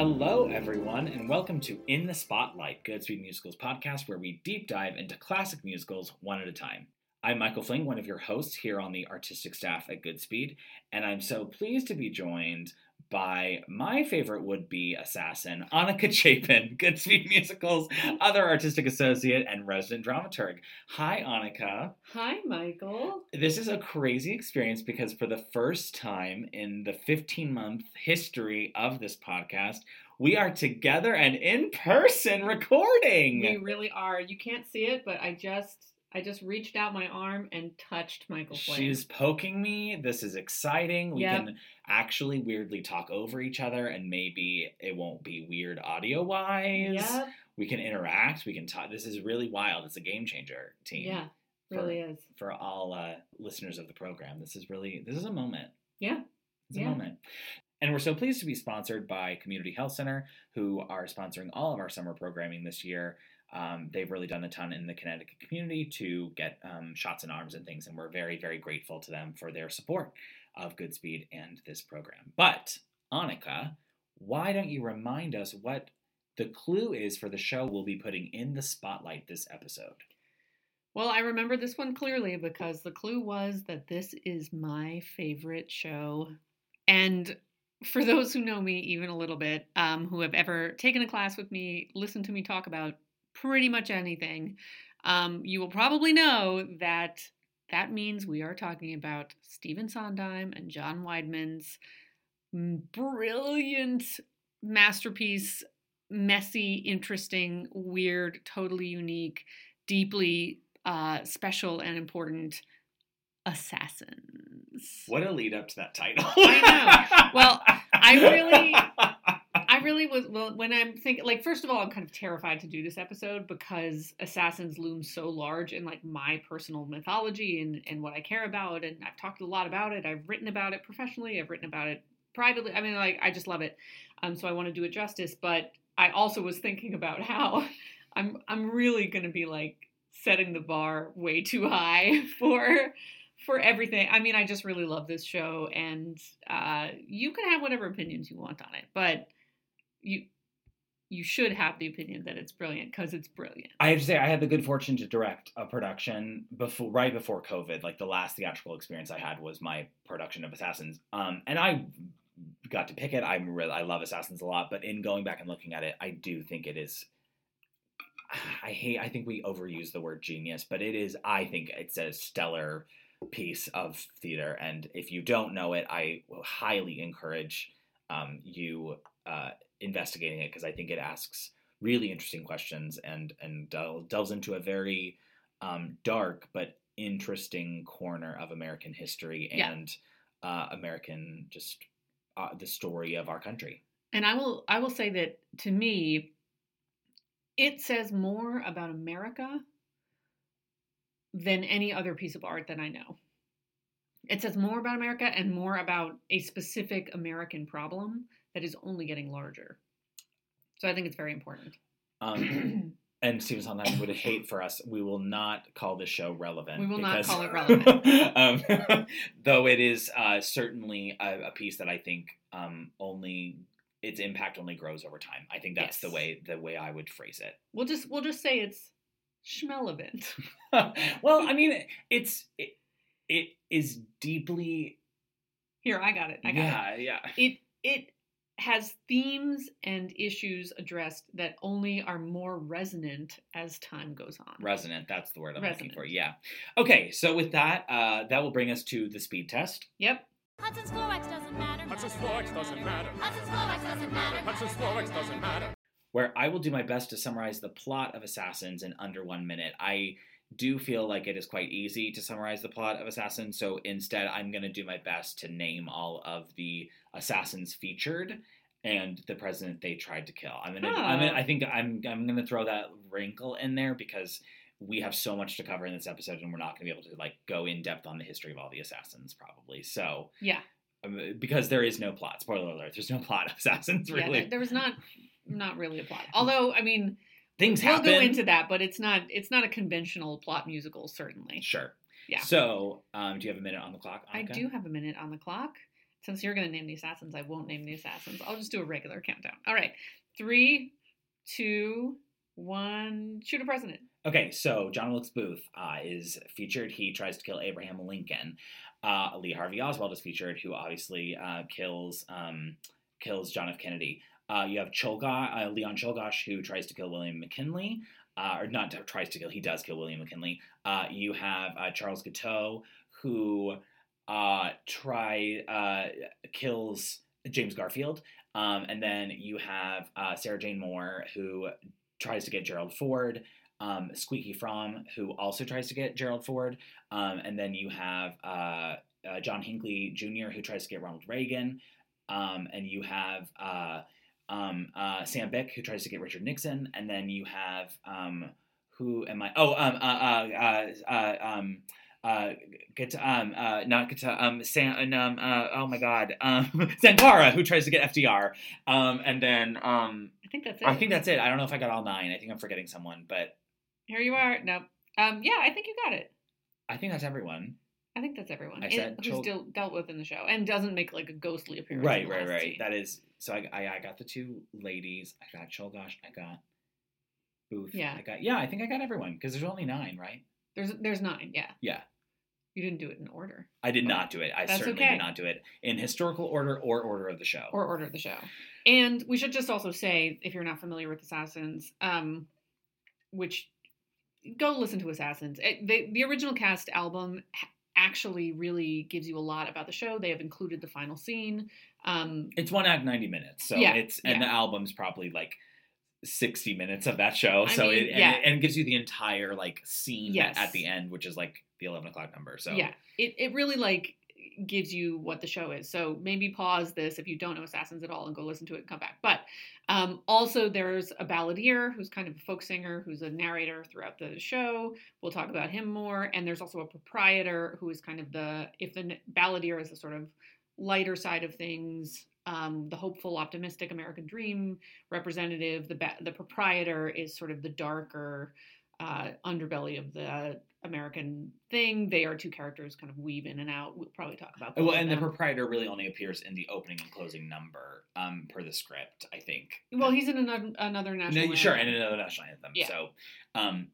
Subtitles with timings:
[0.00, 4.96] Hello, everyone, and welcome to In the Spotlight, Goodspeed Musicals podcast, where we deep dive
[4.96, 6.86] into classic musicals one at a time.
[7.22, 10.56] I'm Michael Flynn, one of your hosts here on the artistic staff at Goodspeed,
[10.90, 12.72] and I'm so pleased to be joined
[13.10, 17.88] by my favorite would-be assassin, Annika Chapin, Goodspeed Musicals
[18.20, 20.58] other artistic associate and resident dramaturg.
[20.90, 21.92] Hi, Annika.
[22.12, 23.22] Hi, Michael.
[23.32, 29.00] This is a crazy experience because for the first time in the 15-month history of
[29.00, 29.78] this podcast,
[30.18, 33.40] we are together and in person recording.
[33.40, 34.20] We really are.
[34.20, 38.26] You can't see it, but I just I just reached out my arm and touched
[38.28, 38.76] Michael Flynn.
[38.78, 40.00] She's poking me.
[40.02, 41.12] This is exciting.
[41.12, 41.36] We Yep.
[41.46, 41.56] can
[41.88, 46.94] actually weirdly talk over each other and maybe it won't be weird audio wise.
[46.94, 47.28] Yep.
[47.56, 48.44] We can interact.
[48.44, 48.90] We can talk.
[48.90, 49.84] This is really wild.
[49.84, 51.06] It's a game changer, team.
[51.06, 51.26] Yeah,
[51.68, 52.18] for, really is.
[52.36, 55.68] For all uh, listeners of the program, this is really this is a moment.
[56.00, 56.22] Yeah.
[56.70, 56.86] It's Yeah.
[56.86, 57.18] a moment.
[57.82, 61.72] And we're so pleased to be sponsored by Community Health Center, who are sponsoring all
[61.72, 63.16] of our summer programming this year.
[63.52, 67.30] Um, they've really done a ton in the Connecticut community to get um, shots in
[67.30, 70.12] arms and things, and we're very, very grateful to them for their support
[70.56, 72.32] of Goodspeed and this program.
[72.36, 72.78] But,
[73.12, 73.76] Annika,
[74.18, 75.90] why don't you remind us what
[76.36, 79.94] the clue is for the show we'll be putting in the spotlight this episode?
[80.94, 85.70] Well, I remember this one clearly because the clue was that this is my favorite
[85.70, 86.28] show.
[86.88, 87.36] And
[87.84, 91.08] for those who know me even a little bit, um, who have ever taken a
[91.08, 92.94] class with me, listened to me talk about
[93.34, 94.56] pretty much anything,
[95.04, 97.20] um, you will probably know that
[97.70, 101.78] that means we are talking about Stephen Sondheim and John Weidman's
[102.52, 104.02] brilliant
[104.62, 105.62] masterpiece,
[106.10, 109.44] messy, interesting, weird, totally unique,
[109.86, 112.60] deeply uh, special and important
[113.46, 115.04] assassins.
[115.06, 116.24] What a lead up to that title.
[116.36, 116.60] I
[117.12, 117.30] know.
[117.34, 117.62] Well,
[117.92, 118.74] I really-
[119.82, 122.66] really was well when I'm thinking like first of all I'm kind of terrified to
[122.66, 128.02] do this episode because assassins loom so large in like my personal mythology and and
[128.02, 130.06] what I care about and I've talked a lot about it.
[130.06, 131.40] I've written about it professionally.
[131.40, 132.02] I've written about it
[132.34, 132.72] privately.
[132.72, 133.76] I mean like I just love it.
[134.22, 137.66] Um so I want to do it justice but I also was thinking about how
[138.16, 139.76] I'm I'm really going to be like
[140.12, 142.94] setting the bar way too high for
[143.46, 144.08] for everything.
[144.10, 146.18] I mean, I just really love this show, and
[146.48, 149.28] uh, you can have whatever opinions you want on it, but
[150.02, 150.24] you
[151.10, 153.72] you should have the opinion that it's brilliant because it's brilliant.
[153.80, 157.12] I have to say, I had the good fortune to direct a production before, right
[157.12, 157.82] before COVID.
[157.82, 161.86] Like the last theatrical experience I had was my production of Assassins, um, and I
[162.70, 163.24] got to pick it.
[163.24, 165.96] I'm really, I love Assassins a lot, but in going back and looking at it,
[166.00, 167.04] I do think it is.
[168.62, 169.00] I hate.
[169.00, 171.16] I think we overuse the word genius, but it is.
[171.24, 172.86] I think it's a stellar
[173.32, 177.72] piece of theater, and if you don't know it, I highly encourage
[178.08, 178.96] um, you
[179.26, 184.30] uh, investigating it because I think it asks really interesting questions and and del- delves
[184.30, 185.18] into a very
[185.62, 189.70] um, dark but interesting corner of American history Yeah.
[189.72, 189.90] and
[190.42, 191.78] uh, American just
[192.36, 193.82] uh, the story of our country.
[194.12, 196.32] And I will I will say that to me,
[197.56, 199.60] it says more about America
[201.34, 203.16] than any other piece of art that I know.
[204.28, 209.06] It says more about America and more about a specific American problem that is only
[209.06, 209.78] getting larger.
[210.78, 211.74] So I think it's very important.
[212.20, 214.80] Um, and Stephen Sondheim would hate for us.
[214.86, 216.80] We will not call this show relevant.
[216.80, 218.36] We will not call it relevant.
[218.36, 219.06] um,
[219.44, 223.58] though it is uh, certainly a, a piece that I think um, only
[224.02, 225.46] its impact only grows over time.
[225.52, 227.54] I think that's the way the way I would phrase it.
[227.74, 228.90] We'll just we'll just say it's
[229.44, 230.34] schmelevant.
[231.22, 232.78] well, I mean, it's it,
[233.28, 234.98] it is deeply
[235.82, 236.40] Here, I got it.
[236.44, 237.00] I got it.
[237.00, 237.30] yeah yeah.
[237.36, 238.12] it it
[238.60, 244.54] has themes and issues addressed that only are more resonant as time goes on.
[244.60, 246.04] Resonant, that's the word I'm looking for.
[246.04, 246.32] Yeah.
[246.76, 249.86] Okay, so with that, uh, that will bring us to the speed test.
[249.98, 250.26] Yep.
[250.60, 251.84] Hudson's Florex doesn't matter.
[251.88, 253.08] Hudson's Florex doesn't matter.
[253.18, 254.36] Hudson's Florex doesn't matter.
[254.38, 255.74] Hudson's Florex doesn't matter.
[256.12, 259.46] where I will do my best to summarize the plot of Assassins in under one
[259.46, 259.72] minute.
[259.80, 260.16] I
[260.56, 264.26] do feel like it is quite easy to summarize the plot of Assassins, so instead
[264.26, 268.38] I'm going to do my best to name all of the assassins featured
[268.82, 270.54] and the president they tried to kill.
[270.64, 271.36] I'm gonna, I'm gonna Oh.
[271.36, 274.40] I think I'm I'm gonna throw that wrinkle in there because
[274.80, 277.02] we have so much to cover in this episode and we're not gonna be able
[277.02, 279.82] to like go in depth on the history of all the assassins probably.
[279.82, 280.60] So Yeah.
[281.04, 282.40] um, because there is no plot.
[282.40, 284.08] Spoiler alert: there's no plot of assassins.
[284.08, 284.94] Yeah, Really, there, there was not
[285.46, 286.22] not really a plot.
[286.32, 287.16] Although, I mean,
[287.60, 288.10] things we'll happen.
[288.10, 291.60] go into that, but it's not it's not a conventional plot musical, certainly.
[291.60, 291.94] Sure.
[292.28, 292.40] Yeah.
[292.40, 294.24] So, um, do you have a minute on the clock?
[294.32, 295.76] I do have a minute on the clock.
[296.22, 298.40] Since you're going to name the assassins, I won't name the assassins.
[298.46, 299.54] I'll just do a regular countdown.
[299.66, 299.92] All right.
[300.36, 300.92] Three,
[301.46, 302.16] two,
[302.56, 303.40] one.
[303.44, 304.00] Shoot a president.
[304.26, 306.92] Okay, so John Wilkes Booth uh, is featured.
[306.92, 308.58] He tries to kill Abraham Lincoln.
[309.02, 312.76] Uh, Lee Harvey Oswald is featured, who obviously uh, kills um,
[313.18, 313.78] kills John F.
[313.78, 314.22] Kennedy.
[314.50, 318.00] Uh, you have Cholga, uh, Leon Czolgosz, who tries to kill William McKinley,
[318.36, 319.48] uh, or not tries to kill.
[319.48, 320.60] He does kill William McKinley.
[320.84, 322.82] Uh, you have uh, Charles Guiteau,
[323.22, 323.76] who
[324.26, 326.10] uh, try
[326.52, 328.22] kills James Garfield,
[328.54, 331.68] um, and then you have Sarah Jane Moore, who
[332.18, 333.42] tries to get Gerald Ford.
[333.82, 336.76] Um, Squeaky Fromme, who also tries to get Gerald Ford,
[337.12, 338.32] um, and then you have
[339.42, 341.80] John Hinckley Jr., who tries to get Ronald Reagan,
[342.28, 343.48] um, and you have
[344.50, 348.50] um, uh, Sam Byck, who tries to get Richard Nixon, and then you have um,
[348.98, 349.50] who am I?
[349.56, 351.78] Oh, um, uh, uh, uh, uh, um,
[352.22, 352.50] uh,
[352.94, 356.66] get, um, uh, not get, um, Sam, um, uh, oh my God, um,
[357.02, 358.50] Zangara, who tries to get FDR,
[358.86, 360.86] um, and then, um, I think that's it.
[360.86, 361.38] I think that's it.
[361.38, 362.30] I don't know if I got all nine.
[362.30, 363.56] I think I'm forgetting someone, but
[364.04, 364.62] Here you are.
[364.62, 364.82] No.
[365.16, 366.30] Um, yeah, I think you got it.
[366.88, 367.76] I think that's everyone.
[368.16, 370.66] I think that's everyone I said who's Chol- still dealt with in the show and
[370.66, 372.04] doesn't make like a ghostly appearance.
[372.04, 372.62] Right, right, right.
[372.62, 372.76] scene.
[372.78, 373.54] That is so.
[373.54, 375.34] I, I, I got the two ladies.
[375.40, 376.16] I got Czolgosz.
[376.24, 376.58] I got
[377.70, 377.94] Booth.
[377.94, 378.14] Yeah.
[378.16, 378.58] I got yeah.
[378.58, 380.42] I think I got everyone because there's only nine, right?
[380.74, 381.52] There's there's nine.
[381.54, 381.70] Yeah.
[381.80, 382.00] Yeah.
[382.74, 384.52] You didn't do it in order I did not do it.
[384.56, 385.10] I certainly okay.
[385.10, 387.64] did not do it in historical order or order of the show.
[387.72, 388.36] or order of the show.
[388.86, 392.46] And we should just also say, if you're not familiar with Assassins, um,
[393.32, 393.68] which
[394.56, 395.58] go listen to Assassins.
[395.62, 397.42] It, the the original cast album
[398.00, 400.18] actually really gives you a lot about the show.
[400.18, 401.70] They have included the final scene.
[402.04, 403.68] Um, It's one act, ninety minutes.
[403.68, 404.46] So Yeah, it's and yeah.
[404.48, 405.54] the album's probably like
[406.24, 407.64] sixty minutes of that show.
[407.68, 408.32] I so mean, it, and, yeah.
[408.36, 410.56] it and it gives you the entire like scene Yes.
[410.58, 412.56] at the end, which is like the eleven o'clock number.
[412.58, 414.14] So Yeah, it, it really like
[414.66, 415.88] gives you what the show is.
[415.88, 418.74] So maybe pause this if you don't know Assassins at all and go listen to
[418.74, 419.18] it and come back.
[419.22, 419.40] But
[419.88, 424.18] um, also there's a balladeer who's kind of a folk singer who's a narrator throughout
[424.18, 424.94] the show.
[425.22, 426.30] We'll talk about him more.
[426.34, 429.96] And there's also a proprietor who is kind of the if the balladeer is the
[429.96, 430.28] sort of
[430.78, 432.26] lighter side of things.
[432.46, 434.78] Um, the hopeful, optimistic American dream
[435.10, 435.88] representative.
[435.88, 438.54] The ba- the proprietor is sort of the darker
[438.98, 442.08] uh, underbelly of the American thing.
[442.08, 443.96] They are two characters kind of weave in and out.
[443.98, 447.10] We'll probably talk about Well, and the proprietor really only appears in the opening and
[447.10, 449.70] closing number, um, per the script, I think.
[449.92, 451.48] well, he's in another, another national.
[451.48, 451.96] No, sure, and anthem.
[452.02, 452.72] another national anthem.
[452.74, 452.86] Yeah.
[452.88, 453.08] So,
[453.54, 453.88] um,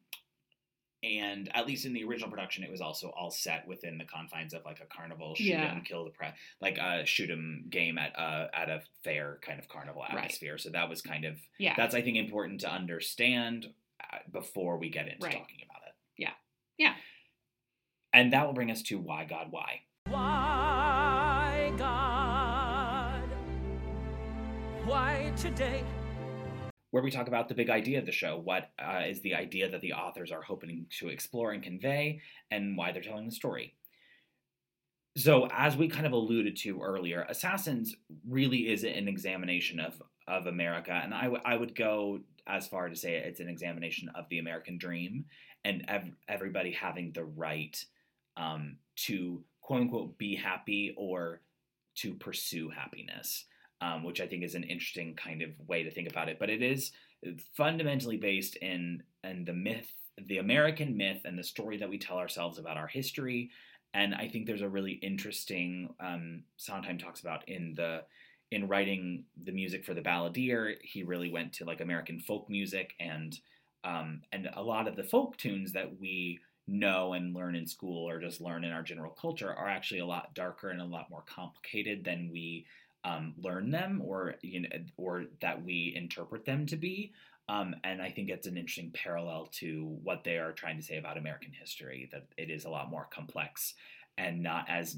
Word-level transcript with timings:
and 1.03 1.49
at 1.55 1.67
least 1.67 1.85
in 1.85 1.93
the 1.93 2.03
original 2.05 2.29
production, 2.31 2.63
it 2.63 2.71
was 2.71 2.81
also 2.81 3.09
all 3.09 3.29
set 3.29 3.67
within 3.67 3.97
the 3.99 4.05
confines 4.05 4.53
of 4.53 4.65
like 4.65 4.79
a 4.79 4.85
carnival 4.85 5.35
shoot 5.35 5.45
Yeah. 5.45 5.79
kill 5.81 6.05
the 6.05 6.09
press, 6.09 6.35
like 6.59 6.77
a 6.79 7.05
shoot 7.05 7.29
'em 7.29 7.65
game 7.69 7.97
at 7.99 8.13
a 8.17 8.49
at 8.51 8.69
a 8.69 8.81
fair 9.03 9.37
kind 9.43 9.59
of 9.59 9.67
carnival 9.67 10.01
Right. 10.01 10.17
atmosphere. 10.17 10.57
So 10.57 10.69
that 10.71 10.89
was 10.89 11.01
kind 11.03 11.23
of 11.25 11.37
yeah, 11.59 11.75
that's 11.77 11.93
I 11.93 12.01
think 12.01 12.17
important 12.17 12.61
to 12.61 12.71
understand 12.71 13.67
uh, 14.01 14.19
before 14.31 14.77
we 14.77 14.89
get 14.89 15.07
into 15.07 15.23
Right. 15.25 15.33
talking 15.37 15.59
about 15.69 15.83
it. 15.86 15.86
Yeah. 16.77 16.87
Yeah. 16.89 16.93
And 18.13 18.33
that 18.33 18.45
will 18.47 18.53
bring 18.53 18.71
us 18.71 18.81
to 18.83 18.97
why 18.97 19.25
God 19.25 19.47
why. 19.51 19.81
Why, 20.07 21.73
God? 21.77 23.21
Why 24.85 25.33
today? 25.35 25.83
where 26.91 27.03
we 27.03 27.11
talk 27.11 27.27
about 27.27 27.47
the 27.47 27.53
big 27.53 27.69
idea 27.69 27.99
of 27.99 28.05
the 28.05 28.11
show. 28.11 28.39
What 28.43 28.71
uh, 28.79 29.01
is 29.07 29.21
the 29.21 29.35
idea 29.35 29.69
that 29.69 29.81
the 29.81 29.93
authors 29.93 30.31
are 30.31 30.41
hoping 30.41 30.85
to 30.99 31.09
explore 31.09 31.51
and 31.51 31.61
convey, 31.61 32.21
and 32.49 32.77
why 32.77 32.91
they're 32.91 33.03
telling 33.03 33.25
the 33.25 33.31
story? 33.31 33.75
So, 35.17 35.47
as 35.51 35.75
we 35.75 35.87
kind 35.87 36.05
of 36.05 36.13
alluded 36.13 36.57
to 36.57 36.81
earlier, 36.81 37.25
Assassins 37.29 37.95
really 38.27 38.69
is 38.71 38.83
an 38.83 39.07
examination 39.07 39.79
of, 39.79 40.01
of 40.27 40.47
America, 40.47 40.91
and 40.91 41.13
I, 41.13 41.23
w- 41.23 41.41
I 41.43 41.55
would 41.55 41.75
go 41.75 42.21
as 42.47 42.67
far 42.67 42.87
to 42.87 42.95
say 42.95 43.15
it's 43.15 43.41
an 43.41 43.49
examination 43.49 44.09
of 44.15 44.25
the 44.29 44.39
American 44.39 44.77
dream 44.77 45.25
and 45.67 45.85
ev- 45.87 46.15
everybody 46.27 46.71
having 46.71 47.11
the 47.11 47.25
right 47.25 47.83
um, 48.37 48.77
to 48.95 49.43
quote 49.61 49.81
unquote 49.81 50.17
be 50.17 50.35
happy 50.35 50.93
or 50.97 51.41
to 51.95 52.13
pursue 52.13 52.69
happiness 52.69 53.45
um, 53.81 54.03
which 54.03 54.21
I 54.21 54.27
think 54.27 54.43
is 54.43 54.55
an 54.55 54.63
interesting 54.63 55.15
kind 55.15 55.41
of 55.41 55.51
way 55.67 55.83
to 55.83 55.91
think 55.91 56.09
about 56.09 56.29
it. 56.29 56.39
But 56.39 56.49
it 56.49 56.61
is 56.61 56.91
fundamentally 57.55 58.17
based 58.17 58.55
in 58.57 59.03
in 59.23 59.45
the 59.45 59.53
myth, 59.53 59.91
the 60.27 60.37
American 60.37 60.97
myth, 60.97 61.21
and 61.25 61.37
the 61.37 61.43
story 61.43 61.77
that 61.77 61.89
we 61.89 61.97
tell 61.97 62.17
ourselves 62.17 62.57
about 62.57 62.77
our 62.77 62.87
history. 62.87 63.51
And 63.93 64.13
I 64.15 64.27
think 64.27 64.45
there's 64.45 64.61
a 64.61 64.69
really 64.69 64.93
interesting 64.93 65.93
um, 65.99 66.43
Sondheim 66.57 66.97
talks 66.97 67.21
about 67.21 67.47
in 67.47 67.73
the 67.75 68.03
in 68.51 68.67
writing 68.67 69.25
the 69.43 69.51
music 69.51 69.85
for 69.85 69.93
the 69.93 70.01
balladeer. 70.01 70.75
He 70.81 71.03
really 71.03 71.29
went 71.29 71.53
to 71.53 71.65
like 71.65 71.81
American 71.81 72.19
folk 72.19 72.49
music 72.49 72.93
and 72.99 73.37
um, 73.83 74.21
and 74.31 74.49
a 74.53 74.61
lot 74.61 74.87
of 74.87 74.95
the 74.95 75.03
folk 75.03 75.37
tunes 75.37 75.73
that 75.73 75.99
we 75.99 76.39
know 76.67 77.13
and 77.13 77.33
learn 77.33 77.55
in 77.55 77.65
school 77.65 78.09
or 78.09 78.19
just 78.19 78.41
learn 78.41 78.63
in 78.63 78.71
our 78.71 78.83
general 78.83 79.11
culture 79.11 79.53
are 79.53 79.69
actually 79.69 80.01
a 80.01 80.05
lot 80.05 80.33
darker 80.33 80.69
and 80.69 80.81
a 80.81 80.85
lot 80.85 81.09
more 81.09 81.23
complicated 81.25 82.03
than 82.03 82.29
we 82.31 82.65
um, 83.03 83.33
learn 83.37 83.71
them 83.71 84.01
or 84.03 84.35
you 84.41 84.61
know 84.61 84.69
or 84.97 85.25
that 85.41 85.63
we 85.63 85.93
interpret 85.95 86.45
them 86.45 86.65
to 86.65 86.75
be. 86.75 87.13
Um, 87.49 87.75
and 87.85 88.01
I 88.01 88.09
think 88.09 88.29
it's 88.29 88.47
an 88.47 88.57
interesting 88.57 88.91
parallel 88.91 89.47
to 89.59 89.97
what 90.03 90.25
they 90.25 90.37
are 90.37 90.51
trying 90.51 90.75
to 90.75 90.83
say 90.83 90.97
about 90.97 91.17
American 91.17 91.53
history 91.53 92.09
that 92.11 92.27
it 92.37 92.49
is 92.49 92.65
a 92.65 92.69
lot 92.69 92.91
more 92.91 93.07
complex 93.09 93.73
and 94.17 94.43
not 94.43 94.65
as 94.69 94.97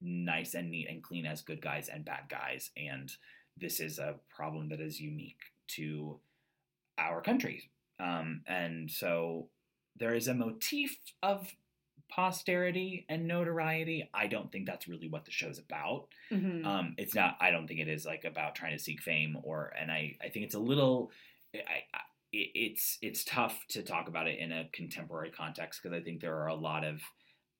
nice 0.00 0.54
and 0.54 0.70
neat 0.70 0.88
and 0.88 1.02
clean 1.02 1.26
as 1.26 1.42
good 1.42 1.60
guys 1.60 1.88
and 1.88 2.04
bad 2.04 2.28
guys. 2.28 2.70
And 2.76 3.10
this 3.56 3.80
is 3.80 3.98
a 3.98 4.14
problem 4.28 4.68
that 4.68 4.80
is 4.80 5.00
unique 5.00 5.40
to 5.68 6.20
our 6.96 7.20
country 7.20 7.69
um, 8.00 8.42
and 8.46 8.90
so 8.90 9.48
there 9.96 10.14
is 10.14 10.28
a 10.28 10.34
motif 10.34 10.96
of 11.22 11.52
posterity 12.10 13.06
and 13.08 13.26
notoriety 13.28 14.08
I 14.12 14.26
don't 14.26 14.50
think 14.50 14.66
that's 14.66 14.88
really 14.88 15.08
what 15.08 15.24
the 15.24 15.30
show's 15.30 15.58
about 15.58 16.06
Mhm. 16.32 16.64
um, 16.66 16.94
it's 16.98 17.14
not. 17.14 17.36
I 17.40 17.50
don't 17.50 17.66
think 17.68 17.80
it 17.80 17.88
is 17.88 18.04
like 18.06 18.24
about 18.24 18.54
trying 18.54 18.76
to 18.76 18.82
seek 18.82 19.00
fame 19.02 19.36
or. 19.42 19.72
And 19.80 19.90
I, 19.90 20.16
I 20.22 20.28
think 20.28 20.44
it's 20.46 20.54
a 20.54 20.60
little. 20.60 21.10
I, 21.54 21.58
I, 21.94 22.00
it's 22.32 22.98
it's 23.02 23.24
tough 23.24 23.64
to 23.70 23.82
talk 23.82 24.06
about 24.08 24.28
it 24.28 24.38
in 24.38 24.52
a 24.52 24.68
contemporary 24.72 25.30
context 25.30 25.80
because 25.82 25.96
I 25.98 26.02
think 26.02 26.20
there 26.20 26.36
are 26.36 26.46
a 26.46 26.54
lot 26.54 26.84
of 26.84 27.00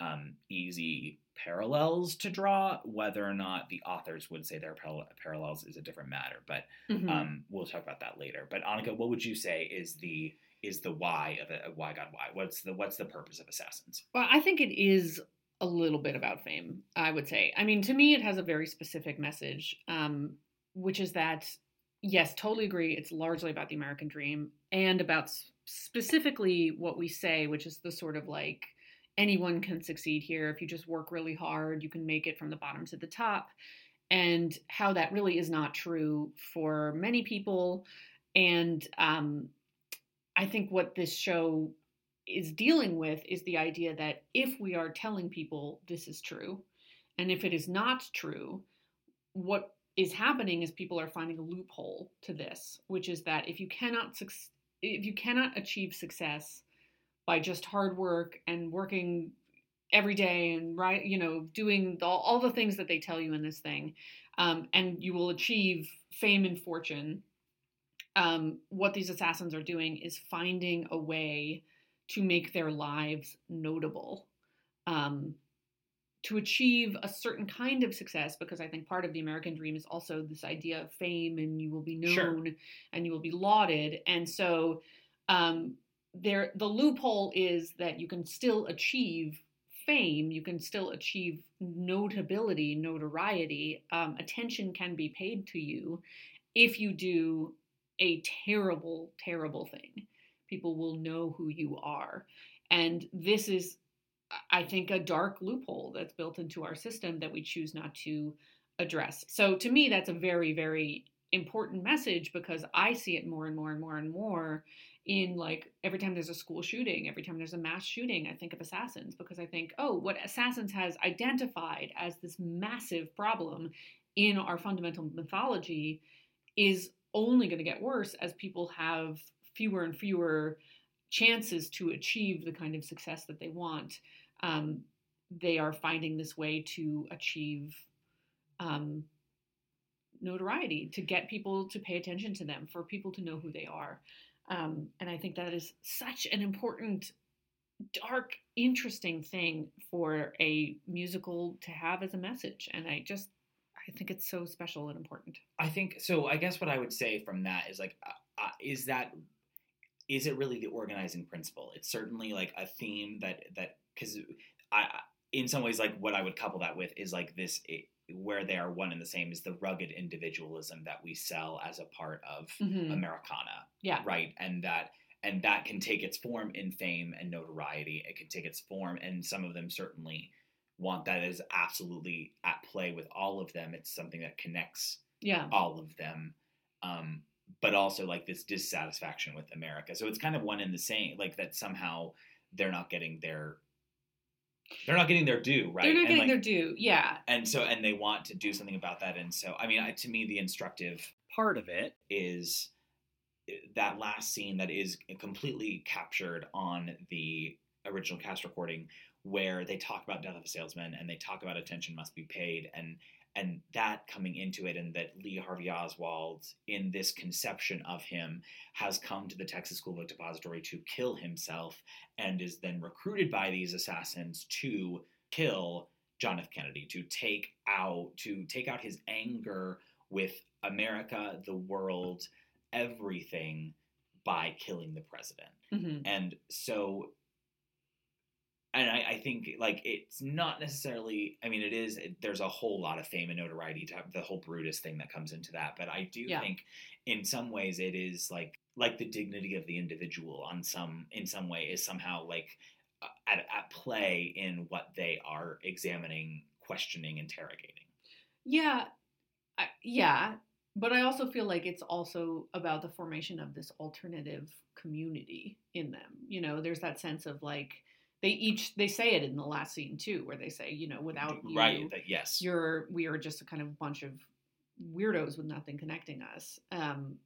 um, 0.00 0.34
easy 0.48 1.20
parallels 1.36 2.16
to 2.16 2.30
draw. 2.30 2.80
Whether 2.84 3.24
or 3.24 3.34
not 3.34 3.68
the 3.68 3.82
authors 3.86 4.30
would 4.30 4.44
say 4.46 4.58
they're 4.58 4.74
parallel- 4.74 5.08
parallels 5.22 5.64
is 5.64 5.76
a 5.76 5.82
different 5.82 6.08
matter. 6.10 6.42
But 6.46 6.64
Mhm. 6.88 7.08
um, 7.10 7.44
we'll 7.48 7.66
talk 7.66 7.82
about 7.82 8.00
that 8.00 8.18
later. 8.18 8.46
But 8.50 8.62
Annika, 8.64 8.96
what 8.96 9.08
would 9.08 9.24
you 9.24 9.34
say 9.34 9.64
is 9.64 9.94
the 9.96 10.34
is 10.62 10.82
the 10.82 10.92
why 10.92 11.38
of 11.40 11.50
it? 11.50 11.74
Why 11.74 11.94
God? 11.94 12.08
Why? 12.10 12.28
What's 12.34 12.60
the 12.60 12.74
what's 12.74 12.96
the 12.98 13.06
purpose 13.06 13.40
of 13.40 13.48
Assassins? 13.48 14.04
Well, 14.12 14.26
I 14.30 14.40
think 14.40 14.60
it 14.60 14.78
is 14.78 15.18
a 15.62 15.66
little 15.66 15.98
bit 15.98 16.16
about 16.16 16.44
fame, 16.44 16.82
I 16.96 17.10
would 17.12 17.26
say. 17.28 17.52
I 17.56 17.64
mean, 17.64 17.80
to 17.82 17.94
me, 17.94 18.14
it 18.14 18.20
has 18.22 18.36
a 18.36 18.42
very 18.42 18.66
specific 18.66 19.18
message, 19.18 19.76
um, 19.88 20.36
which 20.74 21.00
is 21.00 21.12
that, 21.12 21.50
yes, 22.02 22.34
totally 22.34 22.64
agree. 22.66 22.94
It's 22.94 23.10
largely 23.12 23.50
about 23.50 23.68
the 23.70 23.74
American 23.76 24.08
dream 24.08 24.52
and 24.72 25.00
about 25.00 25.30
specifically 25.64 26.70
what 26.72 26.98
we 26.98 27.08
say, 27.08 27.46
which 27.46 27.66
is 27.66 27.78
the 27.78 27.92
sort 27.92 28.16
of 28.16 28.28
like 28.28 28.66
anyone 29.18 29.60
can 29.60 29.82
succeed 29.82 30.22
here. 30.22 30.50
If 30.50 30.60
you 30.60 30.66
just 30.66 30.88
work 30.88 31.12
really 31.12 31.34
hard, 31.34 31.82
you 31.82 31.88
can 31.88 32.06
make 32.06 32.26
it 32.26 32.38
from 32.38 32.50
the 32.50 32.56
bottom 32.56 32.86
to 32.86 32.96
the 32.96 33.06
top. 33.06 33.48
And 34.10 34.56
how 34.68 34.92
that 34.94 35.12
really 35.12 35.38
is 35.38 35.50
not 35.50 35.74
true 35.74 36.32
for 36.52 36.92
many 36.96 37.22
people. 37.22 37.86
And 38.34 38.86
um, 38.98 39.48
I 40.36 40.46
think 40.46 40.70
what 40.70 40.94
this 40.94 41.14
show 41.14 41.70
is 42.26 42.52
dealing 42.52 42.96
with 42.96 43.22
is 43.28 43.42
the 43.42 43.58
idea 43.58 43.94
that 43.96 44.22
if 44.34 44.58
we 44.60 44.74
are 44.74 44.88
telling 44.88 45.28
people 45.28 45.80
this 45.88 46.08
is 46.08 46.20
true, 46.20 46.62
and 47.18 47.30
if 47.30 47.44
it 47.44 47.52
is 47.52 47.68
not 47.68 48.08
true, 48.14 48.62
what 49.34 49.74
is 49.96 50.12
happening 50.12 50.62
is 50.62 50.70
people 50.70 50.98
are 50.98 51.08
finding 51.08 51.38
a 51.38 51.42
loophole 51.42 52.10
to 52.22 52.32
this, 52.32 52.80
which 52.86 53.08
is 53.08 53.22
that 53.22 53.48
if 53.48 53.60
you 53.60 53.68
cannot 53.68 54.16
if 54.82 55.04
you 55.04 55.12
cannot 55.12 55.56
achieve 55.58 55.94
success 55.94 56.62
by 57.26 57.38
just 57.38 57.64
hard 57.64 57.96
work 57.96 58.40
and 58.46 58.72
working 58.72 59.32
every 59.92 60.14
day 60.14 60.52
and 60.54 60.76
right 60.76 61.04
you 61.04 61.18
know 61.18 61.40
doing 61.52 61.96
the, 61.98 62.06
all 62.06 62.38
the 62.38 62.50
things 62.50 62.76
that 62.76 62.86
they 62.88 62.98
tell 62.98 63.20
you 63.20 63.34
in 63.34 63.42
this 63.42 63.58
thing 63.58 63.94
um, 64.38 64.68
and 64.72 65.02
you 65.02 65.12
will 65.12 65.30
achieve 65.30 65.88
fame 66.12 66.44
and 66.44 66.60
fortune 66.60 67.22
um, 68.16 68.58
what 68.68 68.94
these 68.94 69.10
assassins 69.10 69.54
are 69.54 69.62
doing 69.62 69.96
is 69.96 70.18
finding 70.30 70.86
a 70.90 70.96
way 70.96 71.62
to 72.08 72.22
make 72.22 72.52
their 72.52 72.70
lives 72.70 73.36
notable 73.48 74.26
um, 74.86 75.34
to 76.22 76.36
achieve 76.36 76.96
a 77.02 77.08
certain 77.08 77.46
kind 77.46 77.82
of 77.82 77.94
success 77.94 78.36
because 78.36 78.60
i 78.60 78.66
think 78.68 78.86
part 78.86 79.04
of 79.04 79.12
the 79.12 79.20
american 79.20 79.54
dream 79.54 79.74
is 79.74 79.86
also 79.90 80.22
this 80.22 80.44
idea 80.44 80.82
of 80.82 80.92
fame 80.92 81.38
and 81.38 81.60
you 81.60 81.70
will 81.70 81.82
be 81.82 81.96
known 81.96 82.12
Sure. 82.12 82.44
and 82.92 83.06
you 83.06 83.10
will 83.12 83.20
be 83.20 83.32
lauded 83.32 84.00
and 84.06 84.28
so 84.28 84.82
um, 85.28 85.74
there 86.14 86.50
the 86.56 86.66
loophole 86.66 87.32
is 87.34 87.72
that 87.78 88.00
you 88.00 88.08
can 88.08 88.24
still 88.24 88.66
achieve 88.66 89.40
fame 89.86 90.30
you 90.30 90.42
can 90.42 90.58
still 90.58 90.90
achieve 90.90 91.40
notability 91.60 92.74
notoriety. 92.74 93.84
Um, 93.92 94.16
attention 94.18 94.72
can 94.72 94.94
be 94.94 95.10
paid 95.10 95.46
to 95.48 95.58
you 95.58 96.02
if 96.54 96.80
you 96.80 96.92
do 96.92 97.54
a 98.00 98.22
terrible 98.44 99.12
terrible 99.18 99.66
thing. 99.66 100.06
People 100.48 100.76
will 100.76 100.96
know 100.96 101.34
who 101.36 101.48
you 101.48 101.76
are. 101.82 102.26
And 102.70 103.04
this 103.12 103.48
is 103.48 103.76
i 104.52 104.62
think 104.62 104.92
a 104.92 104.98
dark 104.98 105.38
loophole 105.40 105.92
that's 105.92 106.12
built 106.12 106.38
into 106.38 106.62
our 106.62 106.76
system 106.76 107.18
that 107.18 107.32
we 107.32 107.42
choose 107.42 107.74
not 107.74 107.92
to 107.94 108.32
address. 108.78 109.24
So 109.28 109.56
to 109.56 109.70
me 109.70 109.88
that's 109.88 110.08
a 110.08 110.14
very 110.14 110.52
very 110.52 111.04
important 111.32 111.84
message 111.84 112.32
because 112.32 112.64
i 112.74 112.92
see 112.92 113.16
it 113.16 113.26
more 113.26 113.46
and 113.46 113.54
more 113.54 113.70
and 113.70 113.80
more 113.80 113.98
and 113.98 114.10
more 114.10 114.64
in 115.06 115.36
like 115.36 115.72
every 115.82 115.98
time 115.98 116.14
there's 116.14 116.28
a 116.28 116.34
school 116.34 116.62
shooting, 116.62 117.08
every 117.08 117.22
time 117.22 117.38
there's 117.38 117.54
a 117.54 117.58
mass 117.58 117.84
shooting, 117.84 118.28
I 118.30 118.36
think 118.36 118.52
of 118.52 118.60
assassins 118.60 119.14
because 119.14 119.38
I 119.38 119.46
think, 119.46 119.72
oh, 119.78 119.94
what 119.94 120.16
assassins 120.24 120.72
has 120.72 120.96
identified 121.04 121.92
as 121.98 122.16
this 122.16 122.36
massive 122.38 123.14
problem 123.16 123.70
in 124.16 124.38
our 124.38 124.58
fundamental 124.58 125.08
mythology 125.14 126.02
is 126.56 126.90
only 127.14 127.48
going 127.48 127.58
to 127.58 127.64
get 127.64 127.80
worse 127.80 128.14
as 128.14 128.32
people 128.34 128.70
have 128.76 129.18
fewer 129.54 129.84
and 129.84 129.96
fewer 129.96 130.58
chances 131.10 131.68
to 131.70 131.90
achieve 131.90 132.44
the 132.44 132.52
kind 132.52 132.74
of 132.74 132.84
success 132.84 133.24
that 133.24 133.40
they 133.40 133.48
want. 133.48 134.00
Um, 134.42 134.80
they 135.30 135.58
are 135.58 135.72
finding 135.72 136.16
this 136.16 136.36
way 136.36 136.62
to 136.76 137.06
achieve 137.10 137.74
um, 138.58 139.04
notoriety, 140.20 140.90
to 140.94 141.02
get 141.02 141.28
people 141.28 141.68
to 141.68 141.78
pay 141.78 141.96
attention 141.96 142.34
to 142.34 142.44
them, 142.44 142.68
for 142.70 142.82
people 142.82 143.12
to 143.12 143.22
know 143.22 143.38
who 143.38 143.50
they 143.50 143.68
are. 143.70 144.00
Um, 144.50 144.88
and 144.98 145.08
I 145.08 145.16
think 145.16 145.36
that 145.36 145.54
is 145.54 145.72
such 145.82 146.26
an 146.32 146.42
important, 146.42 147.12
dark, 147.92 148.36
interesting 148.56 149.22
thing 149.22 149.68
for 149.90 150.34
a 150.40 150.76
musical 150.86 151.56
to 151.62 151.70
have 151.70 152.02
as 152.02 152.14
a 152.14 152.18
message. 152.18 152.68
And 152.74 152.86
I 152.86 153.02
just, 153.06 153.30
I 153.88 153.92
think 153.92 154.10
it's 154.10 154.28
so 154.28 154.44
special 154.44 154.88
and 154.88 154.98
important. 154.98 155.38
I 155.58 155.68
think 155.68 155.96
so. 156.00 156.26
I 156.26 156.36
guess 156.36 156.60
what 156.60 156.68
I 156.68 156.78
would 156.78 156.92
say 156.92 157.22
from 157.24 157.44
that 157.44 157.64
is 157.70 157.78
like, 157.78 157.96
uh, 158.06 158.42
uh, 158.42 158.50
is 158.60 158.86
that 158.86 159.12
is 160.08 160.26
it 160.26 160.36
really 160.36 160.58
the 160.58 160.66
organizing 160.66 161.24
principle? 161.24 161.70
It's 161.76 161.90
certainly 161.90 162.32
like 162.32 162.52
a 162.58 162.66
theme 162.66 163.20
that 163.20 163.44
that 163.54 163.76
because 163.94 164.18
I 164.72 164.86
in 165.32 165.46
some 165.46 165.62
ways 165.62 165.78
like 165.78 165.96
what 166.00 166.14
I 166.14 166.22
would 166.22 166.34
couple 166.34 166.58
that 166.60 166.76
with 166.76 166.92
is 166.96 167.12
like 167.12 167.36
this 167.36 167.60
where 168.14 168.44
they 168.44 168.56
are 168.56 168.70
one 168.70 168.92
and 168.92 169.00
the 169.00 169.06
same 169.06 169.32
is 169.32 169.42
the 169.42 169.54
rugged 169.60 169.90
individualism 169.90 170.84
that 170.84 171.02
we 171.04 171.14
sell 171.14 171.60
as 171.64 171.78
a 171.78 171.84
part 171.86 172.22
of 172.28 172.48
Mhm. 172.60 172.92
Americana, 172.92 173.66
Yeah. 173.82 174.02
right? 174.04 174.34
And 174.38 174.64
that 174.64 174.92
and 175.22 175.42
that 175.42 175.66
can 175.66 175.80
take 175.80 176.02
its 176.02 176.16
form 176.16 176.50
in 176.54 176.72
fame 176.72 177.14
and 177.18 177.30
notoriety. 177.30 178.02
It 178.08 178.16
can 178.16 178.28
take 178.28 178.46
its 178.46 178.60
form, 178.60 178.96
and 179.02 179.24
some 179.24 179.44
of 179.44 179.52
them 179.52 179.68
certainly 179.68 180.32
want 180.78 181.04
that 181.04 181.22
is 181.22 181.42
absolutely 181.50 182.34
at 182.42 182.62
play 182.62 182.92
with 182.92 183.06
all 183.12 183.40
of 183.40 183.52
them. 183.52 183.74
It's 183.74 183.90
something 183.94 184.20
that 184.22 184.38
connects 184.38 185.00
Yeah. 185.20 185.48
all 185.52 185.78
of 185.78 185.94
them 185.96 186.34
um 186.82 187.22
but 187.60 187.74
also 187.74 188.06
like 188.06 188.24
this 188.26 188.44
dissatisfaction 188.44 189.34
with 189.34 189.52
america 189.52 189.94
so 189.94 190.06
it's 190.06 190.18
kind 190.18 190.34
of 190.36 190.42
one 190.42 190.60
and 190.60 190.72
the 190.72 190.78
same 190.78 191.18
like 191.18 191.36
that 191.36 191.54
somehow 191.54 192.10
they're 192.54 192.70
not 192.72 192.88
getting 192.88 193.18
their 193.20 193.58
they're 194.86 194.96
not 194.96 195.08
getting 195.08 195.24
their 195.24 195.40
due 195.40 195.70
right 195.72 195.84
They're 195.84 195.94
not 195.94 196.00
and, 196.00 196.08
getting 196.08 196.18
like, 196.18 196.28
their 196.28 196.38
due. 196.38 196.74
Yeah. 196.76 197.18
and 197.28 197.46
so 197.46 197.62
and 197.62 197.84
they 197.84 197.92
want 197.92 198.24
to 198.26 198.34
do 198.36 198.52
something 198.52 198.76
about 198.76 199.00
that 199.00 199.16
and 199.16 199.32
so 199.32 199.54
i 199.58 199.66
mean 199.66 199.80
I, 199.80 199.92
to 199.92 200.08
me 200.08 200.26
the 200.26 200.38
instructive 200.38 201.00
part 201.34 201.58
of 201.58 201.68
it 201.68 201.94
is 202.08 202.70
eh, 203.48 203.54
that 203.76 203.98
last 203.98 204.32
scene 204.32 204.56
that 204.58 204.70
is 204.70 204.98
completely 205.18 205.82
captured 205.86 206.46
on 206.54 206.96
the 207.10 207.56
original 207.86 208.20
cast 208.20 208.44
recording 208.44 208.88
where 209.22 209.64
they 209.64 209.76
talk 209.76 210.02
about 210.04 210.22
death 210.22 210.36
of 210.36 210.42
a 210.44 210.48
salesman 210.48 210.94
and 210.98 211.08
they 211.08 211.16
talk 211.16 211.42
about 211.42 211.56
attention 211.56 211.94
must 211.94 212.14
be 212.14 212.22
paid 212.22 212.70
and 212.74 212.96
and 213.36 213.60
that 213.74 214.06
coming 214.06 214.36
into 214.36 214.66
it 214.66 214.76
and 214.76 214.94
that 214.94 215.12
lee 215.22 215.36
harvey 215.44 215.70
oswald 215.70 216.44
in 216.66 216.90
this 216.92 217.12
conception 217.12 217.82
of 217.88 218.02
him 218.02 218.42
has 218.72 218.98
come 218.98 219.28
to 219.28 219.36
the 219.36 219.44
texas 219.44 219.78
school 219.78 219.94
book 219.94 220.08
depository 220.08 220.60
to 220.60 220.78
kill 220.86 221.14
himself 221.14 221.80
and 222.18 222.40
is 222.40 222.58
then 222.58 222.80
recruited 222.80 223.30
by 223.30 223.50
these 223.50 223.74
assassins 223.74 224.46
to 224.48 225.00
kill 225.30 225.88
john 226.20 226.38
f. 226.40 226.50
Kennedy 226.50 226.86
to 226.90 227.02
take 227.04 227.48
out 227.68 228.10
to 228.16 228.44
take 228.44 228.68
out 228.68 228.80
his 228.80 228.98
anger 229.08 229.78
with 230.10 230.32
america 230.64 231.40
the 231.46 231.54
world 231.54 232.22
everything 232.72 233.74
by 234.24 234.54
killing 234.58 234.94
the 234.94 235.00
president. 235.00 235.48
Hmm 235.70 236.02
and 236.04 236.34
so 236.50 237.10
and 238.72 238.88
I, 238.88 239.04
I 239.14 239.20
think 239.20 239.48
like 239.58 239.82
it's 239.84 240.22
not 240.22 240.60
necessarily 240.60 241.38
i 241.42 241.48
mean 241.48 241.62
it 241.62 241.72
is 241.72 241.98
there's 242.22 242.40
a 242.40 242.48
whole 242.48 242.80
lot 242.80 242.98
of 242.98 243.06
fame 243.06 243.30
and 243.30 243.38
notoriety 243.38 243.86
to 243.86 243.94
the 244.14 244.20
whole 244.20 244.38
brutus 244.38 244.78
thing 244.80 244.98
that 244.98 245.12
comes 245.12 245.32
into 245.32 245.52
that 245.52 245.74
but 245.78 245.88
i 245.88 246.08
do 246.12 246.20
Yeah. 246.20 246.40
think 246.40 246.64
in 247.06 247.24
some 247.24 247.50
ways 247.50 247.78
it 247.80 247.94
is 247.94 248.30
like 248.30 248.58
like 248.76 248.98
the 248.98 249.04
dignity 249.04 249.56
of 249.56 249.66
the 249.66 249.78
individual 249.78 250.42
on 250.50 250.62
some 250.62 251.06
in 251.10 251.26
some 251.26 251.48
way 251.48 251.64
is 251.64 251.84
somehow 251.84 252.24
like 252.26 252.48
at, 253.26 253.38
at 253.38 253.70
play 253.70 254.32
in 254.36 254.66
what 254.68 254.88
they 254.96 255.20
are 255.24 255.58
examining 255.64 256.42
questioning 256.60 257.18
interrogating 257.18 257.86
Yeah. 258.44 258.84
I, 259.58 259.64
yeah. 259.82 260.34
But 260.76 260.92
I 260.92 261.02
also 261.02 261.26
feel 261.30 261.44
like 261.46 261.66
it's 261.66 261.82
also 261.82 262.46
about 262.54 262.80
the 262.82 262.88
formation 262.88 263.40
of 263.40 263.54
this 263.54 263.72
alternative 263.80 264.48
community 264.76 265.58
in 265.74 265.90
them. 265.90 266.12
You 266.28 266.40
know, 266.40 266.60
there's 266.62 266.80
that 266.80 267.00
sense 267.00 267.26
of 267.26 267.42
like 267.42 267.74
they 268.22 268.28
each 268.28 268.74
they 268.74 268.88
say 268.88 269.12
it 269.12 269.22
in 269.22 269.36
the 269.36 269.44
last 269.44 269.74
scene 269.74 269.96
too, 269.96 270.22
where 270.24 270.36
they 270.36 270.48
say, 270.50 270.70
you 270.70 270.88
know, 270.88 271.00
without 271.00 271.38
you, 271.46 271.56
right 271.56 271.90
that 271.90 272.08
yes 272.08 272.40
you're 272.42 272.86
we 272.90 273.06
are 273.06 273.18
just 273.18 273.40
a 273.40 273.44
kind 273.44 273.62
of 273.62 273.78
bunch 273.78 274.02
of 274.02 274.12
weirdos 274.94 275.36
with 275.36 275.46
nothing 275.46 275.78
connecting 275.78 276.22
us. 276.22 276.58
Um, 276.72 277.16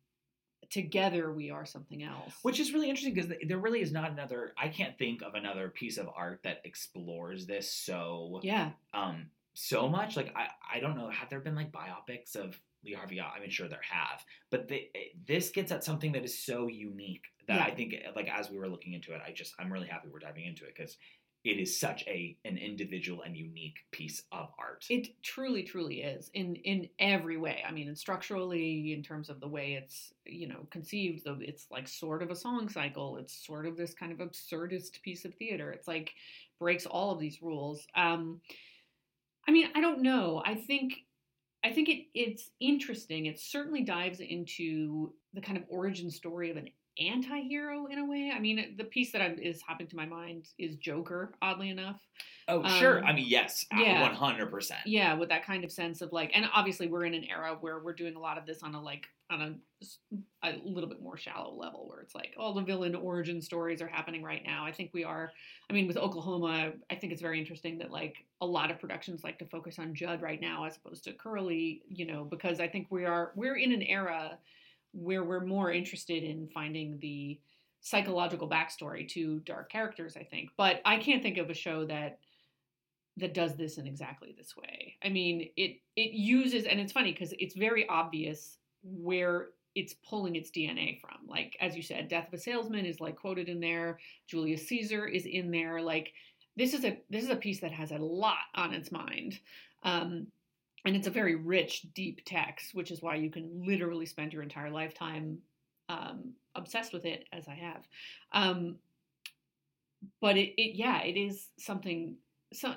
together 0.70 1.32
we 1.32 1.50
are 1.50 1.66
something 1.66 2.02
else. 2.02 2.34
Which 2.42 2.60
is 2.60 2.72
really 2.72 2.88
interesting 2.88 3.14
because 3.14 3.30
there 3.46 3.58
really 3.58 3.80
is 3.80 3.92
not 3.92 4.10
another. 4.10 4.54
I 4.58 4.68
can't 4.68 4.96
think 4.98 5.22
of 5.22 5.34
another 5.34 5.68
piece 5.68 5.98
of 5.98 6.08
art 6.14 6.40
that 6.44 6.60
explores 6.64 7.46
this 7.46 7.70
so 7.70 8.40
yeah, 8.42 8.70
um 8.92 9.26
so 9.54 9.88
much. 9.88 10.16
Like 10.16 10.34
I 10.36 10.48
I 10.76 10.80
don't 10.80 10.96
know. 10.96 11.08
Have 11.10 11.30
there 11.30 11.40
been 11.40 11.54
like 11.54 11.72
biopics 11.72 12.36
of 12.36 12.58
Lee 12.84 12.92
Harvey? 12.92 13.20
I 13.20 13.40
mean, 13.40 13.50
sure 13.50 13.68
there 13.68 13.80
have, 13.90 14.24
but 14.50 14.68
the, 14.68 14.88
this 15.26 15.50
gets 15.50 15.72
at 15.72 15.84
something 15.84 16.12
that 16.12 16.24
is 16.24 16.38
so 16.38 16.66
unique 16.68 17.24
that 17.48 17.56
Yeah. 17.56 17.64
I 17.64 17.74
think 17.74 17.94
like 18.16 18.28
as 18.28 18.50
we 18.50 18.58
were 18.58 18.68
looking 18.68 18.92
into 18.92 19.12
it, 19.14 19.20
I 19.26 19.32
just 19.32 19.54
I'm 19.58 19.72
really 19.72 19.88
happy 19.88 20.08
we're 20.12 20.18
diving 20.18 20.44
into 20.44 20.64
it 20.64 20.74
because 20.76 20.96
it 21.44 21.58
is 21.58 21.78
such 21.78 22.04
a 22.06 22.38
an 22.46 22.56
individual 22.56 23.22
and 23.22 23.36
unique 23.36 23.76
piece 23.90 24.22
of 24.32 24.48
art. 24.58 24.86
It 24.88 25.08
truly, 25.22 25.62
truly 25.62 26.00
is 26.00 26.30
in 26.32 26.56
in 26.56 26.88
every 26.98 27.36
way. 27.36 27.62
I 27.68 27.70
mean, 27.70 27.88
and 27.88 27.98
structurally, 27.98 28.94
in 28.94 29.02
terms 29.02 29.28
of 29.28 29.40
the 29.40 29.48
way 29.48 29.74
it's 29.74 30.14
you 30.24 30.48
know 30.48 30.66
conceived, 30.70 31.22
though 31.24 31.36
it's 31.40 31.66
like 31.70 31.86
sort 31.86 32.22
of 32.22 32.30
a 32.30 32.36
song 32.36 32.70
cycle. 32.70 33.18
It's 33.18 33.46
sort 33.46 33.66
of 33.66 33.76
this 33.76 33.92
kind 33.92 34.10
of 34.10 34.26
absurdist 34.26 35.02
piece 35.02 35.26
of 35.26 35.34
theater. 35.34 35.70
It's 35.70 35.86
like 35.86 36.14
breaks 36.58 36.86
all 36.86 37.10
of 37.12 37.20
these 37.20 37.42
rules. 37.42 37.86
Um, 37.94 38.40
I 39.46 39.50
mean, 39.52 39.68
I 39.74 39.82
don't 39.82 40.00
know. 40.00 40.42
I 40.46 40.54
think 40.54 40.94
I 41.64 41.72
think 41.72 41.88
it 41.88 42.06
it's 42.14 42.50
interesting. 42.60 43.26
It 43.26 43.40
certainly 43.40 43.82
dives 43.82 44.20
into 44.20 45.14
the 45.32 45.40
kind 45.40 45.56
of 45.56 45.64
origin 45.68 46.10
story 46.10 46.50
of 46.50 46.58
an 46.58 46.68
anti-hero 46.98 47.86
in 47.86 47.98
a 47.98 48.06
way. 48.06 48.32
I 48.34 48.38
mean, 48.38 48.74
the 48.76 48.84
piece 48.84 49.12
that 49.12 49.22
I'm, 49.22 49.38
is 49.38 49.62
hopping 49.62 49.86
to 49.88 49.96
my 49.96 50.06
mind 50.06 50.48
is 50.58 50.76
Joker, 50.76 51.32
oddly 51.42 51.70
enough. 51.70 52.00
oh, 52.48 52.66
sure. 52.78 52.98
um, 52.98 53.04
I 53.04 53.12
mean, 53.12 53.26
yes, 53.26 53.66
yeah. 53.76 54.02
one 54.02 54.14
hundred 54.14 54.50
percent. 54.50 54.80
Yeah, 54.86 55.14
with 55.14 55.28
that 55.30 55.44
kind 55.44 55.64
of 55.64 55.72
sense 55.72 56.02
of 56.02 56.12
like, 56.12 56.30
and 56.34 56.46
obviously 56.54 56.86
we're 56.86 57.04
in 57.04 57.14
an 57.14 57.24
era 57.24 57.56
where 57.60 57.80
we're 57.80 57.94
doing 57.94 58.16
a 58.16 58.20
lot 58.20 58.38
of 58.38 58.46
this 58.46 58.62
on 58.62 58.74
a 58.74 58.82
like 58.82 59.06
on 59.30 59.40
a, 59.40 60.46
a 60.46 60.60
little 60.64 60.88
bit 60.88 61.02
more 61.02 61.16
shallow 61.16 61.54
level, 61.54 61.88
where 61.88 62.00
it's 62.00 62.14
like 62.14 62.34
all 62.38 62.52
the 62.52 62.62
villain 62.62 62.94
origin 62.94 63.40
stories 63.40 63.80
are 63.80 63.88
happening 63.88 64.22
right 64.22 64.42
now. 64.44 64.64
I 64.64 64.72
think 64.72 64.90
we 64.92 65.04
are. 65.04 65.32
I 65.70 65.72
mean, 65.72 65.86
with 65.86 65.96
Oklahoma, 65.96 66.72
I 66.90 66.94
think 66.94 67.12
it's 67.12 67.22
very 67.22 67.40
interesting 67.40 67.78
that 67.78 67.90
like 67.90 68.16
a 68.40 68.46
lot 68.46 68.70
of 68.70 68.78
productions 68.78 69.24
like 69.24 69.38
to 69.38 69.46
focus 69.46 69.78
on 69.78 69.94
Judd 69.94 70.20
right 70.20 70.40
now 70.40 70.64
as 70.64 70.76
opposed 70.76 71.04
to 71.04 71.12
Curly. 71.12 71.82
You 71.88 72.06
know, 72.06 72.24
because 72.24 72.60
I 72.60 72.68
think 72.68 72.88
we 72.90 73.04
are 73.04 73.32
we're 73.34 73.56
in 73.56 73.72
an 73.72 73.82
era 73.82 74.38
where 74.94 75.24
we're 75.24 75.44
more 75.44 75.72
interested 75.72 76.22
in 76.22 76.48
finding 76.48 76.98
the 77.00 77.38
psychological 77.80 78.48
backstory 78.48 79.06
to 79.10 79.40
dark 79.40 79.70
characters. 79.70 80.16
I 80.16 80.24
think, 80.24 80.50
but 80.56 80.80
I 80.84 80.96
can't 80.98 81.22
think 81.22 81.38
of 81.38 81.50
a 81.50 81.54
show 81.54 81.84
that 81.86 82.18
that 83.16 83.34
does 83.34 83.54
this 83.56 83.78
in 83.78 83.86
exactly 83.86 84.34
this 84.36 84.56
way. 84.56 84.96
I 85.02 85.08
mean, 85.08 85.50
it 85.56 85.78
it 85.96 86.12
uses 86.12 86.64
and 86.64 86.80
it's 86.80 86.92
funny 86.92 87.12
because 87.12 87.34
it's 87.38 87.54
very 87.54 87.88
obvious 87.88 88.58
where 88.82 89.48
it's 89.74 89.94
pulling 90.08 90.36
its 90.36 90.50
DNA 90.50 91.00
from. 91.00 91.26
Like 91.28 91.56
as 91.60 91.76
you 91.76 91.82
said, 91.82 92.08
Death 92.08 92.28
of 92.28 92.34
a 92.34 92.38
Salesman 92.38 92.86
is 92.86 93.00
like 93.00 93.16
quoted 93.16 93.48
in 93.48 93.60
there. 93.60 93.98
Julius 94.26 94.66
Caesar 94.68 95.06
is 95.06 95.26
in 95.26 95.50
there. 95.50 95.80
Like 95.80 96.12
this 96.56 96.74
is 96.74 96.84
a 96.84 96.98
this 97.10 97.24
is 97.24 97.30
a 97.30 97.36
piece 97.36 97.60
that 97.60 97.72
has 97.72 97.90
a 97.90 97.98
lot 97.98 98.36
on 98.54 98.72
its 98.72 98.90
mind. 98.90 99.38
Um, 99.82 100.28
and 100.84 100.94
it's 100.94 101.06
a 101.06 101.10
very 101.10 101.34
rich, 101.34 101.86
deep 101.94 102.20
text, 102.24 102.74
which 102.74 102.90
is 102.90 103.00
why 103.00 103.14
you 103.16 103.30
can 103.30 103.64
literally 103.66 104.06
spend 104.06 104.32
your 104.32 104.42
entire 104.42 104.70
lifetime 104.70 105.38
um, 105.88 106.32
obsessed 106.54 106.92
with 106.92 107.04
it, 107.04 107.24
as 107.32 107.48
I 107.48 107.54
have. 107.54 107.86
Um, 108.32 108.76
but 110.20 110.36
it, 110.36 110.54
it, 110.60 110.76
yeah, 110.76 111.02
it 111.02 111.16
is 111.16 111.48
something. 111.58 112.16
So 112.52 112.68
I, 112.68 112.74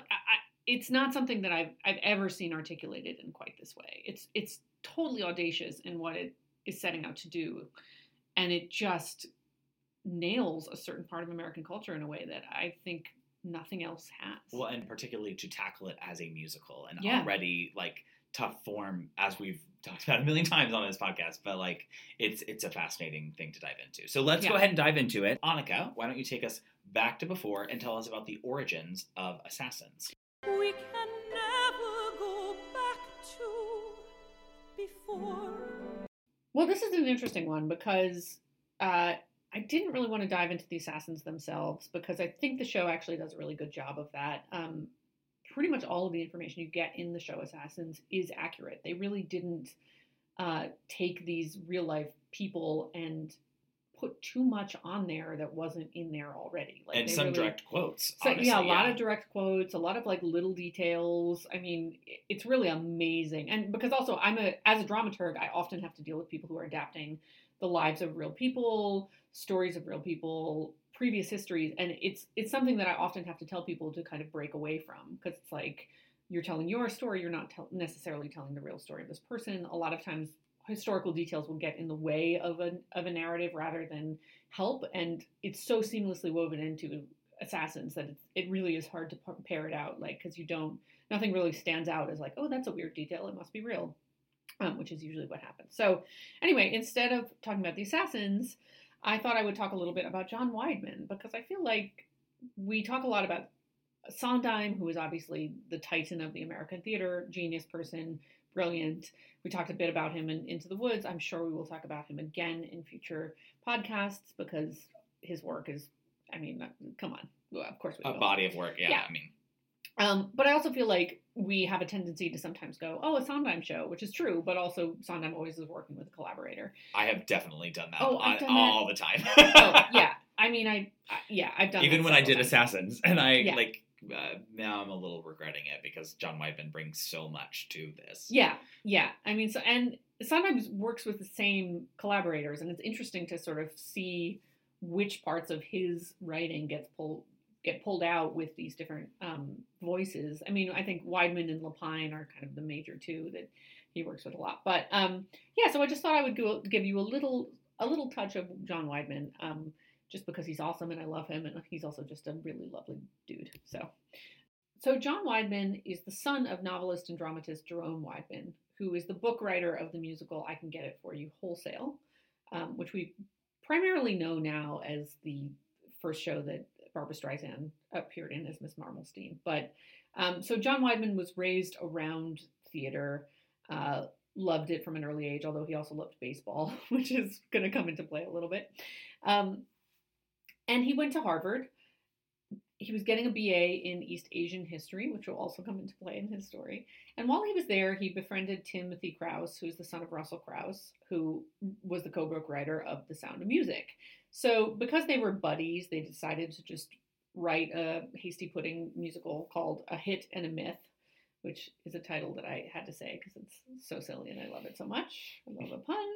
it's 0.66 0.90
not 0.90 1.12
something 1.12 1.42
that 1.42 1.52
I've 1.52 1.70
I've 1.84 1.98
ever 2.02 2.28
seen 2.28 2.52
articulated 2.52 3.18
in 3.22 3.32
quite 3.32 3.54
this 3.58 3.76
way. 3.76 4.02
It's 4.04 4.28
it's 4.34 4.60
totally 4.82 5.22
audacious 5.22 5.80
in 5.80 5.98
what 5.98 6.16
it 6.16 6.34
is 6.66 6.80
setting 6.80 7.04
out 7.04 7.16
to 7.16 7.28
do, 7.28 7.66
and 8.36 8.52
it 8.52 8.70
just 8.70 9.26
nails 10.04 10.68
a 10.72 10.76
certain 10.76 11.04
part 11.04 11.22
of 11.22 11.30
American 11.30 11.64
culture 11.64 11.94
in 11.94 12.02
a 12.02 12.06
way 12.06 12.26
that 12.28 12.42
I 12.50 12.74
think 12.84 13.06
nothing 13.44 13.82
else 13.84 14.08
has. 14.20 14.38
Well, 14.52 14.68
and 14.68 14.88
particularly 14.88 15.34
to 15.36 15.48
tackle 15.48 15.88
it 15.88 15.96
as 16.06 16.20
a 16.20 16.28
musical 16.30 16.86
and 16.90 16.98
Yeah. 17.02 17.20
already 17.20 17.72
like 17.76 18.04
tough 18.32 18.62
form, 18.64 19.10
as 19.18 19.38
we've 19.38 19.60
talked 19.82 20.04
about 20.04 20.20
a 20.20 20.24
million 20.24 20.44
times 20.44 20.72
on 20.74 20.86
this 20.86 20.98
podcast. 20.98 21.38
But 21.44 21.58
like, 21.58 21.86
it's 22.18 22.42
it's 22.42 22.64
a 22.64 22.70
fascinating 22.70 23.32
thing 23.38 23.52
to 23.52 23.60
dive 23.60 23.76
into. 23.84 24.08
So 24.08 24.22
let's 24.22 24.46
go 24.46 24.54
ahead 24.54 24.68
and 24.70 24.76
dive 24.76 24.96
into 24.96 25.24
it. 25.24 25.40
Annika, 25.42 25.92
why 25.94 26.06
don't 26.06 26.18
you 26.18 26.24
take 26.24 26.44
us 26.44 26.60
back 26.92 27.18
to 27.20 27.26
before 27.26 27.64
and 27.64 27.80
tell 27.80 27.96
us 27.96 28.06
about 28.08 28.26
the 28.26 28.38
origins 28.42 29.06
of 29.16 29.40
Assassins? 29.46 30.10
We 30.44 30.72
can 30.72 31.08
never 31.30 32.18
go 32.18 32.54
back 32.74 32.98
to 33.38 34.82
before. 34.82 35.50
Well, 36.54 36.66
this 36.66 36.82
is 36.82 36.92
an 36.94 37.06
interesting 37.06 37.46
one 37.46 37.68
because 37.68 38.38
uh, 38.80 39.14
I 39.52 39.60
didn't 39.60 39.92
really 39.92 40.08
want 40.08 40.22
to 40.22 40.28
dive 40.28 40.50
into 40.50 40.64
the 40.68 40.76
assassins 40.76 41.22
themselves 41.22 41.88
because 41.92 42.20
I 42.20 42.28
think 42.28 42.58
the 42.58 42.64
show 42.64 42.86
actually 42.88 43.16
does 43.16 43.34
a 43.34 43.38
really 43.38 43.54
good 43.54 43.72
job 43.72 43.98
of 43.98 44.08
that. 44.12 44.44
Um, 44.52 44.88
pretty 45.52 45.68
much 45.68 45.84
all 45.84 46.06
of 46.06 46.12
the 46.12 46.22
information 46.22 46.60
you 46.60 46.68
get 46.68 46.92
in 46.96 47.12
the 47.12 47.20
show 47.20 47.40
Assassins 47.40 48.00
is 48.10 48.30
accurate. 48.36 48.80
They 48.84 48.92
really 48.92 49.22
didn't 49.22 49.70
uh, 50.38 50.66
take 50.88 51.24
these 51.24 51.58
real 51.66 51.84
life 51.84 52.08
people 52.30 52.90
and 52.94 53.34
put 53.98 54.20
too 54.22 54.44
much 54.44 54.76
on 54.84 55.06
there 55.06 55.34
that 55.36 55.52
wasn't 55.52 55.88
in 55.94 56.12
there 56.12 56.32
already. 56.32 56.84
Like 56.86 56.96
and 56.98 57.10
some 57.10 57.24
really- 57.24 57.34
direct 57.36 57.64
quotes. 57.64 58.14
so 58.22 58.30
honestly, 58.30 58.46
yeah, 58.46 58.60
a 58.60 58.62
lot 58.62 58.88
of 58.88 58.96
direct 58.96 59.30
quotes, 59.30 59.74
a 59.74 59.78
lot 59.78 59.96
of 59.96 60.06
like 60.06 60.22
little 60.22 60.52
details. 60.52 61.46
I 61.52 61.58
mean, 61.58 61.98
it's 62.28 62.46
really 62.46 62.68
amazing. 62.68 63.50
And 63.50 63.72
because 63.72 63.92
also 63.92 64.16
I'm 64.16 64.38
a 64.38 64.56
as 64.64 64.80
a 64.80 64.84
dramaturg, 64.84 65.36
I 65.36 65.48
often 65.52 65.80
have 65.80 65.94
to 65.94 66.02
deal 66.02 66.18
with 66.18 66.28
people 66.28 66.48
who 66.48 66.58
are 66.58 66.64
adapting 66.64 67.18
the 67.60 67.66
lives 67.66 68.02
of 68.02 68.16
real 68.16 68.30
people, 68.30 69.10
stories 69.32 69.76
of 69.76 69.86
real 69.86 70.00
people, 70.00 70.74
previous 70.94 71.28
histories, 71.28 71.74
and 71.78 71.96
it's 72.00 72.26
it's 72.36 72.50
something 72.50 72.76
that 72.78 72.88
I 72.88 72.94
often 72.94 73.24
have 73.24 73.38
to 73.38 73.46
tell 73.46 73.62
people 73.62 73.92
to 73.92 74.02
kind 74.02 74.22
of 74.22 74.32
break 74.32 74.54
away 74.54 74.78
from 74.78 75.16
because 75.16 75.38
it's 75.38 75.52
like 75.52 75.88
you're 76.28 76.42
telling 76.42 76.68
your 76.68 76.88
story, 76.88 77.20
you're 77.20 77.30
not 77.30 77.50
tell- 77.50 77.68
necessarily 77.70 78.28
telling 78.28 78.54
the 78.54 78.60
real 78.60 78.78
story 78.78 79.02
of 79.02 79.08
this 79.08 79.18
person. 79.20 79.66
A 79.70 79.76
lot 79.76 79.92
of 79.92 80.04
times 80.04 80.28
historical 80.68 81.12
details 81.12 81.48
will 81.48 81.56
get 81.56 81.78
in 81.78 81.88
the 81.88 81.94
way 81.94 82.38
of 82.38 82.60
a 82.60 82.72
of 82.92 83.06
a 83.06 83.10
narrative 83.10 83.52
rather 83.54 83.86
than 83.90 84.18
help 84.50 84.84
and 84.94 85.24
it's 85.42 85.64
so 85.64 85.80
seamlessly 85.80 86.30
woven 86.30 86.60
into 86.60 87.02
assassins 87.40 87.94
that 87.94 88.10
it 88.34 88.50
really 88.50 88.76
is 88.76 88.86
hard 88.86 89.08
to 89.10 89.18
pair 89.46 89.66
it 89.66 89.74
out 89.74 90.00
like 90.00 90.18
because 90.18 90.36
you 90.36 90.44
don't 90.44 90.78
nothing 91.10 91.32
really 91.32 91.52
stands 91.52 91.88
out 91.88 92.10
as 92.10 92.18
like 92.18 92.34
oh 92.36 92.48
that's 92.48 92.68
a 92.68 92.72
weird 92.72 92.94
detail 92.94 93.28
it 93.28 93.34
must 93.34 93.52
be 93.52 93.62
real 93.62 93.96
um, 94.60 94.76
which 94.76 94.92
is 94.92 95.02
usually 95.02 95.26
what 95.26 95.40
happens 95.40 95.70
so 95.70 96.02
anyway 96.42 96.70
instead 96.74 97.12
of 97.12 97.26
talking 97.42 97.60
about 97.60 97.76
the 97.76 97.82
assassins 97.82 98.56
i 99.02 99.18
thought 99.18 99.36
i 99.36 99.42
would 99.42 99.54
talk 99.56 99.72
a 99.72 99.76
little 99.76 99.94
bit 99.94 100.06
about 100.06 100.28
john 100.28 100.52
weidman 100.52 101.08
because 101.08 101.34
i 101.34 101.42
feel 101.42 101.62
like 101.62 102.06
we 102.56 102.82
talk 102.82 103.04
a 103.04 103.08
lot 103.08 103.24
about 103.24 103.48
sondheim 104.10 104.74
who 104.74 104.88
is 104.88 104.96
obviously 104.96 105.52
the 105.70 105.78
titan 105.78 106.20
of 106.20 106.32
the 106.32 106.42
american 106.42 106.80
theater 106.80 107.26
genius 107.30 107.64
person 107.64 108.18
brilliant 108.54 109.12
we 109.44 109.50
talked 109.50 109.70
a 109.70 109.74
bit 109.74 109.90
about 109.90 110.12
him 110.12 110.30
in 110.30 110.46
into 110.48 110.68
the 110.68 110.76
woods 110.76 111.04
i'm 111.04 111.18
sure 111.18 111.44
we 111.44 111.52
will 111.52 111.66
talk 111.66 111.84
about 111.84 112.06
him 112.06 112.18
again 112.18 112.64
in 112.72 112.82
future 112.82 113.34
podcasts 113.66 114.32
because 114.36 114.76
his 115.20 115.42
work 115.42 115.68
is 115.68 115.88
i 116.32 116.38
mean 116.38 116.66
come 116.98 117.12
on 117.12 117.28
well, 117.50 117.64
of 117.68 117.78
course 117.78 117.96
we 117.98 118.08
a 118.08 118.12
will. 118.12 118.20
body 118.20 118.44
of 118.44 118.54
work. 118.54 118.74
Yeah, 118.78 118.90
Yeah. 118.90 119.02
I 119.08 119.12
mean, 119.12 119.30
Um, 119.98 120.30
but 120.34 120.46
I 120.46 120.52
also 120.52 120.70
feel 120.72 120.86
like 120.86 121.20
we 121.34 121.64
have 121.64 121.80
a 121.82 121.84
tendency 121.86 122.30
to 122.30 122.38
sometimes 122.38 122.78
go, 122.78 122.98
"Oh, 123.02 123.16
a 123.16 123.24
Sondheim 123.24 123.60
show," 123.62 123.86
which 123.88 124.02
is 124.02 124.12
true, 124.12 124.42
but 124.44 124.56
also 124.56 124.96
Sondheim 125.02 125.34
always 125.34 125.58
is 125.58 125.66
working 125.66 125.96
with 125.96 126.06
a 126.08 126.10
collaborator. 126.10 126.72
I 126.94 127.06
have 127.06 127.26
definitely 127.26 127.70
done 127.70 127.90
that 127.92 128.00
Oh, 128.02 128.18
I've 128.18 128.40
done 128.40 128.50
all 128.50 128.86
the 128.86 128.94
time. 128.94 129.22
oh, 129.36 129.80
yeah. 129.92 130.12
I 130.38 130.50
mean, 130.50 130.68
I, 130.68 130.92
I 131.10 131.16
yeah, 131.28 131.50
I've 131.58 131.72
done 131.72 131.82
that. 131.82 131.86
Even 131.86 132.04
when 132.04 132.12
I 132.14 132.20
did 132.20 132.34
times. 132.36 132.46
Assassins, 132.46 133.00
and 133.04 133.18
I 133.20 133.32
Yeah. 133.34 133.54
like 133.56 133.82
uh, 134.14 134.38
now 134.54 134.80
I'm 134.80 134.90
a 134.90 134.94
little 134.94 135.22
regretting 135.24 135.66
it 135.66 135.80
because 135.82 136.12
John 136.14 136.38
Weidman 136.38 136.70
brings 136.70 137.00
so 137.00 137.28
much 137.28 137.68
to 137.70 137.92
this. 137.96 138.28
Yeah, 138.30 138.54
yeah. 138.84 139.08
I 139.26 139.34
mean, 139.34 139.50
so 139.50 139.58
and 139.60 139.98
sometimes 140.22 140.68
works 140.68 141.04
with 141.04 141.18
the 141.18 141.24
same 141.24 141.86
collaborators, 141.96 142.60
and 142.60 142.70
it's 142.70 142.80
interesting 142.80 143.26
to 143.26 143.38
sort 143.38 143.58
of 143.60 143.70
see 143.74 144.40
which 144.80 145.24
parts 145.24 145.50
of 145.50 145.62
his 145.64 146.14
writing 146.20 146.68
gets 146.68 146.86
pulled 146.96 147.24
get 147.70 147.84
pulled 147.84 148.02
out 148.02 148.34
with 148.34 148.54
these 148.56 148.74
different 148.74 149.08
um, 149.20 149.56
voices. 149.82 150.42
I 150.46 150.50
mean, 150.50 150.70
I 150.70 150.82
think 150.82 151.06
Weidman 151.06 151.50
and 151.50 151.60
Lapine 151.60 152.12
are 152.12 152.28
kind 152.32 152.44
of 152.44 152.54
the 152.54 152.62
major 152.62 152.96
two 152.96 153.30
that 153.34 153.48
he 153.92 154.02
works 154.02 154.24
with 154.24 154.34
a 154.34 154.38
lot. 154.38 154.60
But 154.64 154.86
um, 154.90 155.26
yeah, 155.56 155.70
so 155.70 155.82
I 155.82 155.86
just 155.86 156.00
thought 156.00 156.16
I 156.16 156.22
would 156.22 156.36
go, 156.36 156.60
give 156.60 156.84
you 156.84 156.98
a 156.98 157.02
little 157.02 157.50
a 157.78 157.86
little 157.86 158.10
touch 158.10 158.36
of 158.36 158.46
John 158.64 158.86
Weidman, 158.86 159.30
um, 159.40 159.72
just 160.10 160.26
because 160.26 160.46
he's 160.46 160.60
awesome 160.60 160.90
and 160.90 161.00
I 161.00 161.04
love 161.04 161.28
him, 161.28 161.46
and 161.46 161.62
he's 161.68 161.84
also 161.84 162.02
just 162.02 162.26
a 162.26 162.32
really 162.44 162.68
lovely 162.72 162.98
dude. 163.26 163.50
So. 163.64 163.88
So 164.80 164.96
John 164.96 165.26
Weidman 165.26 165.82
is 165.84 166.02
the 166.02 166.12
son 166.12 166.46
of 166.46 166.62
novelist 166.62 167.08
and 167.08 167.18
dramatist 167.18 167.66
Jerome 167.66 168.04
Weidman, 168.04 168.52
who 168.78 168.94
is 168.94 169.08
the 169.08 169.12
book 169.14 169.38
writer 169.42 169.74
of 169.74 169.90
the 169.90 169.98
musical 169.98 170.46
"I 170.48 170.54
Can 170.54 170.70
Get 170.70 170.84
It 170.84 171.00
for 171.02 171.14
You" 171.14 171.32
wholesale, 171.40 171.96
um, 172.52 172.76
which 172.76 172.92
we 172.92 173.12
primarily 173.66 174.14
know 174.14 174.38
now 174.38 174.80
as 174.88 175.16
the 175.24 175.50
first 176.00 176.22
show 176.22 176.40
that 176.42 176.64
Barbra 176.98 177.14
Streisand 177.14 177.70
appeared 177.92 178.32
in 178.32 178.46
as 178.46 178.60
Miss 178.60 178.74
Marmelstein. 178.74 179.36
But 179.44 179.72
um, 180.16 180.42
so 180.42 180.56
John 180.56 180.82
Weidman 180.82 181.14
was 181.14 181.32
raised 181.36 181.76
around 181.80 182.40
theater, 182.72 183.26
uh, 183.70 184.06
loved 184.34 184.70
it 184.70 184.84
from 184.84 184.96
an 184.96 185.04
early 185.04 185.28
age, 185.28 185.44
although 185.44 185.64
he 185.64 185.76
also 185.76 185.94
loved 185.94 186.16
baseball, 186.20 186.72
which 186.88 187.12
is 187.12 187.40
going 187.52 187.62
to 187.62 187.70
come 187.70 187.88
into 187.88 188.02
play 188.02 188.24
a 188.24 188.30
little 188.30 188.48
bit. 188.48 188.68
Um, 189.24 189.62
and 190.66 190.84
he 190.84 190.94
went 190.94 191.12
to 191.12 191.22
Harvard. 191.22 191.68
He 192.78 192.92
was 192.92 193.02
getting 193.02 193.26
a 193.26 193.30
BA 193.30 193.88
in 193.88 194.02
East 194.04 194.28
Asian 194.32 194.64
history, 194.64 195.10
which 195.10 195.26
will 195.26 195.36
also 195.36 195.62
come 195.62 195.80
into 195.80 195.94
play 195.96 196.16
in 196.16 196.28
his 196.28 196.46
story. 196.46 196.86
And 197.16 197.28
while 197.28 197.42
he 197.44 197.52
was 197.52 197.66
there, 197.66 197.94
he 197.94 198.08
befriended 198.08 198.64
Timothy 198.64 199.16
Crouse, 199.18 199.58
who's 199.58 199.76
the 199.76 199.84
son 199.84 200.02
of 200.02 200.12
Russel 200.12 200.38
Crouse, 200.38 200.92
who 201.08 201.44
was 201.82 202.04
the 202.04 202.10
co-book 202.10 202.48
writer 202.48 202.82
of 202.82 203.02
The 203.08 203.14
Sound 203.14 203.42
of 203.42 203.48
Music. 203.48 203.88
So 204.30 204.76
because 204.78 205.06
they 205.06 205.18
were 205.18 205.32
buddies, 205.32 205.88
they 205.90 206.00
decided 206.00 206.52
to 206.52 206.62
just 206.62 206.88
write 207.34 207.70
a 207.74 208.02
hasty 208.14 208.48
pudding 208.48 208.90
musical 208.94 209.48
called 209.52 209.82
A 209.88 209.96
Hit 209.96 210.26
and 210.32 210.46
a 210.46 210.48
Myth, 210.48 210.78
which 211.42 211.70
is 211.84 211.94
a 211.94 212.00
title 212.00 212.34
that 212.34 212.44
I 212.44 212.70
had 212.72 212.86
to 212.86 212.92
say 212.92 213.18
because 213.18 213.40
it's 213.42 213.86
so 213.86 214.00
silly 214.00 214.30
and 214.30 214.40
I 214.40 214.54
love 214.54 214.66
it 214.66 214.76
so 214.76 214.84
much. 214.84 215.40
I 215.48 215.62
love 215.62 215.72
a 215.72 215.78
pun. 215.78 216.06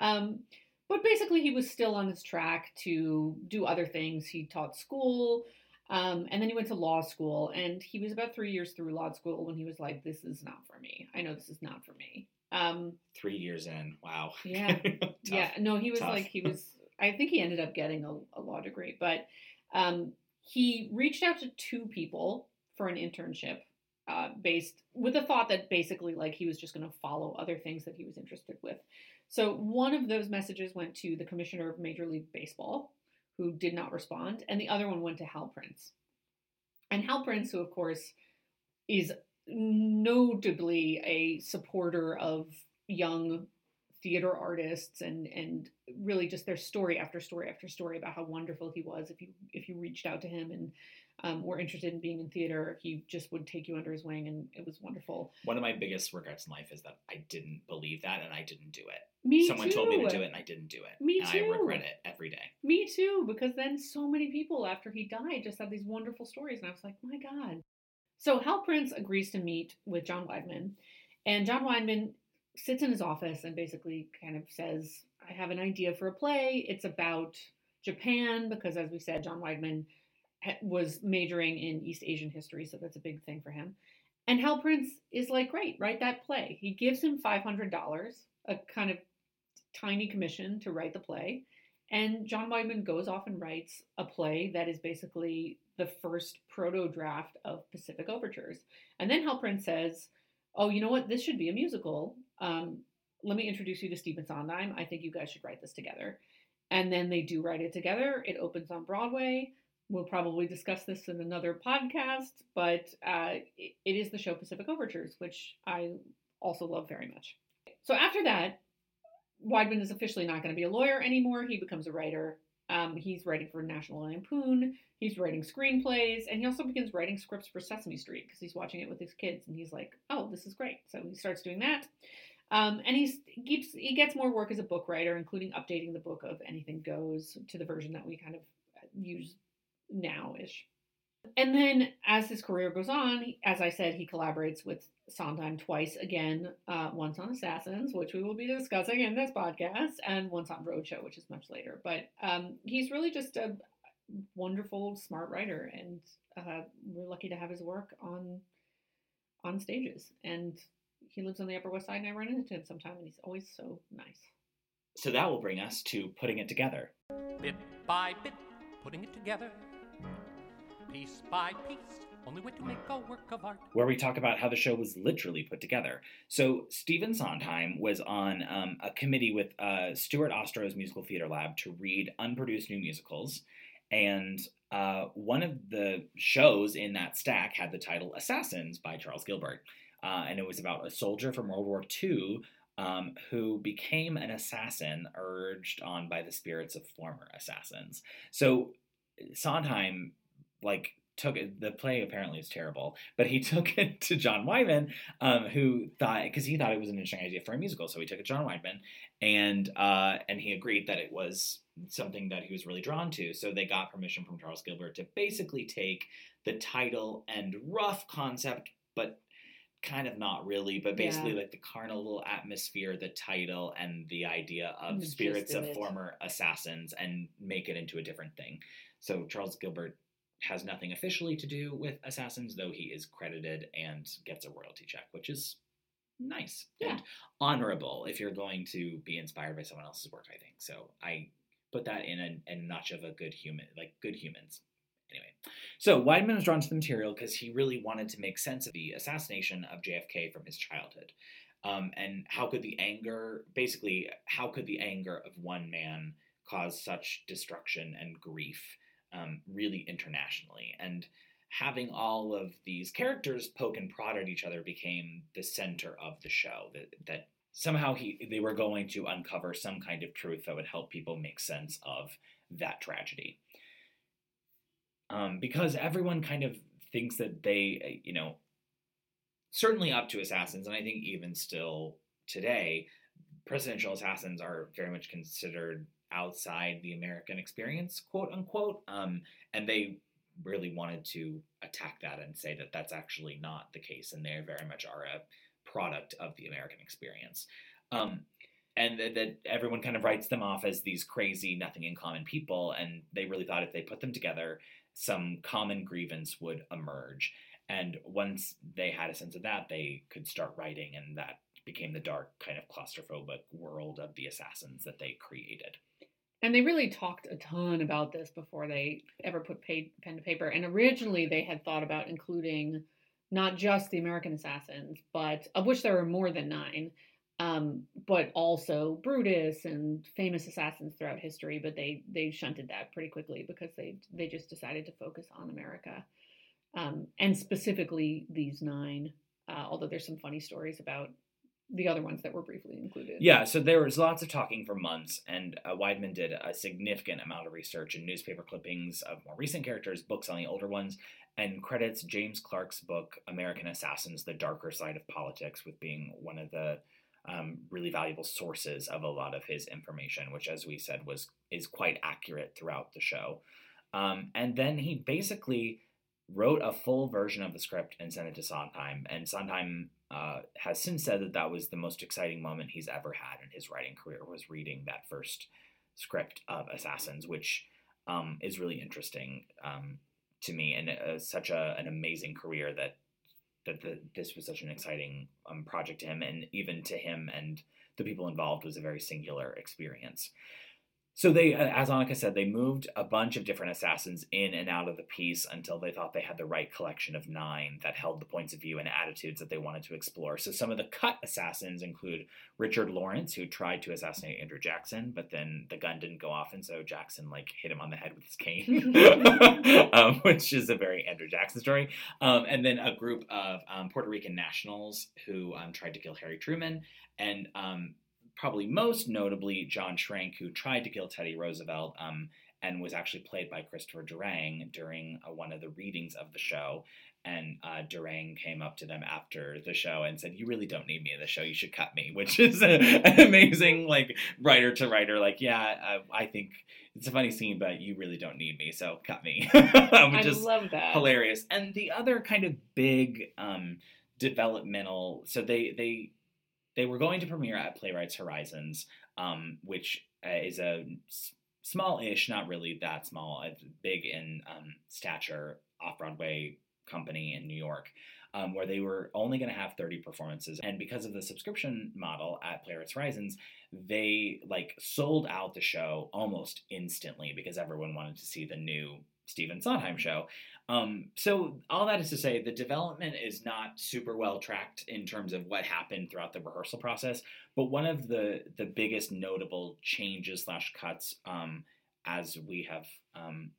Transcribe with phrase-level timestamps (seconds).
[0.00, 0.40] Um,
[0.88, 4.26] but basically, he was still on his track to do other things.
[4.26, 5.44] He taught school,
[5.90, 7.52] um, and then he went to law school.
[7.54, 10.42] And he was about three years through law school when he was like, "This is
[10.42, 11.08] not for me.
[11.14, 13.96] I know this is not for me." Um, Three years in.
[14.02, 14.32] Wow.
[14.44, 14.76] Yeah.
[15.22, 16.10] Yeah, no, he was Tough.
[16.10, 16.64] like he was.
[16.98, 19.26] I think he ended up getting a, a law degree, but
[19.74, 23.58] um, he reached out to two people for an internship,
[24.08, 27.58] uh, based with the thought that basically like he was just going to follow other
[27.58, 28.78] things that he was interested with.
[29.28, 32.92] So one of those messages went to the commissioner of Major League Baseball,
[33.40, 35.92] who did not respond, and the other one went to Hal Prince.
[36.90, 38.12] And Hal Prince, who of course
[38.86, 39.10] is
[39.46, 42.48] notably a supporter of
[42.86, 43.46] young
[44.02, 45.70] theater artists and and
[46.02, 49.28] really just their story after story after story about how wonderful he was if you
[49.52, 50.72] if you reached out to him and
[51.22, 54.28] um, were interested in being in theater he just would take you under his wing
[54.28, 57.62] and it was wonderful One of my biggest regrets in life is that I didn't
[57.68, 59.28] believe that and I didn't do it.
[59.28, 59.74] me Someone too.
[59.74, 61.04] told me to do it and I didn't do it.
[61.04, 62.42] Me and I regret it every day.
[62.62, 66.60] Me too, because then so many people after he died just had these wonderful stories,
[66.60, 67.62] and I was like, my God.
[68.18, 70.72] So Hal Prince agrees to meet with John Weidman,
[71.26, 72.10] and John Weidman
[72.56, 76.12] sits in his office and basically kind of says, I have an idea for a
[76.12, 76.66] play.
[76.68, 77.36] It's about
[77.84, 79.84] Japan, because as we said, John Weidman
[80.62, 83.74] was majoring in East Asian history, so that's a big thing for him.
[84.26, 86.58] And Hal Prince is like, great, write that play.
[86.60, 88.12] He gives him $500,
[88.48, 88.98] a kind of
[89.74, 91.44] tiny commission to write the play.
[91.90, 96.88] And John Weidman goes off and writes a play that is basically the first proto
[96.88, 98.58] draft of Pacific Overtures.
[99.00, 100.08] And then Hal Prince says,
[100.54, 101.08] Oh, you know what?
[101.08, 102.16] This should be a musical.
[102.40, 102.78] Um,
[103.22, 104.74] let me introduce you to Stephen Sondheim.
[104.76, 106.18] I think you guys should write this together.
[106.70, 108.24] And then they do write it together.
[108.26, 109.52] It opens on Broadway.
[109.90, 115.16] We'll probably discuss this in another podcast, but uh, it, is the show Pacific Overtures,
[115.18, 115.94] which I
[116.40, 117.36] also love very much.
[117.82, 118.60] So after that,
[119.44, 121.42] Weidman is officially not going to be a lawyer anymore.
[121.42, 122.38] He becomes a writer.
[122.68, 124.76] Um, he's writing for National Lampoon.
[125.00, 128.82] He's writing screenplays, and he also begins writing scripts for Sesame Street because he's watching
[128.82, 131.58] it with his kids, and he's like, "Oh, this is great!" So he starts doing
[131.58, 131.88] that.
[132.52, 133.12] Um, and he
[133.44, 136.80] keeps he gets more work as a book writer, including updating the book of Anything
[136.82, 138.42] Goes to the version that we kind of
[138.94, 139.34] use
[139.92, 140.66] now ish.
[141.36, 145.96] And then as his career goes on, as I said, he collaborates with Sondheim twice
[145.96, 150.50] again, uh, once on Assassins, which we will be discussing in this podcast, and once
[150.50, 151.80] on Roadshow, which is much later.
[151.84, 153.56] But um, he's really just a
[154.34, 156.00] wonderful, smart writer, and
[156.36, 158.40] uh, we're lucky to have his work on
[159.42, 160.12] on stages.
[160.22, 160.58] And
[161.08, 163.18] he lives on the Upper West Side, and I run into him sometime, and he's
[163.22, 164.20] always so nice.
[164.96, 166.90] So that will bring us to putting it together.
[167.40, 167.54] bit
[167.86, 168.34] by bit,
[168.82, 169.50] putting it together,
[170.92, 171.78] piece by piece.
[172.26, 173.58] Only way to make a work of art.
[173.72, 176.02] where we talk about how the show was literally put together.
[176.28, 181.56] So Stephen Sondheim was on um, a committee with uh, Stuart Ostrow's Musical Theater Lab
[181.58, 183.42] to read unproduced new musicals,
[183.90, 184.38] and
[184.70, 189.62] uh, one of the shows in that stack had the title Assassins by Charles Gilbert,
[190.04, 192.40] uh, and it was about a soldier from World War II.
[192.78, 198.02] Um, who became an assassin urged on by the spirits of former assassins.
[198.30, 198.70] So
[199.34, 200.12] Sondheim,
[200.62, 204.90] like, took it, the play apparently is terrible, but he took it to John Weidman,
[205.20, 208.00] um, who thought because he thought it was an interesting idea for a musical, so
[208.00, 208.80] he took it to John Weidman,
[209.20, 213.32] and uh, and he agreed that it was something that he was really drawn to.
[213.34, 216.06] So they got permission from Charles Gilbert to basically take
[216.44, 219.20] the title and rough concept, but
[219.82, 221.38] kind of not really, but basically Yeah.
[221.38, 225.74] like the carnival atmosphere, the title, and the idea of The spirits of it.
[225.74, 228.60] former assassins, and make it into a different thing.
[229.00, 229.96] So Charles Gilbert
[230.42, 234.84] has nothing officially to do with Assassins, though he is credited and gets a royalty
[234.86, 235.56] check, which is
[236.18, 236.90] nice Yeah.
[236.92, 237.02] and
[237.40, 240.26] honorable if you're going to be inspired by someone else's work.
[240.28, 240.90] I think so.
[241.02, 241.28] I
[241.72, 244.60] put that in a, a notch of a good human, like good humans.
[245.12, 245.32] Anyway,
[245.78, 248.72] so Weidman was drawn to the material because he really wanted to make sense of
[248.72, 251.12] the assassination of JFK from his childhood.
[251.64, 256.14] Um, and how could the anger, basically, how could the anger of one man
[256.48, 258.62] cause such destruction and grief
[259.12, 260.74] um, really internationally?
[260.78, 261.06] And
[261.48, 266.20] having all of these characters poke and prod at each other became the center of
[266.22, 266.70] the show.
[266.74, 270.66] That, that somehow he they were going to uncover some kind of truth that would
[270.66, 272.10] help people make sense of
[272.52, 273.38] that tragedy.
[275.10, 276.56] Um, because everyone kind of
[276.92, 278.36] thinks that they, uh, you know,
[279.50, 281.96] certainly up to assassins, and I think even still
[282.28, 282.86] today,
[283.44, 288.82] presidential assassins are very much considered outside the American experience, quote unquote.
[288.88, 289.22] Um,
[289.54, 289.98] and they
[290.44, 294.38] really wanted to attack that and say that that's actually not the case, and they
[294.44, 297.46] very much are a product of the American experience.
[297.92, 298.20] Um,
[298.76, 302.24] and that, that everyone kind of writes them off as these crazy, nothing in common
[302.24, 304.60] people, and they really thought if they put them together,
[304.94, 307.32] some common grievance would emerge.
[307.68, 311.92] And once they had a sense of that, they could start writing, and that became
[311.92, 315.76] the dark, kind of claustrophobic world of the assassins that they created.
[316.42, 320.22] And they really talked a ton about this before they ever put pa- pen to
[320.22, 320.48] paper.
[320.48, 322.82] And originally they had thought about including
[323.30, 326.90] not just the American assassins, but of which there were more than nine,
[327.38, 331.58] um, but also Brutus and famous assassins throughout history.
[331.62, 335.50] But they they shunted that pretty quickly because they they just decided to focus on
[335.50, 336.04] America,
[336.74, 339.12] um, and specifically these nine.
[339.48, 341.10] Uh, although there's some funny stories about
[341.72, 343.16] the other ones that were briefly included.
[343.20, 347.20] Yeah, so there was lots of talking for months, and uh, Weidman did a significant
[347.22, 350.98] amount of research in newspaper clippings of more recent characters, books on the older ones,
[351.38, 356.38] and credits James Clarke's book American Assassins: The Darker Side of Politics with being one
[356.38, 356.78] of the
[357.28, 361.28] um, really valuable sources of a lot of his information, which, as we said, was
[361.50, 363.40] is quite accurate throughout the show.
[363.92, 365.80] Um, and then he basically
[366.32, 370.40] wrote a full version of the script and sent it to Sondheim, and Sondheim uh,
[370.56, 373.70] has since said that that was the most exciting moment he's ever had in his
[373.70, 375.46] writing career was reading that first
[375.94, 377.66] script of Assassins, which
[378.08, 379.98] um, is really interesting um,
[380.42, 382.96] to me and uh, such a, an amazing career that
[383.66, 387.30] that the, this was such an exciting um, project to him and even to him
[387.36, 387.62] and
[387.98, 390.30] the people involved was a very singular experience.
[391.14, 394.68] So they, uh, as Annika said, they moved a bunch of different assassins in and
[394.68, 397.96] out of the piece until they thought they had the right collection of nine that
[397.96, 400.38] held the points of view and attitudes that they wanted to explore.
[400.38, 402.26] So some of the cut assassins include
[402.58, 406.52] Richard Lawrence, who tried to assassinate Andrew Jackson, but then the gun didn't go off,
[406.52, 408.96] and so Jackson like hit him on the head with his cane,
[409.92, 411.90] um, which is a very Andrew Jackson story.
[412.20, 416.14] Um, and then a group of um, Puerto Rican nationals who um, tried to kill
[416.14, 416.82] Harry Truman,
[417.18, 417.94] and um,
[418.40, 422.30] probably most notably John Schrank, who tried to kill Teddy Roosevelt um,
[422.62, 426.38] and was actually played by Christopher Durang during uh, one of the readings of the
[426.38, 426.84] show.
[427.22, 430.86] And uh, Durang came up to them after the show and said, "You really don't
[430.86, 431.42] need me in the show.
[431.42, 432.66] You should cut me," which is a,
[433.04, 435.18] an amazing, like writer to writer.
[435.18, 436.52] Like, yeah, I, I think
[436.96, 439.50] it's a funny scene, but you really don't need me, so cut me.
[439.52, 440.94] which I is love that.
[440.94, 441.44] hilarious.
[441.50, 443.80] And the other kind of big um,
[444.18, 446.12] developmental, so they they
[446.80, 448.86] they were going to premiere at Playwrights Horizons,
[449.18, 450.86] um, which uh, is a
[451.60, 453.44] small-ish, not really that small,
[453.82, 457.90] big in um, stature off-Broadway company in New York.
[458.32, 461.90] Um, where they were only going to have 30 performances and because of the subscription
[461.96, 463.36] model at playwrights horizons
[463.72, 468.98] they like sold out the show almost instantly because everyone wanted to see the new
[469.30, 470.26] Stephen Sondheim show.
[470.70, 475.04] Um, so all that is to say, the development is not super well tracked in
[475.04, 477.22] terms of what happened throughout the rehearsal process.
[477.56, 481.64] But one of the the biggest notable changes slash cuts, um,
[482.06, 483.50] as we have um,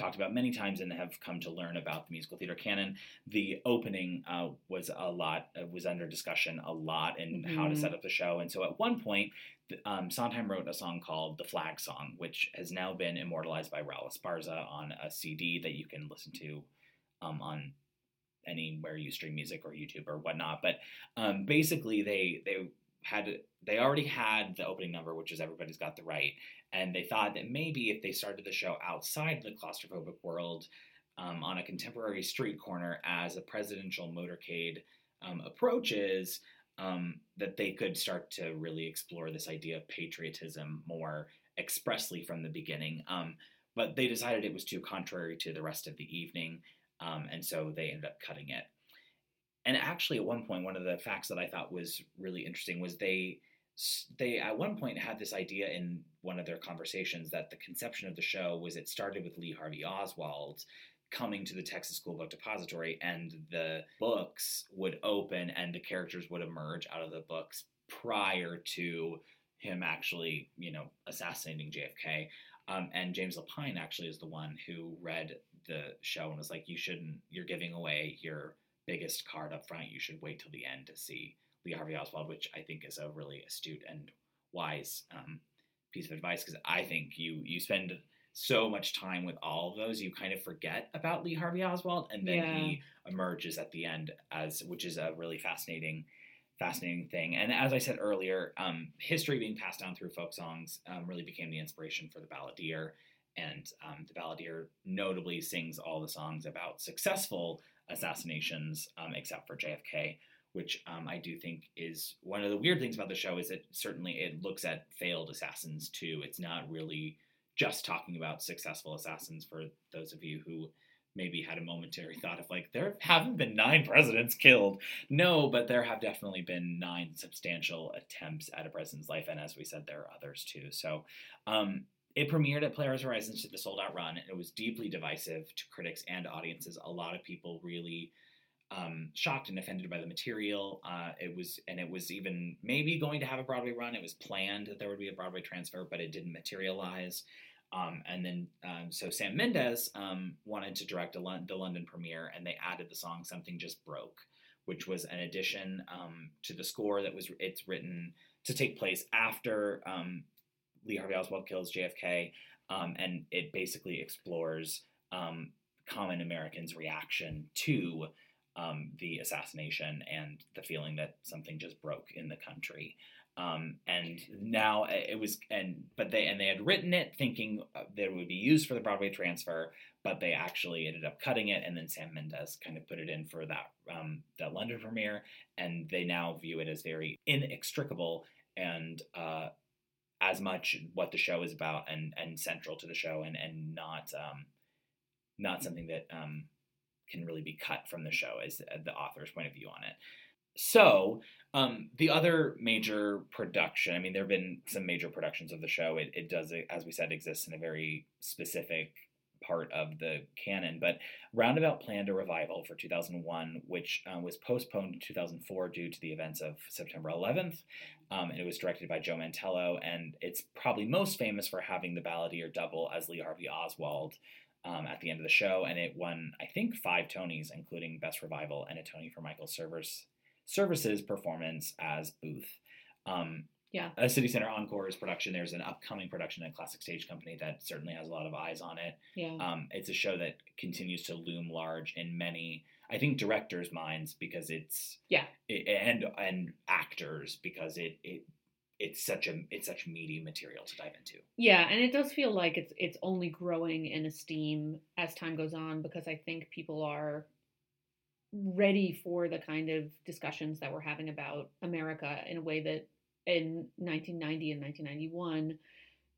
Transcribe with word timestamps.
talked 0.00 0.16
about 0.16 0.32
many 0.34 0.50
times 0.50 0.80
and 0.80 0.92
have 0.92 1.18
come 1.20 1.38
to 1.40 1.50
learn 1.50 1.76
about 1.76 2.08
the 2.08 2.12
musical 2.12 2.38
theater 2.38 2.54
canon, 2.54 2.96
the 3.26 3.60
opening 3.64 4.24
uh, 4.28 4.48
was 4.68 4.90
a 4.96 5.10
lot 5.10 5.48
uh, 5.60 5.66
was 5.66 5.86
under 5.86 6.08
discussion 6.08 6.60
a 6.64 6.72
lot 6.72 7.18
in 7.18 7.44
how 7.44 7.68
to 7.68 7.74
Mhm. 7.74 7.80
set 7.80 7.92
up 7.94 8.02
the 8.02 8.08
show. 8.08 8.40
And 8.40 8.50
so 8.50 8.64
at 8.64 8.78
one 8.78 9.00
point, 9.00 9.32
um, 9.84 10.10
Sondheim 10.10 10.50
wrote 10.50 10.66
a 10.66 10.74
song 10.74 11.00
called 11.00 11.38
"The 11.38 11.44
Flag 11.44 11.78
Song," 11.78 12.14
which 12.16 12.50
has 12.54 12.72
now 12.72 12.92
been 12.94 13.16
immortalized 13.16 13.70
by 13.70 13.82
Raul 13.82 14.08
Esparza 14.10 14.66
on 14.68 14.92
a 14.92 15.10
CD 15.10 15.58
that 15.60 15.72
you 15.74 15.86
can 15.86 16.08
listen 16.08 16.32
to 16.32 16.64
um, 17.22 17.40
on 17.42 17.72
anywhere 18.46 18.96
you 18.96 19.10
stream 19.10 19.34
music 19.34 19.62
or 19.64 19.72
YouTube 19.72 20.08
or 20.08 20.18
whatnot. 20.18 20.60
But 20.62 20.80
um, 21.16 21.44
basically, 21.44 22.02
they 22.02 22.42
they 22.44 22.68
had 23.02 23.40
they 23.62 23.78
already 23.78 24.06
had 24.06 24.56
the 24.56 24.66
opening 24.66 24.90
number, 24.92 25.14
which 25.14 25.30
is 25.32 25.40
"Everybody's 25.40 25.78
Got 25.78 25.94
the 25.96 26.02
Right," 26.02 26.32
and 26.72 26.94
they 26.94 27.04
thought 27.04 27.34
that 27.34 27.50
maybe 27.50 27.90
if 27.90 28.02
they 28.02 28.12
started 28.12 28.44
the 28.44 28.52
show 28.52 28.76
outside 28.86 29.42
the 29.42 29.50
claustrophobic 29.50 30.16
world. 30.22 30.66
Um, 31.18 31.44
on 31.44 31.58
a 31.58 31.62
contemporary 31.62 32.22
street 32.22 32.58
corner, 32.58 32.98
as 33.04 33.36
a 33.36 33.42
presidential 33.42 34.10
motorcade 34.10 34.78
um, 35.20 35.42
approaches, 35.44 36.40
um, 36.78 37.16
that 37.36 37.56
they 37.56 37.72
could 37.72 37.96
start 37.96 38.30
to 38.32 38.54
really 38.54 38.86
explore 38.86 39.30
this 39.30 39.48
idea 39.48 39.76
of 39.76 39.88
patriotism 39.88 40.82
more 40.86 41.28
expressly 41.58 42.22
from 42.22 42.42
the 42.42 42.48
beginning. 42.48 43.02
Um, 43.06 43.36
but 43.76 43.96
they 43.96 44.08
decided 44.08 44.44
it 44.44 44.52
was 44.52 44.64
too 44.64 44.80
contrary 44.80 45.36
to 45.38 45.52
the 45.52 45.62
rest 45.62 45.86
of 45.86 45.96
the 45.96 46.04
evening, 46.04 46.62
um, 47.00 47.28
and 47.30 47.44
so 47.44 47.72
they 47.74 47.90
ended 47.90 48.06
up 48.06 48.16
cutting 48.26 48.48
it. 48.48 48.64
And 49.66 49.76
actually, 49.76 50.16
at 50.16 50.24
one 50.24 50.46
point, 50.46 50.64
one 50.64 50.76
of 50.76 50.84
the 50.84 50.98
facts 50.98 51.28
that 51.28 51.38
I 51.38 51.46
thought 51.46 51.72
was 51.72 52.00
really 52.18 52.46
interesting 52.46 52.80
was 52.80 52.96
they 52.96 53.40
they 54.18 54.38
at 54.38 54.58
one 54.58 54.76
point 54.76 54.98
had 54.98 55.18
this 55.18 55.32
idea 55.32 55.68
in 55.68 56.00
one 56.22 56.38
of 56.38 56.46
their 56.46 56.58
conversations 56.58 57.30
that 57.30 57.50
the 57.50 57.56
conception 57.56 58.08
of 58.08 58.16
the 58.16 58.22
show 58.22 58.58
was 58.58 58.76
it 58.76 58.88
started 58.88 59.24
with 59.24 59.38
Lee 59.38 59.56
Harvey 59.58 59.84
Oswald 59.84 60.64
coming 61.10 61.44
to 61.44 61.54
the 61.54 61.62
Texas 61.62 61.96
School 61.96 62.14
Book 62.14 62.30
Depository, 62.30 62.98
and 63.02 63.34
the 63.50 63.84
books 63.98 64.66
would 64.72 64.98
open 65.02 65.50
and 65.50 65.74
the 65.74 65.80
characters 65.80 66.30
would 66.30 66.42
emerge 66.42 66.86
out 66.94 67.02
of 67.02 67.10
the 67.10 67.24
books 67.28 67.64
prior 67.88 68.58
to 68.58 69.18
him 69.58 69.82
actually, 69.82 70.50
you 70.56 70.72
know, 70.72 70.84
assassinating 71.06 71.70
JFK. 71.70 72.28
Um, 72.68 72.88
and 72.94 73.14
James 73.14 73.36
Lapine 73.36 73.78
actually 73.78 74.08
is 74.08 74.18
the 74.18 74.26
one 74.26 74.56
who 74.66 74.96
read 75.02 75.36
the 75.66 75.94
show 76.00 76.28
and 76.28 76.38
was 76.38 76.50
like, 76.50 76.68
"You 76.68 76.78
shouldn't. 76.78 77.20
You're 77.30 77.44
giving 77.44 77.72
away 77.72 78.18
your 78.22 78.56
biggest 78.86 79.28
card 79.28 79.52
up 79.52 79.66
front. 79.66 79.90
You 79.90 80.00
should 80.00 80.22
wait 80.22 80.38
till 80.38 80.52
the 80.52 80.64
end 80.64 80.86
to 80.86 80.96
see 80.96 81.36
Lee 81.64 81.72
Harvey 81.72 81.96
Oswald," 81.96 82.28
which 82.28 82.48
I 82.54 82.60
think 82.62 82.84
is 82.84 82.98
a 82.98 83.10
really 83.10 83.42
astute 83.46 83.82
and 83.88 84.10
wise 84.52 85.04
um, 85.12 85.40
piece 85.92 86.06
of 86.06 86.12
advice 86.12 86.42
because 86.44 86.60
I 86.64 86.84
think 86.84 87.18
you 87.18 87.42
you 87.44 87.60
spend 87.60 87.92
so 88.32 88.68
much 88.70 88.98
time 88.98 89.24
with 89.24 89.36
all 89.42 89.70
of 89.72 89.76
those, 89.76 90.00
you 90.00 90.12
kind 90.12 90.32
of 90.32 90.42
forget 90.42 90.88
about 90.94 91.24
Lee 91.24 91.34
Harvey 91.34 91.64
Oswald, 91.64 92.10
and 92.12 92.26
then 92.26 92.36
Yeah. 92.36 92.54
he 92.54 92.82
emerges 93.06 93.58
at 93.58 93.72
the 93.72 93.84
end 93.84 94.12
as, 94.30 94.62
which 94.62 94.84
is 94.84 94.98
a 94.98 95.12
really 95.16 95.36
fascinating, 95.38 96.04
fascinating 96.58 97.08
thing. 97.08 97.34
And 97.34 97.52
as 97.52 97.72
I 97.72 97.78
said 97.78 97.98
earlier, 98.00 98.52
um, 98.56 98.92
history 98.98 99.40
being 99.40 99.56
passed 99.56 99.80
down 99.80 99.96
through 99.96 100.10
folk 100.10 100.32
songs 100.32 100.78
um, 100.86 101.06
really 101.06 101.24
became 101.24 101.50
the 101.50 101.58
inspiration 101.58 102.08
for 102.08 102.20
the 102.20 102.28
balladeer, 102.28 102.92
and 103.36 103.68
um, 103.84 104.06
the 104.06 104.14
balladeer 104.14 104.68
notably 104.84 105.40
sings 105.40 105.78
all 105.80 106.00
the 106.00 106.08
songs 106.08 106.46
about 106.46 106.80
successful 106.80 107.60
assassinations, 107.88 108.88
um, 108.96 109.12
except 109.14 109.48
for 109.48 109.56
JFK, 109.56 110.18
which 110.52 110.82
um, 110.86 111.08
I 111.08 111.18
do 111.18 111.36
think 111.36 111.70
is 111.76 112.16
one 112.22 112.42
of 112.42 112.50
the 112.50 112.56
weird 112.56 112.80
things 112.80 112.96
about 112.96 113.08
the 113.08 113.14
show 113.14 113.38
is 113.38 113.48
that 113.48 113.64
certainly 113.70 114.12
it 114.12 114.42
looks 114.42 114.64
at 114.64 114.86
failed 114.98 115.30
assassins 115.30 115.88
too. 115.88 116.22
It's 116.24 116.40
not 116.40 116.70
really 116.70 117.16
just 117.56 117.84
talking 117.84 118.16
about 118.16 118.42
successful 118.42 118.94
assassins 118.94 119.44
for 119.44 119.64
those 119.92 120.12
of 120.12 120.24
you 120.24 120.42
who 120.46 120.70
maybe 121.16 121.42
had 121.42 121.58
a 121.58 121.62
momentary 121.62 122.16
thought 122.16 122.38
of 122.38 122.48
like 122.50 122.70
there 122.72 122.94
haven't 123.00 123.36
been 123.36 123.56
nine 123.56 123.84
presidents 123.84 124.34
killed. 124.34 124.80
No 125.08 125.48
but 125.48 125.68
there 125.68 125.82
have 125.82 126.00
definitely 126.00 126.42
been 126.42 126.78
nine 126.78 127.10
substantial 127.14 127.92
attempts 127.92 128.48
at 128.56 128.66
a 128.66 128.70
president's 128.70 129.08
life 129.08 129.26
and 129.28 129.38
as 129.38 129.56
we 129.56 129.64
said 129.64 129.84
there 129.86 130.00
are 130.00 130.10
others 130.16 130.44
too. 130.44 130.68
So 130.70 131.04
um, 131.46 131.84
it 132.14 132.30
premiered 132.30 132.64
at 132.64 132.74
Playwrights 132.74 133.02
Horizons 133.02 133.42
to 133.42 133.48
the 133.48 133.58
sold 133.58 133.80
out 133.84 133.94
run. 133.94 134.16
And 134.16 134.28
it 134.28 134.36
was 134.36 134.50
deeply 134.50 134.88
divisive 134.88 135.54
to 135.54 135.64
critics 135.70 136.02
and 136.08 136.26
audiences. 136.26 136.78
A 136.82 136.90
lot 136.90 137.14
of 137.14 137.22
people 137.22 137.60
really 137.62 138.12
um, 138.70 139.10
shocked 139.14 139.48
and 139.48 139.58
offended 139.58 139.90
by 139.90 139.98
the 139.98 140.06
material. 140.06 140.80
Uh, 140.84 141.10
it 141.20 141.36
was 141.36 141.58
and 141.66 141.80
it 141.80 141.90
was 141.90 142.10
even 142.10 142.56
maybe 142.62 142.98
going 142.98 143.20
to 143.20 143.26
have 143.26 143.38
a 143.38 143.44
broadway 143.44 143.72
run. 143.72 143.94
It 143.94 144.02
was 144.02 144.14
planned 144.14 144.68
that 144.68 144.78
there 144.78 144.88
would 144.88 144.98
be 144.98 145.08
a 145.08 145.12
broadway 145.12 145.40
transfer 145.40 145.86
but 145.88 146.00
it 146.00 146.12
didn't 146.12 146.32
materialize. 146.32 147.24
Um, 147.72 148.02
and 148.08 148.24
then, 148.24 148.48
um, 148.64 148.90
so 148.90 149.10
Sam 149.10 149.36
Mendes 149.36 149.90
um, 149.94 150.34
wanted 150.44 150.74
to 150.76 150.86
direct 150.86 151.12
the 151.12 151.20
London 151.20 151.84
premiere, 151.86 152.32
and 152.34 152.44
they 152.44 152.56
added 152.64 152.88
the 152.90 152.96
song 152.96 153.22
"Something 153.24 153.58
Just 153.58 153.84
Broke," 153.84 154.20
which 154.64 154.88
was 154.88 155.04
an 155.04 155.20
addition 155.20 155.82
um, 155.92 156.30
to 156.44 156.52
the 156.52 156.64
score 156.64 157.02
that 157.02 157.14
was 157.14 157.30
it's 157.38 157.68
written 157.68 158.12
to 158.44 158.54
take 158.54 158.78
place 158.78 159.04
after 159.12 159.82
um, 159.86 160.24
Lee 160.84 160.96
Harvey 160.96 161.14
Oswald 161.14 161.46
kills 161.46 161.72
JFK, 161.72 162.32
and 162.68 163.24
it 163.30 163.52
basically 163.52 164.00
explores 164.00 164.82
common 165.86 166.20
Americans' 166.20 166.76
reaction 166.76 167.46
to 167.54 168.06
the 168.98 169.18
assassination 169.18 170.02
and 170.10 170.42
the 170.54 170.62
feeling 170.62 170.96
that 170.96 171.16
something 171.22 171.58
just 171.58 171.80
broke 171.80 172.08
in 172.14 172.28
the 172.28 172.36
country. 172.36 172.96
Um, 173.36 173.76
and 173.86 174.20
now 174.40 174.86
it 174.88 175.18
was 175.18 175.38
and 175.50 175.84
but 175.96 176.10
they 176.10 176.26
and 176.26 176.38
they 176.38 176.46
had 176.46 176.66
written 176.66 176.92
it 176.92 177.14
thinking 177.16 177.62
uh, 177.74 177.84
that 177.96 178.04
it 178.04 178.14
would 178.14 178.28
be 178.28 178.34
used 178.34 178.66
for 178.66 178.74
the 178.74 178.80
Broadway 178.80 179.10
transfer, 179.10 179.72
but 180.02 180.20
they 180.20 180.32
actually 180.32 180.86
ended 180.86 181.04
up 181.04 181.20
cutting 181.20 181.48
it, 181.48 181.62
and 181.64 181.76
then 181.76 181.88
Sam 181.88 182.12
Mendes 182.12 182.58
kind 182.62 182.76
of 182.76 182.88
put 182.88 182.98
it 182.98 183.08
in 183.08 183.26
for 183.26 183.46
that 183.46 183.70
um, 183.90 184.24
that 184.38 184.52
London 184.52 184.80
premiere, 184.80 185.22
and 185.56 185.88
they 185.90 186.04
now 186.04 186.38
view 186.42 186.58
it 186.58 186.68
as 186.68 186.82
very 186.82 187.18
inextricable 187.26 188.24
and 188.56 189.00
uh, 189.14 189.48
as 190.20 190.40
much 190.40 190.76
what 190.92 191.12
the 191.12 191.18
show 191.18 191.42
is 191.42 191.52
about 191.52 191.84
and 191.90 192.12
and 192.16 192.38
central 192.38 192.76
to 192.76 192.86
the 192.86 192.94
show, 192.94 193.22
and 193.24 193.36
and 193.36 193.74
not 193.74 194.10
um, 194.14 194.46
not 195.38 195.62
something 195.62 195.86
that 195.86 196.06
um, 196.12 196.44
can 197.10 197.24
really 197.24 197.42
be 197.42 197.58
cut 197.60 197.88
from 197.88 198.04
the 198.04 198.10
show 198.10 198.38
as 198.44 198.58
the 198.58 198.92
author's 198.92 199.30
point 199.30 199.46
of 199.46 199.54
view 199.54 199.68
on 199.68 199.82
it. 199.84 199.96
So, 200.56 201.22
um, 201.52 201.90
the 201.96 202.10
other 202.10 202.56
major 202.60 203.20
production, 203.30 203.94
I 203.94 203.98
mean, 203.98 204.12
there 204.12 204.22
have 204.22 204.28
been 204.28 204.62
some 204.66 204.86
major 204.86 205.08
productions 205.08 205.52
of 205.52 205.60
the 205.60 205.68
show. 205.68 205.96
It, 205.96 206.10
it 206.14 206.30
does, 206.30 206.52
as 206.68 206.84
we 206.84 206.92
said, 206.92 207.12
exists 207.12 207.48
in 207.48 207.54
a 207.54 207.58
very 207.58 208.06
specific 208.20 208.92
part 209.42 209.72
of 209.72 209.98
the 209.98 210.26
canon, 210.42 210.78
but 210.80 210.98
Roundabout 211.32 211.80
planned 211.80 212.08
a 212.08 212.14
revival 212.14 212.62
for 212.64 212.74
2001, 212.74 213.62
which 213.66 214.02
uh, 214.06 214.20
was 214.20 214.36
postponed 214.36 214.94
in 214.94 215.00
2004 215.00 215.68
due 215.70 215.90
to 215.90 216.00
the 216.00 216.12
events 216.12 216.40
of 216.40 216.56
September 216.68 217.10
11th. 217.10 217.62
Um, 218.10 218.30
and 218.30 218.40
it 218.40 218.46
was 218.46 218.58
directed 218.58 218.88
by 218.88 218.98
Joe 218.98 219.16
Mantello, 219.16 219.78
and 219.82 220.16
it's 220.20 220.42
probably 220.54 220.84
most 220.84 221.18
famous 221.18 221.46
for 221.46 221.60
having 221.60 221.94
the 221.94 222.00
balladeer 222.00 222.52
double 222.52 222.90
as 222.94 223.08
Lee 223.08 223.20
Harvey 223.20 223.48
Oswald. 223.48 224.14
Um, 224.62 224.86
at 224.86 225.00
the 225.00 225.10
end 225.10 225.20
of 225.20 225.24
the 225.24 225.30
show, 225.30 225.64
and 225.66 225.78
it 225.78 225.94
won, 225.96 226.32
I 226.38 226.44
think, 226.44 226.76
five 226.76 227.08
Tonys, 227.08 227.48
including 227.50 227.98
Best 227.98 228.20
Revival 228.20 228.66
and 228.68 228.78
a 228.78 228.82
Tony 228.82 229.08
for 229.08 229.22
Michael 229.22 229.46
Cerveris 229.46 230.02
services 230.44 231.00
performance 231.00 231.72
as 231.78 232.10
Booth. 232.10 232.58
Um, 233.06 233.44
yeah. 233.72 233.90
A 233.96 234.08
City 234.08 234.26
Center 234.26 234.48
Encore's 234.48 234.96
production. 234.96 235.32
There's 235.32 235.52
an 235.52 235.62
upcoming 235.62 236.08
production 236.08 236.42
at 236.42 236.54
Classic 236.54 236.82
Stage 236.82 237.08
Company 237.08 237.38
that 237.40 237.62
certainly 237.62 237.94
has 237.94 238.08
a 238.08 238.10
lot 238.10 238.26
of 238.26 238.34
eyes 238.34 238.60
on 238.60 238.78
it. 238.78 238.98
Yeah. 239.14 239.36
Um, 239.40 239.68
it's 239.70 239.88
a 239.88 239.94
show 239.94 240.16
that 240.18 240.36
continues 240.58 241.04
to 241.04 241.14
loom 241.14 241.48
large 241.50 241.94
in 241.96 242.18
many, 242.18 242.64
I 242.90 242.98
think, 242.98 243.18
directors' 243.18 243.72
minds 243.72 244.16
because 244.18 244.50
it's 244.50 244.98
yeah, 245.08 245.24
it, 245.48 245.68
and 245.68 246.04
and 246.18 246.52
actors 246.68 247.38
because 247.42 247.78
it 247.78 247.98
it 248.02 248.24
it's 248.80 249.04
such 249.04 249.28
a 249.28 249.44
it's 249.50 249.66
such 249.66 249.86
meaty 249.86 250.20
material 250.20 250.64
to 250.64 250.76
dive 250.76 250.92
into. 250.98 251.18
Yeah, 251.36 251.68
and 251.68 251.80
it 251.80 251.92
does 251.92 252.12
feel 252.12 252.32
like 252.32 252.56
it's 252.56 252.72
it's 252.78 252.96
only 253.02 253.28
growing 253.28 253.86
in 253.86 254.06
esteem 254.06 254.80
as 254.96 255.14
time 255.14 255.36
goes 255.36 255.52
on 255.52 255.82
because 255.82 256.08
I 256.08 256.20
think 256.24 256.48
people 256.50 256.82
are 256.82 257.26
ready 258.32 258.98
for 259.04 259.28
the 259.28 259.38
kind 259.38 259.68
of 259.68 259.84
discussions 260.06 260.60
that 260.60 260.72
we're 260.72 260.80
having 260.80 261.10
about 261.10 261.50
America 261.62 262.18
in 262.28 262.38
a 262.38 262.40
way 262.40 262.60
that 262.62 262.88
in 263.26 263.66
1990 263.76 264.52
and 264.52 264.62
1991 264.62 265.58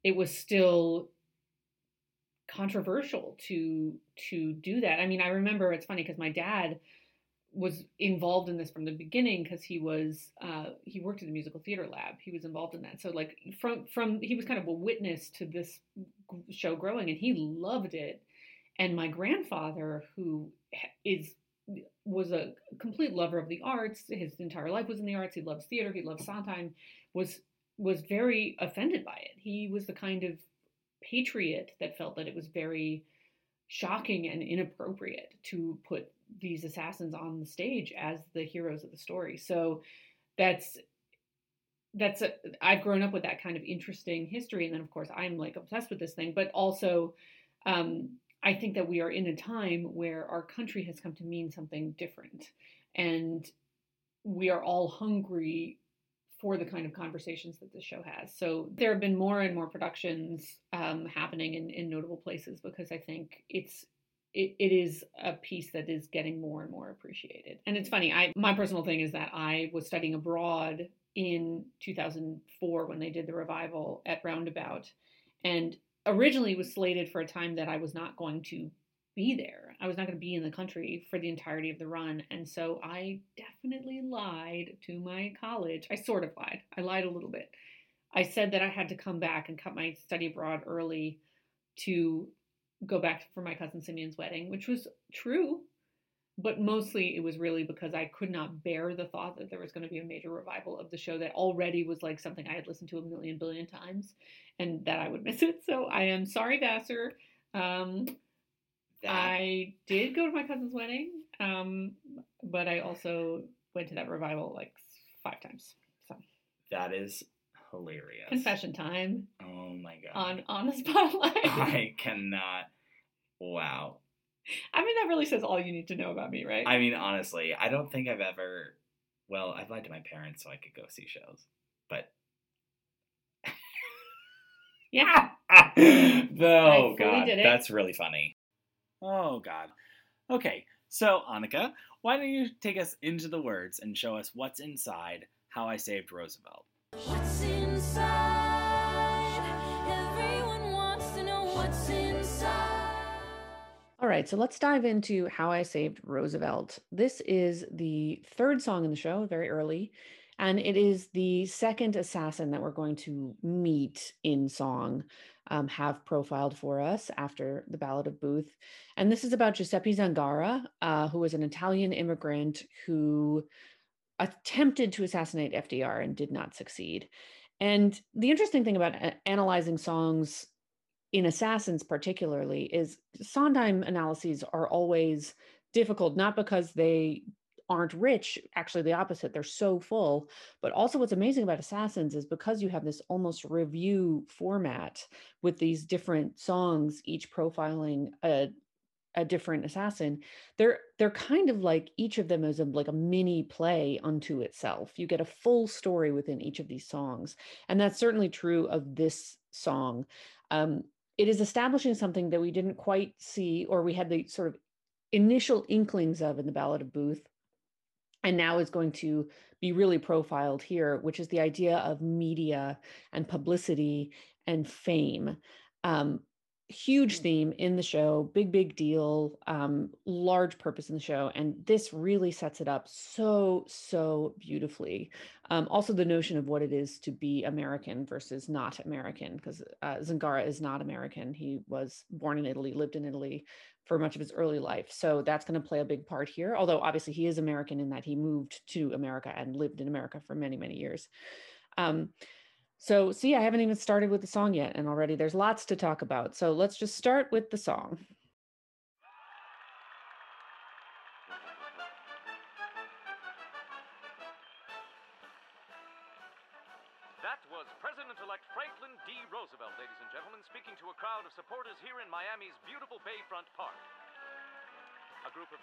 it 0.04 0.14
was 0.14 0.36
still 0.36 1.08
controversial 2.48 3.36
to 3.48 3.94
to 4.30 4.52
do 4.52 4.80
that. 4.82 5.00
I 5.00 5.06
mean, 5.06 5.20
I 5.20 5.28
remember 5.28 5.72
it's 5.72 5.86
funny 5.86 6.02
because 6.02 6.18
my 6.18 6.30
dad 6.30 6.78
was 7.54 7.84
involved 7.98 8.48
in 8.48 8.56
this 8.56 8.70
from 8.70 8.84
the 8.84 8.92
beginning 8.92 9.42
because 9.42 9.62
he 9.62 9.78
was 9.78 10.30
uh, 10.40 10.66
he 10.84 11.00
worked 11.00 11.22
at 11.22 11.26
the 11.26 11.32
musical 11.32 11.60
theater 11.60 11.86
lab. 11.86 12.14
He 12.22 12.32
was 12.32 12.44
involved 12.44 12.74
in 12.74 12.82
that. 12.82 13.00
So 13.00 13.10
like 13.10 13.36
from 13.60 13.86
from 13.86 14.20
he 14.20 14.34
was 14.34 14.44
kind 14.44 14.58
of 14.58 14.66
a 14.66 14.72
witness 14.72 15.28
to 15.38 15.46
this 15.46 15.78
show 16.50 16.76
growing, 16.76 17.10
and 17.10 17.18
he 17.18 17.34
loved 17.34 17.94
it. 17.94 18.22
And 18.78 18.96
my 18.96 19.08
grandfather, 19.08 20.04
who 20.16 20.50
is 21.04 21.34
was 22.04 22.32
a 22.32 22.52
complete 22.80 23.12
lover 23.12 23.38
of 23.38 23.48
the 23.48 23.60
arts. 23.64 24.04
His 24.08 24.32
entire 24.40 24.70
life 24.70 24.88
was 24.88 24.98
in 24.98 25.06
the 25.06 25.14
arts. 25.14 25.34
He 25.34 25.42
loves 25.42 25.66
theater. 25.66 25.92
He 25.92 26.02
loves 26.02 26.24
Sondheim. 26.24 26.74
Was 27.14 27.40
was 27.78 28.00
very 28.02 28.56
offended 28.60 29.04
by 29.04 29.16
it. 29.16 29.32
He 29.36 29.68
was 29.72 29.86
the 29.86 29.92
kind 29.92 30.24
of 30.24 30.32
patriot 31.02 31.72
that 31.80 31.98
felt 31.98 32.16
that 32.16 32.28
it 32.28 32.34
was 32.34 32.46
very 32.46 33.04
shocking 33.72 34.28
and 34.28 34.42
inappropriate 34.42 35.32
to 35.42 35.78
put 35.88 36.12
these 36.42 36.62
assassins 36.62 37.14
on 37.14 37.40
the 37.40 37.46
stage 37.46 37.90
as 37.98 38.20
the 38.34 38.44
heroes 38.44 38.84
of 38.84 38.90
the 38.90 38.98
story. 38.98 39.38
So 39.38 39.82
that's 40.36 40.76
that's 41.94 42.20
a, 42.20 42.34
I've 42.60 42.82
grown 42.82 43.02
up 43.02 43.14
with 43.14 43.22
that 43.22 43.42
kind 43.42 43.56
of 43.56 43.62
interesting 43.62 44.26
history, 44.26 44.66
and 44.66 44.74
then 44.74 44.82
of 44.82 44.90
course 44.90 45.08
I'm 45.16 45.38
like 45.38 45.56
obsessed 45.56 45.88
with 45.88 45.98
this 45.98 46.12
thing, 46.12 46.34
but 46.34 46.50
also 46.50 47.14
um, 47.64 48.10
I 48.42 48.52
think 48.52 48.74
that 48.74 48.86
we 48.86 49.00
are 49.00 49.10
in 49.10 49.28
a 49.28 49.36
time 49.36 49.84
where 49.94 50.26
our 50.26 50.42
country 50.42 50.84
has 50.84 51.00
come 51.00 51.14
to 51.14 51.24
mean 51.24 51.50
something 51.50 51.92
different. 51.92 52.50
And 52.94 53.50
we 54.22 54.50
are 54.50 54.62
all 54.62 54.88
hungry 54.88 55.78
for 56.42 56.56
the 56.56 56.64
kind 56.64 56.84
of 56.84 56.92
conversations 56.92 57.58
that 57.60 57.72
this 57.72 57.84
show 57.84 58.02
has. 58.04 58.34
So 58.36 58.68
there 58.74 58.90
have 58.90 59.00
been 59.00 59.16
more 59.16 59.40
and 59.40 59.54
more 59.54 59.68
productions 59.68 60.56
um, 60.72 61.06
happening 61.06 61.54
in, 61.54 61.70
in 61.70 61.88
notable 61.88 62.16
places 62.16 62.60
because 62.60 62.90
I 62.90 62.98
think 62.98 63.44
it's 63.48 63.86
it, 64.34 64.56
it 64.58 64.72
is 64.72 65.04
a 65.22 65.34
piece 65.34 65.72
that 65.72 65.88
is 65.88 66.08
getting 66.08 66.40
more 66.40 66.62
and 66.62 66.70
more 66.70 66.90
appreciated. 66.90 67.58
And 67.66 67.76
it's 67.76 67.88
funny, 67.88 68.12
I 68.12 68.32
my 68.34 68.54
personal 68.54 68.84
thing 68.84 69.00
is 69.00 69.12
that 69.12 69.30
I 69.32 69.70
was 69.72 69.86
studying 69.86 70.14
abroad 70.14 70.88
in 71.14 71.64
2004 71.80 72.86
when 72.86 72.98
they 72.98 73.10
did 73.10 73.26
the 73.26 73.34
revival 73.34 74.02
at 74.04 74.24
Roundabout. 74.24 74.90
And 75.44 75.76
originally 76.06 76.56
was 76.56 76.72
slated 76.74 77.10
for 77.12 77.20
a 77.20 77.26
time 77.26 77.54
that 77.56 77.68
I 77.68 77.76
was 77.76 77.94
not 77.94 78.16
going 78.16 78.42
to 78.44 78.70
be 79.14 79.34
there. 79.34 79.76
I 79.80 79.86
was 79.86 79.96
not 79.96 80.06
going 80.06 80.16
to 80.16 80.20
be 80.20 80.34
in 80.34 80.42
the 80.42 80.50
country 80.50 81.06
for 81.10 81.18
the 81.18 81.28
entirety 81.28 81.70
of 81.70 81.78
the 81.78 81.86
run. 81.86 82.22
And 82.30 82.48
so 82.48 82.80
I 82.82 83.20
definitely 83.36 84.00
lied 84.02 84.76
to 84.86 84.98
my 84.98 85.34
college. 85.40 85.86
I 85.90 85.96
sort 85.96 86.24
of 86.24 86.30
lied. 86.36 86.62
I 86.76 86.80
lied 86.80 87.04
a 87.04 87.10
little 87.10 87.30
bit. 87.30 87.50
I 88.14 88.22
said 88.22 88.52
that 88.52 88.62
I 88.62 88.68
had 88.68 88.88
to 88.90 88.94
come 88.94 89.18
back 89.18 89.48
and 89.48 89.58
cut 89.58 89.74
my 89.74 89.94
study 89.94 90.26
abroad 90.26 90.62
early 90.66 91.18
to 91.76 92.28
go 92.86 92.98
back 92.98 93.28
for 93.34 93.42
my 93.42 93.54
cousin 93.54 93.80
Simeon's 93.80 94.18
wedding, 94.18 94.50
which 94.50 94.68
was 94.68 94.86
true. 95.12 95.60
But 96.38 96.60
mostly 96.60 97.16
it 97.16 97.22
was 97.22 97.38
really 97.38 97.62
because 97.62 97.94
I 97.94 98.06
could 98.06 98.30
not 98.30 98.64
bear 98.64 98.94
the 98.94 99.04
thought 99.04 99.36
that 99.38 99.50
there 99.50 99.60
was 99.60 99.72
going 99.72 99.84
to 99.84 99.92
be 99.92 99.98
a 99.98 100.04
major 100.04 100.30
revival 100.30 100.78
of 100.78 100.90
the 100.90 100.96
show 100.96 101.18
that 101.18 101.32
already 101.32 101.84
was 101.84 102.02
like 102.02 102.18
something 102.18 102.46
I 102.48 102.54
had 102.54 102.66
listened 102.66 102.88
to 102.90 102.98
a 102.98 103.02
million 103.02 103.36
billion 103.36 103.66
times 103.66 104.14
and 104.58 104.84
that 104.86 104.98
I 104.98 105.08
would 105.08 105.22
miss 105.22 105.42
it. 105.42 105.62
So 105.68 105.84
I 105.84 106.04
am 106.04 106.24
sorry, 106.24 106.58
Vassar. 106.58 107.12
Um, 107.54 108.06
That- 109.02 109.10
I 109.10 109.74
did 109.86 110.14
go 110.14 110.26
to 110.26 110.32
my 110.32 110.44
cousin's 110.46 110.72
wedding, 110.72 111.10
um, 111.40 111.92
but 112.42 112.68
I 112.68 112.80
also 112.80 113.42
went 113.74 113.88
to 113.88 113.94
that 113.96 114.08
revival 114.08 114.52
like 114.54 114.72
five 115.24 115.40
times. 115.40 115.74
So 116.08 116.16
That 116.70 116.92
is 116.94 117.22
hilarious. 117.70 118.28
confession 118.28 118.72
time 118.72 119.28
Oh 119.42 119.74
my 119.82 119.96
god. 119.96 120.12
on 120.14 120.44
on 120.48 120.66
the 120.66 120.72
spotlight. 120.76 121.36
I 121.44 121.94
cannot. 121.98 122.64
Wow. 123.40 123.98
I 124.74 124.84
mean, 124.84 124.94
that 124.96 125.08
really 125.08 125.26
says 125.26 125.42
all 125.42 125.58
you 125.58 125.72
need 125.72 125.88
to 125.88 125.96
know 125.96 126.10
about 126.10 126.30
me, 126.30 126.44
right? 126.44 126.66
I 126.66 126.78
mean, 126.78 126.94
honestly, 126.94 127.54
I 127.58 127.68
don't 127.68 127.90
think 127.90 128.08
I've 128.08 128.20
ever. 128.20 128.76
Well, 129.28 129.50
I've 129.56 129.70
lied 129.70 129.84
to 129.84 129.90
my 129.90 130.00
parents 130.12 130.42
so 130.44 130.50
I 130.50 130.56
could 130.56 130.74
go 130.74 130.82
see 130.88 131.06
shows, 131.08 131.44
but 131.88 132.12
Yeah. 134.90 135.30
oh 135.50 136.96
god, 136.98 137.28
that's 137.42 137.70
really 137.70 137.92
funny. 137.94 138.36
Oh 139.04 139.40
god. 139.40 139.68
Okay, 140.30 140.64
so 140.88 141.22
Annika, 141.28 141.72
why 142.02 142.16
don't 142.16 142.28
you 142.28 142.46
take 142.60 142.78
us 142.78 142.94
into 143.02 143.26
the 143.26 143.42
words 143.42 143.80
and 143.80 143.98
show 143.98 144.16
us 144.16 144.30
what's 144.32 144.60
inside 144.60 145.26
How 145.48 145.66
I 145.66 145.76
Saved 145.76 146.12
Roosevelt? 146.12 146.64
What's 147.06 147.42
inside? 147.42 148.12
Everyone 149.88 150.70
wants 150.70 151.10
to 151.16 151.24
know 151.24 151.46
what's 151.46 151.88
inside. 151.88 153.06
All 153.98 154.08
right, 154.08 154.28
so 154.28 154.36
let's 154.36 154.60
dive 154.60 154.84
into 154.84 155.26
How 155.26 155.50
I 155.50 155.64
Saved 155.64 155.98
Roosevelt. 156.04 156.78
This 156.92 157.20
is 157.22 157.64
the 157.72 158.22
third 158.36 158.62
song 158.62 158.84
in 158.84 158.90
the 158.92 158.96
show, 158.96 159.26
very 159.26 159.50
early, 159.50 159.90
and 160.38 160.60
it 160.60 160.76
is 160.76 161.08
the 161.08 161.46
second 161.46 161.96
assassin 161.96 162.52
that 162.52 162.62
we're 162.62 162.70
going 162.70 162.96
to 162.96 163.34
meet 163.42 164.12
in 164.22 164.48
song, 164.48 165.02
um, 165.52 165.68
have 165.68 166.04
profiled 166.06 166.56
for 166.56 166.80
us 166.80 167.10
after 167.18 167.64
the 167.68 167.76
Ballad 167.76 168.06
of 168.06 168.18
Booth. 168.18 168.50
And 168.96 169.12
this 169.12 169.22
is 169.22 169.34
about 169.34 169.54
Giuseppe 169.54 169.94
Zangara, 169.94 170.64
uh, 170.80 171.08
who 171.08 171.18
was 171.18 171.34
an 171.34 171.42
Italian 171.42 171.92
immigrant 171.92 172.62
who 172.86 173.44
attempted 174.18 174.94
to 174.94 175.04
assassinate 175.04 175.52
FDR 175.52 176.02
and 176.02 176.16
did 176.16 176.32
not 176.32 176.54
succeed. 176.54 177.06
And 177.60 178.00
the 178.14 178.30
interesting 178.30 178.64
thing 178.64 178.76
about 178.76 178.94
a- 178.94 179.14
analyzing 179.26 179.76
songs 179.76 180.46
in 181.12 181.26
assassins 181.26 181.82
particularly 181.82 182.62
is 182.62 182.96
Sondheim 183.20 183.82
analyses 183.82 184.42
are 184.54 184.66
always 184.66 185.34
difficult 185.74 186.16
not 186.16 186.34
because 186.34 186.72
they 186.72 187.24
aren't 187.68 187.94
rich 187.94 188.38
actually 188.54 188.82
the 188.82 188.92
opposite 188.92 189.32
they're 189.32 189.42
so 189.42 189.80
full. 189.80 190.28
But 190.60 190.72
also 190.72 190.98
what's 190.98 191.12
amazing 191.12 191.44
about 191.44 191.58
assassins 191.58 192.14
is 192.14 192.26
because 192.26 192.62
you 192.62 192.68
have 192.68 192.84
this 192.84 193.02
almost 193.08 193.44
review 193.44 194.24
format 194.28 195.06
with 195.42 195.58
these 195.58 195.84
different 195.84 196.38
songs 196.38 197.00
each 197.04 197.32
profiling 197.32 198.10
a 198.22 198.50
a 199.14 199.24
different 199.26 199.62
assassin 199.62 200.20
they're 200.56 200.78
they're 200.98 201.10
kind 201.10 201.50
of 201.50 201.58
like 201.60 201.90
each 201.98 202.16
of 202.16 202.28
them 202.28 202.44
is 202.44 202.60
a, 202.60 202.64
like 202.64 202.88
a 202.88 202.92
mini 202.92 203.42
play 203.42 204.00
unto 204.02 204.40
itself. 204.40 204.92
You 204.96 205.06
get 205.06 205.20
a 205.20 205.26
full 205.26 205.66
story 205.66 206.12
within 206.12 206.40
each 206.40 206.60
of 206.60 206.68
these 206.68 206.88
songs 206.88 207.36
and 207.68 207.78
that's 207.78 207.98
certainly 207.98 208.30
true 208.30 208.66
of 208.68 208.94
this 208.94 209.36
song. 209.50 210.06
Um, 210.50 210.84
it 211.18 211.28
is 211.28 211.40
establishing 211.42 211.94
something 211.94 212.30
that 212.30 212.40
we 212.40 212.50
didn't 212.50 212.76
quite 212.76 213.12
see 213.18 213.66
or 213.68 213.82
we 213.82 213.92
had 213.92 214.08
the 214.08 214.26
sort 214.28 214.48
of 214.48 214.56
initial 215.12 215.66
inklings 215.68 216.22
of 216.22 216.38
in 216.38 216.46
the 216.46 216.52
ballad 216.52 216.80
of 216.80 216.92
booth 216.92 217.22
and 218.24 218.36
now 218.36 218.58
is 218.58 218.70
going 218.70 218.92
to 218.92 219.28
be 219.60 219.72
really 219.72 219.98
profiled 219.98 220.62
here 220.62 220.98
which 220.98 221.20
is 221.20 221.28
the 221.28 221.40
idea 221.40 221.78
of 221.78 222.00
media 222.00 222.78
and 223.12 223.28
publicity 223.28 224.12
and 224.46 224.68
fame. 224.68 225.36
Um, 225.84 226.20
huge 226.68 227.18
theme 227.18 227.52
in 227.58 227.76
the 227.76 227.82
show 227.82 228.30
big 228.34 228.50
big 228.50 228.74
deal 228.74 229.38
um, 229.46 229.90
large 230.06 230.58
purpose 230.58 230.88
in 230.88 230.94
the 230.94 231.00
show 231.00 231.30
and 231.34 231.54
this 231.66 231.92
really 231.92 232.30
sets 232.30 232.60
it 232.60 232.68
up 232.68 232.88
so 232.88 233.64
so 233.68 234.34
beautifully. 234.38 235.10
Um, 235.50 235.68
also 235.70 235.92
the 235.92 236.04
notion 236.04 236.38
of 236.38 236.46
what 236.46 236.62
it 236.62 236.72
is 236.72 236.98
to 237.00 237.10
be 237.10 237.44
american 237.44 238.06
versus 238.06 238.48
not 238.48 238.78
american 238.84 239.36
because 239.36 239.62
uh, 239.82 239.96
zangara 239.96 240.46
is 240.46 240.60
not 240.60 240.80
american. 240.80 241.34
He 241.34 241.60
was 241.68 242.04
born 242.10 242.38
in 242.38 242.46
italy 242.46 242.72
lived 242.72 242.96
in 242.96 243.04
italy 243.04 243.44
for 243.84 243.98
much 243.98 244.14
of 244.16 244.20
his 244.20 244.32
early 244.32 244.58
life 244.58 244.86
so 244.90 245.22
that's 245.22 245.44
going 245.44 245.60
to 245.60 245.68
play 245.68 245.80
a 245.80 245.84
big 245.84 246.06
part 246.06 246.28
here 246.28 246.54
although 246.56 246.80
obviously 246.80 247.12
he 247.12 247.26
is 247.26 247.38
american 247.38 247.80
in 247.80 247.90
that 247.90 248.04
he 248.04 248.16
moved 248.16 248.60
to 248.66 248.92
america 248.92 249.32
and 249.36 249.56
lived 249.56 249.80
in 249.80 249.88
america 249.88 250.20
for 250.26 250.34
many 250.34 250.56
many 250.56 250.76
years 250.76 251.08
um, 251.78 252.10
so, 252.78 253.12
see, 253.12 253.36
I 253.36 253.40
haven't 253.40 253.60
even 253.60 253.76
started 253.76 254.10
with 254.10 254.22
the 254.22 254.26
song 254.26 254.54
yet, 254.54 254.72
and 254.74 254.88
already 254.88 255.14
there's 255.14 255.36
lots 255.36 255.66
to 255.66 255.76
talk 255.76 256.02
about. 256.02 256.34
So, 256.34 256.50
let's 256.50 256.76
just 256.76 256.96
start 256.96 257.28
with 257.30 257.48
the 257.48 257.56
song. 257.56 257.98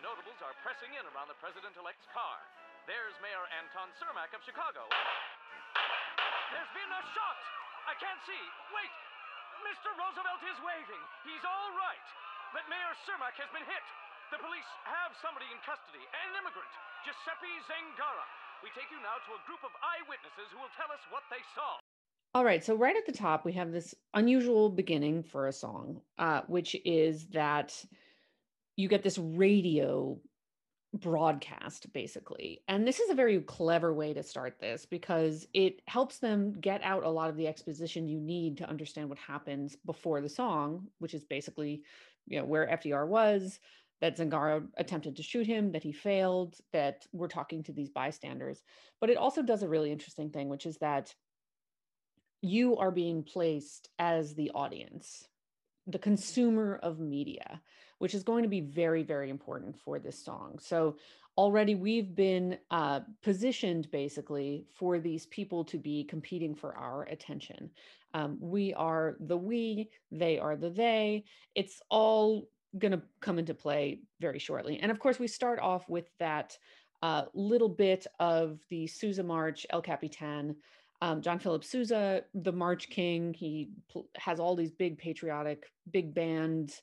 Notables 0.04 0.40
are 0.44 0.56
pressing 0.64 0.92
in 0.96 1.04
around 1.12 1.28
the 1.28 1.40
president 1.44 1.76
elect's 1.76 2.08
car. 2.16 2.38
There's 2.88 3.14
Mayor 3.22 3.46
Anton 3.60 3.92
Cermak 4.00 4.32
of 4.34 4.42
Chicago. 4.48 4.88
There's 6.56 6.72
been 6.74 6.90
a 6.90 7.04
shot! 7.14 7.40
I 7.86 7.94
can't 8.00 8.22
see. 8.26 8.44
Wait! 8.74 8.94
Mr. 9.66 9.92
Roosevelt 10.00 10.42
is 10.48 10.58
waving. 10.64 11.04
He's 11.28 11.44
all 11.44 11.72
right. 11.76 12.08
But 12.56 12.66
Mayor 12.72 12.96
Cermak 13.06 13.36
has 13.38 13.52
been 13.52 13.66
hit. 13.68 13.86
The 14.32 14.40
police 14.40 14.70
have 14.86 15.14
somebody 15.20 15.50
in 15.50 15.58
custody, 15.66 16.02
an 16.02 16.30
immigrant, 16.38 16.72
Giuseppe 17.02 17.54
Zangara. 17.66 18.26
We 18.62 18.70
take 18.78 18.90
you 18.94 19.02
now 19.02 19.18
to 19.26 19.32
a 19.36 19.42
group 19.50 19.62
of 19.66 19.74
eyewitnesses 19.82 20.48
who 20.54 20.62
will 20.62 20.74
tell 20.78 20.90
us 20.94 21.02
what 21.10 21.26
they 21.34 21.42
saw. 21.58 21.82
All 22.36 22.46
right, 22.46 22.64
so 22.64 22.76
right 22.76 22.96
at 22.96 23.06
the 23.06 23.12
top, 23.12 23.44
we 23.44 23.54
have 23.54 23.72
this 23.72 23.96
unusual 24.14 24.70
beginning 24.70 25.24
for 25.24 25.48
a 25.48 25.54
song, 25.54 26.02
uh, 26.20 26.42
which 26.46 26.76
is 26.86 27.26
that 27.34 27.74
you 28.80 28.88
get 28.88 29.04
this 29.04 29.18
radio 29.18 30.18
broadcast 30.94 31.92
basically. 31.92 32.62
And 32.70 32.88
this 32.88 33.02
is 33.02 33.10
a 33.10 33.16
very 33.16 33.40
clever 33.42 33.94
way 33.94 34.14
to 34.14 34.24
start 34.24 34.58
this 34.60 34.86
because 34.86 35.46
it 35.54 35.82
helps 35.86 36.20
them 36.20 36.54
get 36.54 36.82
out 36.82 37.04
a 37.04 37.10
lot 37.10 37.30
of 37.30 37.36
the 37.36 37.48
exposition 37.48 38.08
you 38.08 38.22
need 38.22 38.58
to 38.58 38.70
understand 38.70 39.10
what 39.10 39.20
happens 39.20 39.76
before 39.86 40.22
the 40.22 40.30
song, 40.30 40.88
which 41.00 41.14
is 41.14 41.26
basically, 41.26 41.84
you 42.26 42.40
know, 42.40 42.46
where 42.46 42.68
FDR 42.68 43.06
was, 43.06 43.60
that 44.00 44.18
Zangara 44.18 44.66
attempted 44.78 45.18
to 45.18 45.24
shoot 45.24 45.46
him, 45.46 45.74
that 45.74 45.84
he 45.84 45.92
failed, 45.92 46.56
that 46.72 47.06
we're 47.12 47.28
talking 47.28 47.64
to 47.64 47.74
these 47.74 47.90
bystanders. 47.90 48.64
But 49.02 49.10
it 49.10 49.18
also 49.18 49.42
does 49.42 49.62
a 49.62 49.68
really 49.68 49.92
interesting 49.92 50.30
thing, 50.30 50.48
which 50.48 50.66
is 50.66 50.78
that 50.78 51.14
you 52.42 52.78
are 52.78 52.92
being 52.92 53.24
placed 53.24 53.90
as 54.00 54.36
the 54.36 54.52
audience, 54.56 55.28
the 55.86 56.00
consumer 56.00 56.80
of 56.82 56.98
media, 56.98 57.62
which 58.00 58.14
is 58.14 58.24
going 58.24 58.44
to 58.44 58.50
be 58.50 58.62
very, 58.62 59.04
very 59.04 59.30
important 59.30 59.78
for 59.78 60.00
this 60.00 60.24
song. 60.24 60.58
So 60.60 60.98
already 61.38 61.76
we've 61.76 62.16
been 62.16 62.58
uh, 62.72 63.02
positioned 63.22 63.90
basically 63.92 64.66
for 64.78 65.00
these 65.00 65.26
people 65.28 65.64
to 65.66 65.78
be 65.78 66.04
competing 66.04 66.56
for 66.56 66.76
our 66.76 67.04
attention. 67.04 67.70
Um, 68.14 68.38
we 68.42 68.74
are 68.74 69.16
the 69.20 69.38
we, 69.38 69.90
they 70.12 70.40
are 70.40 70.56
the 70.56 70.70
they. 70.70 71.24
It's 71.56 71.82
all 71.90 72.50
going 72.78 72.92
to 72.92 73.02
come 73.22 73.40
into 73.40 73.54
play 73.54 74.00
very 74.20 74.40
shortly. 74.40 74.80
And 74.82 74.92
of 74.92 75.00
course, 75.00 75.20
we 75.20 75.28
start 75.28 75.60
off 75.60 75.88
with 75.88 76.10
that 76.20 76.58
uh, 77.02 77.26
little 77.34 77.70
bit 77.70 78.06
of 78.20 78.60
the 78.70 78.88
Sousa 78.88 79.24
March, 79.24 79.66
El 79.70 79.82
Capitan, 79.82 80.56
um, 81.02 81.22
John 81.22 81.40
Philip 81.40 81.64
Sousa, 81.64 82.24
the 82.34 82.52
March 82.52 82.90
King. 82.90 83.34
He 83.34 83.70
pl- 83.90 84.10
has 84.18 84.40
all 84.40 84.56
these 84.56 84.72
big 84.72 84.98
patriotic, 84.98 85.64
big 85.92 86.14
band 86.14 86.74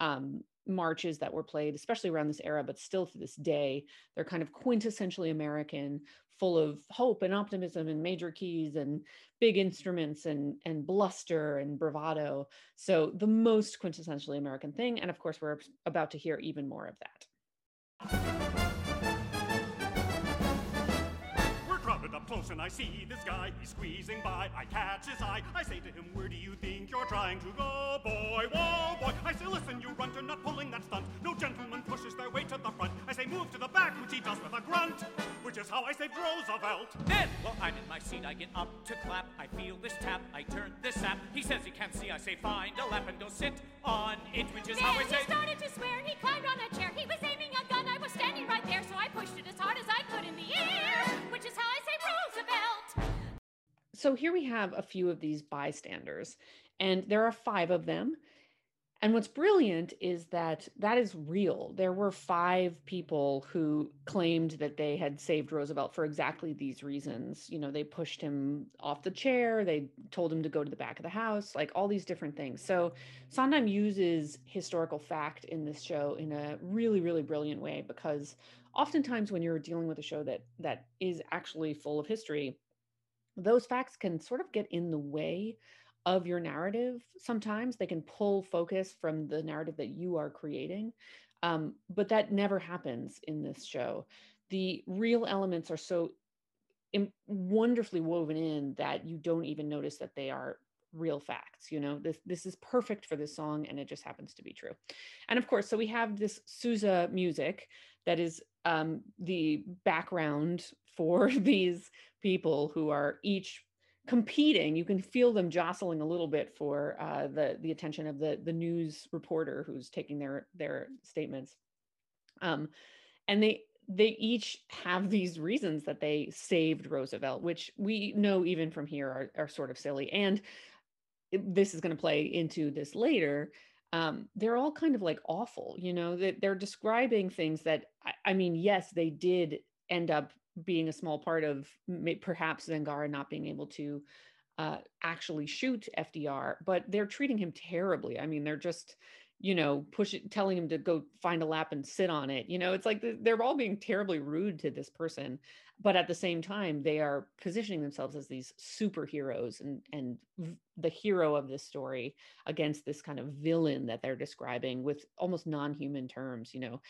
um, 0.00 0.42
marches 0.68 1.18
that 1.18 1.32
were 1.32 1.42
played, 1.42 1.74
especially 1.74 2.10
around 2.10 2.28
this 2.28 2.40
era, 2.44 2.64
but 2.64 2.78
still 2.78 3.06
to 3.06 3.18
this 3.18 3.36
day, 3.36 3.86
they're 4.14 4.24
kind 4.24 4.42
of 4.42 4.52
quintessentially 4.52 5.30
American, 5.30 6.02
full 6.38 6.58
of 6.58 6.80
hope 6.90 7.22
and 7.22 7.34
optimism 7.34 7.88
and 7.88 8.02
major 8.02 8.30
keys 8.30 8.76
and 8.76 9.04
big 9.40 9.56
instruments 9.56 10.26
and 10.26 10.56
and 10.64 10.86
bluster 10.86 11.58
and 11.58 11.78
bravado. 11.78 12.48
So 12.76 13.12
the 13.14 13.26
most 13.26 13.78
quintessentially 13.80 14.38
American 14.38 14.72
thing, 14.72 15.00
and 15.00 15.10
of 15.10 15.18
course, 15.18 15.40
we're 15.40 15.58
about 15.86 16.12
to 16.12 16.18
hear 16.18 16.36
even 16.38 16.68
more 16.68 16.86
of 16.86 16.98
that. 17.00 17.27
Crowded 22.48 22.52
and 22.52 22.60
I 22.60 22.68
see 22.68 23.06
this 23.08 23.18
guy, 23.24 23.52
he's 23.60 23.70
squeezing 23.70 24.20
by. 24.22 24.48
I 24.56 24.64
catch 24.64 25.06
his 25.06 25.20
eye, 25.20 25.42
I 25.54 25.62
say 25.62 25.80
to 25.80 25.88
him, 25.88 26.06
Where 26.14 26.28
do 26.28 26.36
you 26.36 26.54
think 26.60 26.90
you're 26.90 27.06
trying 27.06 27.38
to 27.40 27.46
go, 27.56 27.98
boy? 28.04 28.44
Whoa, 28.52 28.96
boy. 29.00 29.12
I 29.24 29.34
say, 29.34 29.46
Listen, 29.46 29.80
you 29.80 29.90
runt, 29.98 30.14
you're 30.14 30.22
not 30.22 30.42
pulling 30.42 30.70
that 30.70 30.84
stunt. 30.84 31.04
No 31.22 31.34
gentleman 31.34 31.82
pushes 31.82 32.14
their 32.16 32.30
way 32.30 32.44
to 32.44 32.58
the 32.58 32.70
front. 32.70 32.92
I 33.06 33.12
say, 33.12 33.26
Move 33.26 33.50
to 33.52 33.58
the 33.58 33.68
back, 33.68 33.92
which 34.00 34.12
he 34.14 34.20
does 34.20 34.38
with 34.42 34.52
a 34.52 34.60
grunt, 34.62 35.00
which 35.42 35.58
is 35.58 35.68
how 35.68 35.82
I 35.84 35.92
saved 35.92 36.14
Roosevelt. 36.16 36.88
Then, 37.06 37.28
while 37.42 37.56
I'm 37.60 37.74
in 37.74 37.88
my 37.88 37.98
seat, 37.98 38.24
I 38.24 38.34
get 38.34 38.48
up 38.54 38.68
to 38.86 38.94
clap. 39.06 39.26
I 39.38 39.46
feel 39.56 39.76
this 39.82 39.94
tap, 40.00 40.20
I 40.34 40.42
turn 40.42 40.72
this 40.82 40.94
sap. 40.94 41.18
He 41.34 41.42
says 41.42 41.60
he 41.64 41.70
can't 41.70 41.94
see, 41.94 42.10
I 42.10 42.18
say, 42.18 42.36
find 42.36 42.72
a 42.78 42.86
lap 42.90 43.04
and 43.08 43.18
go 43.18 43.28
sit 43.28 43.54
on 43.84 44.16
it, 44.34 44.46
which 44.54 44.68
is 44.68 44.78
how 44.78 44.92
I 44.92 44.98
Then 44.98 45.08
say. 45.08 45.16
he 45.16 45.24
started 45.24 45.58
to 45.58 45.70
swear. 45.70 46.00
He 46.04 46.14
climbed 46.16 46.44
on 46.46 46.58
a 46.70 46.74
chair. 46.76 46.90
He 46.94 47.06
was 47.06 47.18
aiming 47.22 47.52
a 47.52 47.68
gun. 47.72 47.86
I 47.88 47.98
was 47.98 48.12
standing 48.12 48.46
right 48.46 48.64
there, 48.66 48.82
so 48.88 48.94
I 48.96 49.08
pushed 49.08 49.36
it 49.38 49.44
as 49.48 49.58
hard 49.58 49.76
as 49.78 49.84
I 49.88 50.02
could 50.12 50.26
in 50.28 50.36
the 50.36 50.54
air, 50.54 51.04
which 51.38 51.52
is 51.52 51.56
how 51.56 51.68
I 51.68 51.78
say 51.84 52.42
Roosevelt. 52.96 53.12
so 53.94 54.16
here 54.16 54.32
we 54.32 54.44
have 54.46 54.74
a 54.76 54.82
few 54.82 55.08
of 55.08 55.20
these 55.20 55.40
bystanders, 55.40 56.36
and 56.80 57.04
there 57.06 57.24
are 57.24 57.32
five 57.32 57.70
of 57.70 57.86
them. 57.86 58.16
And 59.00 59.14
what's 59.14 59.28
brilliant 59.28 59.92
is 60.00 60.24
that 60.26 60.66
that 60.80 60.98
is 60.98 61.14
real. 61.14 61.72
There 61.76 61.92
were 61.92 62.10
five 62.10 62.84
people 62.84 63.46
who 63.52 63.92
claimed 64.06 64.52
that 64.52 64.76
they 64.76 64.96
had 64.96 65.20
saved 65.20 65.52
Roosevelt 65.52 65.94
for 65.94 66.04
exactly 66.04 66.52
these 66.52 66.82
reasons. 66.82 67.48
You 67.48 67.60
know, 67.60 67.70
they 67.70 67.84
pushed 67.84 68.20
him 68.20 68.66
off 68.80 69.04
the 69.04 69.12
chair, 69.12 69.64
they 69.64 69.84
told 70.10 70.32
him 70.32 70.42
to 70.42 70.48
go 70.48 70.64
to 70.64 70.70
the 70.70 70.74
back 70.74 70.98
of 70.98 71.04
the 71.04 71.08
house, 71.08 71.54
like 71.54 71.70
all 71.76 71.86
these 71.86 72.04
different 72.04 72.36
things. 72.36 72.60
So 72.60 72.94
Sondheim 73.28 73.68
uses 73.68 74.38
historical 74.44 74.98
fact 74.98 75.44
in 75.44 75.64
this 75.64 75.80
show 75.80 76.16
in 76.18 76.32
a 76.32 76.58
really, 76.60 77.00
really 77.00 77.22
brilliant 77.22 77.60
way 77.60 77.84
because 77.86 78.34
oftentimes 78.78 79.30
when 79.30 79.42
you're 79.42 79.58
dealing 79.58 79.88
with 79.88 79.98
a 79.98 80.02
show 80.02 80.22
that 80.22 80.44
that 80.60 80.86
is 81.00 81.20
actually 81.30 81.74
full 81.74 82.00
of 82.00 82.06
history, 82.06 82.56
those 83.36 83.66
facts 83.66 83.96
can 83.96 84.18
sort 84.18 84.40
of 84.40 84.50
get 84.52 84.66
in 84.70 84.90
the 84.90 84.98
way 84.98 85.58
of 86.06 86.26
your 86.26 86.40
narrative 86.40 87.02
sometimes. 87.18 87.76
They 87.76 87.86
can 87.86 88.00
pull 88.02 88.42
focus 88.42 88.94
from 88.98 89.28
the 89.28 89.42
narrative 89.42 89.76
that 89.76 89.88
you 89.88 90.16
are 90.16 90.30
creating 90.30 90.92
um, 91.42 91.74
but 91.88 92.08
that 92.08 92.32
never 92.32 92.58
happens 92.58 93.20
in 93.26 93.42
this 93.42 93.64
show. 93.64 94.06
The 94.50 94.82
real 94.86 95.26
elements 95.26 95.70
are 95.70 95.76
so 95.76 96.12
wonderfully 97.26 98.00
woven 98.00 98.36
in 98.36 98.74
that 98.78 99.06
you 99.06 99.18
don't 99.18 99.44
even 99.44 99.68
notice 99.68 99.98
that 99.98 100.14
they 100.16 100.30
are 100.30 100.58
real 100.94 101.20
facts 101.20 101.70
you 101.70 101.80
know? 101.80 101.98
This 101.98 102.18
this 102.26 102.46
is 102.46 102.56
perfect 102.56 103.06
for 103.06 103.16
this 103.16 103.34
song 103.34 103.66
and 103.66 103.78
it 103.78 103.88
just 103.88 104.04
happens 104.04 104.34
to 104.34 104.42
be 104.42 104.52
true. 104.52 104.72
And 105.28 105.38
of 105.38 105.46
course 105.46 105.68
so 105.68 105.76
we 105.76 105.86
have 105.88 106.18
this 106.18 106.40
sousa 106.46 107.08
music 107.12 107.68
that 108.06 108.18
is 108.18 108.42
um, 108.64 109.02
the 109.18 109.64
background 109.84 110.64
for 110.96 111.30
these 111.36 111.90
people 112.22 112.70
who 112.74 112.88
are 112.90 113.18
each 113.22 113.62
competing. 114.08 114.74
You 114.74 114.84
can 114.84 115.00
feel 115.00 115.32
them 115.32 115.50
jostling 115.50 116.00
a 116.00 116.06
little 116.06 116.26
bit 116.26 116.56
for 116.56 116.96
uh, 116.98 117.28
the 117.28 117.58
the 117.60 117.70
attention 117.70 118.06
of 118.06 118.18
the 118.18 118.40
the 118.42 118.52
news 118.52 119.06
reporter 119.12 119.64
who's 119.66 119.90
taking 119.90 120.18
their 120.18 120.46
their 120.54 120.88
statements. 121.02 121.54
Um, 122.40 122.70
and 123.28 123.42
they 123.42 123.62
they 123.88 124.16
each 124.18 124.58
have 124.68 125.10
these 125.10 125.38
reasons 125.38 125.84
that 125.84 126.00
they 126.00 126.30
saved 126.30 126.90
roosevelt 126.90 127.42
which 127.42 127.72
we 127.78 128.12
know 128.16 128.44
even 128.44 128.70
from 128.70 128.86
here 128.86 129.08
are, 129.08 129.30
are 129.36 129.48
sort 129.48 129.70
of 129.70 129.78
silly. 129.78 130.10
And 130.12 130.40
this 131.32 131.74
is 131.74 131.80
going 131.80 131.94
to 131.94 132.00
play 132.00 132.22
into 132.22 132.70
this 132.70 132.94
later 132.94 133.52
um, 133.92 134.28
they're 134.36 134.56
all 134.56 134.72
kind 134.72 134.94
of 134.94 135.02
like 135.02 135.20
awful 135.26 135.76
you 135.78 135.92
know 135.92 136.16
that 136.16 136.40
they're 136.40 136.54
describing 136.54 137.30
things 137.30 137.62
that 137.62 137.84
I, 138.04 138.12
I 138.26 138.32
mean 138.34 138.54
yes 138.54 138.90
they 138.90 139.10
did 139.10 139.58
end 139.90 140.10
up 140.10 140.32
being 140.64 140.88
a 140.88 140.92
small 140.92 141.18
part 141.18 141.44
of 141.44 141.68
perhaps 142.20 142.68
Zangara 142.68 143.08
not 143.08 143.30
being 143.30 143.46
able 143.46 143.66
to 143.66 144.02
uh, 144.58 144.78
actually 145.02 145.46
shoot 145.46 145.88
FDR, 145.96 146.56
but 146.64 146.84
they're 146.88 147.06
treating 147.06 147.38
him 147.38 147.52
terribly. 147.52 148.18
I 148.18 148.26
mean, 148.26 148.44
they're 148.44 148.56
just, 148.56 148.96
you 149.40 149.54
know, 149.54 149.86
pushing, 149.92 150.28
telling 150.30 150.58
him 150.58 150.68
to 150.68 150.78
go 150.78 151.04
find 151.22 151.42
a 151.42 151.46
lap 151.46 151.72
and 151.72 151.86
sit 151.86 152.10
on 152.10 152.28
it. 152.28 152.46
You 152.48 152.58
know, 152.58 152.72
it's 152.72 152.86
like 152.86 153.04
they're 153.20 153.40
all 153.42 153.56
being 153.56 153.76
terribly 153.76 154.18
rude 154.18 154.58
to 154.60 154.70
this 154.70 154.90
person, 154.90 155.38
but 155.80 155.94
at 155.94 156.08
the 156.08 156.14
same 156.14 156.42
time, 156.42 156.82
they 156.82 156.98
are 156.98 157.28
positioning 157.40 157.80
themselves 157.80 158.16
as 158.16 158.26
these 158.26 158.52
superheroes 158.58 159.60
and 159.60 159.80
and 159.92 160.18
the 160.76 160.88
hero 160.88 161.36
of 161.36 161.48
this 161.48 161.64
story 161.64 162.16
against 162.46 162.84
this 162.84 163.00
kind 163.00 163.20
of 163.20 163.26
villain 163.26 163.86
that 163.86 164.02
they're 164.02 164.16
describing 164.16 164.82
with 164.82 165.04
almost 165.16 165.46
non-human 165.46 166.08
terms. 166.08 166.52
You 166.52 166.60
know, 166.60 166.80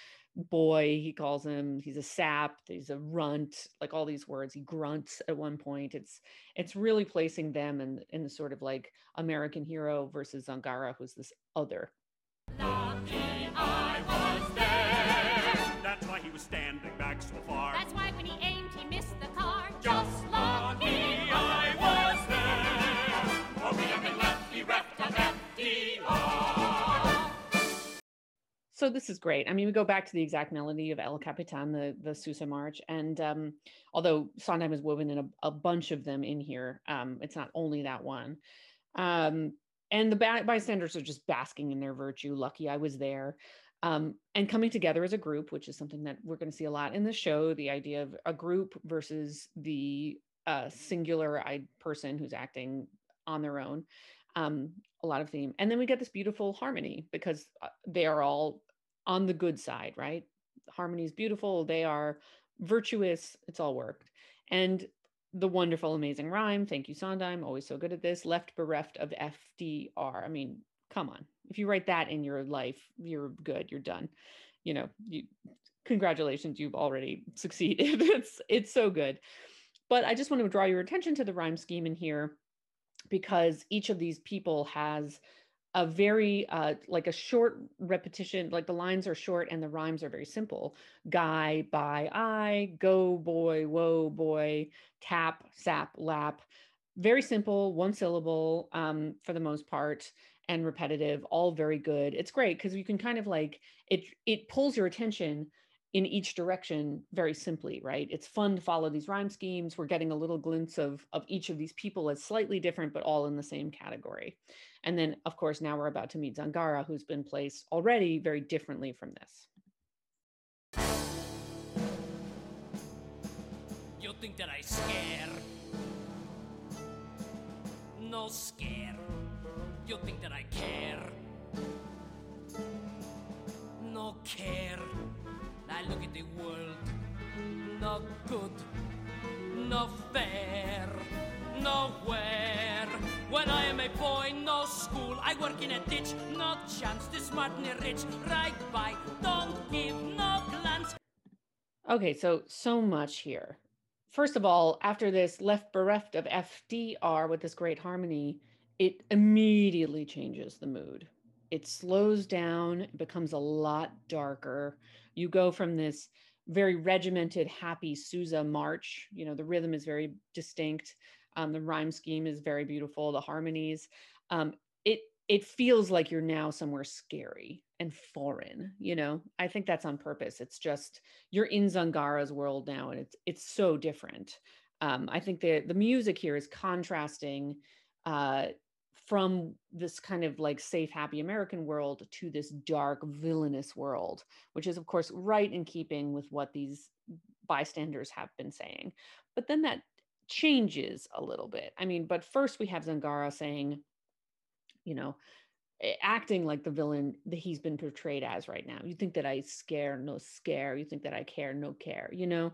boy 0.50 1.00
he 1.02 1.12
calls 1.12 1.44
him 1.44 1.80
he's 1.82 1.96
a 1.96 2.02
sap 2.02 2.58
he's 2.68 2.90
a 2.90 2.98
runt 2.98 3.66
like 3.80 3.92
all 3.92 4.04
these 4.04 4.28
words 4.28 4.54
he 4.54 4.60
grunts 4.60 5.20
at 5.26 5.36
one 5.36 5.56
point 5.56 5.94
it's 5.94 6.20
it's 6.54 6.76
really 6.76 7.04
placing 7.04 7.52
them 7.52 7.80
in 7.80 8.00
in 8.10 8.22
the 8.22 8.30
sort 8.30 8.52
of 8.52 8.62
like 8.62 8.92
american 9.16 9.64
hero 9.64 10.06
versus 10.12 10.46
zangara 10.46 10.94
who's 10.96 11.12
this 11.12 11.32
other 11.56 11.90
Lucky 13.10 13.48
I 13.56 14.00
was 14.06 14.42
there. 14.54 15.56
That's 15.82 16.06
why 16.06 16.20
he 16.20 16.28
was 16.30 16.42
standing 16.42 16.92
back 16.98 17.20
so 17.22 17.34
far. 17.46 17.72
That's 17.72 17.92
why 17.92 18.12
when 18.12 18.26
he 18.26 18.36
aimed, 18.44 18.70
he 18.76 18.84
missed 18.86 19.18
the 19.20 19.26
car. 19.28 19.70
Just 19.80 20.26
lucky 20.30 21.16
I 21.32 21.74
was 21.80 22.18
there. 22.28 23.64
Or 23.66 23.72
we 23.72 23.82
have 23.84 24.02
been 24.02 24.18
lefty 24.18 24.62
reft 24.62 25.00
of 25.00 25.14
FDR. 25.14 27.30
so 28.74 28.88
this 28.88 29.10
is 29.10 29.18
great 29.18 29.48
i 29.50 29.52
mean 29.52 29.66
we 29.66 29.72
go 29.72 29.82
back 29.84 30.06
to 30.06 30.12
the 30.12 30.22
exact 30.22 30.52
melody 30.52 30.92
of 30.92 31.00
el 31.00 31.18
capitan 31.18 31.72
the 31.72 31.96
the 32.00 32.14
sousa 32.14 32.46
march 32.46 32.80
and 32.88 33.20
um 33.20 33.52
although 33.92 34.28
sondheim 34.38 34.72
is 34.72 34.80
woven 34.80 35.10
in 35.10 35.18
a, 35.18 35.24
a 35.42 35.50
bunch 35.50 35.90
of 35.90 36.04
them 36.04 36.22
in 36.22 36.40
here 36.40 36.80
um 36.86 37.18
it's 37.20 37.34
not 37.34 37.50
only 37.56 37.82
that 37.82 38.04
one 38.04 38.36
um 38.94 39.52
and 39.90 40.12
the 40.12 40.16
bystanders 40.16 40.96
are 40.96 41.00
just 41.00 41.26
basking 41.26 41.72
in 41.72 41.80
their 41.80 41.94
virtue 41.94 42.34
lucky 42.34 42.68
i 42.68 42.76
was 42.76 42.98
there. 42.98 43.36
Um, 43.84 44.16
and 44.34 44.48
coming 44.48 44.70
together 44.70 45.04
as 45.04 45.12
a 45.12 45.18
group 45.18 45.52
which 45.52 45.68
is 45.68 45.78
something 45.78 46.02
that 46.04 46.18
we're 46.24 46.36
going 46.36 46.50
to 46.50 46.56
see 46.56 46.64
a 46.64 46.70
lot 46.70 46.94
in 46.94 47.04
the 47.04 47.12
show 47.12 47.54
the 47.54 47.70
idea 47.70 48.02
of 48.02 48.16
a 48.26 48.32
group 48.32 48.74
versus 48.84 49.48
the 49.54 50.18
uh, 50.48 50.68
singular 50.68 51.40
I, 51.40 51.62
person 51.78 52.18
who's 52.18 52.32
acting 52.32 52.88
on 53.26 53.40
their 53.42 53.60
own 53.60 53.84
um, 54.34 54.70
a 55.02 55.06
lot 55.06 55.20
of 55.20 55.30
theme. 55.30 55.54
And 55.58 55.70
then 55.70 55.78
we 55.78 55.86
get 55.86 55.98
this 55.98 56.08
beautiful 56.08 56.54
harmony 56.54 57.06
because 57.12 57.46
uh, 57.62 57.68
they 57.86 58.06
are 58.06 58.22
all 58.22 58.62
on 59.06 59.26
the 59.26 59.34
good 59.34 59.60
side 59.60 59.94
right? 59.96 60.24
Harmony 60.70 61.04
is 61.04 61.12
beautiful 61.12 61.64
they 61.64 61.84
are 61.84 62.18
virtuous 62.60 63.36
it's 63.46 63.60
all 63.60 63.74
worked. 63.74 64.10
And 64.50 64.86
the 65.34 65.48
wonderful 65.48 65.94
amazing 65.94 66.30
rhyme 66.30 66.64
thank 66.64 66.88
you 66.88 66.94
sondheim 66.94 67.44
always 67.44 67.66
so 67.66 67.76
good 67.76 67.92
at 67.92 68.02
this 68.02 68.24
left 68.24 68.56
bereft 68.56 68.96
of 68.96 69.10
fdr 69.10 70.24
i 70.24 70.28
mean 70.28 70.58
come 70.92 71.08
on. 71.08 71.24
If 71.50 71.58
you 71.58 71.66
write 71.68 71.86
that 71.86 72.10
in 72.10 72.24
your 72.24 72.42
life 72.44 72.76
you're 72.96 73.30
good 73.42 73.68
you're 73.70 73.80
done. 73.80 74.08
You 74.64 74.74
know 74.74 74.88
you 75.08 75.24
congratulations 75.84 76.58
you've 76.58 76.74
already 76.74 77.24
succeeded. 77.34 78.02
It's 78.02 78.40
it's 78.48 78.72
so 78.72 78.90
good. 78.90 79.18
But 79.88 80.04
i 80.04 80.14
just 80.14 80.30
want 80.30 80.42
to 80.42 80.48
draw 80.48 80.64
your 80.64 80.80
attention 80.80 81.14
to 81.16 81.24
the 81.24 81.32
rhyme 81.32 81.56
scheme 81.56 81.86
in 81.86 81.94
here 81.94 82.36
because 83.08 83.64
each 83.70 83.88
of 83.90 83.98
these 83.98 84.18
people 84.18 84.64
has 84.64 85.18
a 85.74 85.86
very 85.86 86.48
uh, 86.48 86.74
like 86.88 87.06
a 87.06 87.12
short 87.12 87.60
repetition 87.78 88.48
like 88.50 88.66
the 88.66 88.72
lines 88.72 89.06
are 89.06 89.14
short 89.14 89.48
and 89.50 89.62
the 89.62 89.68
rhymes 89.68 90.02
are 90.02 90.08
very 90.08 90.24
simple. 90.24 90.74
Guy 91.08 91.66
by 91.70 92.08
i 92.12 92.72
go 92.78 93.16
boy 93.16 93.66
whoa 93.66 94.10
boy 94.10 94.68
tap 95.00 95.44
sap 95.52 95.92
lap. 95.96 96.42
Very 96.96 97.22
simple 97.22 97.74
one 97.74 97.92
syllable 97.92 98.68
um, 98.72 99.14
for 99.22 99.32
the 99.32 99.40
most 99.40 99.68
part 99.68 100.10
and 100.48 100.64
repetitive 100.64 101.24
all 101.24 101.52
very 101.52 101.78
good. 101.78 102.14
It's 102.14 102.30
great 102.30 102.56
because 102.56 102.74
you 102.74 102.84
can 102.84 102.98
kind 102.98 103.18
of 103.18 103.26
like 103.26 103.60
it 103.88 104.04
it 104.26 104.48
pulls 104.48 104.76
your 104.76 104.86
attention 104.86 105.46
in 105.94 106.04
each 106.04 106.34
direction 106.34 107.02
very 107.12 107.32
simply 107.32 107.80
right 107.82 108.08
it's 108.10 108.26
fun 108.26 108.56
to 108.56 108.62
follow 108.62 108.90
these 108.90 109.08
rhyme 109.08 109.30
schemes 109.30 109.78
we're 109.78 109.86
getting 109.86 110.10
a 110.10 110.16
little 110.16 110.38
glimpse 110.38 110.78
of 110.78 111.06
of 111.12 111.24
each 111.28 111.48
of 111.48 111.58
these 111.58 111.72
people 111.74 112.10
as 112.10 112.22
slightly 112.22 112.60
different 112.60 112.92
but 112.92 113.02
all 113.02 113.26
in 113.26 113.36
the 113.36 113.42
same 113.42 113.70
category 113.70 114.36
and 114.84 114.98
then 114.98 115.16
of 115.24 115.36
course 115.36 115.60
now 115.60 115.76
we're 115.76 115.86
about 115.86 116.10
to 116.10 116.18
meet 116.18 116.36
zangara 116.36 116.84
who's 116.84 117.04
been 117.04 117.24
placed 117.24 117.66
already 117.72 118.18
very 118.18 118.40
differently 118.40 118.92
from 118.92 119.12
this 119.20 119.48
You 124.00 124.14
think 124.20 124.36
that 124.36 124.48
I 124.48 124.60
scare? 124.62 125.28
No 128.00 128.28
scare. 128.28 128.96
You 129.86 129.98
think 130.04 130.22
that 130.22 130.32
I 130.32 130.44
care? 130.50 131.02
No 133.92 134.16
care. 134.24 134.78
I 135.78 135.88
look 135.88 136.02
at 136.02 136.12
the 136.12 136.24
world. 136.36 136.76
No 137.80 138.02
good. 138.26 138.50
No 139.54 139.88
fair. 140.12 140.88
Nowhere. 141.60 142.88
When 143.30 143.48
I 143.48 143.66
am 143.66 143.78
a 143.78 143.88
boy, 143.90 144.34
no 144.42 144.64
school. 144.64 145.16
I 145.22 145.34
work 145.40 145.62
in 145.62 145.70
a 145.70 145.80
ditch. 145.86 146.14
No 146.36 146.56
chance 146.80 147.06
to 147.08 147.20
smart 147.20 147.52
and 147.62 147.80
rich. 147.84 148.02
Right 148.26 148.72
by. 148.72 148.96
Don't 149.22 149.70
give 149.70 149.94
no 150.16 150.42
glance. 150.50 150.96
Okay, 151.88 152.12
so 152.12 152.42
so 152.48 152.82
much 152.82 153.18
here. 153.18 153.58
First 154.10 154.34
of 154.34 154.44
all, 154.44 154.78
after 154.82 155.12
this 155.12 155.40
left 155.40 155.72
bereft 155.72 156.16
of 156.16 156.24
FDR 156.24 157.28
with 157.28 157.40
this 157.40 157.54
great 157.54 157.78
harmony, 157.78 158.40
it 158.80 159.04
immediately 159.12 160.04
changes 160.04 160.56
the 160.56 160.66
mood. 160.66 161.06
It 161.50 161.66
slows 161.66 162.26
down, 162.26 162.88
becomes 162.96 163.32
a 163.32 163.38
lot 163.38 163.92
darker. 164.08 164.76
You 165.18 165.28
go 165.28 165.50
from 165.50 165.76
this 165.76 166.08
very 166.46 166.76
regimented, 166.76 167.46
happy 167.48 167.94
Sousa 167.94 168.42
march. 168.42 169.08
You 169.12 169.26
know, 169.26 169.34
the 169.34 169.44
rhythm 169.44 169.74
is 169.74 169.84
very 169.84 170.14
distinct. 170.34 170.94
Um, 171.36 171.52
the 171.52 171.60
rhyme 171.60 171.92
scheme 171.92 172.26
is 172.26 172.40
very 172.40 172.64
beautiful. 172.64 173.12
The 173.12 173.20
harmonies. 173.20 173.88
Um, 174.30 174.54
it 174.84 175.00
it 175.28 175.44
feels 175.44 175.90
like 175.90 176.10
you're 176.10 176.20
now 176.20 176.50
somewhere 176.50 176.84
scary 176.84 177.62
and 177.80 177.92
foreign. 178.14 178.72
You 178.78 178.96
know, 178.96 179.20
I 179.38 179.48
think 179.48 179.66
that's 179.66 179.84
on 179.84 179.98
purpose. 179.98 180.40
It's 180.40 180.58
just 180.58 181.00
you're 181.30 181.46
in 181.46 181.66
Zangara's 181.66 182.32
world 182.32 182.66
now, 182.66 182.90
and 182.90 183.00
it's 183.00 183.16
it's 183.26 183.44
so 183.48 183.76
different. 183.76 184.38
Um, 184.80 185.08
I 185.12 185.20
think 185.20 185.40
the 185.40 185.60
the 185.60 185.74
music 185.74 186.16
here 186.16 186.36
is 186.36 186.46
contrasting 186.46 187.56
uh, 188.06 188.46
from 189.08 189.54
this 189.72 189.98
kind 189.98 190.22
of 190.22 190.38
like 190.38 190.60
safe, 190.60 190.90
happy 190.90 191.20
American 191.20 191.64
world 191.64 192.06
to 192.10 192.30
this 192.30 192.50
dark, 192.50 193.00
villainous 193.04 193.74
world, 193.74 194.24
which 194.52 194.66
is, 194.66 194.76
of 194.76 194.86
course, 194.86 195.10
right 195.14 195.50
in 195.50 195.64
keeping 195.64 196.12
with 196.12 196.26
what 196.30 196.52
these 196.52 196.90
bystanders 197.46 198.10
have 198.10 198.28
been 198.36 198.52
saying. 198.52 198.92
But 199.34 199.46
then 199.48 199.62
that 199.62 199.80
changes 200.28 201.08
a 201.16 201.24
little 201.24 201.48
bit. 201.48 201.72
I 201.78 201.86
mean, 201.86 202.06
but 202.06 202.22
first 202.22 202.58
we 202.58 202.66
have 202.66 202.84
Zangara 202.84 203.32
saying, 203.32 203.80
you 204.84 204.94
know, 204.94 205.16
acting 206.02 206.44
like 206.44 206.62
the 206.62 206.70
villain 206.70 207.14
that 207.26 207.38
he's 207.38 207.60
been 207.60 207.78
portrayed 207.78 208.22
as 208.22 208.46
right 208.46 208.66
now. 208.66 208.80
You 208.84 208.94
think 208.94 209.14
that 209.14 209.24
I 209.24 209.40
scare, 209.40 209.96
no 209.96 210.18
scare. 210.18 210.76
You 210.76 210.84
think 210.84 211.02
that 211.04 211.14
I 211.14 211.22
care, 211.24 211.54
no 211.54 211.72
care, 211.72 212.10
you 212.12 212.26
know? 212.26 212.52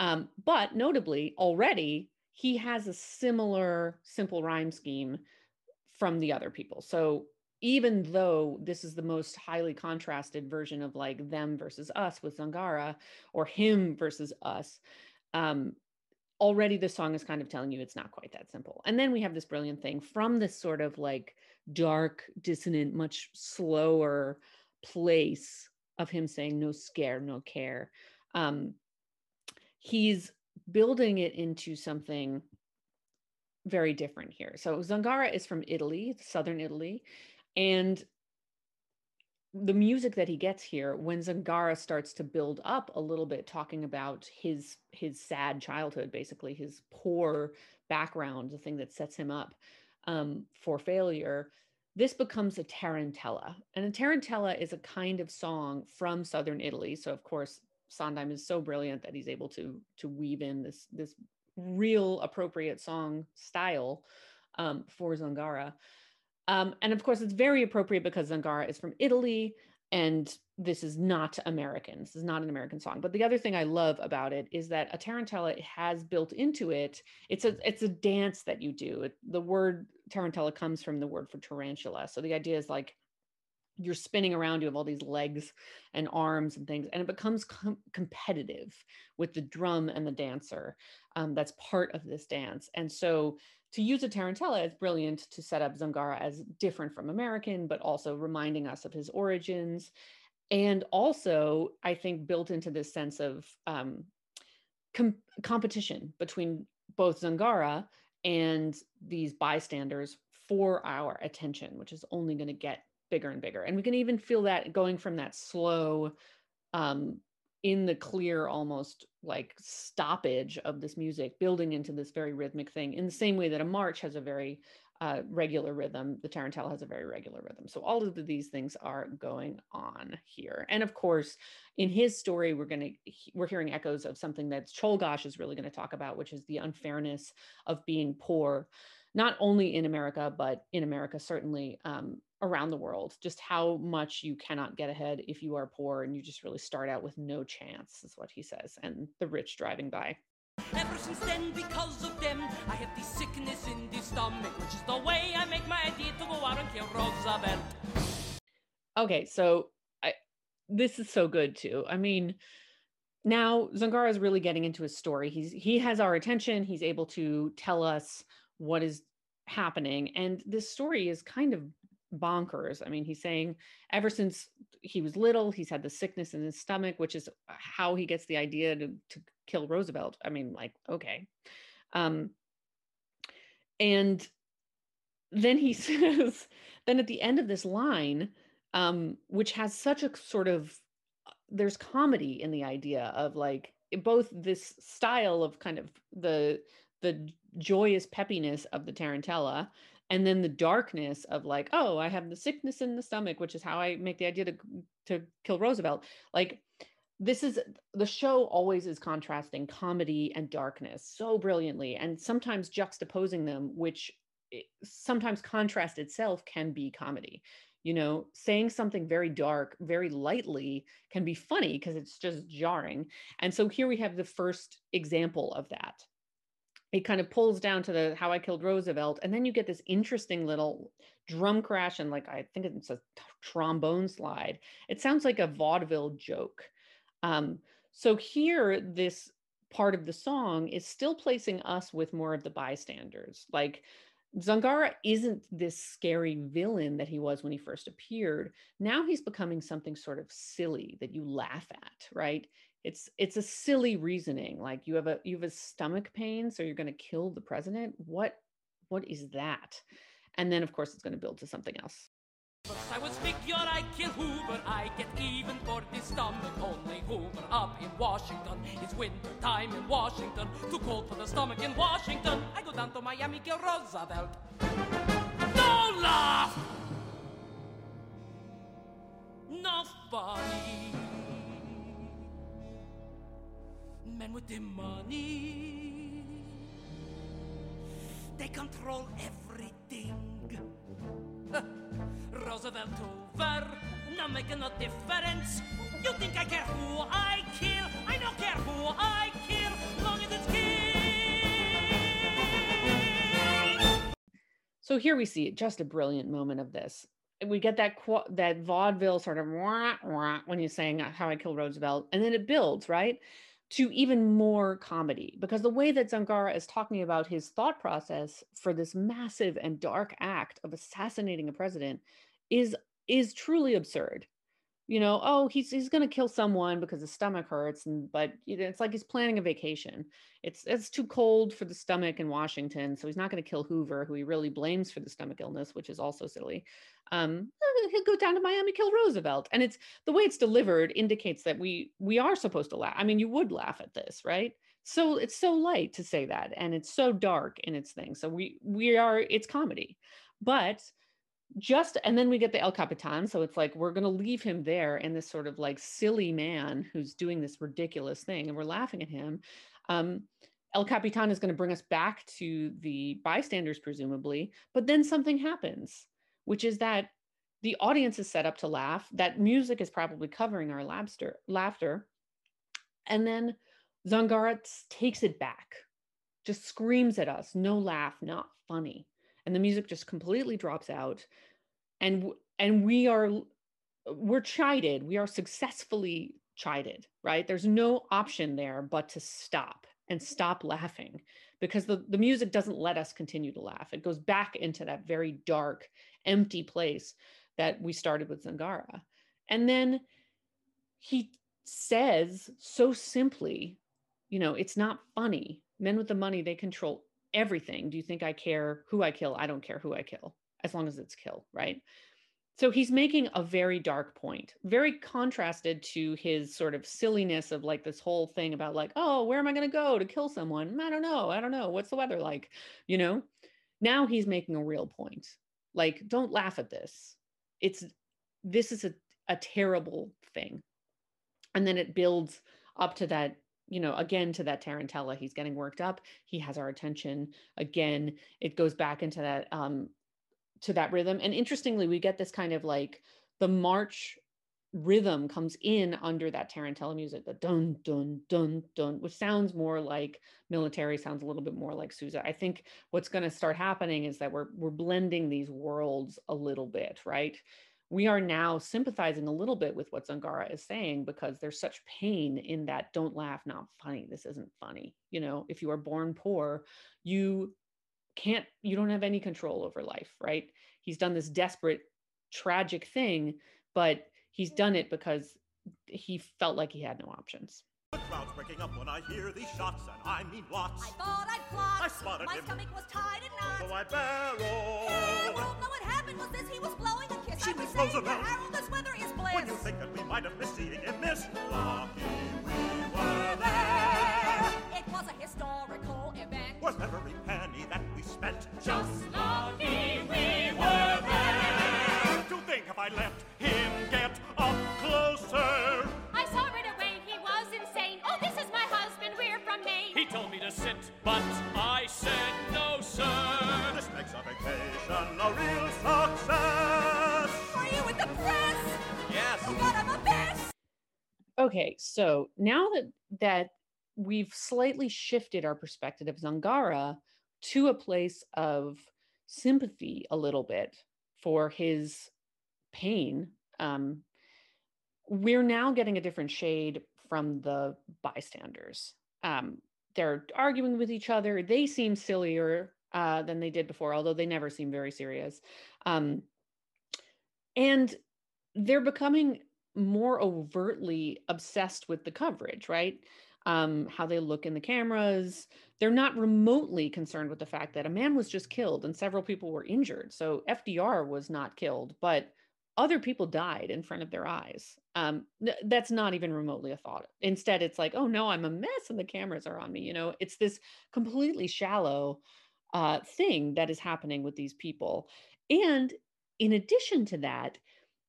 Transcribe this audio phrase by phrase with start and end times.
[0.00, 5.18] Um, but notably, already he has a similar simple rhyme scheme
[6.04, 6.82] from the other people.
[6.82, 7.24] So
[7.62, 12.36] even though this is the most highly contrasted version of like them versus us with
[12.36, 12.94] Zangara
[13.32, 14.80] or him versus us,
[15.32, 15.72] um,
[16.40, 18.82] already the song is kind of telling you it's not quite that simple.
[18.84, 21.36] And then we have this brilliant thing from this sort of like
[21.72, 24.36] dark, dissonant, much slower
[24.84, 27.90] place of him saying no scare, no care.
[28.34, 28.74] Um,
[29.78, 30.32] he's
[30.70, 32.42] building it into something
[33.66, 34.54] very different here.
[34.56, 37.02] So Zangara is from Italy, southern Italy,
[37.56, 38.02] and
[39.54, 43.46] the music that he gets here when Zangara starts to build up a little bit
[43.46, 47.52] talking about his his sad childhood basically his poor
[47.88, 49.54] background the thing that sets him up
[50.08, 51.50] um, for failure
[51.94, 56.96] this becomes a tarantella and a tarantella is a kind of song from southern Italy
[56.96, 60.88] so of course Sondheim is so brilliant that he's able to to weave in this
[60.90, 61.14] this
[61.56, 64.02] real appropriate song style
[64.58, 65.72] um, for Zangara
[66.48, 69.54] um, and of course, it's very appropriate because Zangara is from Italy
[69.92, 72.00] and this is not American.
[72.00, 73.00] This is not an American song.
[73.00, 76.70] But the other thing I love about it is that a tarantella has built into
[76.70, 77.02] it.
[77.28, 79.02] It's a it's a dance that you do.
[79.02, 82.08] It, the word tarantella comes from the word for tarantula.
[82.08, 82.94] So the idea is like
[83.76, 85.52] you're spinning around you have all these legs
[85.94, 88.72] and arms and things and it becomes com- competitive
[89.18, 90.76] with the drum and the dancer
[91.16, 93.36] um, that's part of this dance and so
[93.72, 97.80] to use a tarantella is brilliant to set up zangara as different from american but
[97.80, 99.90] also reminding us of his origins
[100.50, 104.04] and also i think built into this sense of um,
[104.94, 107.86] com- competition between both zangara
[108.24, 108.74] and
[109.06, 112.84] these bystanders for our attention which is only going to get
[113.14, 113.62] bigger and bigger.
[113.62, 116.12] And we can even feel that going from that slow,
[116.72, 117.18] um,
[117.64, 122.92] in the clear, almost like stoppage of this music, building into this very rhythmic thing,
[122.92, 124.60] in the same way that a march has a very
[125.00, 127.66] uh, regular rhythm, the tarantella has a very regular rhythm.
[127.66, 130.66] So all of these things are going on here.
[130.68, 131.36] And of course,
[131.78, 135.56] in his story, we're going to we're hearing echoes of something that Czolgosz is really
[135.56, 137.32] going to talk about, which is the unfairness
[137.66, 138.68] of being poor
[139.14, 144.22] not only in America, but in America, certainly um, around the world, just how much
[144.22, 147.16] you cannot get ahead if you are poor and you just really start out with
[147.16, 150.16] no chance, is what he says, and the rich driving by.
[150.76, 154.82] Ever since then, because of them, I have this sickness in the stomach, which is
[154.82, 157.60] the way I make my idea to go out and kill Roosevelt.
[158.96, 159.68] Okay, so
[160.02, 160.14] I,
[160.68, 161.84] this is so good too.
[161.88, 162.34] I mean,
[163.24, 165.30] now Zangara is really getting into his story.
[165.30, 166.62] He's he has our attention.
[166.62, 168.22] He's able to tell us
[168.58, 169.02] what is
[169.46, 171.62] happening, and this story is kind of
[172.14, 172.82] bonkers.
[172.84, 173.56] I mean, he's saying
[173.92, 174.48] ever since
[174.82, 178.26] he was little, he's had the sickness in his stomach, which is how he gets
[178.26, 180.16] the idea to to kill Roosevelt.
[180.24, 181.26] I mean, like okay,
[181.92, 182.30] um,
[183.80, 184.26] and
[185.32, 186.46] then he says,
[186.86, 188.30] then at the end of this line,
[188.72, 190.72] um, which has such a sort of
[191.50, 196.60] there's comedy in the idea of like both this style of kind of the
[197.04, 197.28] the
[197.58, 199.68] joyous peppiness of the tarantella
[200.10, 203.54] and then the darkness of like oh i have the sickness in the stomach which
[203.54, 204.56] is how i make the idea to
[205.06, 206.04] to kill roosevelt.
[206.32, 206.60] Like
[207.20, 207.60] this is
[207.92, 214.10] the show always is contrasting comedy and darkness so brilliantly and sometimes juxtaposing them which
[214.52, 217.42] eh, sometimes contrast itself can be comedy.
[217.82, 223.06] You know saying something very dark very lightly can be funny because it's just jarring.
[223.40, 226.02] And so here we have the first example of that
[226.94, 229.66] it kind of pulls down to the how i killed roosevelt and then you get
[229.66, 230.92] this interesting little
[231.26, 233.00] drum crash and like i think it's a
[233.42, 236.62] trombone slide it sounds like a vaudeville joke
[237.22, 237.58] um,
[237.92, 239.32] so here this
[239.70, 243.82] part of the song is still placing us with more of the bystanders like
[244.38, 248.52] Zangara isn't this scary villain that he was when he first appeared.
[248.80, 252.44] Now he's becoming something sort of silly that you laugh at, right?
[252.84, 254.60] It's it's a silly reasoning.
[254.60, 257.40] Like you have a you have a stomach pain, so you're going to kill the
[257.40, 257.94] president.
[257.96, 258.36] What
[258.88, 259.80] what is that?
[260.36, 262.10] And then of course it's going to build to something else.
[262.66, 266.52] I I kill Hoover, I get even for this stomach.
[266.62, 268.58] Only Hoover up in Washington.
[268.82, 270.48] It's winter time in Washington.
[270.70, 272.42] Too cold for the stomach in Washington.
[272.56, 274.36] I go down to Miami, Roosevelt.
[276.00, 276.58] Laugh.
[284.24, 286.24] Men with the money,
[288.38, 290.16] they control everything.
[292.32, 292.88] Roosevelt
[293.34, 293.66] over,
[294.16, 295.60] not making no difference.
[296.02, 297.84] You think I care who I kill?
[298.06, 299.70] I don't care who I kill,
[300.02, 300.46] long as it's
[303.76, 304.00] kill.
[304.80, 307.06] So here we see just a brilliant moment of this.
[307.46, 311.36] We get that qu- that vaudeville sort of wah, wah, when he's saying how I
[311.36, 313.18] killed Roosevelt, and then it builds right
[313.74, 318.44] to even more comedy because the way that Zangara is talking about his thought process
[318.54, 322.00] for this massive and dark act of assassinating a president
[322.50, 322.76] is
[323.08, 324.26] is truly absurd.
[324.86, 328.32] You know, oh, he's he's going to kill someone because his stomach hurts, and but
[328.46, 330.04] it's like he's planning a vacation.
[330.42, 333.62] It's it's too cold for the stomach in Washington, so he's not going to kill
[333.62, 336.64] Hoover, who he really blames for the stomach illness, which is also silly.
[337.12, 337.48] Um,
[337.90, 341.58] he'll go down to Miami, kill Roosevelt, and it's the way it's delivered indicates that
[341.58, 342.94] we we are supposed to laugh.
[342.96, 344.52] I mean, you would laugh at this, right?
[344.82, 348.14] So it's so light to say that, and it's so dark in its thing.
[348.14, 349.96] So we we are it's comedy,
[350.42, 350.82] but
[351.58, 353.26] just and then we get the El Capitan.
[353.26, 356.84] So it's like we're to leave him there and this sort of like silly man
[356.92, 359.40] who's doing this ridiculous thing, and we're laughing at him.
[359.88, 360.22] Um,
[360.74, 365.38] El Capitan is going to bring us back to the bystanders, presumably, but then something
[365.38, 366.06] happens,
[366.46, 367.10] which is that
[367.62, 369.08] the audience is set up to laugh.
[369.12, 372.08] That music is probably covering our laughter, laughter,
[373.06, 373.54] and then
[374.08, 374.58] Zangara
[374.90, 375.74] takes it back,
[376.44, 379.06] just screams at us, "No laugh, not funny."
[379.46, 381.24] And the music just completely drops out.
[382.00, 383.30] And and we are
[384.06, 385.02] we're chided.
[385.02, 387.46] We are successfully chided right?
[387.48, 391.22] There's no option there but to stop and stop laughing
[391.60, 393.88] because the, the music doesn't let us continue to laugh.
[393.92, 395.88] It goes back into that very dark
[396.26, 397.14] empty place
[397.56, 399.00] that we started with zangara.
[399.48, 400.00] And then
[400.98, 401.30] he
[401.64, 403.78] says so simply
[404.28, 405.60] you know it's not funny.
[405.80, 407.04] Men with the money they control
[407.34, 407.90] everything.
[407.90, 409.36] Do you think I care who I kill?
[409.38, 411.80] I don't care who I kill, as long as it's kill, right?
[412.56, 417.64] So he's making a very dark point, very contrasted to his sort of silliness of
[417.64, 420.28] like this whole thing about like, oh, where am I going to go to kill
[420.28, 420.80] someone?
[420.80, 421.30] I don't know.
[421.30, 421.70] I don't know.
[421.70, 422.50] What's the weather like?
[422.86, 423.22] You know,
[423.80, 425.26] now he's making a real point.
[425.74, 427.16] Like, don't laugh at this.
[427.60, 427.84] It's
[428.44, 428.94] this is a,
[429.28, 430.62] a terrible thing.
[431.56, 432.40] And then it builds
[432.78, 433.36] up to that
[433.68, 436.00] you know, again to that Tarantella, he's getting worked up.
[436.24, 437.28] He has our attention.
[437.56, 439.88] Again, it goes back into that um
[440.62, 441.18] to that rhythm.
[441.22, 443.02] And interestingly, we get this kind of like
[443.40, 444.18] the march
[444.74, 449.80] rhythm comes in under that Tarantella music, the dun dun dun dun, which sounds more
[449.80, 452.26] like military, sounds a little bit more like Sousa.
[452.26, 456.34] I think what's going to start happening is that we're we're blending these worlds a
[456.34, 457.36] little bit, right?
[457.94, 461.80] We are now sympathizing a little bit with what Zangara is saying because there's such
[462.00, 464.04] pain in that don't laugh, not funny.
[464.10, 464.96] This isn't funny.
[465.12, 466.64] You know, if you are born poor,
[467.04, 467.54] you
[468.16, 470.48] can't, you don't have any control over life, right?
[470.80, 471.82] He's done this desperate,
[472.32, 473.34] tragic thing,
[473.76, 475.36] but he's done it because
[475.86, 477.62] he felt like he had no options.
[477.92, 480.82] The crowd's breaking up when I hear these shots, and I mean lots.
[480.82, 481.80] I thought I'd plot.
[481.80, 482.44] I spotted My him.
[482.44, 483.60] stomach was tied in knots.
[483.60, 485.34] So I Hey, barreled.
[485.36, 487.23] well, no, what happened was this: he was blowing a kiss.
[487.44, 488.52] She was was saying to Roosevelt.
[488.52, 489.34] This weather is bliss.
[489.34, 492.00] When you think that we might have missed seeing him miss, lucky
[492.42, 492.52] we
[492.94, 496.62] were there, it was a historical event.
[496.62, 498.48] Worth every penny that we spent.
[498.64, 502.24] Just lucky we were there.
[502.30, 505.86] To think if I let him get up closer.
[506.14, 507.98] I saw right away he was insane.
[508.06, 509.14] Oh, this is my husband.
[509.18, 509.92] We're from Maine.
[509.94, 511.20] He told me to sit, but
[511.54, 511.63] I
[521.54, 522.90] Okay, so now that
[523.20, 523.50] that
[523.94, 526.96] we've slightly shifted our perspective of Zangara
[527.42, 528.76] to a place of
[529.28, 530.76] sympathy a little bit
[531.22, 532.10] for his
[532.72, 533.28] pain,
[533.60, 533.98] um,
[535.08, 538.94] we're now getting a different shade from the bystanders.
[539.22, 539.58] Um,
[539.94, 541.40] they're arguing with each other.
[541.40, 545.40] They seem sillier uh, than they did before, although they never seem very serious.
[545.86, 546.22] Um,
[547.54, 547.94] and
[548.56, 549.38] they're becoming
[549.74, 552.98] more overtly obsessed with the coverage, right?
[553.46, 555.48] Um, how they look in the cameras.
[555.80, 559.22] They're not remotely concerned with the fact that a man was just killed and several
[559.22, 560.12] people were injured.
[560.12, 562.32] So FDR was not killed, but
[562.76, 564.76] other people died in front of their eyes.
[564.94, 567.06] Um, th- that's not even remotely a thought.
[567.20, 569.80] Instead, it's like, oh no, I'm a mess and the cameras are on me.
[569.80, 570.58] You know, it's this
[570.92, 572.20] completely shallow
[572.72, 575.08] uh, thing that is happening with these people.
[575.50, 575.92] And
[576.38, 577.58] in addition to that,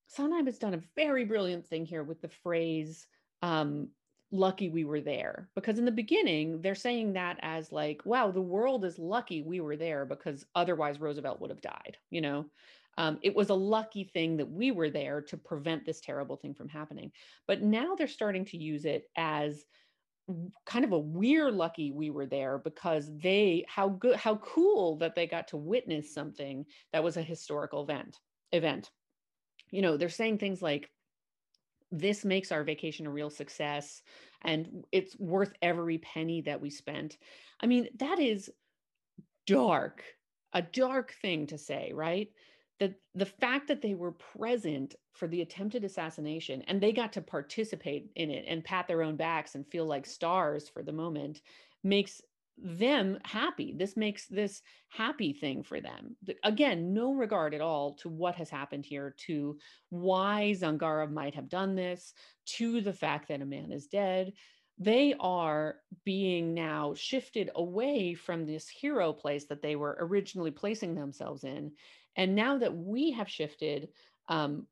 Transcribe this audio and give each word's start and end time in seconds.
Sondheim 0.08 0.45
has 0.45 0.60
done 0.60 0.74
a 0.74 0.84
very 0.95 1.26
brilliant 1.26 1.66
thing 1.66 1.86
here 1.86 2.03
with 2.03 2.22
the 2.22 2.30
phrase 2.30 3.08
um, 3.41 3.89
lucky 4.32 4.70
we 4.70 4.84
were 4.84 5.01
there 5.01 5.49
because 5.56 5.78
in 5.78 5.86
the 5.86 5.91
beginning 5.91 6.62
they're 6.62 6.76
saying 6.76 7.14
that 7.14 7.38
as 7.41 7.72
like 7.72 8.01
wow 8.06 8.32
the 8.32 8.41
world 8.41 8.84
is 8.84 8.97
lucky 8.97 9.41
we 9.41 9.60
were 9.62 9.78
there 9.78 10.03
because 10.03 10.45
otherwise 10.56 10.99
roosevelt 10.99 11.39
would 11.39 11.51
have 11.51 11.62
died 11.62 11.97
you 12.10 12.22
know? 12.22 12.45
Um, 12.97 13.20
it 13.22 13.36
was 13.36 13.49
a 13.49 13.56
lucky 13.56 14.06
thing 14.06 14.38
that 14.38 14.49
we 14.49 14.72
were 14.72 14.89
there 14.89 15.22
to 15.24 15.38
prevent 15.38 15.86
this 15.86 15.99
terrible 15.99 16.38
thing 16.38 16.53
from 16.53 16.70
happening. 16.70 17.12
But 17.47 17.62
now 17.62 17.95
they're 17.95 18.08
starting 18.08 18.45
to 18.45 18.58
use 18.58 18.86
it 18.86 19.10
as 19.18 19.66
kind 20.66 20.86
of 20.86 20.91
a 20.91 20.99
we're 20.99 21.51
lucky 21.51 21.91
we 21.91 22.10
were 22.10 22.26
there 22.26 22.58
because 22.58 23.12
they 23.20 23.64
how 23.68 23.89
good 23.89 24.16
how 24.16 24.38
cool 24.38 24.97
that 24.97 25.14
they 25.14 25.28
got 25.28 25.49
to 25.49 25.58
witness 25.58 26.14
something 26.14 26.66
that 26.91 27.03
was 27.03 27.16
a 27.16 27.22
historical 27.22 27.84
event 27.84 28.18
event 28.51 28.89
you 29.72 29.82
know 29.82 29.97
they're 29.97 30.09
saying 30.09 30.38
things 30.38 30.61
like 30.61 30.89
this 31.91 32.26
makes 32.26 32.51
our 32.51 32.63
vacation 32.63 33.07
a 33.07 33.11
real 33.11 33.30
success 33.30 34.01
and 34.41 34.86
it's 34.91 35.18
worth 35.18 35.53
every 35.61 35.97
penny 35.99 36.41
that 36.41 36.61
we 36.61 36.70
spent. 36.70 37.18
I 37.61 37.68
mean, 37.68 37.88
that 37.97 38.20
is 38.20 38.51
dark, 39.47 40.03
a 40.53 40.61
dark 40.61 41.13
thing 41.22 41.47
to 41.47 41.57
say, 41.57 41.91
right? 41.93 42.30
That 42.80 42.95
the 43.13 43.26
fact 43.26 43.68
that 43.70 43.82
they 43.82 43.93
were 43.93 44.11
present 44.11 44.95
for 45.13 45.28
the 45.28 45.41
attempted 45.41 45.84
assassination 45.84 46.61
and 46.63 46.82
they 46.82 46.91
got 46.91 47.13
to 47.13 47.22
participate 47.22 48.09
in 48.16 48.30
it 48.30 48.45
and 48.47 48.63
pat 48.63 48.88
their 48.88 49.01
own 49.01 49.16
backs 49.16 49.55
and 49.55 49.66
feel 49.66 49.86
like 49.86 50.05
stars 50.05 50.68
for 50.68 50.84
the 50.84 50.91
moment 50.91 51.41
makes 51.84 52.22
them 52.58 53.20
happy. 53.24 53.74
This 53.76 53.97
makes 53.97 54.28
this 54.28 54.62
happy 54.89 55.34
thing 55.34 55.64
for 55.64 55.82
them. 55.82 56.16
Again, 56.43 56.93
no 56.93 57.14
regard 57.14 57.53
at 57.53 57.62
all 57.62 57.93
to 57.95 58.10
what 58.10 58.36
has 58.36 58.49
happened 58.49 58.86
here, 58.86 59.16
to 59.28 59.58
why 59.89 60.56
Zangara 60.58 61.12
might 61.12 61.36
have 61.36 61.49
done 61.49 61.76
this, 61.76 62.14
to 62.58 62.82
the 62.82 62.93
fact 62.93 63.28
that 63.28 63.41
a 63.41 63.45
man 63.45 63.72
is 63.72 63.88
dead. 63.88 64.34
They 64.78 65.16
are 65.20 65.78
being 66.03 66.53
now 66.53 66.93
shifted 66.95 67.49
away 67.56 68.14
from 68.14 68.45
this 68.45 68.68
hero 68.68 69.14
place 69.14 69.45
that 69.45 69.62
they 69.62 69.76
were 69.76 69.97
originally 69.99 70.51
placing 70.51 70.95
themselves 70.95 71.43
in. 71.43 71.72
And 72.16 72.36
now 72.36 72.58
that 72.58 72.76
we 72.76 73.12
have 73.12 73.30
shifted 73.30 73.89
um, 74.28 74.68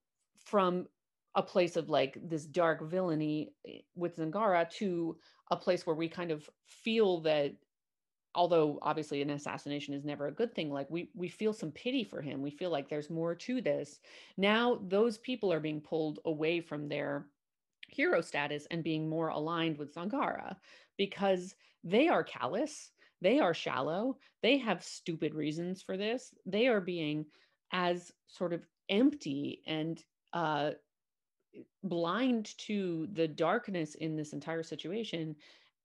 from 0.45 0.87
a 1.35 1.43
place 1.43 1.75
of 1.75 1.89
like 1.89 2.17
this 2.21 2.45
dark 2.45 2.89
villainy 2.89 3.53
eh, 3.67 3.79
with 3.95 4.17
Zangara 4.17 4.69
to 4.77 5.17
a 5.51 5.57
place 5.57 5.85
where 5.85 5.95
we 5.95 6.07
kind 6.07 6.31
of 6.31 6.49
feel 6.67 7.21
that 7.21 7.53
although 8.35 8.79
obviously 8.81 9.21
an 9.21 9.29
assassination 9.31 9.93
is 9.93 10.05
never 10.05 10.27
a 10.27 10.31
good 10.31 10.53
thing 10.55 10.71
like 10.71 10.89
we 10.89 11.09
we 11.15 11.27
feel 11.29 11.53
some 11.53 11.71
pity 11.71 12.03
for 12.03 12.21
him. 12.21 12.41
We 12.41 12.51
feel 12.51 12.69
like 12.69 12.89
there's 12.89 13.09
more 13.09 13.35
to 13.35 13.61
this. 13.61 13.99
Now 14.37 14.79
those 14.87 15.17
people 15.17 15.51
are 15.53 15.59
being 15.59 15.81
pulled 15.81 16.19
away 16.25 16.61
from 16.61 16.87
their 16.87 17.27
hero 17.87 18.21
status 18.21 18.65
and 18.71 18.83
being 18.83 19.09
more 19.09 19.29
aligned 19.29 19.77
with 19.77 19.93
Zangara 19.93 20.55
because 20.97 21.55
they 21.83 22.07
are 22.07 22.23
callous 22.23 22.91
they 23.21 23.39
are 23.39 23.53
shallow 23.53 24.17
they 24.41 24.57
have 24.57 24.83
stupid 24.83 25.33
reasons 25.33 25.81
for 25.81 25.95
this. 25.95 26.33
They 26.45 26.67
are 26.67 26.81
being 26.81 27.25
as 27.71 28.11
sort 28.27 28.51
of 28.53 28.67
empty 28.89 29.61
and 29.65 30.03
uh 30.33 30.71
blind 31.83 32.57
to 32.57 33.07
the 33.13 33.27
darkness 33.27 33.95
in 33.95 34.15
this 34.15 34.33
entire 34.33 34.63
situation 34.63 35.35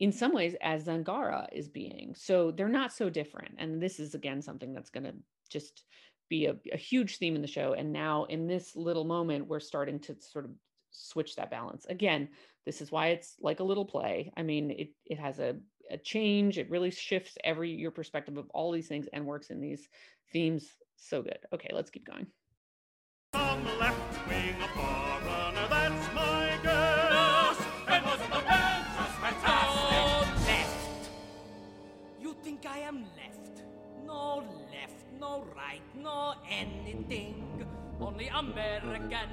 in 0.01 0.13
some 0.13 0.33
ways 0.33 0.55
as 0.61 0.85
Zangara 0.85 1.47
is 1.53 1.69
being. 1.69 2.15
So 2.17 2.51
they're 2.51 2.69
not 2.69 2.93
so 2.93 3.11
different. 3.11 3.55
And 3.59 3.83
this 3.83 3.99
is 3.99 4.15
again 4.15 4.43
something 4.43 4.73
that's 4.73 4.91
going 4.91 5.05
to 5.05 5.15
just 5.51 5.85
be 6.29 6.47
a, 6.47 6.57
a 6.73 6.77
huge 6.77 7.19
theme 7.19 7.35
in 7.35 7.43
the 7.43 7.49
show. 7.49 7.73
And 7.73 7.93
now 7.93 8.25
in 8.25 8.47
this 8.47 8.77
little 8.77 9.05
moment, 9.05 9.49
we're 9.49 9.61
starting 9.61 9.99
to 10.01 10.17
sort 10.21 10.45
of 10.45 10.53
switch 10.91 11.37
that 11.37 11.51
balance. 11.51 11.87
Again, 11.87 12.29
this 12.67 12.81
is 12.81 12.93
why 12.93 13.09
it's 13.09 13.35
like 13.41 13.61
a 13.61 13.65
little 13.65 13.85
play. 13.85 14.33
I 14.37 14.43
mean, 14.43 14.71
it 14.71 14.91
it 15.07 15.19
has 15.19 15.39
a, 15.39 15.57
a 15.91 15.99
change. 15.99 16.59
It 16.59 16.71
really 16.71 16.91
shifts 16.91 17.37
every 17.45 17.71
your 17.71 17.91
perspective 17.91 18.37
of 18.37 18.51
all 18.51 18.73
these 18.73 18.89
things 18.89 19.09
and 19.13 19.27
works 19.27 19.51
in 19.51 19.61
these 19.61 19.89
themes 20.33 20.69
so 20.97 21.23
good. 21.23 21.39
Okay, 21.53 21.71
let's 21.73 21.91
keep 21.91 22.07
going. 22.07 22.27
Anything. 36.59 37.67
Only 38.01 38.29
American. 38.29 39.31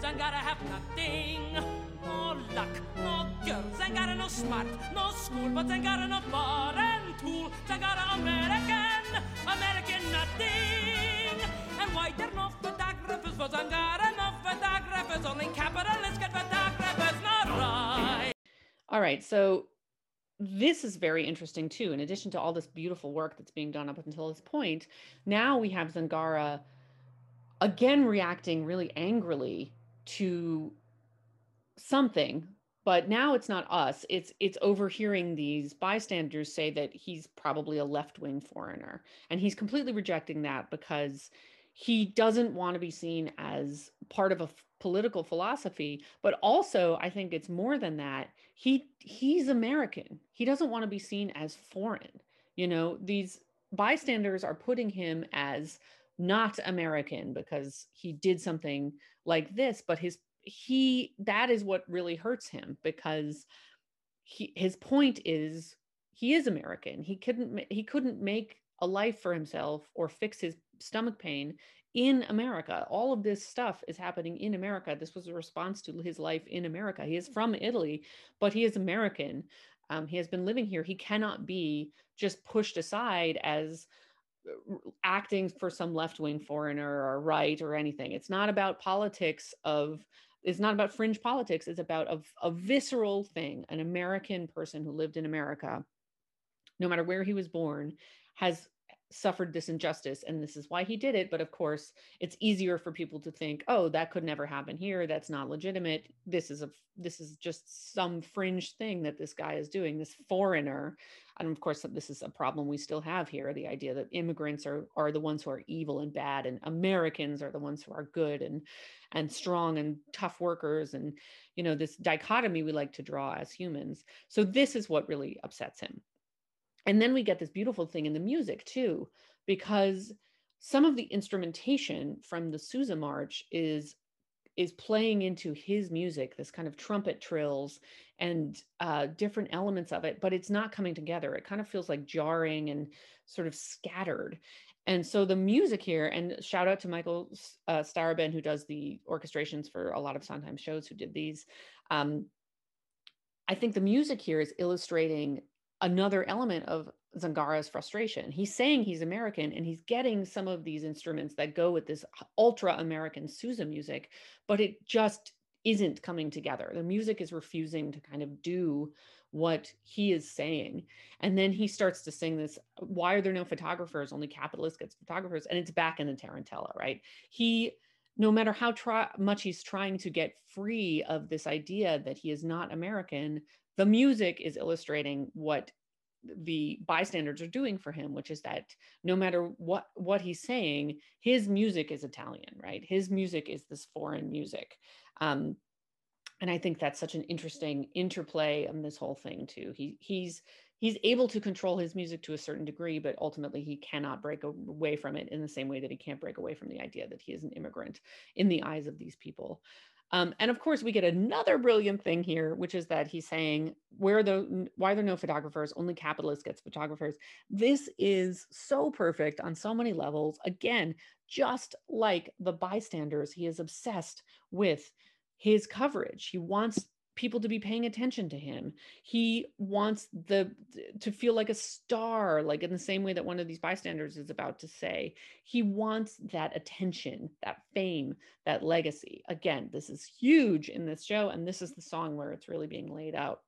Zangara 0.00 0.40
have 0.48 0.58
nothing. 0.70 1.40
No 2.04 2.36
luck, 2.54 2.74
no 2.96 3.26
girl. 3.44 3.64
Zangara 3.78 4.16
no 4.16 4.28
smart, 4.28 4.66
no 4.94 5.10
school, 5.10 5.48
but 5.50 5.66
Zangara 5.66 6.08
no 6.08 6.20
foreign 6.30 7.04
tool. 7.18 7.50
Zangara 7.68 8.04
American, 8.14 9.04
American 9.46 10.02
nothing. 10.12 11.38
And 11.80 11.94
why 11.94 12.12
there 12.16 12.30
no 12.34 12.50
photographers 12.62 13.34
for 13.34 13.48
Zangara? 13.48 14.08
No 14.16 14.28
photographers, 14.44 15.24
only 15.26 15.46
capitalists 15.54 16.18
get 16.18 16.32
photographers, 16.32 17.18
not 17.22 17.48
right. 17.48 18.32
All 18.88 19.00
right, 19.00 19.24
so 19.24 19.66
this 20.38 20.84
is 20.84 20.96
very 20.96 21.24
interesting 21.24 21.68
too. 21.68 21.92
In 21.92 22.00
addition 22.00 22.30
to 22.32 22.40
all 22.40 22.52
this 22.52 22.66
beautiful 22.66 23.12
work 23.12 23.36
that's 23.36 23.50
being 23.50 23.70
done 23.70 23.88
up 23.88 24.04
until 24.04 24.28
this 24.28 24.40
point, 24.40 24.86
now 25.26 25.58
we 25.58 25.70
have 25.70 25.92
Zangara 25.92 26.60
again 27.60 28.04
reacting 28.04 28.64
really 28.64 28.90
angrily 28.96 29.72
to 30.04 30.72
something 31.76 32.46
but 32.84 33.08
now 33.08 33.34
it's 33.34 33.48
not 33.48 33.66
us 33.70 34.04
it's 34.08 34.32
it's 34.40 34.58
overhearing 34.60 35.34
these 35.34 35.72
bystanders 35.72 36.52
say 36.52 36.70
that 36.70 36.94
he's 36.94 37.26
probably 37.26 37.78
a 37.78 37.84
left-wing 37.84 38.40
foreigner 38.40 39.02
and 39.30 39.40
he's 39.40 39.54
completely 39.54 39.92
rejecting 39.92 40.42
that 40.42 40.70
because 40.70 41.30
he 41.72 42.06
doesn't 42.06 42.54
want 42.54 42.74
to 42.74 42.80
be 42.80 42.90
seen 42.90 43.32
as 43.38 43.90
part 44.08 44.30
of 44.30 44.40
a 44.40 44.48
political 44.80 45.22
philosophy 45.22 46.04
but 46.22 46.38
also 46.42 46.98
i 47.00 47.08
think 47.08 47.32
it's 47.32 47.48
more 47.48 47.78
than 47.78 47.96
that 47.96 48.28
he 48.54 48.86
he's 48.98 49.48
american. 49.48 50.20
He 50.32 50.44
doesn't 50.44 50.70
want 50.70 50.82
to 50.82 50.88
be 50.88 50.98
seen 50.98 51.30
as 51.34 51.56
foreign 51.72 52.20
you 52.56 52.68
know? 52.68 52.98
These 53.02 53.40
bystanders 53.72 54.44
are 54.44 54.54
putting 54.54 54.88
him 54.88 55.24
as 55.32 55.78
not 56.18 56.58
american 56.64 57.32
because 57.32 57.86
he 57.92 58.12
did 58.12 58.40
something 58.40 58.92
like 59.24 59.54
this 59.54 59.82
but 59.86 59.98
his 59.98 60.18
he 60.42 61.14
that 61.18 61.50
is 61.50 61.64
what 61.64 61.82
really 61.88 62.14
hurts 62.14 62.48
him 62.48 62.76
because 62.84 63.46
he 64.22 64.52
his 64.56 64.76
point 64.76 65.20
is 65.24 65.76
he 66.12 66.34
is 66.34 66.46
american. 66.46 67.02
He 67.02 67.16
couldn't 67.16 67.64
he 67.70 67.82
couldn't 67.82 68.20
make 68.20 68.56
a 68.80 68.86
life 68.86 69.20
for 69.20 69.34
himself 69.34 69.88
or 69.94 70.08
fix 70.08 70.40
his 70.40 70.56
stomach 70.78 71.18
pain 71.18 71.54
in 71.94 72.24
america 72.28 72.84
all 72.90 73.12
of 73.12 73.22
this 73.22 73.46
stuff 73.46 73.82
is 73.86 73.96
happening 73.96 74.36
in 74.38 74.54
america 74.54 74.96
this 74.98 75.14
was 75.14 75.28
a 75.28 75.32
response 75.32 75.80
to 75.80 75.96
his 76.02 76.18
life 76.18 76.46
in 76.48 76.64
america 76.64 77.04
he 77.04 77.16
is 77.16 77.28
from 77.28 77.54
italy 77.54 78.02
but 78.40 78.52
he 78.52 78.64
is 78.64 78.76
american 78.76 79.42
um, 79.90 80.06
he 80.06 80.16
has 80.16 80.26
been 80.26 80.44
living 80.44 80.66
here 80.66 80.82
he 80.82 80.94
cannot 80.94 81.46
be 81.46 81.90
just 82.16 82.44
pushed 82.44 82.76
aside 82.76 83.38
as 83.44 83.86
uh, 84.48 84.76
acting 85.04 85.48
for 85.48 85.70
some 85.70 85.94
left-wing 85.94 86.40
foreigner 86.40 87.04
or 87.04 87.20
right 87.20 87.62
or 87.62 87.74
anything 87.74 88.12
it's 88.12 88.30
not 88.30 88.48
about 88.48 88.80
politics 88.80 89.54
of 89.64 90.04
it's 90.42 90.58
not 90.58 90.74
about 90.74 90.92
fringe 90.92 91.20
politics 91.22 91.68
it's 91.68 91.78
about 91.78 92.12
a, 92.12 92.20
a 92.42 92.50
visceral 92.50 93.22
thing 93.22 93.64
an 93.68 93.78
american 93.78 94.48
person 94.48 94.84
who 94.84 94.90
lived 94.90 95.16
in 95.16 95.26
america 95.26 95.84
no 96.80 96.88
matter 96.88 97.04
where 97.04 97.22
he 97.22 97.34
was 97.34 97.46
born 97.46 97.92
has 98.34 98.68
suffered 99.14 99.52
this 99.52 99.68
injustice 99.68 100.24
and 100.26 100.42
this 100.42 100.56
is 100.56 100.68
why 100.68 100.84
he 100.84 100.96
did 100.96 101.14
it 101.14 101.30
but 101.30 101.40
of 101.40 101.50
course 101.50 101.92
it's 102.20 102.36
easier 102.40 102.78
for 102.78 102.92
people 102.92 103.20
to 103.20 103.30
think 103.30 103.62
oh 103.68 103.88
that 103.88 104.10
could 104.10 104.24
never 104.24 104.44
happen 104.44 104.76
here. 104.76 105.06
That's 105.06 105.30
not 105.30 105.48
legitimate. 105.48 106.06
This 106.26 106.50
is 106.50 106.62
a 106.62 106.70
this 106.96 107.20
is 107.20 107.36
just 107.36 107.92
some 107.92 108.22
fringe 108.22 108.76
thing 108.76 109.02
that 109.02 109.18
this 109.18 109.32
guy 109.32 109.54
is 109.54 109.68
doing 109.68 109.98
this 109.98 110.14
foreigner. 110.28 110.96
And 111.38 111.48
of 111.48 111.60
course 111.60 111.84
this 111.90 112.10
is 112.10 112.22
a 112.22 112.28
problem 112.28 112.68
we 112.68 112.76
still 112.76 113.00
have 113.00 113.28
here 113.28 113.52
the 113.52 113.66
idea 113.66 113.94
that 113.94 114.08
immigrants 114.12 114.66
are 114.66 114.86
are 114.96 115.12
the 115.12 115.20
ones 115.20 115.42
who 115.42 115.50
are 115.50 115.62
evil 115.66 116.00
and 116.00 116.12
bad 116.12 116.46
and 116.46 116.60
americans 116.62 117.42
are 117.42 117.50
the 117.50 117.58
ones 117.58 117.82
who 117.82 117.92
are 117.92 118.10
good 118.12 118.40
and 118.42 118.62
and 119.12 119.30
strong 119.30 119.78
and 119.78 119.96
tough 120.12 120.40
workers 120.40 120.94
and 120.94 121.18
you 121.56 121.64
know 121.64 121.74
this 121.74 121.96
dichotomy 121.96 122.62
we 122.62 122.72
like 122.72 122.92
to 122.92 123.02
draw 123.02 123.34
as 123.34 123.50
humans. 123.50 124.04
So 124.28 124.44
this 124.44 124.76
is 124.76 124.88
what 124.88 125.08
really 125.08 125.38
upsets 125.42 125.80
him 125.80 126.00
and 126.86 127.00
then 127.00 127.14
we 127.14 127.22
get 127.22 127.38
this 127.38 127.50
beautiful 127.50 127.86
thing 127.86 128.06
in 128.06 128.12
the 128.12 128.20
music 128.20 128.64
too 128.64 129.08
because 129.46 130.12
some 130.60 130.84
of 130.84 130.96
the 130.96 131.04
instrumentation 131.04 132.16
from 132.22 132.50
the 132.50 132.58
Sousa 132.58 132.96
March 132.96 133.44
is 133.50 133.96
is 134.56 134.72
playing 134.72 135.22
into 135.22 135.52
his 135.52 135.90
music 135.90 136.36
this 136.36 136.50
kind 136.50 136.68
of 136.68 136.76
trumpet 136.76 137.20
trills 137.20 137.80
and 138.20 138.62
uh, 138.80 139.06
different 139.16 139.48
elements 139.52 139.92
of 139.92 140.04
it 140.04 140.20
but 140.20 140.32
it's 140.32 140.50
not 140.50 140.72
coming 140.72 140.94
together 140.94 141.34
it 141.34 141.44
kind 141.44 141.60
of 141.60 141.68
feels 141.68 141.88
like 141.88 142.06
jarring 142.06 142.70
and 142.70 142.88
sort 143.26 143.46
of 143.46 143.54
scattered 143.54 144.38
and 144.86 145.06
so 145.06 145.24
the 145.24 145.36
music 145.36 145.82
here, 145.82 146.08
and 146.08 146.36
shout 146.44 146.68
out 146.68 146.80
to 146.80 146.88
Michael 146.88 147.30
uh, 147.68 147.82
who 147.82 148.40
does 148.40 148.66
the 148.66 149.00
orchestrations 149.08 149.70
for 149.70 149.90
a 149.90 150.00
lot 150.00 150.16
of 150.16 150.24
Sondheim 150.24 150.58
shows, 150.58 150.86
who 150.86 150.94
did 150.94 151.14
these. 151.14 151.46
Um, 151.90 152.26
I 153.48 153.54
think 153.54 153.74
the 153.74 153.80
music 153.80 154.20
here 154.20 154.40
is 154.40 154.54
illustrating 154.58 155.40
another 155.84 156.26
element 156.26 156.64
of 156.66 156.88
Zangara's 157.18 157.68
frustration. 157.68 158.32
He's 158.32 158.54
saying 158.54 158.82
he's 158.82 159.02
American 159.02 159.52
and 159.52 159.66
he's 159.66 159.82
getting 159.86 160.24
some 160.24 160.48
of 160.48 160.64
these 160.64 160.82
instruments 160.82 161.34
that 161.34 161.54
go 161.54 161.70
with 161.70 161.86
this 161.86 162.04
ultra 162.38 162.74
American 162.78 163.28
Sousa 163.28 163.66
music, 163.66 164.08
but 164.48 164.60
it 164.60 164.84
just 164.86 165.32
isn't 165.62 166.02
coming 166.02 166.30
together. 166.30 166.72
The 166.74 166.82
music 166.82 167.20
is 167.20 167.32
refusing 167.32 167.92
to 167.92 168.00
kind 168.00 168.22
of 168.22 168.42
do 168.42 168.92
what 169.30 169.70
he 169.82 170.12
is 170.12 170.30
saying. 170.30 170.84
And 171.20 171.36
then 171.36 171.52
he 171.52 171.68
starts 171.68 172.02
to 172.02 172.12
sing 172.12 172.38
this 172.38 172.58
why 172.78 173.14
are 173.14 173.20
there 173.20 173.32
no 173.32 173.44
photographers? 173.44 174.12
Only 174.12 174.26
capitalists 174.26 174.78
gets 174.78 174.94
photographers. 174.94 175.46
And 175.46 175.58
it's 175.58 175.70
back 175.70 176.00
in 176.00 176.06
the 176.06 176.14
Tarantella, 176.14 176.74
right? 176.74 177.02
He 177.28 177.72
no 178.16 178.30
matter 178.30 178.52
how 178.52 178.70
try, 178.72 179.08
much 179.18 179.42
he's 179.42 179.62
trying 179.62 179.98
to 179.98 180.08
get 180.08 180.36
free 180.54 181.04
of 181.08 181.28
this 181.28 181.46
idea 181.46 182.00
that 182.04 182.16
he 182.16 182.30
is 182.30 182.44
not 182.44 182.72
American, 182.72 183.42
the 183.76 183.86
music 183.86 184.40
is 184.40 184.56
illustrating 184.56 185.30
what 185.34 185.70
the 186.42 186.78
bystanders 186.86 187.42
are 187.42 187.46
doing 187.46 187.76
for 187.76 187.92
him 187.92 188.14
which 188.14 188.30
is 188.30 188.40
that 188.42 188.74
no 189.02 189.14
matter 189.14 189.42
what 189.58 189.86
what 189.94 190.20
he's 190.20 190.40
saying 190.40 190.98
his 191.20 191.48
music 191.48 191.90
is 191.90 192.04
italian 192.04 192.54
right? 192.62 192.84
His 192.86 193.10
music 193.10 193.48
is 193.48 193.64
this 193.64 193.86
foreign 193.92 194.30
music. 194.30 194.78
Um 195.20 195.56
and 196.40 196.50
i 196.50 196.58
think 196.58 196.78
that's 196.78 196.98
such 196.98 197.14
an 197.14 197.22
interesting 197.24 197.88
interplay 197.94 198.66
in 198.66 198.82
this 198.82 198.96
whole 198.96 199.14
thing 199.14 199.46
too. 199.46 199.72
He 199.76 199.96
he's 200.00 200.42
he's 200.78 200.98
able 201.04 201.28
to 201.28 201.40
control 201.40 201.78
his 201.78 201.94
music 201.94 202.22
to 202.22 202.34
a 202.34 202.38
certain 202.38 202.64
degree 202.64 202.98
but 202.98 203.16
ultimately 203.20 203.62
he 203.62 203.76
cannot 203.76 204.22
break 204.22 204.44
away 204.44 204.96
from 204.96 205.16
it 205.16 205.28
in 205.30 205.40
the 205.40 205.48
same 205.48 205.68
way 205.68 205.80
that 205.80 205.90
he 205.90 205.96
can't 205.96 206.20
break 206.20 206.38
away 206.38 206.54
from 206.54 206.68
the 206.68 206.80
idea 206.80 207.08
that 207.08 207.22
he 207.22 207.32
is 207.32 207.44
an 207.44 207.52
immigrant 207.52 208.00
in 208.36 208.48
the 208.48 208.62
eyes 208.62 208.86
of 208.86 208.98
these 208.98 209.16
people 209.16 209.60
um, 210.14 210.32
and 210.38 210.48
of 210.48 210.60
course, 210.60 210.84
we 210.84 210.92
get 210.92 211.02
another 211.02 211.58
brilliant 211.58 212.00
thing 212.00 212.22
here, 212.22 212.54
which 212.54 212.76
is 212.76 212.86
that 212.86 213.08
he's 213.08 213.26
saying, 213.26 213.74
"Where 213.98 214.22
the 214.22 214.68
why 214.76 214.94
there 214.94 215.02
are 215.02 215.06
no 215.06 215.16
photographers? 215.16 215.72
Only 215.76 215.92
capitalists 215.92 216.44
gets 216.44 216.60
photographers." 216.60 217.16
This 217.50 217.90
is 217.98 218.46
so 218.52 218.92
perfect 218.92 219.40
on 219.40 219.56
so 219.56 219.74
many 219.74 219.92
levels. 219.92 220.38
Again, 220.46 220.94
just 221.26 221.74
like 221.88 222.30
the 222.38 222.52
bystanders, 222.52 223.32
he 223.32 223.46
is 223.46 223.58
obsessed 223.58 224.22
with 224.52 224.88
his 225.36 225.66
coverage. 225.66 226.28
He 226.28 226.38
wants 226.38 226.86
people 227.14 227.40
to 227.40 227.48
be 227.48 227.58
paying 227.58 227.86
attention 227.86 228.28
to 228.30 228.38
him. 228.38 228.72
He 229.02 229.46
wants 229.58 230.08
the 230.26 230.50
to 231.00 231.12
feel 231.12 231.34
like 231.34 231.50
a 231.50 231.54
star, 231.54 232.42
like 232.42 232.62
in 232.62 232.70
the 232.70 232.78
same 232.78 233.02
way 233.02 233.12
that 233.12 233.24
one 233.24 233.40
of 233.40 233.46
these 233.46 233.58
bystanders 233.58 234.16
is 234.16 234.30
about 234.30 234.60
to 234.60 234.68
say. 234.68 235.14
He 235.44 235.62
wants 235.62 236.16
that 236.32 236.56
attention, 236.56 237.30
that 237.44 237.62
fame, 237.74 238.16
that 238.46 238.62
legacy. 238.62 239.22
Again, 239.28 239.70
this 239.72 239.90
is 239.90 240.10
huge 240.18 240.68
in 240.68 240.86
this 240.86 241.04
show, 241.04 241.28
and 241.28 241.46
this 241.46 241.62
is 241.62 241.74
the 241.74 241.82
song 241.82 242.16
where 242.16 242.32
it's 242.32 242.48
really 242.48 242.66
being 242.66 242.94
laid 242.94 243.14
out. 243.14 243.40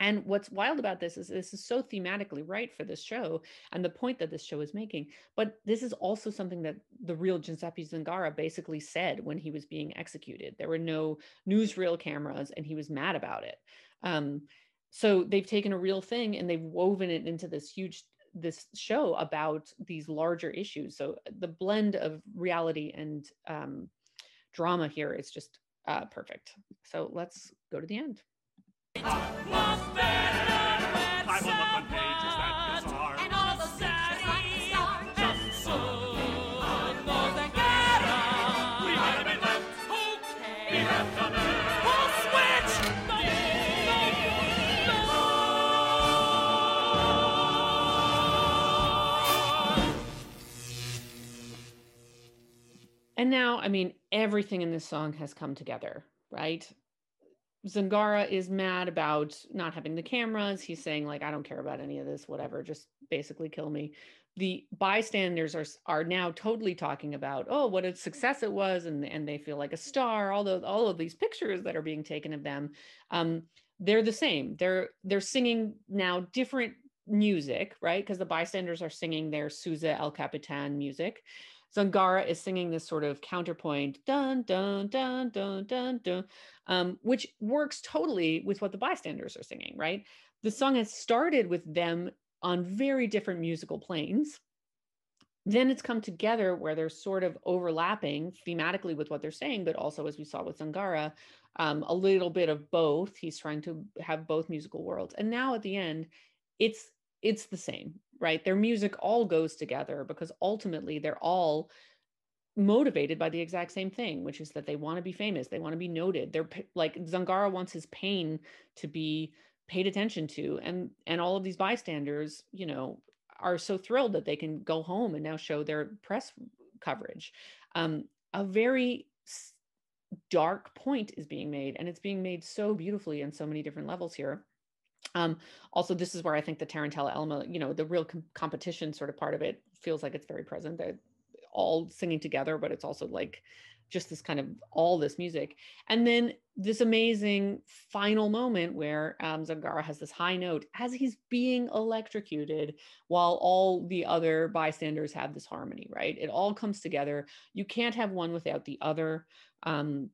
And 0.00 0.24
what's 0.24 0.50
wild 0.50 0.78
about 0.78 1.00
this 1.00 1.16
is 1.16 1.28
this 1.28 1.54
is 1.54 1.64
so 1.64 1.82
thematically 1.82 2.42
right 2.44 2.74
for 2.74 2.84
this 2.84 3.02
show 3.02 3.42
and 3.72 3.84
the 3.84 3.90
point 3.90 4.18
that 4.18 4.30
this 4.30 4.44
show 4.44 4.60
is 4.60 4.74
making. 4.74 5.06
But 5.36 5.58
this 5.64 5.82
is 5.82 5.92
also 5.92 6.30
something 6.30 6.62
that 6.62 6.76
the 7.04 7.14
real 7.14 7.38
Giuseppe 7.38 7.86
Zangara 7.86 8.34
basically 8.34 8.80
said 8.80 9.24
when 9.24 9.38
he 9.38 9.50
was 9.50 9.66
being 9.66 9.96
executed. 9.96 10.56
There 10.58 10.68
were 10.68 10.78
no 10.78 11.18
newsreel 11.48 11.98
cameras, 11.98 12.50
and 12.56 12.66
he 12.66 12.74
was 12.74 12.90
mad 12.90 13.14
about 13.14 13.44
it. 13.44 13.56
Um, 14.02 14.42
so 14.90 15.24
they've 15.24 15.46
taken 15.46 15.72
a 15.72 15.78
real 15.78 16.00
thing 16.00 16.36
and 16.36 16.48
they've 16.48 16.60
woven 16.60 17.10
it 17.10 17.26
into 17.26 17.48
this 17.48 17.70
huge 17.70 18.04
this 18.34 18.66
show 18.74 19.14
about 19.14 19.68
these 19.86 20.08
larger 20.08 20.50
issues. 20.50 20.96
So 20.96 21.16
the 21.38 21.48
blend 21.48 21.94
of 21.96 22.20
reality 22.34 22.92
and 22.94 23.24
um, 23.46 23.88
drama 24.52 24.88
here 24.88 25.12
is 25.12 25.30
just 25.30 25.58
uh, 25.86 26.06
perfect. 26.06 26.52
So 26.84 27.10
let's 27.12 27.52
go 27.70 27.80
to 27.80 27.86
the 27.86 27.98
end. 27.98 28.22
And 53.16 53.30
now, 53.30 53.58
I 53.58 53.68
mean, 53.68 53.94
everything 54.12 54.60
in 54.60 54.70
this 54.70 54.84
song 54.84 55.14
has 55.14 55.32
come 55.32 55.54
together, 55.54 56.04
right? 56.30 56.70
Zangara 57.66 58.28
is 58.28 58.50
mad 58.50 58.88
about 58.88 59.34
not 59.52 59.74
having 59.74 59.94
the 59.94 60.02
cameras. 60.02 60.60
He's 60.60 60.82
saying, 60.82 61.06
like, 61.06 61.22
I 61.22 61.30
don't 61.30 61.48
care 61.48 61.60
about 61.60 61.80
any 61.80 61.98
of 61.98 62.06
this, 62.06 62.28
whatever, 62.28 62.62
just 62.62 62.86
basically 63.10 63.48
kill 63.48 63.70
me. 63.70 63.92
The 64.36 64.66
bystanders 64.76 65.54
are 65.54 65.64
are 65.86 66.04
now 66.04 66.32
totally 66.32 66.74
talking 66.74 67.14
about, 67.14 67.46
oh, 67.48 67.66
what 67.68 67.84
a 67.84 67.94
success 67.94 68.42
it 68.42 68.52
was, 68.52 68.86
and 68.86 69.04
and 69.04 69.26
they 69.26 69.38
feel 69.38 69.56
like 69.56 69.72
a 69.72 69.78
star. 69.78 70.32
All 70.32 70.44
those 70.44 70.64
all 70.64 70.88
of 70.88 70.98
these 70.98 71.14
pictures 71.14 71.62
that 71.62 71.76
are 71.76 71.82
being 71.82 72.02
taken 72.02 72.32
of 72.34 72.42
them, 72.42 72.70
um, 73.10 73.44
they're 73.78 74.02
the 74.02 74.12
same. 74.12 74.56
They're 74.56 74.90
they're 75.04 75.20
singing 75.20 75.74
now 75.88 76.26
different 76.32 76.74
music, 77.06 77.76
right? 77.80 78.04
Because 78.04 78.18
the 78.18 78.24
bystanders 78.24 78.82
are 78.82 78.90
singing 78.90 79.30
their 79.30 79.48
Sousa 79.50 79.96
El 79.98 80.10
Capitan 80.10 80.76
music. 80.78 81.22
Zangara 81.74 82.26
is 82.26 82.40
singing 82.40 82.70
this 82.70 82.86
sort 82.86 83.04
of 83.04 83.20
counterpoint, 83.20 83.98
dun 84.06 84.42
dun 84.42 84.88
dun 84.88 85.30
dun 85.30 85.66
dun 85.66 86.00
dun, 86.02 86.24
um, 86.66 86.98
which 87.02 87.26
works 87.40 87.80
totally 87.80 88.42
with 88.44 88.62
what 88.62 88.72
the 88.72 88.78
bystanders 88.78 89.36
are 89.36 89.42
singing, 89.42 89.74
right? 89.76 90.04
The 90.42 90.50
song 90.50 90.76
has 90.76 90.92
started 90.92 91.46
with 91.46 91.62
them 91.72 92.10
on 92.42 92.64
very 92.64 93.06
different 93.06 93.40
musical 93.40 93.78
planes. 93.78 94.38
Then 95.46 95.70
it's 95.70 95.82
come 95.82 96.00
together 96.00 96.54
where 96.54 96.74
they're 96.74 96.88
sort 96.88 97.24
of 97.24 97.36
overlapping 97.44 98.32
thematically 98.46 98.96
with 98.96 99.10
what 99.10 99.20
they're 99.20 99.30
saying, 99.30 99.64
but 99.64 99.76
also, 99.76 100.06
as 100.06 100.16
we 100.16 100.24
saw 100.24 100.42
with 100.42 100.58
Zangara, 100.58 101.12
um, 101.56 101.84
a 101.86 101.94
little 101.94 102.30
bit 102.30 102.48
of 102.48 102.70
both. 102.70 103.16
He's 103.16 103.38
trying 103.38 103.62
to 103.62 103.84
have 104.00 104.26
both 104.26 104.48
musical 104.48 104.82
worlds. 104.82 105.14
And 105.16 105.28
now 105.30 105.54
at 105.54 105.62
the 105.62 105.76
end, 105.76 106.06
it's 106.58 106.90
it's 107.20 107.46
the 107.46 107.56
same, 107.56 107.94
right? 108.20 108.44
Their 108.44 108.56
music 108.56 108.94
all 109.00 109.24
goes 109.24 109.56
together 109.56 110.04
because 110.04 110.32
ultimately 110.40 110.98
they're 110.98 111.18
all 111.18 111.70
motivated 112.56 113.18
by 113.18 113.28
the 113.28 113.40
exact 113.40 113.72
same 113.72 113.90
thing, 113.90 114.22
which 114.22 114.40
is 114.40 114.50
that 114.50 114.66
they 114.66 114.76
want 114.76 114.96
to 114.96 115.02
be 115.02 115.12
famous, 115.12 115.48
they 115.48 115.58
want 115.58 115.72
to 115.72 115.78
be 115.78 115.88
noted. 115.88 116.32
They're 116.32 116.48
like 116.74 116.94
Zangara 117.06 117.50
wants 117.50 117.72
his 117.72 117.86
pain 117.86 118.38
to 118.76 118.86
be 118.86 119.32
paid 119.66 119.86
attention 119.86 120.26
to, 120.28 120.60
and 120.62 120.90
and 121.06 121.20
all 121.20 121.36
of 121.36 121.42
these 121.42 121.56
bystanders, 121.56 122.42
you 122.52 122.66
know, 122.66 123.00
are 123.40 123.58
so 123.58 123.76
thrilled 123.76 124.12
that 124.12 124.24
they 124.24 124.36
can 124.36 124.62
go 124.62 124.82
home 124.82 125.14
and 125.14 125.24
now 125.24 125.36
show 125.36 125.62
their 125.62 125.96
press 126.02 126.32
coverage. 126.80 127.32
Um, 127.74 128.04
a 128.32 128.44
very 128.44 129.06
dark 130.30 130.74
point 130.74 131.12
is 131.16 131.26
being 131.26 131.50
made, 131.50 131.76
and 131.78 131.88
it's 131.88 132.00
being 132.00 132.22
made 132.22 132.44
so 132.44 132.74
beautifully 132.74 133.22
in 133.22 133.32
so 133.32 133.46
many 133.46 133.62
different 133.62 133.88
levels 133.88 134.14
here. 134.14 134.44
Um, 135.14 135.38
also, 135.72 135.94
this 135.94 136.14
is 136.14 136.22
where 136.22 136.34
I 136.34 136.40
think 136.40 136.58
the 136.58 136.66
Tarantella 136.66 137.14
element, 137.14 137.52
you 137.52 137.58
know, 137.58 137.72
the 137.72 137.84
real 137.84 138.04
com- 138.04 138.24
competition 138.34 138.92
sort 138.92 139.10
of 139.10 139.16
part 139.16 139.34
of 139.34 139.42
it 139.42 139.62
feels 139.80 140.02
like 140.02 140.14
it's 140.14 140.26
very 140.26 140.44
present. 140.44 140.78
They're 140.78 140.98
all 141.52 141.88
singing 141.88 142.20
together, 142.20 142.58
but 142.58 142.72
it's 142.72 142.84
also 142.84 143.06
like 143.06 143.42
just 143.90 144.10
this 144.10 144.22
kind 144.22 144.40
of 144.40 144.46
all 144.72 144.98
this 144.98 145.18
music. 145.18 145.56
And 145.88 146.06
then 146.06 146.32
this 146.56 146.80
amazing 146.80 147.60
final 147.66 148.28
moment 148.28 148.74
where 148.74 149.16
um, 149.20 149.44
Zangara 149.44 149.82
has 149.82 149.98
this 149.98 150.10
high 150.10 150.36
note 150.36 150.64
as 150.78 150.92
he's 150.92 151.16
being 151.28 151.68
electrocuted 151.72 152.74
while 153.08 153.38
all 153.40 153.86
the 153.86 154.04
other 154.04 154.48
bystanders 154.48 155.12
have 155.12 155.34
this 155.34 155.46
harmony, 155.46 155.88
right? 155.90 156.16
It 156.18 156.28
all 156.28 156.54
comes 156.54 156.80
together. 156.80 157.26
You 157.52 157.64
can't 157.64 157.94
have 157.94 158.10
one 158.10 158.32
without 158.32 158.64
the 158.64 158.78
other. 158.80 159.26
Um, 159.62 160.10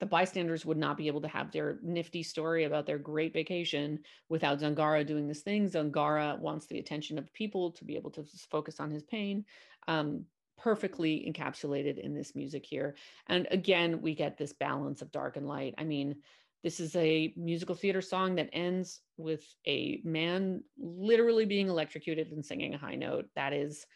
the 0.00 0.06
bystanders 0.06 0.64
would 0.64 0.78
not 0.78 0.96
be 0.96 1.06
able 1.06 1.20
to 1.20 1.28
have 1.28 1.52
their 1.52 1.78
nifty 1.82 2.22
story 2.22 2.64
about 2.64 2.86
their 2.86 2.98
great 2.98 3.32
vacation 3.32 4.00
without 4.28 4.58
Zangara 4.58 5.06
doing 5.06 5.28
this 5.28 5.42
thing. 5.42 5.68
Zangara 5.68 6.38
wants 6.38 6.66
the 6.66 6.78
attention 6.78 7.18
of 7.18 7.32
people 7.34 7.70
to 7.72 7.84
be 7.84 7.96
able 7.96 8.10
to 8.12 8.24
focus 8.50 8.80
on 8.80 8.90
his 8.90 9.04
pain. 9.04 9.44
Um, 9.86 10.24
perfectly 10.58 11.30
encapsulated 11.30 11.98
in 11.98 12.14
this 12.14 12.34
music 12.34 12.66
here. 12.66 12.94
And 13.28 13.48
again, 13.50 14.02
we 14.02 14.14
get 14.14 14.36
this 14.36 14.52
balance 14.52 15.00
of 15.00 15.10
dark 15.10 15.36
and 15.36 15.48
light. 15.48 15.74
I 15.78 15.84
mean, 15.84 16.16
this 16.62 16.80
is 16.80 16.94
a 16.96 17.32
musical 17.36 17.74
theater 17.74 18.02
song 18.02 18.34
that 18.34 18.50
ends 18.52 19.00
with 19.16 19.42
a 19.66 20.02
man 20.04 20.62
literally 20.78 21.46
being 21.46 21.68
electrocuted 21.68 22.32
and 22.32 22.44
singing 22.44 22.74
a 22.74 22.78
high 22.78 22.96
note. 22.96 23.26
That 23.34 23.54
is 23.54 23.86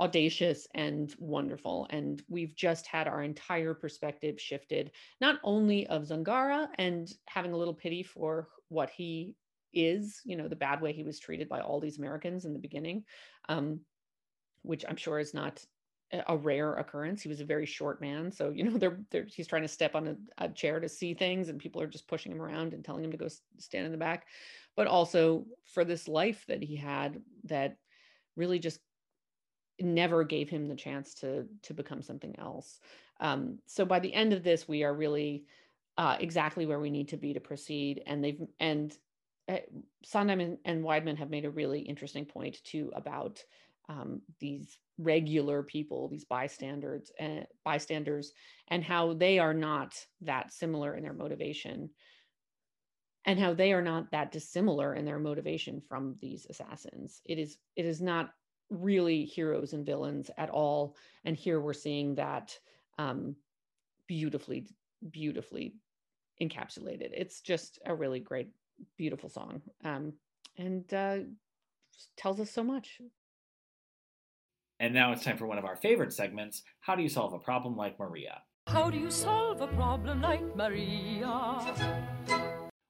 audacious 0.00 0.66
and 0.74 1.14
wonderful. 1.18 1.86
And 1.90 2.22
we've 2.28 2.54
just 2.54 2.86
had 2.86 3.08
our 3.08 3.22
entire 3.22 3.74
perspective 3.74 4.40
shifted, 4.40 4.90
not 5.20 5.40
only 5.42 5.86
of 5.86 6.02
Zangara 6.02 6.68
and 6.78 7.08
having 7.28 7.52
a 7.52 7.56
little 7.56 7.74
pity 7.74 8.02
for 8.02 8.48
what 8.68 8.90
he 8.90 9.36
is, 9.72 10.20
you 10.24 10.36
know, 10.36 10.48
the 10.48 10.56
bad 10.56 10.80
way 10.80 10.92
he 10.92 11.02
was 11.02 11.18
treated 11.18 11.48
by 11.48 11.60
all 11.60 11.80
these 11.80 11.98
Americans 11.98 12.44
in 12.44 12.52
the 12.52 12.58
beginning. 12.58 13.04
Um, 13.48 13.80
which 14.62 14.84
I'm 14.88 14.96
sure 14.96 15.18
is 15.18 15.32
not 15.32 15.64
a 16.28 16.36
rare 16.36 16.74
occurrence. 16.74 17.22
He 17.22 17.28
was 17.28 17.40
a 17.40 17.44
very 17.44 17.66
short 17.66 18.00
man, 18.00 18.30
so 18.30 18.50
you 18.50 18.64
know 18.64 18.78
they're, 18.78 19.00
they're 19.10 19.26
he's 19.32 19.46
trying 19.46 19.62
to 19.62 19.68
step 19.68 19.94
on 19.94 20.08
a, 20.08 20.44
a 20.44 20.48
chair 20.48 20.80
to 20.80 20.88
see 20.88 21.14
things, 21.14 21.48
and 21.48 21.58
people 21.58 21.80
are 21.80 21.86
just 21.86 22.08
pushing 22.08 22.32
him 22.32 22.42
around 22.42 22.74
and 22.74 22.84
telling 22.84 23.04
him 23.04 23.12
to 23.12 23.16
go 23.16 23.28
stand 23.58 23.86
in 23.86 23.92
the 23.92 23.98
back. 23.98 24.26
But 24.76 24.86
also 24.86 25.46
for 25.72 25.84
this 25.84 26.06
life 26.06 26.44
that 26.48 26.62
he 26.62 26.76
had 26.76 27.22
that 27.44 27.76
really 28.36 28.58
just 28.58 28.80
never 29.80 30.24
gave 30.24 30.48
him 30.48 30.68
the 30.68 30.76
chance 30.76 31.14
to 31.14 31.46
to 31.62 31.74
become 31.74 32.02
something 32.02 32.34
else. 32.38 32.80
Um, 33.20 33.58
so 33.66 33.84
by 33.84 34.00
the 34.00 34.12
end 34.12 34.32
of 34.32 34.42
this, 34.42 34.68
we 34.68 34.84
are 34.84 34.94
really 34.94 35.44
uh, 35.98 36.16
exactly 36.20 36.66
where 36.66 36.80
we 36.80 36.90
need 36.90 37.08
to 37.08 37.16
be 37.16 37.34
to 37.34 37.40
proceed, 37.40 38.02
and 38.06 38.22
they've 38.22 38.40
and 38.60 38.96
uh, 39.48 39.58
Sondheim 40.04 40.40
and, 40.40 40.58
and 40.64 40.84
Weidman 40.84 41.18
have 41.18 41.30
made 41.30 41.44
a 41.44 41.50
really 41.50 41.80
interesting 41.80 42.24
point 42.24 42.62
too 42.64 42.90
about 42.94 43.42
um, 43.88 44.20
these 44.40 44.78
regular 44.98 45.62
people, 45.62 46.08
these 46.08 46.24
bystanders, 46.24 47.10
uh, 47.20 47.44
bystanders, 47.64 48.32
and 48.68 48.82
how 48.82 49.14
they 49.14 49.38
are 49.38 49.54
not 49.54 49.94
that 50.22 50.52
similar 50.52 50.94
in 50.94 51.02
their 51.02 51.12
motivation, 51.12 51.90
and 53.24 53.38
how 53.38 53.54
they 53.54 53.72
are 53.72 53.82
not 53.82 54.10
that 54.10 54.32
dissimilar 54.32 54.94
in 54.94 55.04
their 55.04 55.18
motivation 55.18 55.80
from 55.80 56.16
these 56.20 56.46
assassins. 56.50 57.20
It 57.24 57.38
is 57.38 57.58
it 57.76 57.84
is 57.84 58.00
not 58.00 58.30
really 58.70 59.24
heroes 59.24 59.72
and 59.72 59.86
villains 59.86 60.30
at 60.36 60.50
all, 60.50 60.96
and 61.24 61.36
here 61.36 61.60
we're 61.60 61.72
seeing 61.72 62.14
that 62.16 62.58
um, 62.98 63.36
beautifully, 64.06 64.66
beautifully 65.10 65.74
encapsulated. 66.42 67.10
It's 67.12 67.40
just 67.40 67.78
a 67.86 67.94
really 67.94 68.20
great, 68.20 68.48
beautiful 68.96 69.28
song, 69.28 69.62
um, 69.84 70.12
and 70.56 70.92
uh, 70.92 71.18
tells 72.16 72.40
us 72.40 72.50
so 72.50 72.64
much. 72.64 73.00
And 74.78 74.92
now 74.92 75.12
it's 75.12 75.24
time 75.24 75.38
for 75.38 75.46
one 75.46 75.58
of 75.58 75.64
our 75.64 75.76
favorite 75.76 76.12
segments 76.12 76.62
How 76.80 76.94
do 76.94 77.02
you 77.02 77.08
solve 77.08 77.32
a 77.32 77.38
problem 77.38 77.76
like 77.76 77.98
Maria? 77.98 78.42
How 78.66 78.90
do 78.90 78.98
you 78.98 79.10
solve 79.10 79.60
a 79.60 79.68
problem 79.68 80.20
like 80.20 80.56
Maria? 80.56 81.62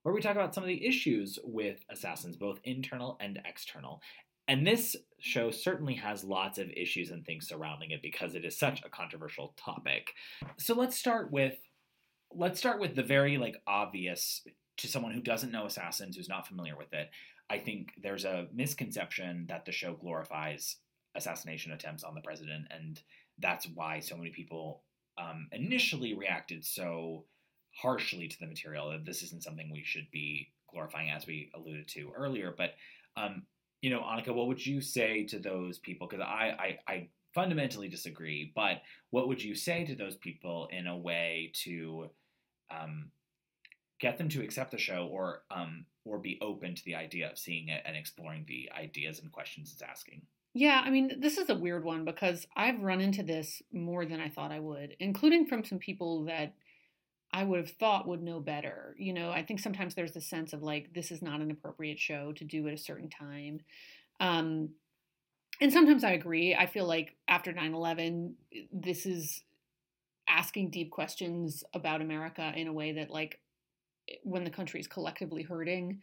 where 0.07 0.15
we 0.15 0.21
talk 0.21 0.37
about 0.37 0.55
some 0.55 0.63
of 0.63 0.69
the 0.69 0.87
issues 0.87 1.37
with 1.43 1.85
assassins, 1.91 2.37
both 2.37 2.61
internal 2.63 3.17
and 3.19 3.41
external. 3.45 4.01
And 4.49 4.67
this 4.67 4.97
show 5.19 5.51
certainly 5.51 5.95
has 5.95 6.25
lots 6.25 6.59
of 6.59 6.71
issues 6.71 7.11
and 7.11 7.25
things 7.25 7.49
surrounding 7.49 7.91
it 7.91 8.03
because 8.03 8.35
it 8.35 8.45
is 8.45 8.59
such 8.59 8.83
a 8.85 8.89
controversial 8.89 9.55
topic. 9.57 10.13
So 10.59 10.75
let's 10.75 10.97
start 10.97 11.33
with 11.33 11.57
let's 12.35 12.59
start 12.59 12.81
with 12.81 12.95
the 12.95 13.03
very 13.03 13.39
like 13.39 13.57
obvious 13.67 14.43
to 14.79 14.89
someone 14.89 15.13
who 15.13 15.21
doesn't 15.21 15.53
know 15.53 15.67
assassins, 15.67 16.17
who's 16.17 16.29
not 16.29 16.47
familiar 16.47 16.77
with 16.77 16.93
it. 16.93 17.11
I 17.49 17.59
think 17.59 17.93
there's 18.03 18.25
a 18.25 18.49
misconception 18.53 19.47
that 19.49 19.65
the 19.65 19.73
show 19.73 19.95
glorifies 19.95 20.77
assassination 21.15 21.73
attempts 21.73 22.05
on 22.05 22.15
the 22.15 22.21
president, 22.21 22.67
and 22.71 23.01
that's 23.39 23.67
why 23.75 24.01
so 24.01 24.17
many 24.17 24.31
people 24.31 24.83
um, 25.19 25.49
initially 25.53 26.15
reacted 26.15 26.65
so 26.65 27.25
harshly 27.75 28.29
to 28.29 28.39
the 28.41 28.47
material 28.47 28.91
that 28.91 29.05
this 29.05 29.23
isn't 29.23 29.43
something 29.43 29.71
we 29.71 29.85
should 29.85 30.11
be 30.11 30.49
glorifying 30.71 31.11
as 31.11 31.27
we 31.27 31.51
alluded 31.55 31.87
to 31.87 32.11
earlier 32.17 32.55
but 32.57 32.73
um, 33.17 33.43
you 33.83 33.91
know 33.91 34.01
annika 34.01 34.35
what 34.35 34.47
would 34.49 34.65
you 34.65 34.81
say 34.81 35.25
to 35.25 35.39
those 35.39 35.79
people? 35.79 36.07
Because 36.09 36.25
I, 36.25 36.79
I 36.87 36.93
i 36.93 37.09
fundamentally 37.35 37.89
disagree 37.89 38.51
but 38.55 38.81
what 39.11 39.29
would 39.29 39.43
you 39.43 39.55
say 39.55 39.85
to 39.85 39.95
those 39.95 40.17
people 40.17 40.69
in 40.73 40.87
a 40.87 40.97
way 40.97 41.53
to 41.55 42.09
um, 42.71 43.11
get 44.01 44.19
them 44.19 44.29
to 44.31 44.43
accept 44.43 44.71
the 44.71 44.79
show 44.79 45.09
or 45.11 45.43
um, 45.51 45.85
or 46.05 46.19
be 46.19 46.39
open 46.41 46.75
to 46.75 46.85
the 46.85 46.95
idea 46.95 47.31
of 47.31 47.39
seeing 47.39 47.69
it 47.69 47.83
and 47.85 47.97
exploring 47.97 48.45
the 48.47 48.71
ideas 48.79 49.21
and 49.21 49.33
questions 49.33 49.73
it's 49.73 49.83
asking? 49.83 50.23
Yeah, 50.55 50.81
I 50.83 50.91
mean, 50.91 51.21
this 51.21 51.37
is 51.37 51.51
a 51.51 51.55
weird 51.55 51.85
one 51.85 52.05
because 52.05 52.47
I've 52.57 52.81
run 52.81 53.01
into 53.01 53.23
this 53.23 53.61
more 53.73 54.07
than 54.07 54.21
I 54.21 54.31
thought 54.31 54.53
I 54.53 54.61
would, 54.61 54.97
including 55.01 55.47
from 55.47 55.65
some 55.65 55.79
people 55.79 56.25
that 56.25 56.55
I 57.33 57.45
would 57.45 57.59
have 57.59 57.71
thought 57.71 58.09
would 58.09 58.23
know 58.23 58.41
better. 58.41 58.95
You 58.99 59.13
know, 59.13 59.31
I 59.31 59.43
think 59.43 59.61
sometimes 59.61 59.95
there's 59.95 60.13
this 60.13 60.27
sense 60.27 60.53
of 60.53 60.63
like, 60.63 60.95
this 60.95 61.11
is 61.11 61.23
not 61.23 61.41
an 61.41 61.51
appropriate 61.51 61.99
show 61.99 62.33
to 62.33 62.45
do 62.45 62.67
at 62.69 62.75
a 62.75 62.79
certain 62.79 63.11
time. 63.11 63.61
Um, 64.21 64.71
and 65.61 65.73
sometimes 65.73 66.05
I 66.05 66.13
agree. 66.13 66.55
I 66.55 66.67
feel 66.67 66.87
like 66.87 67.17
after 67.29 67.53
9 67.53 67.75
11, 67.75 68.35
this 68.73 69.07
is 69.07 69.43
asking 70.29 70.71
deep 70.71 70.91
questions 70.91 71.65
about 71.73 72.01
America 72.01 72.53
in 72.55 72.67
a 72.67 72.73
way 72.73 72.93
that, 72.93 73.11
like, 73.11 73.41
when 74.23 74.45
the 74.45 74.51
country 74.51 74.81
is 74.81 74.87
collectively 74.87 75.43
hurting, 75.43 76.01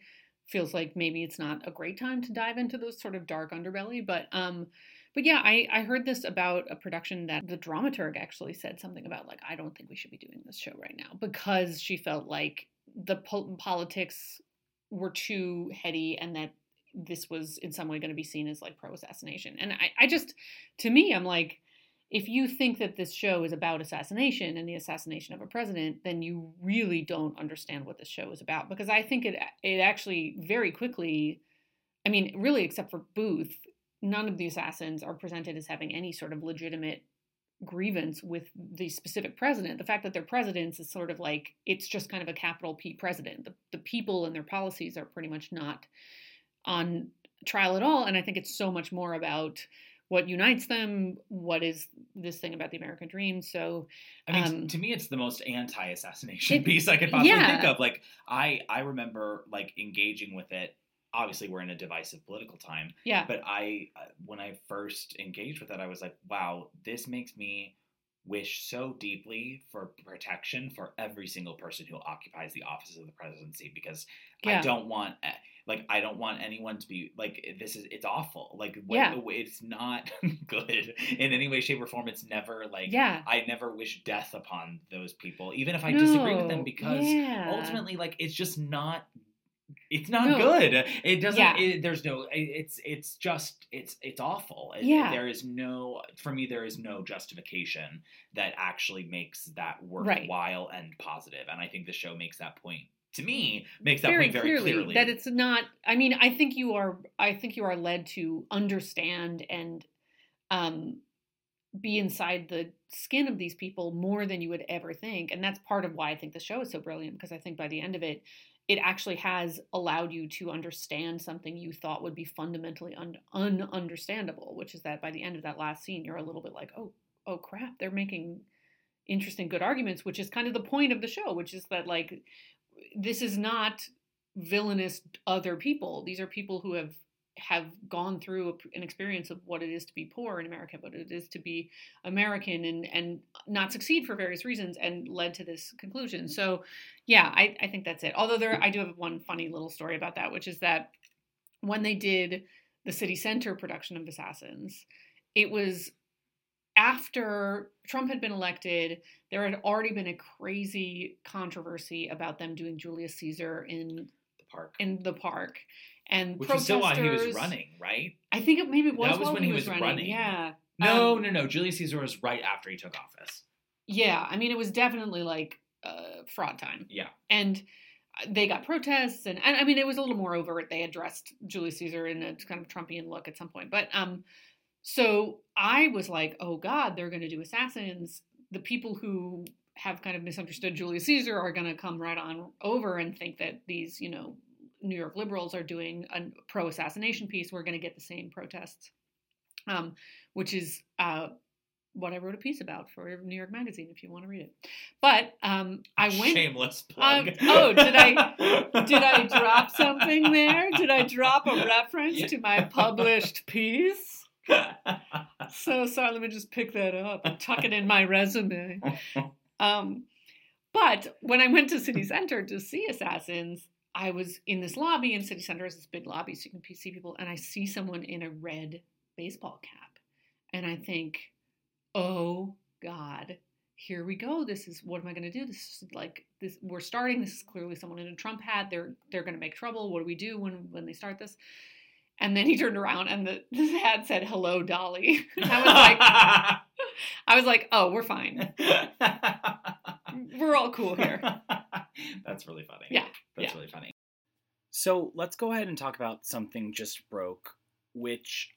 feels 0.48 0.74
like 0.74 0.96
maybe 0.96 1.22
it's 1.22 1.38
not 1.38 1.66
a 1.66 1.70
great 1.70 1.98
time 1.98 2.20
to 2.22 2.32
dive 2.32 2.58
into 2.58 2.78
those 2.78 3.00
sort 3.00 3.14
of 3.14 3.26
dark 3.26 3.52
underbelly. 3.52 4.04
But 4.04 4.26
um, 4.32 4.66
but 5.14 5.24
yeah, 5.24 5.40
I 5.42 5.68
I 5.72 5.82
heard 5.82 6.04
this 6.04 6.24
about 6.24 6.64
a 6.70 6.76
production 6.76 7.26
that 7.26 7.46
the 7.46 7.56
dramaturg 7.56 8.16
actually 8.16 8.54
said 8.54 8.80
something 8.80 9.06
about 9.06 9.28
like 9.28 9.40
I 9.48 9.56
don't 9.56 9.76
think 9.76 9.88
we 9.88 9.96
should 9.96 10.10
be 10.10 10.16
doing 10.18 10.42
this 10.44 10.58
show 10.58 10.72
right 10.76 10.94
now 10.96 11.16
because 11.20 11.80
she 11.80 11.96
felt 11.96 12.26
like 12.26 12.66
the 12.94 13.16
po- 13.16 13.56
politics 13.58 14.40
were 14.90 15.10
too 15.10 15.70
heady 15.74 16.18
and 16.18 16.36
that 16.36 16.52
this 16.94 17.28
was 17.28 17.58
in 17.58 17.72
some 17.72 17.88
way 17.88 17.98
going 17.98 18.10
to 18.10 18.14
be 18.14 18.22
seen 18.22 18.46
as 18.48 18.62
like 18.62 18.78
pro 18.78 18.92
assassination. 18.92 19.56
And 19.58 19.72
I 19.72 19.90
I 19.98 20.06
just 20.06 20.34
to 20.78 20.90
me 20.90 21.14
I'm 21.14 21.24
like 21.24 21.60
if 22.10 22.28
you 22.28 22.46
think 22.46 22.78
that 22.78 22.96
this 22.96 23.12
show 23.12 23.44
is 23.44 23.52
about 23.52 23.80
assassination 23.80 24.56
and 24.56 24.68
the 24.68 24.76
assassination 24.76 25.34
of 25.34 25.40
a 25.40 25.46
president, 25.46 26.04
then 26.04 26.22
you 26.22 26.52
really 26.62 27.02
don't 27.02 27.38
understand 27.40 27.84
what 27.84 27.98
this 27.98 28.06
show 28.06 28.30
is 28.30 28.40
about. 28.40 28.68
Because 28.68 28.88
I 28.88 29.02
think 29.02 29.24
it 29.24 29.36
it 29.62 29.78
actually 29.78 30.36
very 30.46 30.70
quickly, 30.70 31.40
I 32.06 32.10
mean, 32.10 32.32
really, 32.36 32.62
except 32.62 32.90
for 32.90 33.02
Booth, 33.14 33.56
none 34.04 34.28
of 34.28 34.36
the 34.36 34.46
assassins 34.46 35.02
are 35.02 35.14
presented 35.14 35.56
as 35.56 35.66
having 35.66 35.92
any 35.94 36.12
sort 36.12 36.32
of 36.32 36.44
legitimate 36.44 37.02
grievance 37.64 38.22
with 38.22 38.50
the 38.54 38.88
specific 38.88 39.36
president. 39.36 39.78
The 39.78 39.84
fact 39.84 40.02
that 40.02 40.12
they're 40.12 40.22
presidents 40.22 40.78
is 40.78 40.90
sort 40.90 41.10
of 41.10 41.18
like 41.18 41.54
it's 41.64 41.88
just 41.88 42.10
kind 42.10 42.22
of 42.22 42.28
a 42.28 42.32
capital 42.34 42.74
P 42.74 42.92
president. 42.94 43.46
The 43.46 43.54
the 43.72 43.78
people 43.78 44.26
and 44.26 44.34
their 44.34 44.42
policies 44.42 44.96
are 44.96 45.06
pretty 45.06 45.28
much 45.28 45.50
not 45.50 45.86
on 46.66 47.08
trial 47.46 47.76
at 47.76 47.82
all. 47.82 48.04
And 48.04 48.16
I 48.16 48.22
think 48.22 48.36
it's 48.36 48.56
so 48.56 48.70
much 48.70 48.92
more 48.92 49.14
about 49.14 49.66
what 50.08 50.28
unites 50.28 50.66
them, 50.66 51.16
what 51.28 51.62
is 51.62 51.88
this 52.14 52.36
thing 52.36 52.54
about 52.54 52.70
the 52.70 52.76
American 52.76 53.08
dream. 53.08 53.40
So 53.40 53.88
I 54.28 54.32
mean, 54.32 54.44
Um, 54.44 54.68
to 54.68 54.78
me, 54.78 54.92
it's 54.92 55.08
the 55.08 55.16
most 55.16 55.40
anti-assassination 55.46 56.58
it- 56.58 56.64
piece 56.70 56.88
I 56.88 56.96
could 56.98 57.10
possibly 57.10 57.30
yeah. 57.30 57.60
think 57.60 57.64
of. 57.64 57.78
Like, 57.78 58.02
I 58.28 58.60
I 58.68 58.80
remember 58.80 59.44
like 59.50 59.72
engaging 59.78 60.34
with 60.34 60.52
it. 60.52 60.76
Obviously, 61.14 61.48
we're 61.48 61.60
in 61.62 61.70
a 61.70 61.76
divisive 61.76 62.24
political 62.26 62.58
time, 62.58 62.92
yeah. 63.04 63.24
but 63.26 63.40
I 63.46 63.90
uh, 63.96 64.06
when 64.26 64.40
I 64.40 64.58
first 64.68 65.16
engaged 65.18 65.60
with 65.60 65.70
it, 65.70 65.80
I 65.80 65.86
was 65.86 66.00
like, 66.00 66.16
wow, 66.28 66.70
this 66.84 67.06
makes 67.06 67.36
me 67.36 67.76
wish 68.26 68.68
so 68.68 68.96
deeply 68.98 69.62
for 69.70 69.90
protection 70.06 70.70
for 70.74 70.94
every 70.98 71.26
single 71.26 71.54
person 71.54 71.84
who 71.86 71.96
occupies 71.96 72.52
the 72.54 72.62
office 72.62 72.96
of 72.96 73.06
the 73.06 73.12
presidency 73.12 73.70
because 73.74 74.06
I 74.46 74.62
don't 74.62 74.86
want 74.86 75.14
eh, 75.22 75.32
like 75.66 75.84
I 75.90 76.00
don't 76.00 76.16
want 76.16 76.40
anyone 76.42 76.78
to 76.78 76.88
be 76.88 77.12
like 77.18 77.56
this 77.58 77.76
is 77.76 77.86
it's 77.90 78.06
awful 78.06 78.56
like 78.58 78.76
what, 78.86 78.96
Yeah. 78.96 79.20
it's 79.26 79.62
not 79.62 80.10
good 80.46 80.94
in 81.18 81.32
any 81.32 81.48
way 81.48 81.60
shape 81.60 81.82
or 81.82 81.86
form 81.86 82.08
it's 82.08 82.24
never 82.24 82.64
like 82.72 82.92
yeah. 82.92 83.22
I 83.26 83.44
never 83.46 83.74
wish 83.74 84.02
death 84.04 84.34
upon 84.34 84.80
those 84.90 85.12
people, 85.12 85.52
even 85.54 85.74
if 85.74 85.84
I 85.84 85.92
disagree 85.92 86.34
with 86.34 86.48
them, 86.48 86.64
because 86.64 87.04
yeah. 87.04 87.52
ultimately, 87.54 87.96
like, 87.96 88.16
it's 88.18 88.34
just 88.34 88.58
not. 88.58 89.06
It's 89.90 90.08
not 90.08 90.28
No. 90.28 90.38
good. 90.38 90.84
It 91.04 91.16
doesn't. 91.20 91.38
Yeah. 91.40 91.56
It, 91.56 91.82
there's 91.82 92.04
no. 92.04 92.22
it- 92.22 92.50
It's. 92.60 92.80
It's 92.84 93.16
just. 93.16 93.66
It's. 93.72 93.96
It's 94.02 94.20
awful. 94.20 94.74
It- 94.78 94.84
Yeah. 94.84 95.10
There 95.10 95.28
is 95.28 95.44
no. 95.44 96.02
For 96.16 96.32
me, 96.32 96.46
there 96.46 96.64
is 96.64 96.78
no 96.78 97.02
justification 97.02 98.02
that 98.34 98.54
actually 98.56 99.04
makes 99.04 99.46
that 99.56 99.78
Right. 99.82 100.20
worthwhile 100.22 100.70
and 100.74 100.92
positive. 100.98 101.46
And 101.50 101.60
I 101.60 101.68
think 101.68 101.86
the 101.86 101.92
show 101.92 102.16
makes 102.16 102.38
that 102.38 102.56
point. 102.56 102.82
To 103.14 103.22
me, 103.22 103.66
makes 103.80 104.02
that 104.02 104.08
very 104.08 104.24
point 104.24 104.32
very 104.32 104.48
clearly, 104.48 104.72
clearly. 104.72 104.94
that 104.94 105.08
it's 105.08 105.26
not 105.26 105.62
i 105.86 105.94
mean 105.94 106.14
i 106.20 106.30
think 106.34 106.56
you 106.56 106.74
are 106.74 106.98
i 107.16 107.32
think 107.32 107.56
you 107.56 107.62
are 107.62 107.76
led 107.76 108.06
to 108.08 108.44
understand 108.50 109.46
and 109.48 109.86
um 110.50 110.96
be 111.80 111.98
inside 111.98 112.48
the 112.48 112.72
skin 112.88 113.28
of 113.28 113.38
these 113.38 113.54
people 113.54 113.92
more 113.92 114.26
than 114.26 114.40
you 114.40 114.48
would 114.48 114.64
ever 114.68 114.92
think 114.92 115.30
and 115.30 115.42
that's 115.44 115.60
part 115.60 115.84
of 115.84 115.94
why 115.94 116.10
i 116.10 116.16
think 116.16 116.32
the 116.32 116.40
show 116.40 116.60
is 116.60 116.70
so 116.72 116.80
brilliant 116.80 117.14
because 117.14 117.30
i 117.30 117.38
think 117.38 117.56
by 117.56 117.68
the 117.68 117.80
end 117.80 117.94
of 117.94 118.02
it 118.02 118.22
it 118.66 118.78
actually 118.82 119.16
has 119.16 119.60
allowed 119.74 120.10
you 120.10 120.26
to 120.26 120.50
understand 120.50 121.20
something 121.20 121.56
you 121.56 121.72
thought 121.72 122.02
would 122.02 122.14
be 122.14 122.24
fundamentally 122.24 122.94
un- 122.94 123.18
ununderstandable 123.34 124.54
which 124.54 124.74
is 124.74 124.82
that 124.82 125.02
by 125.02 125.10
the 125.10 125.22
end 125.22 125.36
of 125.36 125.42
that 125.42 125.58
last 125.58 125.84
scene 125.84 126.04
you're 126.04 126.16
a 126.16 126.22
little 126.22 126.42
bit 126.42 126.52
like 126.52 126.70
oh 126.76 126.92
oh 127.26 127.36
crap 127.36 127.78
they're 127.78 127.90
making 127.90 128.40
interesting 129.06 129.48
good 129.48 129.62
arguments 129.62 130.04
which 130.04 130.18
is 130.18 130.30
kind 130.30 130.46
of 130.46 130.54
the 130.54 130.60
point 130.60 130.92
of 130.92 131.00
the 131.00 131.06
show 131.06 131.32
which 131.34 131.52
is 131.52 131.64
that 131.70 131.86
like 131.86 132.22
this 132.96 133.22
is 133.22 133.36
not 133.36 133.82
villainous 134.36 135.00
other 135.26 135.56
people. 135.56 136.02
These 136.02 136.20
are 136.20 136.26
people 136.26 136.60
who 136.60 136.74
have 136.74 136.92
have 137.38 137.66
gone 137.88 138.20
through 138.20 138.50
a, 138.50 138.76
an 138.76 138.82
experience 138.82 139.30
of 139.30 139.40
what 139.44 139.62
it 139.62 139.68
is 139.68 139.84
to 139.84 139.94
be 139.94 140.04
poor 140.04 140.40
in 140.40 140.46
America, 140.46 140.76
what 140.80 140.94
it 140.94 141.10
is 141.10 141.28
to 141.28 141.38
be 141.38 141.70
American, 142.04 142.64
and 142.64 142.86
and 142.92 143.20
not 143.46 143.72
succeed 143.72 144.06
for 144.06 144.14
various 144.14 144.44
reasons, 144.44 144.76
and 144.80 145.08
led 145.08 145.34
to 145.34 145.44
this 145.44 145.74
conclusion. 145.78 146.28
So, 146.28 146.64
yeah, 147.06 147.32
I, 147.34 147.56
I 147.60 147.66
think 147.66 147.84
that's 147.84 148.04
it. 148.04 148.14
Although 148.16 148.38
there, 148.38 148.58
I 148.62 148.70
do 148.70 148.78
have 148.80 148.96
one 148.96 149.20
funny 149.20 149.48
little 149.48 149.70
story 149.70 149.96
about 149.96 150.14
that, 150.16 150.32
which 150.32 150.48
is 150.48 150.58
that 150.60 150.90
when 151.60 151.82
they 151.82 151.94
did 151.94 152.44
the 152.84 152.92
city 152.92 153.16
center 153.16 153.54
production 153.54 153.96
of 153.96 154.06
Assassins, 154.06 154.86
it 155.34 155.50
was 155.50 155.90
after 156.76 157.70
Trump 157.86 158.10
had 158.10 158.20
been 158.20 158.32
elected. 158.32 159.00
There 159.30 159.48
had 159.48 159.60
already 159.64 159.92
been 159.92 160.08
a 160.08 160.18
crazy 160.38 161.18
controversy 161.24 162.08
about 162.08 162.38
them 162.38 162.54
doing 162.54 162.78
Julius 162.78 163.14
Caesar 163.16 163.64
in 163.64 164.08
The 164.38 164.44
park. 164.50 164.74
in 164.78 165.02
the 165.02 165.12
park, 165.12 165.58
and 166.08 166.38
Which 166.38 166.48
was 166.48 166.64
still 166.64 166.80
while 166.80 166.94
he 166.96 167.08
was 167.08 167.34
running, 167.34 167.76
right? 167.80 168.12
I 168.32 168.40
think 168.40 168.58
it 168.60 168.68
maybe 168.68 168.88
it 168.88 168.96
was 168.96 169.10
That 169.10 169.18
was 169.18 169.26
while 169.26 169.34
when 169.34 169.42
he 169.42 169.48
he 169.50 169.54
was, 169.54 169.62
was 169.62 169.68
running. 169.68 169.82
running. 169.84 170.06
Yeah. 170.06 170.52
No, 170.78 171.16
Um, 171.16 171.22
no, 171.22 171.30
no. 171.30 171.46
Julius 171.46 171.78
Caesar 171.78 172.00
was 172.00 172.22
right 172.22 172.42
after 172.42 172.68
he 172.70 172.76
took 172.76 172.94
office. 172.98 173.42
Yeah, 173.86 174.26
I 174.28 174.36
mean, 174.36 174.50
it 174.50 174.58
was 174.58 174.70
definitely 174.70 175.22
like 175.22 175.58
uh, 175.84 176.22
fraud 176.26 176.58
time. 176.58 176.86
Yeah. 176.88 177.08
And 177.30 177.62
uh, 178.20 178.26
they 178.30 178.48
got 178.48 178.64
protests, 178.64 179.26
and, 179.26 179.38
and 179.44 179.56
I 179.56 179.64
mean, 179.64 179.78
it 179.78 179.86
was 179.86 179.98
a 179.98 180.00
little 180.00 180.16
more 180.16 180.34
overt. 180.34 180.68
They 180.70 180.82
addressed 180.82 181.32
Julius 181.46 181.78
Caesar 181.78 182.06
in 182.06 182.22
a 182.22 182.34
kind 182.34 182.60
of 182.60 182.68
Trumpian 182.68 183.08
look 183.08 183.28
at 183.28 183.36
some 183.36 183.48
point. 183.50 183.70
But 183.70 183.88
um, 183.92 184.24
so 184.82 185.40
I 185.56 185.88
was 185.88 186.08
like, 186.08 186.36
oh 186.40 186.56
God, 186.56 186.96
they're 186.96 187.10
going 187.10 187.22
to 187.22 187.28
do 187.28 187.40
assassins. 187.40 188.22
The 188.50 188.58
people 188.58 188.94
who 188.94 189.44
have 189.74 190.02
kind 190.02 190.16
of 190.16 190.22
misunderstood 190.22 190.74
Julius 190.74 191.04
Caesar 191.06 191.38
are 191.38 191.52
going 191.52 191.66
to 191.66 191.74
come 191.74 192.00
right 192.00 192.18
on 192.18 192.52
over 192.62 192.96
and 192.98 193.16
think 193.16 193.38
that 193.38 193.60
these, 193.66 194.00
you 194.00 194.08
know, 194.10 194.36
New 194.84 194.96
York 194.96 195.16
liberals 195.16 195.54
are 195.54 195.62
doing 195.62 196.06
a 196.14 196.20
pro 196.48 196.68
assassination 196.68 197.26
piece. 197.26 197.50
We're 197.50 197.62
going 197.64 197.72
to 197.72 197.78
get 197.78 197.94
the 197.94 198.00
same 198.02 198.30
protests, 198.30 198.90
um, 199.66 199.94
which 200.34 200.54
is 200.54 200.82
uh, 200.98 201.28
what 201.94 202.12
I 202.12 202.18
wrote 202.18 202.34
a 202.34 202.38
piece 202.38 202.60
about 202.60 202.90
for 202.90 203.20
New 203.24 203.36
York 203.36 203.50
Magazine 203.52 203.88
if 203.90 204.02
you 204.02 204.10
want 204.10 204.24
to 204.24 204.28
read 204.28 204.42
it. 204.42 204.52
But 205.00 205.34
um, 205.42 205.82
I 205.96 206.08
went. 206.08 206.34
Shameless 206.36 206.82
plug. 206.82 207.28
Um, 207.28 207.34
oh, 207.42 207.72
did 207.72 207.96
I- 207.96 208.84
Did 208.84 209.02
I 209.02 209.26
drop 209.38 209.70
something 209.74 210.30
there? 210.32 210.68
Did 210.76 210.90
I 210.90 211.02
drop 211.02 211.46
a 211.46 211.54
reference 211.66 212.20
to 212.30 212.38
my 212.38 212.62
published 212.64 213.46
piece? 213.46 214.26
So 215.50 215.86
sorry, 215.86 216.12
let 216.12 216.20
me 216.20 216.28
just 216.28 216.50
pick 216.50 216.72
that 216.74 216.94
up 216.94 217.22
and 217.24 217.38
tuck 217.40 217.64
it 217.64 217.72
in 217.72 217.86
my 217.86 218.04
resume. 218.04 218.80
Um, 219.60 220.04
but 220.72 221.16
when 221.20 221.40
I 221.40 221.46
went 221.46 221.70
to 221.70 221.78
City 221.78 222.02
Center 222.02 222.42
to 222.42 222.58
see 222.58 222.86
Assassins, 222.90 223.68
I 223.94 224.10
was 224.10 224.40
in 224.46 224.60
this 224.60 224.76
lobby, 224.76 225.14
in 225.14 225.22
City 225.22 225.40
Center 225.40 225.66
is 225.66 225.76
this 225.76 225.86
big 225.86 226.06
lobby, 226.06 226.34
so 226.34 226.50
you 226.52 226.60
can 226.60 226.76
see 226.76 226.90
people, 226.90 227.16
and 227.18 227.28
I 227.28 227.36
see 227.36 227.66
someone 227.66 228.02
in 228.02 228.22
a 228.22 228.30
red 228.30 228.80
baseball 229.16 229.60
cap, 229.62 229.98
and 230.52 230.66
I 230.66 230.76
think, 230.76 231.18
oh 231.94 232.56
God, 232.82 233.38
here 233.76 234.04
we 234.04 234.16
go. 234.16 234.44
This 234.44 234.68
is 234.68 234.82
what 234.84 235.02
am 235.02 235.08
I 235.08 235.12
going 235.12 235.30
to 235.30 235.30
do? 235.30 235.46
This 235.46 235.82
is 235.82 235.92
like 235.92 236.24
this. 236.40 236.56
We're 236.62 236.80
starting. 236.80 237.20
This 237.20 237.34
is 237.34 237.42
clearly 237.42 237.74
someone 237.74 237.98
in 237.98 238.06
a 238.08 238.14
Trump 238.14 238.40
hat. 238.40 238.68
They're 238.70 238.94
they're 239.10 239.22
going 239.22 239.34
to 239.34 239.40
make 239.40 239.54
trouble. 239.54 239.92
What 239.92 240.00
do 240.00 240.06
we 240.06 240.14
do 240.14 240.38
when 240.38 240.68
when 240.70 240.86
they 240.86 240.92
start 240.92 241.18
this? 241.18 241.36
And 242.20 242.36
then 242.36 242.46
he 242.46 242.56
turned 242.56 242.76
around, 242.76 243.08
and 243.08 243.26
the 243.26 243.44
this 243.50 243.70
hat 243.82 244.06
said 244.06 244.24
"Hello, 244.24 244.62
Dolly." 244.62 245.26
And 245.36 245.50
I 245.50 245.58
was 245.60 245.74
like, 245.74 245.98
I 247.26 247.36
was 247.36 247.44
like, 247.44 247.68
oh, 247.72 247.90
we're 247.90 248.02
fine. 248.02 248.54
We're 250.38 250.54
all 250.54 250.70
cool 250.70 250.94
here. 250.94 251.20
That's 252.26 252.46
really 252.46 252.64
funny. 252.64 252.86
Yeah, 252.90 253.04
That's 253.36 253.52
yeah. 253.52 253.58
really 253.58 253.70
funny. 253.70 253.92
So 254.70 255.12
let's 255.14 255.36
go 255.36 255.52
ahead 255.52 255.68
and 255.68 255.78
talk 255.78 255.96
about 255.96 256.26
something 256.26 256.72
just 256.72 257.08
broke, 257.08 257.50
which 257.94 258.50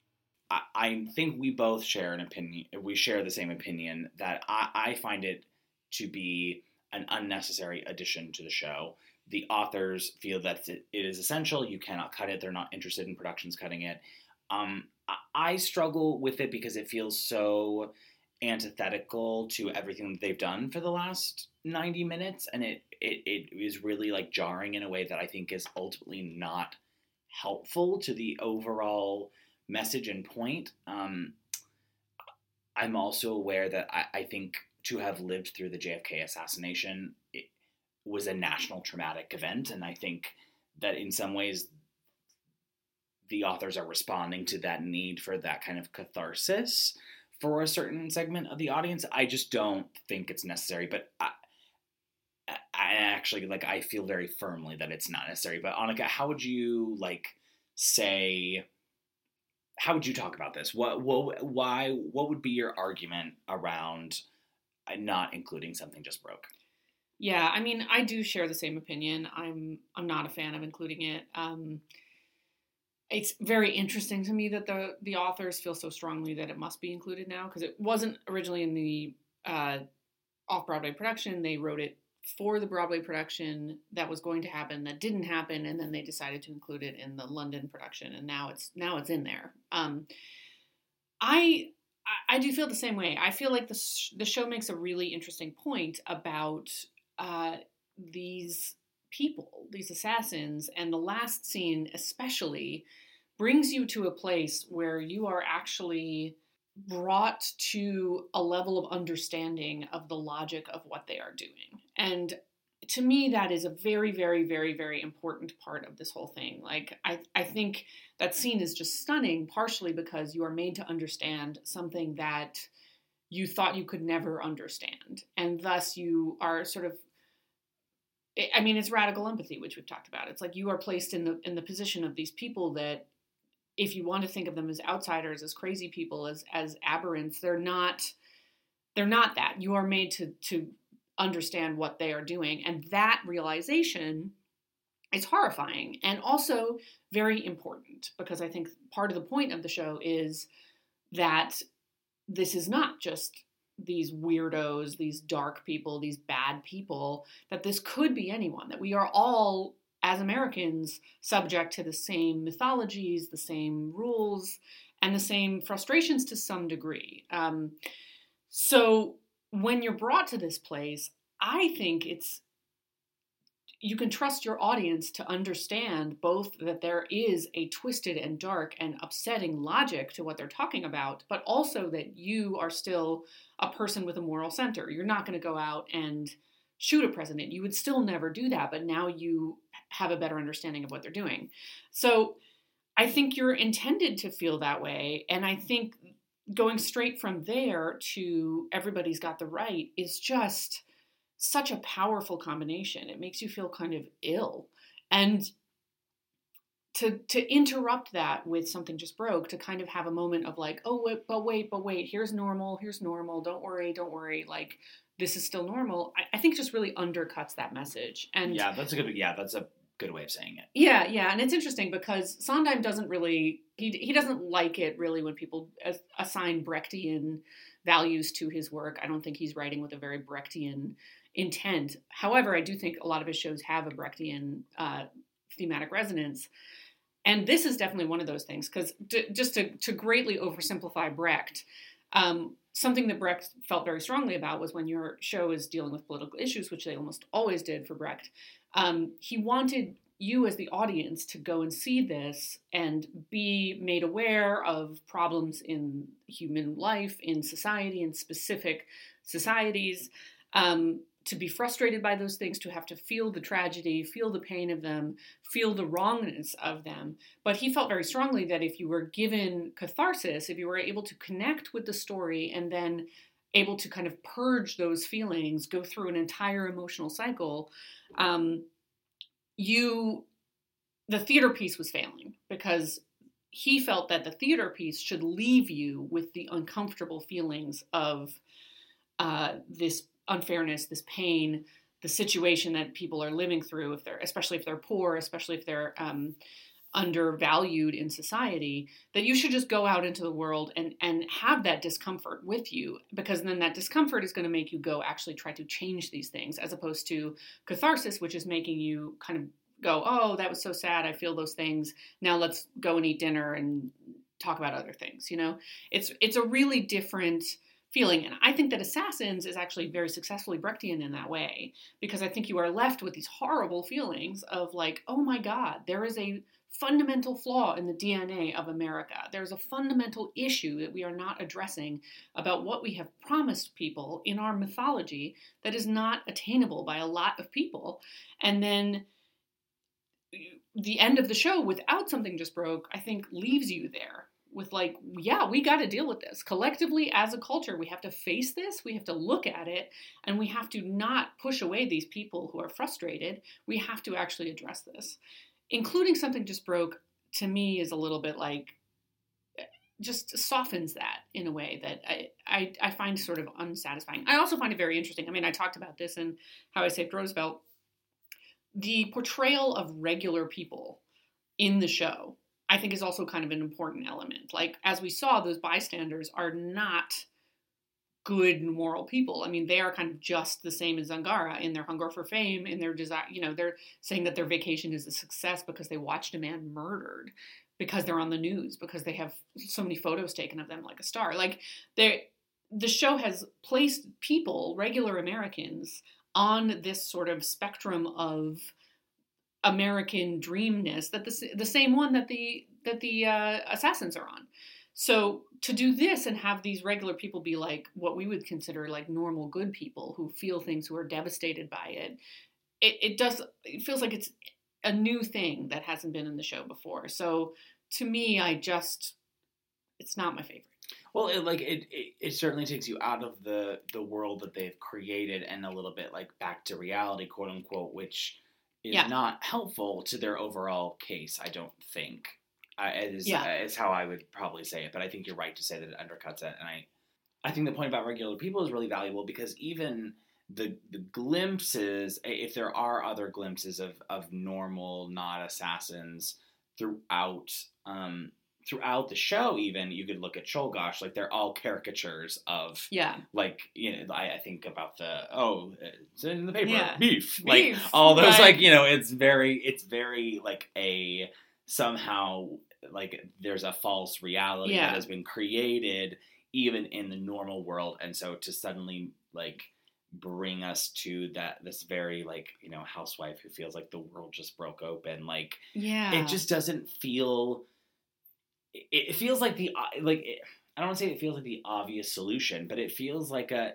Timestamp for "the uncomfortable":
286.34-287.20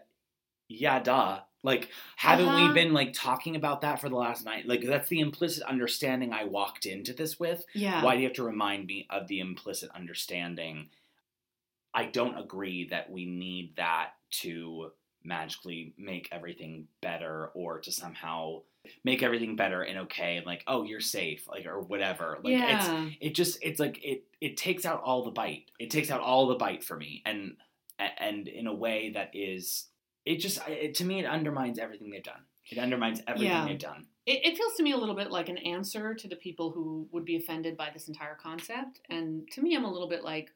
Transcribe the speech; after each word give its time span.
yeah 0.69 0.99
duh 0.99 1.39
like 1.63 1.89
haven't 2.15 2.47
Uh-huh. 2.49 2.67
we 2.67 2.73
been 2.73 2.93
like 2.93 3.13
talking 3.13 3.55
about 3.55 3.81
that 3.81 3.99
for 4.01 4.09
the 4.09 4.15
last 4.15 4.43
night 4.45 4.67
like 4.67 4.83
that's 4.85 5.09
the 5.09 5.19
implicit 5.19 5.63
understanding 5.63 6.33
i 6.33 6.43
walked 6.45 6.85
into 6.85 7.13
this 7.13 7.39
with 7.39 7.65
yeah. 7.73 8.03
why 8.03 8.15
do 8.15 8.21
you 8.21 8.27
have 8.27 8.35
to 8.35 8.43
remind 8.43 8.85
me 8.87 9.07
of 9.09 9.27
the 9.27 9.39
implicit 9.39 9.89
understanding 9.95 10.89
I 11.95 12.05
don't 12.07 12.39
agree 12.39 12.87
that 12.89 13.11
we 13.11 13.25
need 13.27 13.75
that 13.75 14.13
to 14.41 14.93
magically 15.23 15.93
make 15.95 16.27
everything 16.31 16.87
better 17.01 17.51
or 17.53 17.79
to 17.81 17.91
somehow 17.91 18.63
make 19.03 19.23
everything 19.23 19.55
better 19.55 19.81
and 19.81 19.99
okay 19.99 20.37
and 20.37 20.45
like 20.45 20.63
oh 20.67 20.83
you're 20.83 20.99
safe 20.99 21.47
like 21.47 21.65
or 21.65 21.79
whatever 21.79 22.37
like 22.43 22.53
it's 22.53 22.87
yeah. 22.87 23.09
it 23.21 23.33
just 23.35 23.57
it's 23.61 23.79
like 23.79 24.03
it 24.03 24.25
it 24.41 24.57
takes 24.57 24.85
out 24.85 25.01
all 25.03 25.23
the 25.23 25.31
bite 25.31 25.71
it 25.79 25.89
takes 25.89 26.11
out 26.11 26.19
all 26.21 26.47
the 26.47 26.55
bite 26.55 26.83
for 26.83 26.97
me 26.97 27.21
and 27.25 27.55
and 28.17 28.47
in 28.47 28.67
a 28.67 28.73
way 28.73 29.11
that 29.13 29.29
is 29.33 29.87
it 30.25 30.37
just 30.37 30.59
it, 30.67 30.95
to 30.95 31.05
me 31.05 31.19
it 31.19 31.25
undermines 31.25 31.79
everything 31.79 32.09
they've 32.09 32.23
done 32.23 32.41
it 32.69 32.77
undermines 32.77 33.21
everything 33.27 33.49
Yeah. 33.51 33.65
they've 33.65 33.77
done 33.77 34.07
It, 34.25 34.45
it 34.45 34.57
feels 34.57 34.73
to 34.75 34.83
me 34.83 34.93
a 34.93 34.97
little 34.97 35.15
bit 35.15 35.31
like 35.31 35.49
an 35.49 35.57
answer 35.57 36.13
to 36.13 36.27
the 36.27 36.37
people 36.37 36.71
who 36.71 37.07
would 37.11 37.25
be 37.25 37.35
offended 37.35 37.75
by 37.75 37.89
this 37.93 38.07
entire 38.07 38.35
concept. 38.35 39.01
And 39.09 39.45
to 39.51 39.61
me, 39.61 39.75
I'm 39.75 39.83
a 39.83 39.91
little 39.91 40.07
bit 40.07 40.23
like, 40.23 40.49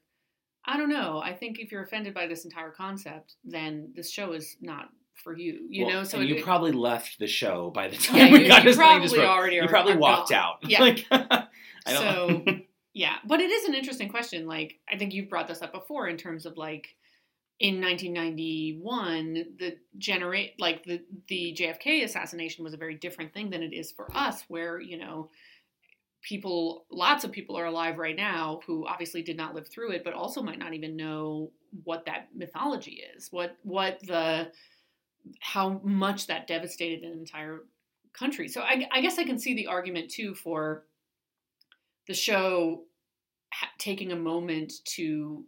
I 0.66 0.78
don't 0.78 0.88
know. 0.90 1.20
I 1.20 1.34
think 1.34 1.60
if 1.60 1.70
you're 1.70 1.84
offended 1.84 2.14
by 2.14 2.28
this 2.28 2.46
entire 2.46 2.72
concept, 2.72 3.36
then 3.44 3.92
this 3.94 4.10
show 4.10 4.32
is 4.32 4.56
not 4.62 4.90
for 5.24 5.36
you. 5.38 5.68
You 5.70 5.86
Well, 5.86 5.96
know, 5.96 6.04
so 6.04 6.20
it, 6.20 6.28
you 6.28 6.44
probably 6.44 6.72
left 6.72 7.20
the 7.20 7.28
show 7.28 7.70
by 7.72 7.88
the 7.88 7.98
time 7.98 8.18
yeah, 8.18 8.32
we 8.32 8.42
you, 8.44 8.48
got 8.48 8.64
you 8.64 8.74
Something 8.74 8.78
probably 8.86 9.06
Just 9.06 9.16
Broke. 9.16 9.30
already 9.30 9.56
you 9.58 9.68
probably 9.68 9.94
are 9.94 9.98
walked 9.98 10.30
gone. 10.30 10.40
out 10.40 10.56
Yeah. 10.64 10.82
like 10.82 11.06
I 11.12 11.48
don't 11.88 12.46
so 12.46 12.46
yeah, 12.94 13.16
but 13.26 13.40
it 13.40 13.50
is 13.52 13.66
an 13.68 13.76
interesting 13.76 14.10
question. 14.10 14.48
Like 14.48 14.80
I 14.92 14.98
think 14.98 15.14
you've 15.14 15.30
brought 15.30 15.48
this 15.48 15.62
up 15.62 15.74
before 15.74 16.08
in 16.08 16.18
terms 16.18 16.46
of 16.46 16.58
like 16.58 16.96
in 17.60 17.82
1991, 17.82 19.34
the 19.60 19.78
generate 19.98 20.60
like 20.60 20.84
the 20.84 21.02
the 21.28 21.56
JFK 21.58 22.04
assassination 22.04 22.64
was 22.64 22.74
a 22.74 22.78
very 22.78 22.96
different 22.96 23.34
thing 23.34 23.50
than 23.50 23.64
it 23.64 23.74
is 23.74 23.92
for 23.92 24.08
us, 24.16 24.44
where 24.48 24.80
you 24.80 24.98
know 24.98 25.30
people, 26.22 26.86
lots 26.92 27.24
of 27.24 27.32
people 27.32 27.58
are 27.58 27.66
alive 27.66 27.98
right 27.98 28.16
now 28.16 28.60
who 28.68 28.86
obviously 28.86 29.22
did 29.22 29.38
not 29.38 29.56
live 29.56 29.68
through 29.70 29.92
it, 29.92 30.04
but 30.04 30.14
also 30.14 30.42
might 30.42 30.60
not 30.60 30.74
even 30.74 30.96
know 30.96 31.52
what 31.84 32.06
that 32.06 32.28
mythology 32.36 33.02
is, 33.16 33.30
what 33.32 33.56
what 33.64 34.00
the 34.06 34.52
how 35.40 35.82
much 35.84 36.28
that 36.28 36.48
devastated 36.48 37.04
an 37.04 37.14
entire 37.14 37.62
country. 38.14 38.48
So 38.48 38.62
I, 38.62 38.88
I 38.92 39.02
guess 39.02 39.20
I 39.20 39.24
can 39.24 39.40
see 39.40 39.54
the 39.54 39.68
argument 39.68 40.10
too 40.10 40.34
for 40.34 40.86
the 42.08 42.14
show 42.14 42.84
ha- 43.54 43.70
taking 43.78 44.12
a 44.12 44.16
moment 44.16 44.74
to 44.96 45.46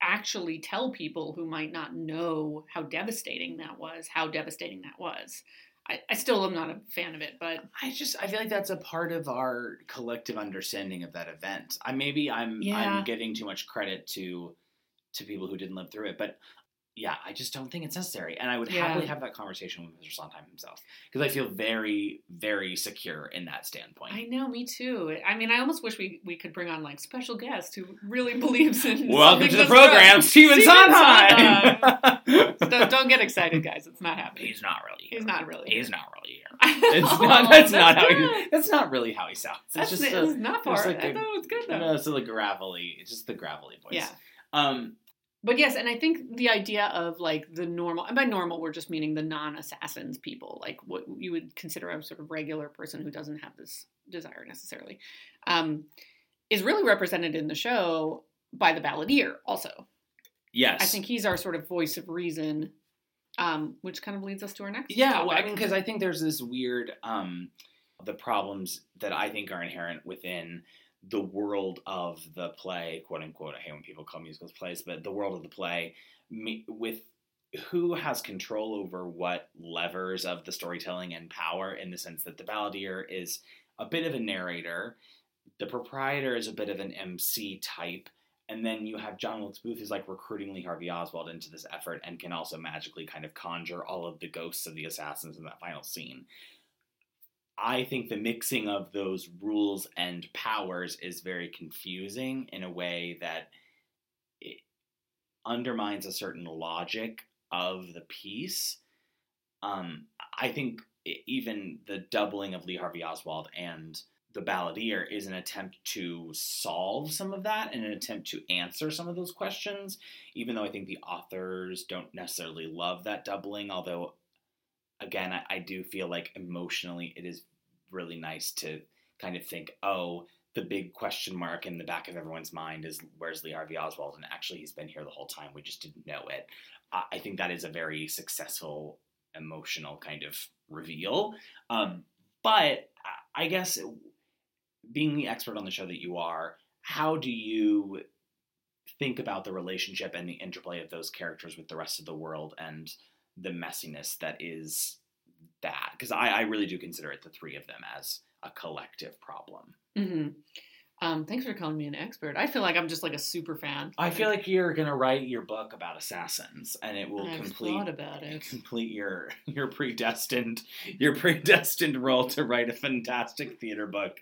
actually 0.00 0.60
tell 0.60 0.92
people 0.92 1.32
who 1.32 1.46
might 1.46 1.72
not 1.72 1.94
know 1.94 2.64
how 2.72 2.82
devastating 2.82 3.56
that 3.56 3.78
was, 3.78 4.06
how 4.12 4.28
devastating 4.28 4.82
that 4.82 4.98
was. 4.98 5.42
I, 5.90 6.00
I 6.10 6.14
still 6.14 6.44
am 6.44 6.54
not 6.54 6.70
a 6.70 6.80
fan 6.90 7.14
of 7.14 7.22
it, 7.22 7.34
but 7.40 7.64
I 7.82 7.90
just 7.90 8.14
I 8.22 8.26
feel 8.26 8.38
like 8.38 8.50
that's 8.50 8.70
a 8.70 8.76
part 8.76 9.10
of 9.10 9.26
our 9.26 9.78
collective 9.86 10.36
understanding 10.36 11.02
of 11.02 11.12
that 11.14 11.28
event. 11.28 11.78
I 11.82 11.92
maybe 11.92 12.30
I'm 12.30 12.62
Yeah. 12.62 12.76
I'm 12.76 13.04
giving 13.04 13.34
too 13.34 13.46
much 13.46 13.66
credit 13.66 14.06
to 14.08 14.54
to 15.14 15.24
people 15.24 15.48
who 15.48 15.56
didn't 15.56 15.74
live 15.74 15.90
through 15.90 16.10
it, 16.10 16.18
but 16.18 16.38
yeah, 16.98 17.14
I 17.24 17.32
just 17.32 17.52
don't 17.54 17.70
think 17.70 17.84
it's 17.84 17.96
necessary. 17.96 18.36
And 18.38 18.50
I 18.50 18.58
would 18.58 18.70
Yeah. 18.70 18.86
happily 18.86 19.06
have 19.06 19.20
that 19.20 19.32
conversation 19.34 19.84
with 19.86 19.94
Mr. 20.00 20.12
Sondheim 20.12 20.44
himself 20.48 20.82
because 21.10 21.24
I 21.24 21.28
feel 21.32 21.48
very 21.48 22.22
very 22.28 22.76
secure 22.76 23.26
in 23.26 23.44
that 23.46 23.66
standpoint. 23.66 24.14
I 24.14 24.22
know, 24.24 24.48
me 24.48 24.64
too. 24.64 25.16
I 25.26 25.36
mean, 25.36 25.50
I 25.50 25.60
almost 25.60 25.82
wish 25.82 25.98
we, 25.98 26.20
we 26.24 26.36
could 26.36 26.52
bring 26.52 26.68
on 26.68 26.82
like 26.82 27.00
special 27.00 27.36
guest 27.36 27.74
who 27.74 27.84
really 28.02 28.34
believes 28.38 28.84
in. 28.84 29.08
Welcome 29.12 29.48
to 29.48 29.56
the 29.56 29.64
program, 29.66 30.16
right. 30.16 30.24
Stephen 30.24 30.60
Stephen 30.60 30.74
Sondheim. 30.92 32.18
don't, 32.58 32.90
don't 32.90 33.08
get 33.08 33.20
excited, 33.20 33.62
guys. 33.62 33.86
It's 33.86 34.00
not 34.00 34.18
happening. 34.18 34.46
He's 34.46 34.62
not 34.62 34.82
really. 34.84 35.04
Here. 35.08 35.18
He's 35.20 35.26
not 35.26 35.46
really. 35.46 35.70
Here. 35.70 35.78
He's 35.78 35.90
not 35.90 36.00
really 36.14 36.34
here. 36.34 36.44
it's 36.92 37.12
It's 37.12 37.20
not. 37.20 37.50
That's 37.50 37.72
not 37.72 37.96
how. 37.96 38.08
He, 38.08 38.46
that's 38.50 38.68
not 38.70 38.90
really 38.90 39.12
how 39.12 39.26
he 39.28 39.34
sounds. 39.34 39.58
It's 39.66 39.74
That's 39.74 39.90
just 39.90 40.02
it's 40.02 40.12
a, 40.14 40.36
not 40.36 40.64
far. 40.64 40.76
like 40.76 41.02
I 41.02 41.08
a- 41.08 41.14
thought 41.14 41.22
it 41.22 41.36
was 41.38 41.46
good 41.46 41.64
though. 41.68 41.78
no, 41.78 41.94
it's 41.94 42.06
like 42.06 42.26
gravelly. 42.26 42.96
It's 43.00 43.10
just 43.10 43.26
the 43.26 43.34
gravelly 43.34 43.76
voice. 43.82 43.92
Yeah. 43.92 44.08
Um. 44.52 44.94
But 45.44 45.58
yes, 45.58 45.76
and 45.76 45.88
I 45.88 45.96
think 45.96 46.36
the 46.36 46.50
idea 46.50 46.86
of 46.86 47.20
like 47.20 47.46
the 47.52 47.64
normal, 47.64 48.04
and 48.06 48.16
by 48.16 48.24
normal, 48.24 48.60
we're 48.60 48.72
just 48.72 48.90
meaning 48.90 49.14
the 49.14 49.22
non 49.22 49.56
assassins 49.56 50.18
people, 50.18 50.58
like 50.60 50.78
what 50.84 51.04
you 51.16 51.30
would 51.32 51.54
consider 51.54 51.90
a 51.90 52.02
sort 52.02 52.20
of 52.20 52.30
regular 52.30 52.68
person 52.68 53.02
who 53.02 53.10
doesn't 53.10 53.38
have 53.38 53.56
this 53.56 53.86
desire 54.10 54.44
necessarily, 54.46 54.98
um, 55.46 55.84
is 56.50 56.62
really 56.62 56.84
represented 56.84 57.34
in 57.36 57.46
the 57.46 57.54
show 57.54 58.24
by 58.52 58.72
the 58.72 58.80
balladeer 58.80 59.36
also. 59.46 59.86
Yes. 60.52 60.82
I 60.82 60.86
think 60.86 61.04
he's 61.04 61.24
our 61.26 61.36
sort 61.36 61.54
of 61.54 61.68
voice 61.68 61.96
of 61.98 62.08
reason, 62.08 62.72
um, 63.36 63.76
which 63.82 64.02
kind 64.02 64.16
of 64.16 64.24
leads 64.24 64.42
us 64.42 64.52
to 64.54 64.64
our 64.64 64.70
next 64.70 64.96
Yeah, 64.96 65.12
topic. 65.12 65.28
well, 65.28 65.38
I 65.38 65.44
mean, 65.44 65.54
because 65.54 65.72
I 65.72 65.82
think 65.82 66.00
there's 66.00 66.20
this 66.20 66.40
weird, 66.42 66.92
um, 67.04 67.50
the 68.04 68.14
problems 68.14 68.80
that 69.00 69.12
I 69.12 69.28
think 69.28 69.52
are 69.52 69.62
inherent 69.62 70.04
within 70.06 70.62
the 71.06 71.20
world 71.20 71.80
of 71.86 72.20
the 72.34 72.50
play, 72.50 73.02
quote 73.06 73.22
unquote. 73.22 73.54
I 73.54 73.60
hate 73.60 73.72
when 73.72 73.82
people 73.82 74.04
call 74.04 74.20
musicals 74.20 74.52
plays, 74.52 74.82
but 74.82 75.04
the 75.04 75.12
world 75.12 75.36
of 75.36 75.42
the 75.42 75.48
play, 75.48 75.94
me, 76.30 76.64
with 76.68 77.00
who 77.70 77.94
has 77.94 78.20
control 78.20 78.74
over 78.74 79.08
what 79.08 79.48
levers 79.58 80.24
of 80.24 80.44
the 80.44 80.52
storytelling 80.52 81.14
and 81.14 81.30
power, 81.30 81.74
in 81.74 81.90
the 81.90 81.98
sense 81.98 82.22
that 82.24 82.36
the 82.36 82.44
balladeer 82.44 83.04
is 83.08 83.40
a 83.78 83.86
bit 83.86 84.06
of 84.06 84.14
a 84.14 84.20
narrator, 84.20 84.96
the 85.58 85.66
proprietor 85.66 86.36
is 86.36 86.48
a 86.48 86.52
bit 86.52 86.68
of 86.68 86.80
an 86.80 86.92
MC 86.92 87.58
type. 87.60 88.08
And 88.50 88.64
then 88.64 88.86
you 88.86 88.96
have 88.96 89.18
John 89.18 89.40
Wilkes 89.40 89.58
Booth 89.58 89.78
who's 89.78 89.90
like 89.90 90.08
recruiting 90.08 90.54
Lee 90.54 90.62
Harvey 90.62 90.90
Oswald 90.90 91.28
into 91.28 91.50
this 91.50 91.66
effort 91.72 92.00
and 92.04 92.18
can 92.18 92.32
also 92.32 92.56
magically 92.56 93.06
kind 93.06 93.24
of 93.24 93.34
conjure 93.34 93.84
all 93.84 94.06
of 94.06 94.20
the 94.20 94.28
ghosts 94.28 94.66
of 94.66 94.74
the 94.74 94.86
assassins 94.86 95.36
in 95.36 95.44
that 95.44 95.60
final 95.60 95.82
scene. 95.82 96.24
I 97.60 97.84
think 97.84 98.08
the 98.08 98.16
mixing 98.16 98.68
of 98.68 98.92
those 98.92 99.28
rules 99.40 99.88
and 99.96 100.28
powers 100.32 100.96
is 101.02 101.20
very 101.20 101.48
confusing 101.48 102.48
in 102.52 102.62
a 102.62 102.70
way 102.70 103.18
that 103.20 103.48
it 104.40 104.58
undermines 105.44 106.06
a 106.06 106.12
certain 106.12 106.44
logic 106.44 107.22
of 107.50 107.92
the 107.94 108.02
piece. 108.02 108.78
Um, 109.62 110.06
I 110.38 110.52
think 110.52 110.82
even 111.04 111.80
the 111.86 111.98
doubling 111.98 112.54
of 112.54 112.64
Lee 112.64 112.76
Harvey 112.76 113.02
Oswald 113.02 113.48
and 113.56 114.00
the 114.34 114.42
balladeer 114.42 115.04
is 115.10 115.26
an 115.26 115.34
attempt 115.34 115.78
to 115.82 116.30
solve 116.32 117.10
some 117.10 117.32
of 117.32 117.42
that 117.44 117.74
and 117.74 117.84
an 117.84 117.92
attempt 117.92 118.28
to 118.28 118.42
answer 118.52 118.90
some 118.90 119.08
of 119.08 119.16
those 119.16 119.32
questions, 119.32 119.98
even 120.34 120.54
though 120.54 120.64
I 120.64 120.70
think 120.70 120.86
the 120.86 120.98
authors 120.98 121.84
don't 121.84 122.12
necessarily 122.14 122.66
love 122.66 123.04
that 123.04 123.24
doubling. 123.24 123.70
Although, 123.70 124.14
again, 125.00 125.32
I, 125.32 125.42
I 125.48 125.58
do 125.58 125.82
feel 125.82 126.08
like 126.08 126.32
emotionally 126.34 127.12
it 127.16 127.24
is 127.24 127.42
really 127.90 128.18
nice 128.18 128.52
to 128.52 128.80
kind 129.18 129.36
of 129.36 129.44
think, 129.46 129.72
oh, 129.82 130.26
the 130.54 130.62
big 130.62 130.92
question 130.92 131.36
mark 131.36 131.66
in 131.66 131.78
the 131.78 131.84
back 131.84 132.08
of 132.08 132.16
everyone's 132.16 132.52
mind 132.52 132.84
is 132.84 133.00
where's 133.18 133.44
Lee 133.44 133.52
Harvey 133.52 133.78
Oswald? 133.78 134.14
And 134.16 134.24
actually, 134.30 134.60
he's 134.60 134.72
been 134.72 134.88
here 134.88 135.04
the 135.04 135.10
whole 135.10 135.26
time. 135.26 135.50
We 135.54 135.62
just 135.62 135.82
didn't 135.82 136.06
know 136.06 136.22
it. 136.28 136.46
I 136.92 137.02
I 137.12 137.18
think 137.18 137.38
that 137.38 137.50
is 137.50 137.64
a 137.64 137.68
very 137.68 138.08
successful 138.08 138.98
emotional 139.34 139.98
kind 139.98 140.24
of 140.24 140.36
reveal. 140.68 141.34
Um, 141.70 142.04
but 142.42 142.90
I 143.34 143.46
guess 143.48 143.78
being 144.90 145.16
the 145.16 145.28
expert 145.28 145.56
on 145.56 145.64
the 145.64 145.70
show 145.70 145.86
that 145.86 146.00
you 146.00 146.16
are, 146.16 146.56
how 146.82 147.16
do 147.16 147.30
you 147.30 148.00
think 148.98 149.18
about 149.18 149.44
the 149.44 149.52
relationship 149.52 150.14
and 150.14 150.28
the 150.28 150.32
interplay 150.32 150.82
of 150.82 150.90
those 150.90 151.10
characters 151.10 151.56
with 151.56 151.68
the 151.68 151.76
rest 151.76 152.00
of 152.00 152.06
the 152.06 152.14
world 152.14 152.54
and 152.58 152.90
the 153.40 153.50
messiness 153.50 154.18
that 154.18 154.36
is 154.40 154.98
that? 155.62 155.90
Because 155.92 156.12
I, 156.12 156.28
I 156.28 156.40
really 156.42 156.66
do 156.66 156.78
consider 156.78 157.10
it 157.12 157.22
the 157.22 157.30
three 157.30 157.56
of 157.56 157.66
them 157.66 157.80
as 157.96 158.20
a 158.42 158.50
collective 158.50 159.20
problem. 159.20 159.74
hmm 159.96 160.28
Um, 161.00 161.24
thanks 161.24 161.44
for 161.44 161.54
calling 161.54 161.76
me 161.76 161.86
an 161.86 161.94
expert. 161.94 162.36
I 162.36 162.46
feel 162.46 162.62
like 162.62 162.76
I'm 162.76 162.88
just 162.88 163.02
like 163.02 163.14
a 163.14 163.18
super 163.18 163.54
fan. 163.54 163.92
I 163.96 164.10
feel 164.10 164.28
like 164.28 164.48
you're 164.48 164.72
gonna 164.72 164.96
write 164.96 165.28
your 165.28 165.42
book 165.42 165.72
about 165.72 165.96
assassins, 165.96 166.76
and 166.82 166.96
it 166.96 167.08
will 167.08 167.28
I've 167.28 167.40
complete 167.40 167.88
about 167.88 168.22
it. 168.22 168.42
complete 168.48 168.90
your 168.90 169.30
your 169.46 169.68
predestined 169.68 170.62
your 170.98 171.14
predestined 171.14 171.96
role 171.96 172.28
to 172.30 172.44
write 172.44 172.68
a 172.68 172.72
fantastic 172.72 173.60
theater 173.60 173.86
book 173.86 174.20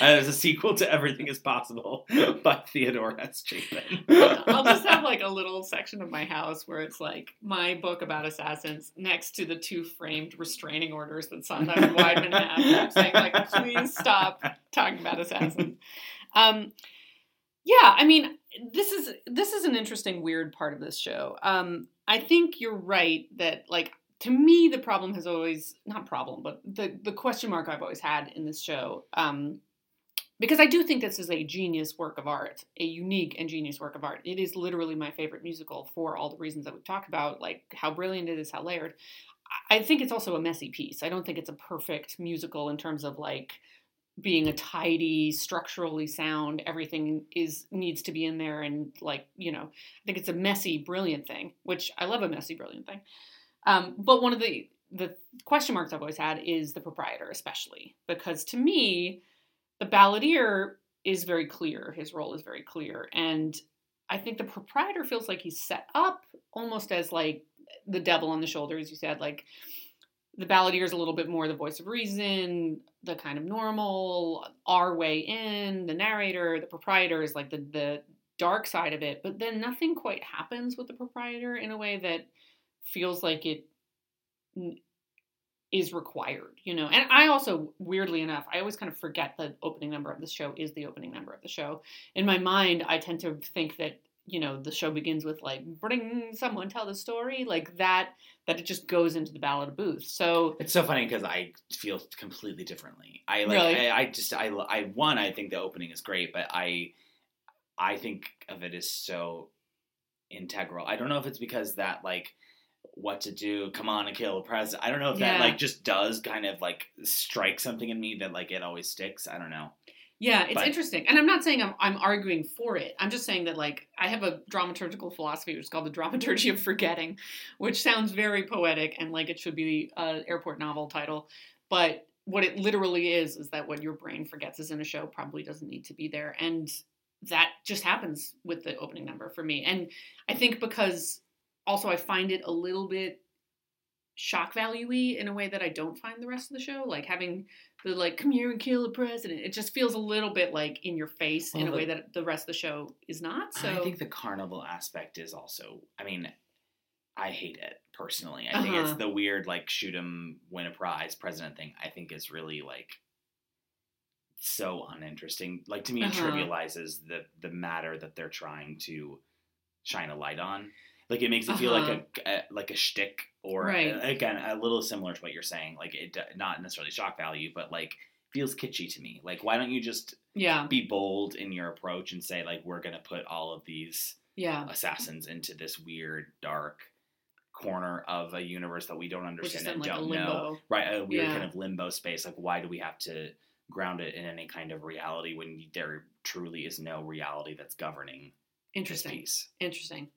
as 0.00 0.28
a 0.28 0.32
sequel 0.32 0.74
to 0.74 0.92
Everything 0.92 1.28
Is 1.28 1.38
Possible 1.38 2.06
by 2.42 2.62
Theodore 2.68 3.18
S. 3.20 3.42
Chapin. 3.44 4.04
I'll 4.08 4.64
just 4.64 4.86
have 4.86 5.04
like 5.04 5.22
a 5.22 5.28
little 5.38 5.62
section 5.62 6.02
of 6.02 6.10
my 6.10 6.24
house 6.24 6.68
where 6.68 6.80
it's 6.80 7.00
like 7.00 7.30
my 7.42 7.74
book 7.74 8.02
about 8.02 8.26
assassins 8.26 8.92
next 8.96 9.34
to 9.36 9.46
the 9.46 9.56
two 9.56 9.84
framed 9.84 10.38
restraining 10.38 10.92
orders 10.92 11.28
that 11.28 11.46
Sondheim 11.46 11.84
and 11.84 11.96
Weidman 11.96 12.32
have, 12.32 12.92
saying 12.92 13.14
like, 13.14 13.50
please 13.50 13.96
stop 13.96 14.42
talking 14.72 14.98
about 14.98 15.20
assassins. 15.20 15.76
Um, 16.34 16.72
yeah, 17.64 17.94
I 17.96 18.04
mean, 18.04 18.38
this 18.72 18.92
is 18.92 19.14
this 19.26 19.52
is 19.52 19.64
an 19.64 19.76
interesting, 19.76 20.22
weird 20.22 20.52
part 20.52 20.72
of 20.74 20.80
this 20.80 20.98
show. 20.98 21.36
Um, 21.42 21.88
I 22.06 22.18
think 22.18 22.60
you're 22.60 22.76
right 22.76 23.26
that 23.36 23.64
like 23.68 23.92
to 24.20 24.30
me 24.30 24.68
the 24.68 24.78
problem 24.78 25.14
has 25.14 25.26
always 25.26 25.74
not 25.86 26.06
problem, 26.06 26.42
but 26.42 26.60
the 26.64 26.98
the 27.02 27.12
question 27.12 27.50
mark 27.50 27.68
I've 27.68 27.82
always 27.82 28.00
had 28.00 28.32
in 28.34 28.44
this 28.44 28.62
show. 28.62 29.04
Um, 29.14 29.58
because 30.40 30.60
I 30.60 30.66
do 30.66 30.84
think 30.84 31.00
this 31.00 31.18
is 31.18 31.30
a 31.30 31.42
genius 31.42 31.98
work 31.98 32.16
of 32.16 32.28
art, 32.28 32.64
a 32.78 32.84
unique 32.84 33.34
and 33.38 33.48
genius 33.48 33.80
work 33.80 33.96
of 33.96 34.04
art. 34.04 34.20
It 34.24 34.38
is 34.38 34.54
literally 34.54 34.94
my 34.94 35.10
favorite 35.10 35.42
musical 35.42 35.90
for 35.94 36.16
all 36.16 36.30
the 36.30 36.36
reasons 36.36 36.64
that 36.64 36.74
we've 36.74 36.84
talked 36.84 37.08
about, 37.08 37.40
like 37.40 37.64
how 37.74 37.92
brilliant 37.92 38.28
it 38.28 38.38
is, 38.38 38.50
how 38.50 38.62
layered. 38.62 38.94
I 39.70 39.76
I 39.76 39.82
think 39.82 40.00
it's 40.00 40.12
also 40.12 40.36
a 40.36 40.40
messy 40.40 40.70
piece. 40.70 41.02
I 41.02 41.08
don't 41.08 41.26
think 41.26 41.38
it's 41.38 41.48
a 41.48 41.54
perfect 41.54 42.18
musical 42.18 42.68
in 42.70 42.76
terms 42.76 43.04
of 43.04 43.18
like 43.18 43.54
being 44.20 44.48
a 44.48 44.52
tidy, 44.52 45.32
structurally 45.32 46.06
sound, 46.06 46.62
everything 46.66 47.24
is 47.34 47.66
needs 47.70 48.02
to 48.02 48.12
be 48.12 48.24
in 48.24 48.38
there 48.38 48.62
and 48.62 48.92
like, 49.00 49.26
you 49.36 49.52
know, 49.52 49.64
I 49.64 50.02
think 50.06 50.18
it's 50.18 50.28
a 50.28 50.34
messy, 50.34 50.78
brilliant 50.78 51.26
thing, 51.26 51.52
which 51.62 51.92
I 51.98 52.06
love 52.06 52.22
a 52.22 52.28
messy, 52.28 52.54
brilliant 52.54 52.86
thing. 52.86 53.00
Um, 53.66 53.94
but 53.98 54.22
one 54.22 54.32
of 54.32 54.40
the 54.40 54.68
the 54.90 55.14
question 55.44 55.74
marks 55.74 55.92
I've 55.92 56.00
always 56.00 56.16
had 56.16 56.40
is 56.44 56.72
the 56.72 56.80
proprietor, 56.80 57.28
especially 57.30 57.94
because 58.06 58.44
to 58.46 58.56
me, 58.56 59.22
the 59.80 59.86
balladeer 59.86 60.76
is 61.04 61.24
very 61.24 61.46
clear. 61.46 61.94
His 61.96 62.14
role 62.14 62.34
is 62.34 62.42
very 62.42 62.62
clear, 62.62 63.08
and 63.12 63.54
I 64.08 64.18
think 64.18 64.38
the 64.38 64.44
proprietor 64.44 65.04
feels 65.04 65.28
like 65.28 65.42
he's 65.42 65.60
set 65.60 65.86
up 65.94 66.22
almost 66.52 66.90
as 66.90 67.12
like 67.12 67.44
the 67.86 68.00
devil 68.00 68.30
on 68.30 68.40
the 68.40 68.46
shoulder, 68.46 68.78
as 68.78 68.90
you 68.90 68.96
said. 68.96 69.20
Like 69.20 69.44
the 70.38 70.46
balladeer 70.46 70.84
is 70.84 70.92
a 70.92 70.96
little 70.96 71.14
bit 71.14 71.28
more 71.28 71.48
the 71.48 71.54
voice 71.54 71.80
of 71.80 71.88
reason, 71.88 72.80
the 73.02 73.16
kind 73.16 73.36
of 73.36 73.44
normal, 73.44 74.46
our 74.66 74.94
way 74.94 75.18
in. 75.18 75.86
The 75.86 75.94
narrator, 75.94 76.60
the 76.60 76.66
proprietor 76.66 77.22
is 77.22 77.34
like 77.34 77.50
the 77.50 77.58
the 77.58 78.02
dark 78.38 78.66
side 78.68 78.92
of 78.92 79.02
it. 79.02 79.20
But 79.22 79.40
then 79.40 79.60
nothing 79.60 79.96
quite 79.96 80.22
happens 80.22 80.76
with 80.76 80.86
the 80.86 80.94
proprietor 80.94 81.56
in 81.56 81.72
a 81.72 81.76
way 81.76 81.98
that 81.98 82.28
feels 82.84 83.22
like 83.22 83.44
it 83.44 83.66
is 85.72 85.92
required, 85.92 86.60
you 86.62 86.74
know. 86.74 86.86
And 86.86 87.10
I 87.10 87.26
also, 87.26 87.72
weirdly 87.80 88.22
enough, 88.22 88.46
I 88.52 88.60
always 88.60 88.76
kind 88.76 88.90
of 88.90 88.96
forget 88.96 89.34
the 89.36 89.54
opening 89.62 89.90
number 89.90 90.10
of 90.12 90.20
the 90.20 90.26
show 90.26 90.54
is 90.56 90.72
the 90.72 90.86
opening 90.86 91.12
number 91.12 91.32
of 91.32 91.42
the 91.42 91.48
show. 91.48 91.82
In 92.14 92.24
my 92.24 92.38
mind, 92.38 92.84
I 92.88 92.98
tend 92.98 93.20
to 93.20 93.34
think 93.54 93.76
that 93.78 94.00
you 94.28 94.40
know 94.40 94.60
the 94.62 94.70
show 94.70 94.90
begins 94.90 95.24
with 95.24 95.40
like 95.42 95.64
bring 95.64 96.30
someone 96.32 96.68
tell 96.68 96.86
the 96.86 96.94
story 96.94 97.44
like 97.46 97.76
that 97.76 98.10
that 98.46 98.58
it 98.58 98.66
just 98.66 98.86
goes 98.86 99.16
into 99.16 99.32
the 99.32 99.38
ballad 99.38 99.68
of 99.68 99.76
booth 99.76 100.04
so 100.04 100.56
It's 100.60 100.72
so 100.72 100.82
funny 100.82 101.04
because 101.04 101.24
I 101.24 101.52
feel 101.72 102.00
completely 102.16 102.64
differently. 102.64 103.22
I 103.28 103.44
like. 103.44 103.58
Really? 103.58 103.88
I, 103.90 103.98
I 103.98 104.04
just. 104.06 104.32
I. 104.32 104.48
I. 104.48 104.84
One. 104.94 105.18
I 105.18 105.32
think 105.32 105.50
the 105.50 105.60
opening 105.60 105.90
is 105.90 106.00
great, 106.00 106.32
but 106.32 106.46
I. 106.50 106.92
I 107.78 107.96
think 107.96 108.24
of 108.48 108.62
it 108.62 108.74
as 108.74 108.90
so 108.90 109.50
integral. 110.30 110.86
I 110.86 110.96
don't 110.96 111.08
know 111.08 111.18
if 111.18 111.26
it's 111.26 111.38
because 111.38 111.74
that 111.76 112.02
like 112.04 112.34
what 112.94 113.20
to 113.22 113.32
do, 113.32 113.70
come 113.70 113.88
on 113.88 114.08
and 114.08 114.16
kill 114.16 114.38
a 114.38 114.42
president. 114.42 114.84
I 114.84 114.90
don't 114.90 115.00
know 115.00 115.12
if 115.12 115.18
that 115.20 115.38
Yeah. 115.38 115.44
like 115.44 115.58
just 115.58 115.84
does 115.84 116.20
kind 116.20 116.44
of 116.46 116.60
like 116.60 116.86
strike 117.04 117.60
something 117.60 117.88
in 117.88 118.00
me 118.00 118.16
that 118.20 118.32
like 118.32 118.50
it 118.50 118.62
always 118.62 118.90
sticks. 118.90 119.28
I 119.28 119.38
don't 119.38 119.50
know. 119.50 119.70
Yeah, 120.20 120.44
it's 120.44 120.54
But- 120.54 120.66
interesting. 120.66 121.06
And 121.06 121.16
I'm 121.16 121.26
not 121.26 121.44
saying 121.44 121.62
I'm, 121.62 121.74
I'm 121.78 121.96
arguing 121.96 122.42
for 122.42 122.76
it. 122.76 122.94
I'm 122.98 123.10
just 123.10 123.24
saying 123.24 123.44
that, 123.44 123.56
like, 123.56 123.88
I 123.96 124.08
have 124.08 124.24
a 124.24 124.40
dramaturgical 124.50 125.14
philosophy 125.14 125.54
which 125.54 125.64
is 125.64 125.68
called 125.68 125.86
the 125.86 125.90
dramaturgy 125.90 126.48
of 126.48 126.60
forgetting, 126.60 127.18
which 127.58 127.80
sounds 127.80 128.10
very 128.12 128.42
poetic 128.44 128.96
and 128.98 129.12
like 129.12 129.30
it 129.30 129.38
should 129.38 129.54
be 129.54 129.92
an 129.96 130.24
airport 130.26 130.58
novel 130.58 130.88
title. 130.88 131.28
But 131.70 132.06
what 132.24 132.44
it 132.44 132.58
literally 132.58 133.14
is, 133.14 133.36
is 133.36 133.48
that 133.50 133.66
what 133.66 133.82
your 133.82 133.94
brain 133.94 134.24
forgets 134.24 134.58
is 134.60 134.70
in 134.70 134.80
a 134.80 134.84
show 134.84 135.06
probably 135.06 135.42
doesn't 135.42 135.68
need 135.68 135.84
to 135.86 135.94
be 135.94 136.08
there. 136.08 136.34
And 136.40 136.68
that 137.22 137.50
just 137.64 137.82
happens 137.82 138.34
with 138.44 138.64
the 138.64 138.76
opening 138.76 139.04
number 139.04 139.30
for 139.30 139.42
me. 139.42 139.64
And 139.64 139.90
I 140.28 140.34
think 140.34 140.60
because 140.60 141.20
also 141.66 141.88
I 141.88 141.96
find 141.96 142.30
it 142.30 142.42
a 142.44 142.50
little 142.50 142.88
bit 142.88 143.20
shock 144.14 144.52
value 144.52 144.90
in 144.90 145.28
a 145.28 145.32
way 145.32 145.48
that 145.48 145.62
I 145.62 145.68
don't 145.68 145.96
find 145.96 146.20
the 146.20 146.26
rest 146.26 146.50
of 146.50 146.56
the 146.56 146.62
show. 146.62 146.84
Like 146.86 147.06
having 147.06 147.46
the 147.84 147.94
like 147.94 148.16
come 148.16 148.30
here 148.30 148.50
and 148.50 148.58
kill 148.60 148.82
the 148.82 148.90
president. 148.90 149.40
It 149.40 149.52
just 149.52 149.72
feels 149.72 149.94
a 149.94 149.98
little 149.98 150.30
bit 150.30 150.52
like 150.52 150.84
in 150.84 150.96
your 150.96 151.06
face 151.06 151.54
in 151.54 151.68
a 151.68 151.70
the- 151.70 151.76
way 151.76 151.84
that 151.86 152.12
the 152.12 152.24
rest 152.24 152.42
of 152.42 152.46
the 152.48 152.52
show 152.54 152.94
is 153.06 153.22
not. 153.22 153.54
So 153.54 153.68
I 153.70 153.78
think 153.80 153.98
the 153.98 154.06
carnival 154.06 154.64
aspect 154.64 155.18
is 155.18 155.32
also. 155.32 155.80
I 155.98 156.04
mean, 156.04 156.32
I 157.16 157.30
hate 157.30 157.58
it 157.60 157.74
personally. 157.94 158.48
I 158.52 158.62
think 158.62 158.74
Uh-huh. 158.74 158.88
it's 158.90 158.98
the 158.98 159.08
weird 159.08 159.46
like 159.46 159.68
shoot 159.70 159.94
'em, 159.94 160.40
win 160.50 160.66
a 160.66 160.70
prize 160.70 161.14
president 161.14 161.56
thing. 161.56 161.74
I 161.82 161.88
think 161.90 162.12
is 162.12 162.30
really 162.30 162.62
like 162.62 162.90
so 164.40 164.86
uninteresting. 164.88 165.64
Like 165.66 165.84
to 165.84 165.92
me, 165.92 166.02
it 166.02 166.06
Uh-huh. 166.16 166.30
trivializes 166.30 167.04
the 167.06 167.26
the 167.40 167.50
matter 167.50 167.98
that 167.98 168.14
they're 168.16 168.28
trying 168.28 168.78
to 168.80 169.20
shine 169.82 170.10
a 170.10 170.16
light 170.16 170.38
on. 170.38 170.72
Like 171.10 171.22
it 171.22 171.30
makes 171.30 171.48
it 171.48 171.56
feel 171.56 171.72
like 171.72 172.06
a, 172.26 172.30
a 172.30 172.42
like 172.50 172.70
a 172.70 172.76
shtick, 172.76 173.22
or 173.42 173.68
Uh-huh. 173.70 173.78
Right. 173.78 174.10
again 174.10 174.36
a 174.36 174.54
little 174.54 174.82
similar 174.82 175.14
to 175.14 175.20
what 175.22 175.32
you're 175.32 175.42
saying. 175.42 175.76
Like 175.76 175.94
it 175.94 176.16
not 176.36 176.60
necessarily 176.62 176.90
shock 176.90 177.16
value, 177.16 177.50
but 177.54 177.72
like 177.72 177.94
feels 178.32 178.54
kitschy 178.54 178.92
to 178.94 179.00
me. 179.00 179.20
Like 179.24 179.42
why 179.42 179.56
don't 179.56 179.70
you 179.70 179.80
just 179.80 180.14
yeah, 180.34 180.66
be 180.66 180.82
bold 180.86 181.34
in 181.34 181.50
your 181.50 181.68
approach 181.70 182.12
and 182.12 182.22
say 182.22 182.44
like 182.44 182.60
we're 182.64 182.80
gonna 182.80 183.00
put 183.02 183.24
all 183.24 183.54
of 183.54 183.64
these 183.64 184.16
yeah, 184.36 184.66
assassins 184.68 185.26
into 185.26 185.54
this 185.54 185.78
weird 185.78 186.26
dark 186.42 186.80
corner 187.52 188.04
of 188.06 188.34
a 188.34 188.40
universe 188.40 188.86
that 188.86 188.96
we 188.96 189.08
don't 189.08 189.26
understand 189.26 189.66
and 189.66 189.80
like 189.80 189.90
don't 189.90 190.08
know 190.10 190.56
right 190.68 190.94
a 190.94 191.04
weird 191.04 191.24
Yeah. 191.24 191.32
kind 191.32 191.44
of 191.44 191.56
limbo 191.56 191.90
space 191.90 192.24
like 192.24 192.36
why 192.36 192.60
do 192.60 192.68
we 192.68 192.78
have 192.78 192.98
to 193.00 193.30
ground 193.68 194.00
it 194.00 194.14
in 194.14 194.24
any 194.24 194.46
kind 194.46 194.70
of 194.70 194.84
reality 194.84 195.34
when 195.34 195.64
there 195.74 196.04
truly 196.22 196.66
is 196.66 196.78
no 196.78 197.02
reality 197.02 197.54
that's 197.58 197.74
governing 197.74 198.20
this 198.20 198.32
Interesting. 198.74 199.10
piece 199.10 199.48
Interesting. 199.58 200.08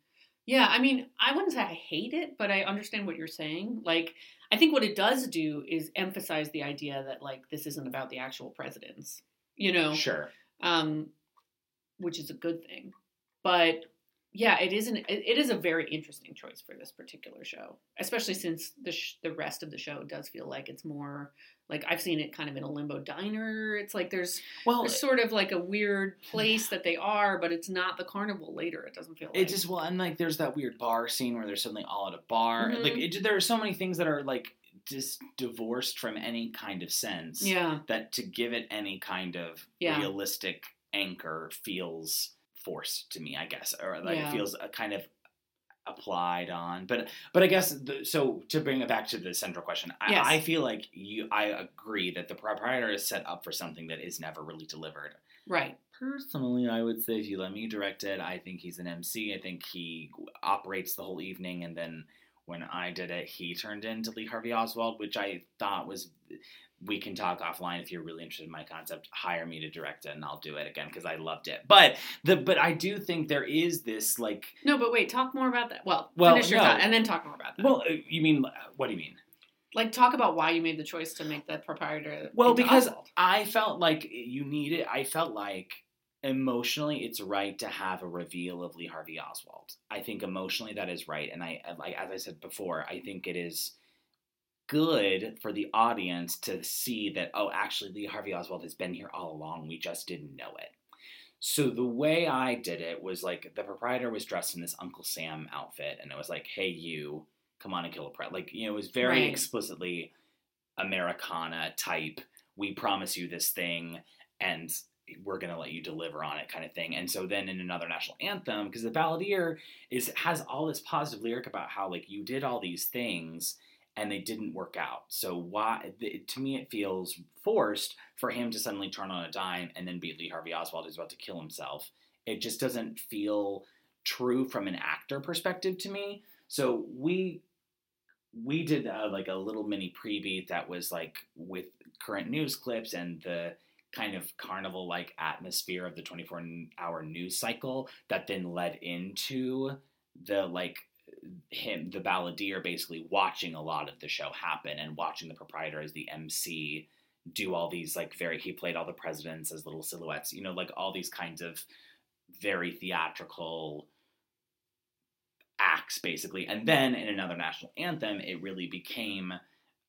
Yeah, 0.45 0.67
I 0.69 0.79
mean, 0.79 1.07
I 1.19 1.33
wouldn't 1.33 1.53
say 1.53 1.59
I 1.59 1.73
hate 1.73 2.13
it, 2.13 2.37
but 2.37 2.51
I 2.51 2.63
understand 2.63 3.05
what 3.05 3.15
you're 3.15 3.27
saying. 3.27 3.81
Like, 3.85 4.15
I 4.51 4.57
think 4.57 4.73
what 4.73 4.83
it 4.83 4.95
does 4.95 5.27
do 5.27 5.63
is 5.67 5.91
emphasize 5.95 6.49
the 6.51 6.63
idea 6.63 7.03
that 7.07 7.21
like 7.21 7.43
this 7.49 7.67
isn't 7.67 7.87
about 7.87 8.09
the 8.09 8.17
actual 8.17 8.49
presidents, 8.49 9.21
you 9.55 9.71
know, 9.71 9.93
sure 9.93 10.29
um, 10.61 11.07
which 11.97 12.19
is 12.19 12.29
a 12.29 12.35
good 12.35 12.63
thing. 12.65 12.91
But 13.43 13.85
yeah, 14.33 14.59
it 14.59 14.71
isn't. 14.73 14.97
It, 14.97 15.05
it 15.09 15.37
is 15.37 15.49
a 15.49 15.57
very 15.57 15.87
interesting 15.89 16.33
choice 16.33 16.61
for 16.61 16.75
this 16.75 16.91
particular 16.91 17.43
show, 17.43 17.77
especially 17.99 18.33
since 18.33 18.71
the 18.81 18.91
sh- 18.91 19.17
the 19.23 19.33
rest 19.33 19.63
of 19.63 19.71
the 19.71 19.77
show 19.77 20.03
does 20.03 20.29
feel 20.29 20.47
like 20.47 20.69
it's 20.69 20.85
more 20.85 21.31
like 21.71 21.85
I've 21.89 22.01
seen 22.01 22.19
it 22.19 22.33
kind 22.35 22.49
of 22.49 22.57
in 22.57 22.63
a 22.63 22.69
limbo 22.69 22.99
diner. 22.99 23.75
It's 23.77 23.95
like 23.95 24.09
there's 24.11 24.41
well 24.65 24.83
there's 24.83 24.99
sort 24.99 25.19
of 25.19 25.31
like 25.31 25.51
a 25.53 25.57
weird 25.57 26.21
place 26.29 26.67
that 26.67 26.83
they 26.83 26.97
are, 26.97 27.39
but 27.39 27.51
it's 27.51 27.69
not 27.69 27.97
the 27.97 28.03
carnival 28.03 28.53
later. 28.53 28.83
It 28.83 28.93
doesn't 28.93 29.15
feel 29.17 29.29
like 29.29 29.37
it 29.37 29.47
just 29.47 29.67
well 29.67 29.79
and 29.79 29.97
like 29.97 30.17
there's 30.17 30.37
that 30.37 30.55
weird 30.55 30.77
bar 30.77 31.07
scene 31.07 31.35
where 31.35 31.47
they're 31.47 31.55
suddenly 31.55 31.85
all 31.87 32.07
at 32.09 32.13
a 32.13 32.21
bar 32.27 32.69
Mhm. 32.69 32.83
like 32.83 32.97
it, 32.97 33.23
there 33.23 33.35
are 33.35 33.39
so 33.41 33.57
many 33.57 33.73
things 33.73 33.97
that 33.97 34.07
are 34.07 34.21
like 34.23 34.55
just 34.85 35.21
divorced 35.37 35.97
from 35.99 36.17
any 36.17 36.49
kind 36.49 36.83
of 36.83 36.91
sense 36.91 37.41
yeah. 37.45 37.79
that 37.87 38.11
to 38.13 38.23
give 38.23 38.51
it 38.51 38.67
any 38.69 38.99
kind 38.99 39.35
of 39.37 39.65
Yeah. 39.79 39.97
realistic 39.99 40.65
anchor 40.93 41.49
feels 41.63 42.31
forced 42.55 43.11
to 43.13 43.19
me, 43.21 43.37
I 43.37 43.45
guess, 43.45 43.73
or 43.81 43.99
like 44.03 44.17
Yeah. 44.17 44.29
it 44.29 44.33
feels 44.33 44.55
a 44.59 44.67
kind 44.67 44.93
of 44.93 45.03
applied 45.87 46.49
on. 46.49 46.85
But 46.85 47.09
but 47.33 47.43
I 47.43 47.47
guess 47.47 47.71
the, 47.71 48.03
so. 48.05 48.43
To 48.49 48.59
bring 48.59 48.81
it 48.81 48.87
back 48.87 49.07
to 49.09 49.17
the 49.17 49.33
central 49.33 49.63
question, 49.63 49.93
I, 50.01 50.11
Yes. 50.11 50.25
I 50.27 50.39
feel 50.39 50.61
like 50.61 50.87
you. 50.93 51.27
I 51.31 51.45
agree 51.45 52.11
that 52.11 52.27
the 52.27 52.35
proprietor 52.35 52.91
is 52.91 53.07
set 53.07 53.27
up 53.27 53.43
for 53.43 53.51
something 53.51 53.87
that 53.87 54.05
is 54.05 54.19
never 54.19 54.41
really 54.41 54.65
delivered. 54.65 55.15
Right. 55.47 55.77
Personally, 55.99 56.67
I 56.67 56.81
would 56.81 57.03
say 57.03 57.19
if 57.19 57.27
you 57.27 57.39
let 57.39 57.51
me 57.53 57.67
direct 57.67 58.03
it, 58.03 58.19
I 58.19 58.39
think 58.39 58.59
he's 58.59 58.79
an 58.79 58.87
MC. 58.87 59.33
I 59.35 59.39
think 59.39 59.63
he 59.65 60.11
operates 60.41 60.95
the 60.95 61.03
whole 61.03 61.21
evening, 61.21 61.63
and 61.63 61.77
then 61.77 62.05
when 62.45 62.63
I 62.63 62.91
did 62.91 63.11
it, 63.11 63.27
he 63.27 63.53
turned 63.53 63.85
into 63.85 64.11
Lee 64.11 64.25
Harvey 64.25 64.51
Oswald, 64.51 64.99
which 64.99 65.17
I 65.17 65.43
thought 65.59 65.87
was. 65.87 66.09
We 66.85 66.99
can 66.99 67.15
talk 67.15 67.41
offline 67.41 67.81
if 67.81 67.91
you're 67.91 68.03
really 68.03 68.23
interested 68.23 68.45
in 68.45 68.51
my 68.51 68.63
concept. 68.63 69.07
Hire 69.11 69.45
me 69.45 69.59
to 69.59 69.69
direct 69.69 70.05
it, 70.05 70.15
and 70.15 70.25
I'll 70.25 70.39
do 70.39 70.55
it 70.55 70.67
again 70.67 70.87
because 70.87 71.05
I 71.05 71.15
loved 71.15 71.47
it. 71.47 71.61
But 71.67 71.97
the 72.23 72.35
but 72.35 72.57
I 72.57 72.73
do 72.73 72.97
think 72.97 73.27
there 73.27 73.43
is 73.43 73.83
this 73.83 74.17
like. 74.17 74.45
No, 74.65 74.77
but 74.77 74.91
wait, 74.91 75.09
talk 75.09 75.35
more 75.35 75.47
about 75.47 75.69
that. 75.69 75.85
Well, 75.85 76.11
Well, 76.15 76.33
finish 76.35 76.49
your 76.49 76.59
no. 76.59 76.65
thought 76.65 76.81
and 76.81 76.91
then 76.93 77.03
talk 77.03 77.25
more 77.25 77.35
about 77.35 77.57
that. 77.57 77.63
Well, 77.63 77.83
uh, 77.87 77.93
you 78.07 78.21
mean 78.21 78.43
what 78.77 78.87
do 78.87 78.93
you 78.93 78.99
mean? 78.99 79.15
like 79.73 79.93
talk 79.93 80.13
about 80.13 80.35
why 80.35 80.51
you 80.51 80.61
made 80.61 80.77
the 80.77 80.83
choice 80.83 81.13
to 81.13 81.23
make 81.23 81.47
the 81.47 81.57
proprietor. 81.59 82.29
Well, 82.33 82.53
because 82.53 82.87
Oswald. 82.87 83.07
I 83.15 83.45
felt 83.45 83.79
like 83.79 84.05
you 84.11 84.43
need 84.43 84.73
it. 84.73 84.85
I 84.91 85.05
felt 85.05 85.33
like 85.33 85.71
emotionally 86.23 86.97
it's 87.03 87.21
right 87.21 87.57
to 87.59 87.67
have 87.67 88.03
a 88.03 88.07
reveal 88.07 88.63
of 88.63 88.75
Lee 88.75 88.87
Harvey 88.87 89.19
Oswald. 89.19 89.71
I 89.89 90.01
think 90.01 90.23
emotionally 90.23 90.73
that 90.73 90.89
is 90.89 91.07
right, 91.07 91.29
and 91.31 91.41
I 91.43 91.61
like 91.79 91.95
as 91.95 92.11
I 92.11 92.17
said 92.17 92.39
before, 92.41 92.85
I 92.87 92.99
think 92.99 93.27
it 93.27 93.35
is 93.35 93.71
good 94.71 95.37
for 95.41 95.51
the 95.51 95.67
audience 95.73 96.37
to 96.37 96.63
see 96.63 97.09
that 97.09 97.29
oh, 97.33 97.51
actually 97.53 97.91
Lee 97.91 98.05
Harvey 98.05 98.33
Oswald 98.33 98.63
has 98.63 98.73
been 98.73 98.93
here 98.93 99.11
all 99.13 99.33
along. 99.33 99.67
We 99.67 99.77
just 99.77 100.07
didn't 100.07 100.37
know 100.37 100.53
it. 100.57 100.69
So 101.41 101.69
the 101.69 101.83
way 101.83 102.25
I 102.25 102.55
did 102.55 102.79
it 102.79 103.03
was 103.03 103.21
like 103.21 103.51
the 103.53 103.63
proprietor 103.63 104.09
was 104.09 104.23
dressed 104.23 104.55
in 104.55 104.61
this 104.61 104.75
Uncle 104.79 105.03
Sam 105.03 105.49
outfit, 105.53 105.99
and 106.01 106.09
it 106.09 106.17
was 106.17 106.29
like, 106.29 106.47
"Hey, 106.47 106.69
you, 106.69 107.25
come 107.59 107.73
on 107.73 107.83
and 107.83 107.93
kill 107.93 108.07
a 108.07 108.11
pret." 108.11 108.31
Like 108.31 108.53
you 108.53 108.65
know, 108.65 108.71
it 108.71 108.75
was 108.75 108.87
very 108.87 109.21
Right. 109.23 109.29
explicitly 109.29 110.13
Americana 110.77 111.73
type. 111.75 112.21
We 112.55 112.73
promise 112.73 113.17
you 113.17 113.27
this 113.27 113.49
thing, 113.49 113.99
and 114.39 114.71
we're 115.21 115.39
gonna 115.39 115.59
let 115.59 115.73
you 115.73 115.81
deliver 115.83 116.23
on 116.23 116.37
it, 116.37 116.47
kind 116.47 116.63
of 116.63 116.71
thing. 116.71 116.95
And 116.95 117.11
so 117.11 117.27
then 117.27 117.49
in 117.49 117.59
another 117.59 117.89
national 117.89 118.15
anthem, 118.21 118.67
because 118.67 118.83
the 118.83 118.89
balladeer 118.89 119.57
is 119.89 120.13
has 120.15 120.41
all 120.43 120.67
this 120.67 120.79
positive 120.79 121.23
lyric 121.23 121.47
about 121.47 121.69
how 121.69 121.89
like 121.89 122.09
you 122.09 122.23
did 122.23 122.45
all 122.45 122.61
these 122.61 122.85
things 122.85 123.57
and 123.97 124.11
they 124.11 124.19
didn't 124.19 124.53
work 124.53 124.77
out. 124.77 125.03
So 125.09 125.37
why? 125.37 125.91
To 126.27 126.39
me, 126.39 126.57
it 126.57 126.71
feels 126.71 127.19
forced 127.43 127.95
for 128.15 128.29
him 128.29 128.51
to 128.51 128.59
suddenly 128.59 128.89
turn 128.89 129.11
on 129.11 129.25
a 129.25 129.31
dime 129.31 129.71
and 129.75 129.87
then 129.87 129.99
be 129.99 130.15
Lee 130.17 130.29
Harvey 130.29 130.53
Oswald 130.53 130.85
who's 130.85 130.95
about 130.95 131.09
to 131.09 131.15
kill 131.15 131.39
himself. 131.39 131.91
It 132.25 132.41
just 132.41 132.59
doesn't 132.59 132.99
feel 132.99 133.65
true 134.03 134.45
from 134.45 134.67
an 134.67 134.75
actor 134.75 135.19
perspective 135.19 135.77
to 135.79 135.89
me. 135.89 136.23
So 136.47 136.85
we 136.97 137.41
we 138.43 138.63
did 138.63 138.85
like 139.11 139.27
a 139.27 139.35
little 139.35 139.63
mini 139.63 139.89
pre-beat 139.89 140.47
that 140.47 140.69
was 140.69 140.91
like 140.91 141.17
with 141.35 141.65
current 141.99 142.29
news 142.29 142.55
clips 142.55 142.93
and 142.93 143.21
the 143.23 143.53
kind 143.91 144.15
of 144.15 144.35
carnival 144.37 144.87
like 144.87 145.13
atmosphere 145.19 145.85
of 145.85 145.95
the 145.95 146.01
24 146.01 146.41
hour 146.77 147.03
news 147.03 147.37
cycle 147.37 147.89
that 148.07 148.27
then 148.27 148.53
led 148.53 148.79
into 148.81 149.71
the 150.25 150.45
like 150.45 150.77
him 151.49 151.89
the 151.91 151.99
balladeer 151.99 152.63
basically 152.63 153.05
watching 153.09 153.53
a 153.55 153.61
lot 153.61 153.89
of 153.89 153.99
the 153.99 154.07
show 154.07 154.31
happen 154.31 154.79
and 154.79 154.97
watching 154.97 155.27
the 155.29 155.35
proprietor 155.35 155.81
as 155.81 155.93
the 155.93 156.09
MC 156.09 156.87
do 157.33 157.53
all 157.53 157.69
these 157.69 157.95
like 157.95 158.15
very 158.15 158.39
he 158.39 158.51
played 158.51 158.75
all 158.75 158.85
the 158.85 158.93
presidents 158.93 159.51
as 159.51 159.65
little 159.65 159.83
silhouettes 159.83 160.33
you 160.33 160.41
know 160.41 160.53
like 160.53 160.71
all 160.75 160.91
these 160.91 161.09
kinds 161.09 161.41
of 161.41 161.63
very 162.39 162.71
theatrical 162.71 163.87
acts 165.59 165.99
basically 165.99 166.47
and 166.47 166.67
then 166.67 166.95
in 166.95 167.07
another 167.07 167.37
national 167.37 167.71
anthem 167.77 168.19
it 168.19 168.41
really 168.41 168.65
became 168.67 169.31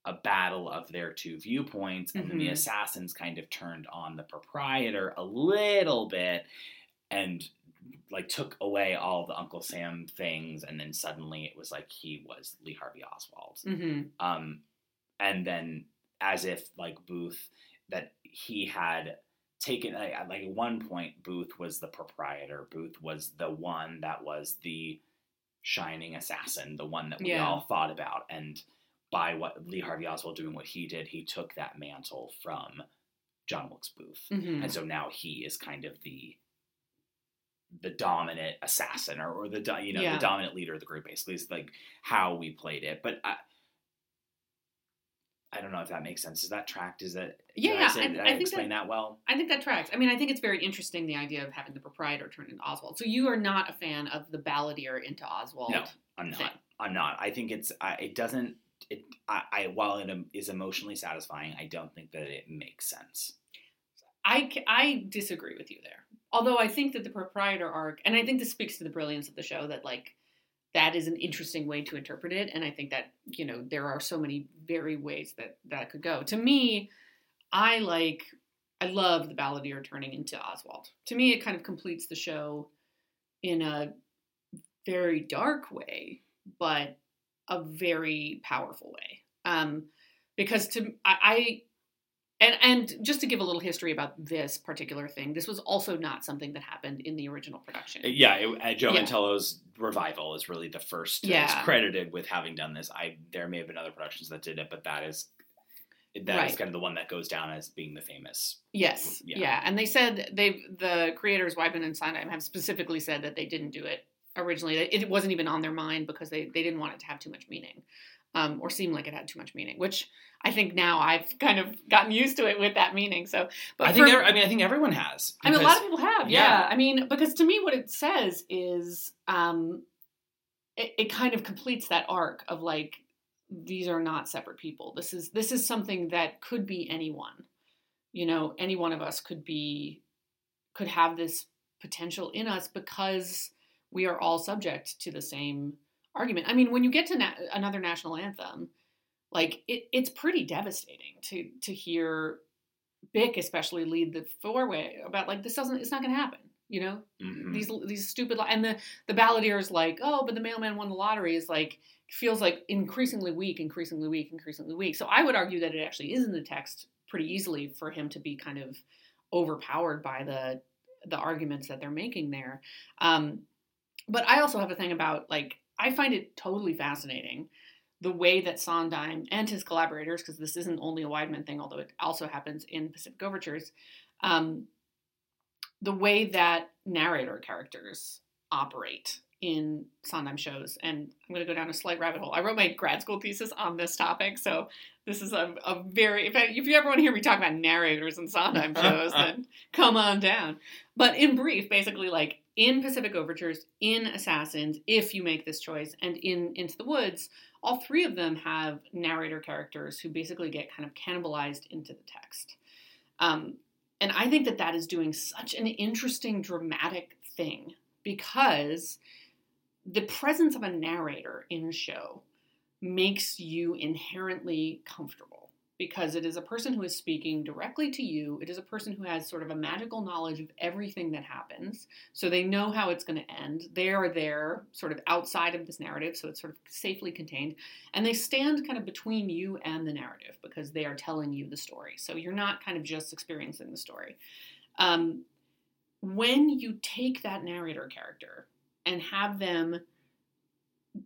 a 0.04 0.12
battle 0.12 0.68
of 0.68 0.90
their 0.92 1.12
two 1.12 1.38
viewpoints 1.38 2.12
and 2.14 2.28
then 2.28 2.36
the 2.38 2.48
Mhm. 2.48 2.52
assassins 2.52 3.14
kind 3.14 3.38
of 3.38 3.48
turned 3.48 3.86
on 3.86 4.16
the 4.16 4.24
proprietor 4.24 5.14
a 5.16 5.24
little 5.24 6.08
bit 6.08 6.44
and 7.10 7.48
like 8.12 8.28
took 8.28 8.56
away 8.60 8.94
all 8.94 9.26
the 9.26 9.34
uncle 9.38 9.62
sam 9.62 10.06
things 10.16 10.62
and 10.62 10.78
then 10.78 10.92
suddenly 10.92 11.44
it 11.44 11.56
was 11.56 11.72
like 11.72 11.90
he 11.90 12.24
was 12.28 12.56
lee 12.64 12.74
harvey 12.78 13.02
oswald. 13.02 13.58
Hmm 13.64 14.02
um, 14.20 14.60
and 15.18 15.46
then 15.46 15.86
as 16.20 16.44
if 16.44 16.68
like 16.78 17.04
Booth 17.06 17.48
that 17.88 18.12
he 18.22 18.66
had 18.66 19.16
taken 19.60 19.94
like, 19.94 20.12
at 20.12 20.28
like 20.28 20.42
at 20.42 20.50
one 20.54 20.80
point 20.88 21.22
Booth 21.24 21.58
was 21.58 21.78
the 21.78 21.86
proprietor. 21.88 22.68
Booth 22.70 23.00
was 23.02 23.30
the 23.38 23.50
one 23.50 24.00
that 24.02 24.22
was 24.24 24.56
the 24.62 25.00
shining 25.62 26.16
assassin 26.16 26.76
the 26.76 26.84
one 26.86 27.10
that 27.10 27.20
we 27.20 27.30
Yeah. 27.30 27.44
all 27.46 27.60
thought 27.60 27.90
about. 27.90 28.26
And 28.28 28.60
by 29.10 29.34
what 29.34 29.66
Lee 29.68 29.80
Harvey 29.80 30.06
Oswald 30.06 30.36
doing 30.36 30.54
what 30.54 30.66
he 30.66 30.86
did 30.86 31.06
he 31.08 31.24
took 31.24 31.54
that 31.54 31.78
mantle 31.78 32.32
from 32.42 32.82
John 33.46 33.68
Wilkes 33.70 33.90
Booth. 33.96 34.24
Hmm 34.28 34.62
and 34.62 34.72
so 34.72 34.84
now 34.84 35.08
he 35.10 35.44
is 35.44 35.56
kind 35.56 35.84
of 35.84 36.00
the 36.02 36.36
the 37.80 37.90
dominant 37.90 38.56
assassin 38.62 39.20
or, 39.20 39.32
or 39.32 39.48
the 39.48 39.58
you 39.82 39.92
know 39.92 40.00
Yeah. 40.02 40.14
the 40.14 40.20
dominant 40.20 40.54
leader 40.54 40.74
of 40.74 40.80
the 40.80 40.86
group 40.86 41.04
basically 41.06 41.34
is 41.34 41.50
like 41.50 41.70
how 42.02 42.34
we 42.34 42.50
played 42.50 42.82
it 42.84 43.02
but 43.02 43.20
I 43.24 43.36
I 45.54 45.60
don't 45.60 45.70
know 45.70 45.80
if 45.80 45.88
that 45.90 46.02
makes 46.02 46.22
sense. 46.22 46.42
Is 46.44 46.48
that 46.48 46.66
tracked? 46.66 47.02
Is 47.02 47.12
that 47.12 47.40
Yeah, 47.54 47.74
yeah, 47.74 47.84
I, 47.84 47.88
say, 47.88 48.00
I- 48.00 48.04
I 48.04 48.22
I, 48.22 48.28
think 48.30 48.40
explain 48.40 48.70
that, 48.70 48.88
well? 48.88 49.18
I 49.28 49.36
think 49.36 49.50
that 49.50 49.60
tracks. 49.60 49.90
I 49.92 49.96
mean, 49.96 50.08
I 50.08 50.16
think 50.16 50.30
it's 50.30 50.40
very 50.40 50.64
interesting 50.64 51.06
the 51.06 51.16
idea 51.16 51.46
of 51.46 51.52
having 51.52 51.74
the 51.74 51.80
proprietor 51.80 52.28
turn 52.28 52.46
into 52.50 52.62
Oswald. 52.62 52.96
So 52.96 53.04
you 53.04 53.28
are 53.28 53.36
not 53.36 53.68
a 53.68 53.74
fan 53.74 54.06
of 54.08 54.30
the 54.30 54.38
balladeer 54.38 55.02
into 55.04 55.26
Oswald. 55.26 55.72
No, 55.72 55.84
I'm 56.16 56.30
not. 56.30 56.38
thing. 56.38 56.48
I'm 56.80 56.94
not. 56.94 57.18
I 57.20 57.30
think 57.30 57.50
it's. 57.50 57.70
I, 57.82 57.94
it 58.00 58.14
doesn't. 58.14 58.56
It. 58.88 59.04
I, 59.28 59.42
I. 59.52 59.66
While 59.66 59.98
it 59.98 60.10
is 60.32 60.48
emotionally 60.48 60.96
satisfying, 60.96 61.54
I 61.58 61.66
don't 61.66 61.94
think 61.94 62.12
that 62.12 62.22
it 62.34 62.48
makes 62.48 62.86
sense. 62.88 63.34
I, 64.24 64.50
I 64.66 65.04
disagree 65.10 65.56
with 65.58 65.70
you 65.70 65.78
there. 65.82 66.04
Although 66.32 66.58
I 66.58 66.68
think 66.68 66.94
that 66.94 67.04
the 67.04 67.10
proprietor 67.10 67.70
arc, 67.70 68.00
and 68.04 68.16
I 68.16 68.24
think 68.24 68.38
this 68.38 68.50
speaks 68.50 68.78
to 68.78 68.84
the 68.84 68.90
brilliance 68.90 69.28
of 69.28 69.36
the 69.36 69.42
show, 69.42 69.66
that 69.66 69.84
like 69.84 70.14
that 70.74 70.94
is 70.94 71.06
an 71.06 71.16
interesting 71.16 71.66
way 71.66 71.82
to 71.82 71.96
interpret 71.96 72.32
it. 72.32 72.50
And 72.54 72.64
I 72.64 72.70
think 72.70 72.90
that 72.90 73.12
you 73.26 73.44
know 73.44 73.64
there 73.70 73.86
are 73.86 74.00
so 74.00 74.18
many 74.18 74.48
very 74.66 74.96
ways 74.96 75.34
that 75.36 75.58
that 75.70 75.90
could 75.90 76.02
go. 76.02 76.22
To 76.24 76.36
me, 76.36 76.90
I 77.52 77.78
like, 77.80 78.24
I 78.80 78.86
love 78.86 79.28
the 79.28 79.34
balladeer 79.34 79.84
turning 79.84 80.14
into 80.14 80.40
Oswald. 80.40 80.88
To 81.06 81.14
me, 81.14 81.32
it 81.32 81.44
kind 81.44 81.56
of 81.56 81.62
completes 81.62 82.06
the 82.06 82.14
show 82.14 82.70
in 83.42 83.60
a 83.60 83.92
very 84.86 85.20
dark 85.20 85.70
way, 85.70 86.22
but 86.58 86.96
a 87.48 87.62
very 87.62 88.40
powerful 88.42 88.92
way. 88.92 89.20
Um, 89.44 89.84
because 90.36 90.68
to 90.68 90.94
I, 91.04 91.16
I 91.22 91.62
and 92.42 92.58
and 92.62 93.04
just 93.04 93.20
to 93.20 93.26
give 93.26 93.40
a 93.40 93.44
little 93.44 93.60
history 93.60 93.92
about 93.92 94.12
this 94.24 94.58
particular 94.58 95.08
thing, 95.08 95.32
this 95.32 95.46
was 95.46 95.58
also 95.60 95.96
not 95.96 96.24
something 96.24 96.52
that 96.54 96.62
happened 96.62 97.00
in 97.02 97.16
the 97.16 97.28
original 97.28 97.60
production. 97.60 98.02
Yeah, 98.04 98.34
it, 98.36 98.62
uh, 98.62 98.74
Joe 98.74 98.92
Yeah. 98.92 99.02
Mantello's 99.02 99.60
revival 99.78 100.34
is 100.34 100.48
really 100.48 100.68
the 100.68 100.78
first. 100.80 101.24
Yeah. 101.24 101.62
Credited 101.62 102.12
with 102.12 102.26
having 102.26 102.54
done 102.54 102.74
this. 102.74 102.90
I 102.90 103.16
there 103.32 103.48
may 103.48 103.58
have 103.58 103.66
been 103.68 103.78
other 103.78 103.92
productions 103.92 104.28
that 104.30 104.42
did 104.42 104.58
it, 104.58 104.68
but 104.70 104.84
that 104.84 105.04
is 105.04 105.28
that 106.14 106.20
is 106.20 106.28
Right. 106.28 106.58
kind 106.58 106.68
of 106.68 106.72
the 106.72 106.78
one 106.80 106.94
that 106.96 107.08
goes 107.08 107.26
down 107.28 107.50
as 107.50 107.70
being 107.70 107.94
the 107.94 108.02
famous. 108.02 108.56
Yes, 108.72 109.22
yeah. 109.24 109.38
Yeah. 109.38 109.60
and 109.64 109.78
they 109.78 109.86
said 109.86 110.30
they 110.32 110.64
the 110.78 111.12
creators 111.16 111.54
Weidman 111.54 111.84
and 111.84 111.96
Sondheim 111.96 112.28
have 112.28 112.42
specifically 112.42 113.00
said 113.00 113.22
that 113.22 113.34
they 113.36 113.46
didn't 113.46 113.70
do 113.70 113.84
it 113.84 114.04
originally. 114.36 114.76
It 114.78 115.08
wasn't 115.08 115.32
even 115.32 115.46
on 115.48 115.60
their 115.62 115.72
mind 115.72 116.06
because 116.06 116.28
they 116.30 116.46
they 116.46 116.62
didn't 116.62 116.80
want 116.80 116.92
it 116.94 117.00
to 117.00 117.06
have 117.06 117.18
too 117.18 117.30
much 117.30 117.48
meaning, 117.48 117.82
um, 118.34 118.58
or 118.62 118.70
seem 118.70 118.92
like 118.92 119.06
it 119.06 119.14
had 119.14 119.28
too 119.28 119.38
much 119.38 119.54
meaning. 119.54 119.78
Which 119.78 120.08
I 120.44 120.50
think 120.50 120.74
now 120.74 120.98
I've 120.98 121.38
kind 121.38 121.58
of 121.58 121.76
gotten 121.88 122.12
used 122.12 122.36
to 122.38 122.46
it 122.46 122.58
with 122.58 122.74
that 122.74 122.94
meaning. 122.94 123.26
So, 123.26 123.48
but 123.76 123.88
I 123.88 123.92
think. 123.92 124.08
for- 124.08 124.24
I 124.24 124.32
mean, 124.32 124.44
I 124.44 124.48
think 124.48 124.62
everyone 124.62 124.92
has. 124.92 125.34
I 125.44 125.50
mean, 125.50 125.60
a 125.60 125.62
lot 125.62 125.76
of 125.76 125.82
people 125.82 125.98
have, 125.98 126.30
yeah. 126.30 126.60
yeah. 126.60 126.68
I 126.68 126.76
mean, 126.76 127.08
because 127.08 127.34
to 127.34 127.44
me, 127.44 127.60
what 127.62 127.74
it 127.74 127.90
says 127.90 128.44
is, 128.48 129.12
um, 129.28 129.82
it, 130.76 130.92
it 130.98 131.12
kind 131.12 131.34
of 131.34 131.44
completes 131.44 131.88
that 131.88 132.06
arc 132.08 132.44
of 132.48 132.62
like, 132.62 132.96
these 133.50 133.86
are 133.86 134.00
not 134.00 134.28
separate 134.28 134.56
people. 134.56 134.94
This 134.96 135.12
is 135.12 135.28
this 135.30 135.52
is 135.52 135.66
something 135.66 136.08
that 136.08 136.40
could 136.40 136.66
be 136.66 136.88
anyone. 136.90 137.44
You 138.12 138.26
know, 138.26 138.54
any 138.58 138.76
one 138.76 138.92
of 138.92 139.00
us 139.02 139.20
could 139.20 139.44
be, 139.44 140.02
could 140.74 140.88
have 140.88 141.16
this 141.16 141.46
potential 141.80 142.30
in 142.30 142.48
us 142.48 142.68
because 142.68 143.50
we 143.90 144.06
are 144.06 144.18
all 144.18 144.38
subject 144.38 145.00
to 145.02 145.10
the 145.10 145.20
same 145.20 145.74
argument. 146.14 146.48
I 146.48 146.54
mean, 146.54 146.70
when 146.70 146.84
you 146.84 146.90
get 146.90 147.06
to 147.06 147.18
na- 147.18 147.34
another 147.52 147.80
national 147.80 148.16
anthem, 148.16 148.70
like 149.32 149.62
it, 149.68 149.84
it's 149.92 150.10
pretty 150.10 150.44
devastating 150.44 151.16
to 151.22 151.50
to 151.62 151.74
hear 151.74 152.40
Byck 153.14 153.36
especially 153.36 153.84
lead 153.84 154.12
the 154.12 154.24
four 154.40 154.68
way 154.68 155.02
about 155.04 155.28
like 155.28 155.42
this 155.42 155.54
doesn't 155.54 155.78
it's 155.80 155.90
not 155.90 156.02
going 156.02 156.14
to 156.14 156.20
happen. 156.20 156.38
You 156.68 156.80
know 156.80 157.02
Mhm. 157.22 157.52
these 157.52 157.70
these 157.86 158.08
stupid 158.08 158.38
li- 158.38 158.46
and 158.48 158.64
the 158.64 158.78
the 159.06 159.14
balladeer 159.14 159.58
is 159.58 159.70
like 159.70 159.98
oh 160.02 160.24
but 160.24 160.34
the 160.34 160.40
mailman 160.40 160.76
won 160.76 160.88
the 160.88 160.94
lottery 160.94 161.36
is 161.36 161.48
like 161.48 161.78
feels 162.10 162.40
like 162.40 162.64
increasingly 162.68 163.32
weak, 163.32 163.58
increasingly 163.60 164.08
weak, 164.08 164.30
increasingly 164.32 164.74
weak. 164.74 164.96
So 164.96 165.06
I 165.06 165.22
would 165.22 165.34
argue 165.34 165.60
that 165.60 165.74
it 165.74 165.80
actually 165.82 166.12
is 166.14 166.24
in 166.24 166.32
the 166.32 166.42
text 166.42 166.88
pretty 167.08 167.26
easily 167.32 167.68
for 167.68 167.90
him 167.90 168.08
to 168.10 168.20
be 168.20 168.36
kind 168.36 168.58
of 168.58 168.76
overpowered 169.32 170.02
by 170.02 170.24
the 170.24 170.62
the 171.06 171.16
arguments 171.16 171.68
that 171.68 171.80
they're 171.80 171.90
making 171.90 172.30
there. 172.30 172.60
Um, 172.98 173.42
but 174.08 174.28
I 174.28 174.40
also 174.40 174.58
have 174.58 174.70
a 174.70 174.76
thing 174.76 174.92
about 174.92 175.28
like 175.30 175.56
I 175.82 175.92
find 175.92 176.14
it 176.14 176.36
totally 176.36 176.74
fascinating 176.74 177.48
the 178.00 178.12
way 178.12 178.40
that 178.40 178.58
Sondheim 178.58 179.26
and 179.30 179.48
his 179.48 179.62
collaborators, 179.62 180.22
because 180.22 180.38
this 180.38 180.56
isn't 180.56 180.80
only 180.80 181.02
a 181.02 181.08
Weidman 181.08 181.46
thing, 181.46 181.60
although 181.60 181.78
it 181.78 181.92
also 182.00 182.26
happens 182.26 182.64
in 182.68 182.88
Pacific 182.88 183.22
Overtures, 183.22 183.72
um, 184.22 184.66
the 185.80 185.92
way 185.92 186.26
that 186.26 186.70
narrator 186.84 187.38
characters 187.38 188.20
operate 188.50 189.20
in 189.40 189.84
Sondheim 190.04 190.36
shows. 190.36 190.78
And 190.82 191.12
I'm 191.28 191.34
going 191.34 191.46
to 191.46 191.52
go 191.52 191.58
down 191.58 191.68
a 191.68 191.74
slight 191.74 191.98
rabbit 191.98 192.20
hole. 192.20 192.32
I 192.32 192.40
wrote 192.40 192.56
my 192.56 192.72
grad 192.72 193.02
school 193.02 193.20
thesis 193.20 193.52
on 193.52 193.76
this 193.76 193.96
topic, 193.96 194.38
so 194.38 194.68
this 195.06 195.20
is 195.20 195.32
a, 195.32 195.54
a 195.64 195.82
very 195.82 196.28
if, 196.28 196.36
I, 196.36 196.46
if 196.50 196.66
you 196.66 196.74
ever 196.74 196.86
want 196.86 196.98
to 196.98 197.02
hear 197.02 197.12
me 197.12 197.20
talk 197.20 197.38
about 197.38 197.54
narrators 197.54 198.18
in 198.18 198.28
Sondheim 198.28 198.74
shows, 198.80 199.12
then 199.12 199.46
come 199.72 199.96
on 199.96 200.20
down. 200.20 200.58
But 200.96 201.16
in 201.16 201.34
brief, 201.34 201.68
basically, 201.68 202.08
like 202.08 202.41
in 202.56 202.82
Pacific 202.82 203.14
Overtures, 203.14 203.66
in 203.80 204.06
Assassins, 204.06 204.78
if 204.86 205.14
you 205.14 205.22
make 205.22 205.44
this 205.44 205.60
choice, 205.60 205.94
and 206.02 206.16
in 206.18 206.52
Into 206.54 206.76
the 206.76 206.84
Woods, 206.84 207.30
all 207.62 207.80
three 207.80 208.04
of 208.04 208.14
them 208.14 208.36
have 208.36 208.80
narrator 208.92 209.40
characters 209.40 209.98
who 209.98 210.08
basically 210.08 210.50
get 210.50 210.74
kind 210.74 210.86
of 210.88 210.94
cannibalized 210.94 211.66
into 211.70 211.92
the 211.92 212.02
text. 212.06 212.56
Um, 213.20 213.54
and 214.00 214.12
I 214.12 214.28
think 214.28 214.46
that 214.46 214.58
that 214.58 214.74
is 214.74 214.86
doing 214.86 215.12
such 215.12 215.54
an 215.54 215.66
interesting, 215.66 216.42
dramatic 216.42 217.16
thing 217.36 217.74
because 218.02 218.98
the 219.86 220.02
presence 220.02 220.56
of 220.56 220.62
a 220.62 220.70
narrator 220.70 221.46
in 221.50 221.68
a 221.68 221.72
show 221.72 222.22
makes 222.80 223.38
you 223.38 223.74
inherently 223.74 224.80
comfortable 224.84 225.41
because 225.82 226.14
it 226.14 226.24
is 226.24 226.36
a 226.36 226.40
person 226.40 226.72
who 226.72 226.82
is 226.82 226.94
speaking 226.94 227.42
directly 227.42 227.90
to 227.90 228.04
you. 228.04 228.38
It 228.40 228.48
is 228.48 228.56
a 228.56 228.62
person 228.62 228.92
who 228.92 229.02
has 229.02 229.28
sort 229.28 229.42
of 229.42 229.50
a 229.50 229.56
magical 229.56 230.00
knowledge 230.00 230.38
of 230.38 230.46
everything 230.58 231.10
that 231.10 231.24
happens. 231.24 231.88
So 232.12 232.30
they 232.30 232.44
know 232.44 232.70
how 232.70 232.90
it's 232.90 233.02
going 233.02 233.18
to 233.18 233.42
end. 233.42 233.64
They 233.72 233.88
are 233.88 234.08
there 234.08 234.62
sort 234.70 234.92
of 234.92 235.00
outside 235.08 235.56
of 235.56 235.66
this 235.66 235.80
narrative, 235.80 236.16
so 236.16 236.28
it's 236.28 236.40
sort 236.40 236.52
of 236.52 236.60
safely 236.68 237.10
contained. 237.10 237.56
And 237.94 238.06
they 238.06 238.12
stand 238.12 238.64
kind 238.64 238.78
of 238.78 238.84
between 238.84 239.28
you 239.28 239.58
and 239.64 239.84
the 239.84 239.92
narrative 239.92 240.38
because 240.40 240.70
they 240.70 240.84
are 240.84 240.94
telling 240.94 241.32
you 241.32 241.50
the 241.50 241.56
story. 241.56 241.94
So 241.96 242.14
you're 242.14 242.32
not 242.32 242.64
kind 242.64 242.76
of 242.76 242.84
just 242.84 243.12
experiencing 243.12 243.72
the 243.72 243.76
story. 243.76 244.16
Um, 244.78 245.24
when 246.00 246.48
you 246.48 246.78
take 246.80 247.22
that 247.22 247.42
narrator 247.42 247.88
character 247.88 248.46
and 248.86 249.02
have 249.02 249.40
them 249.40 249.80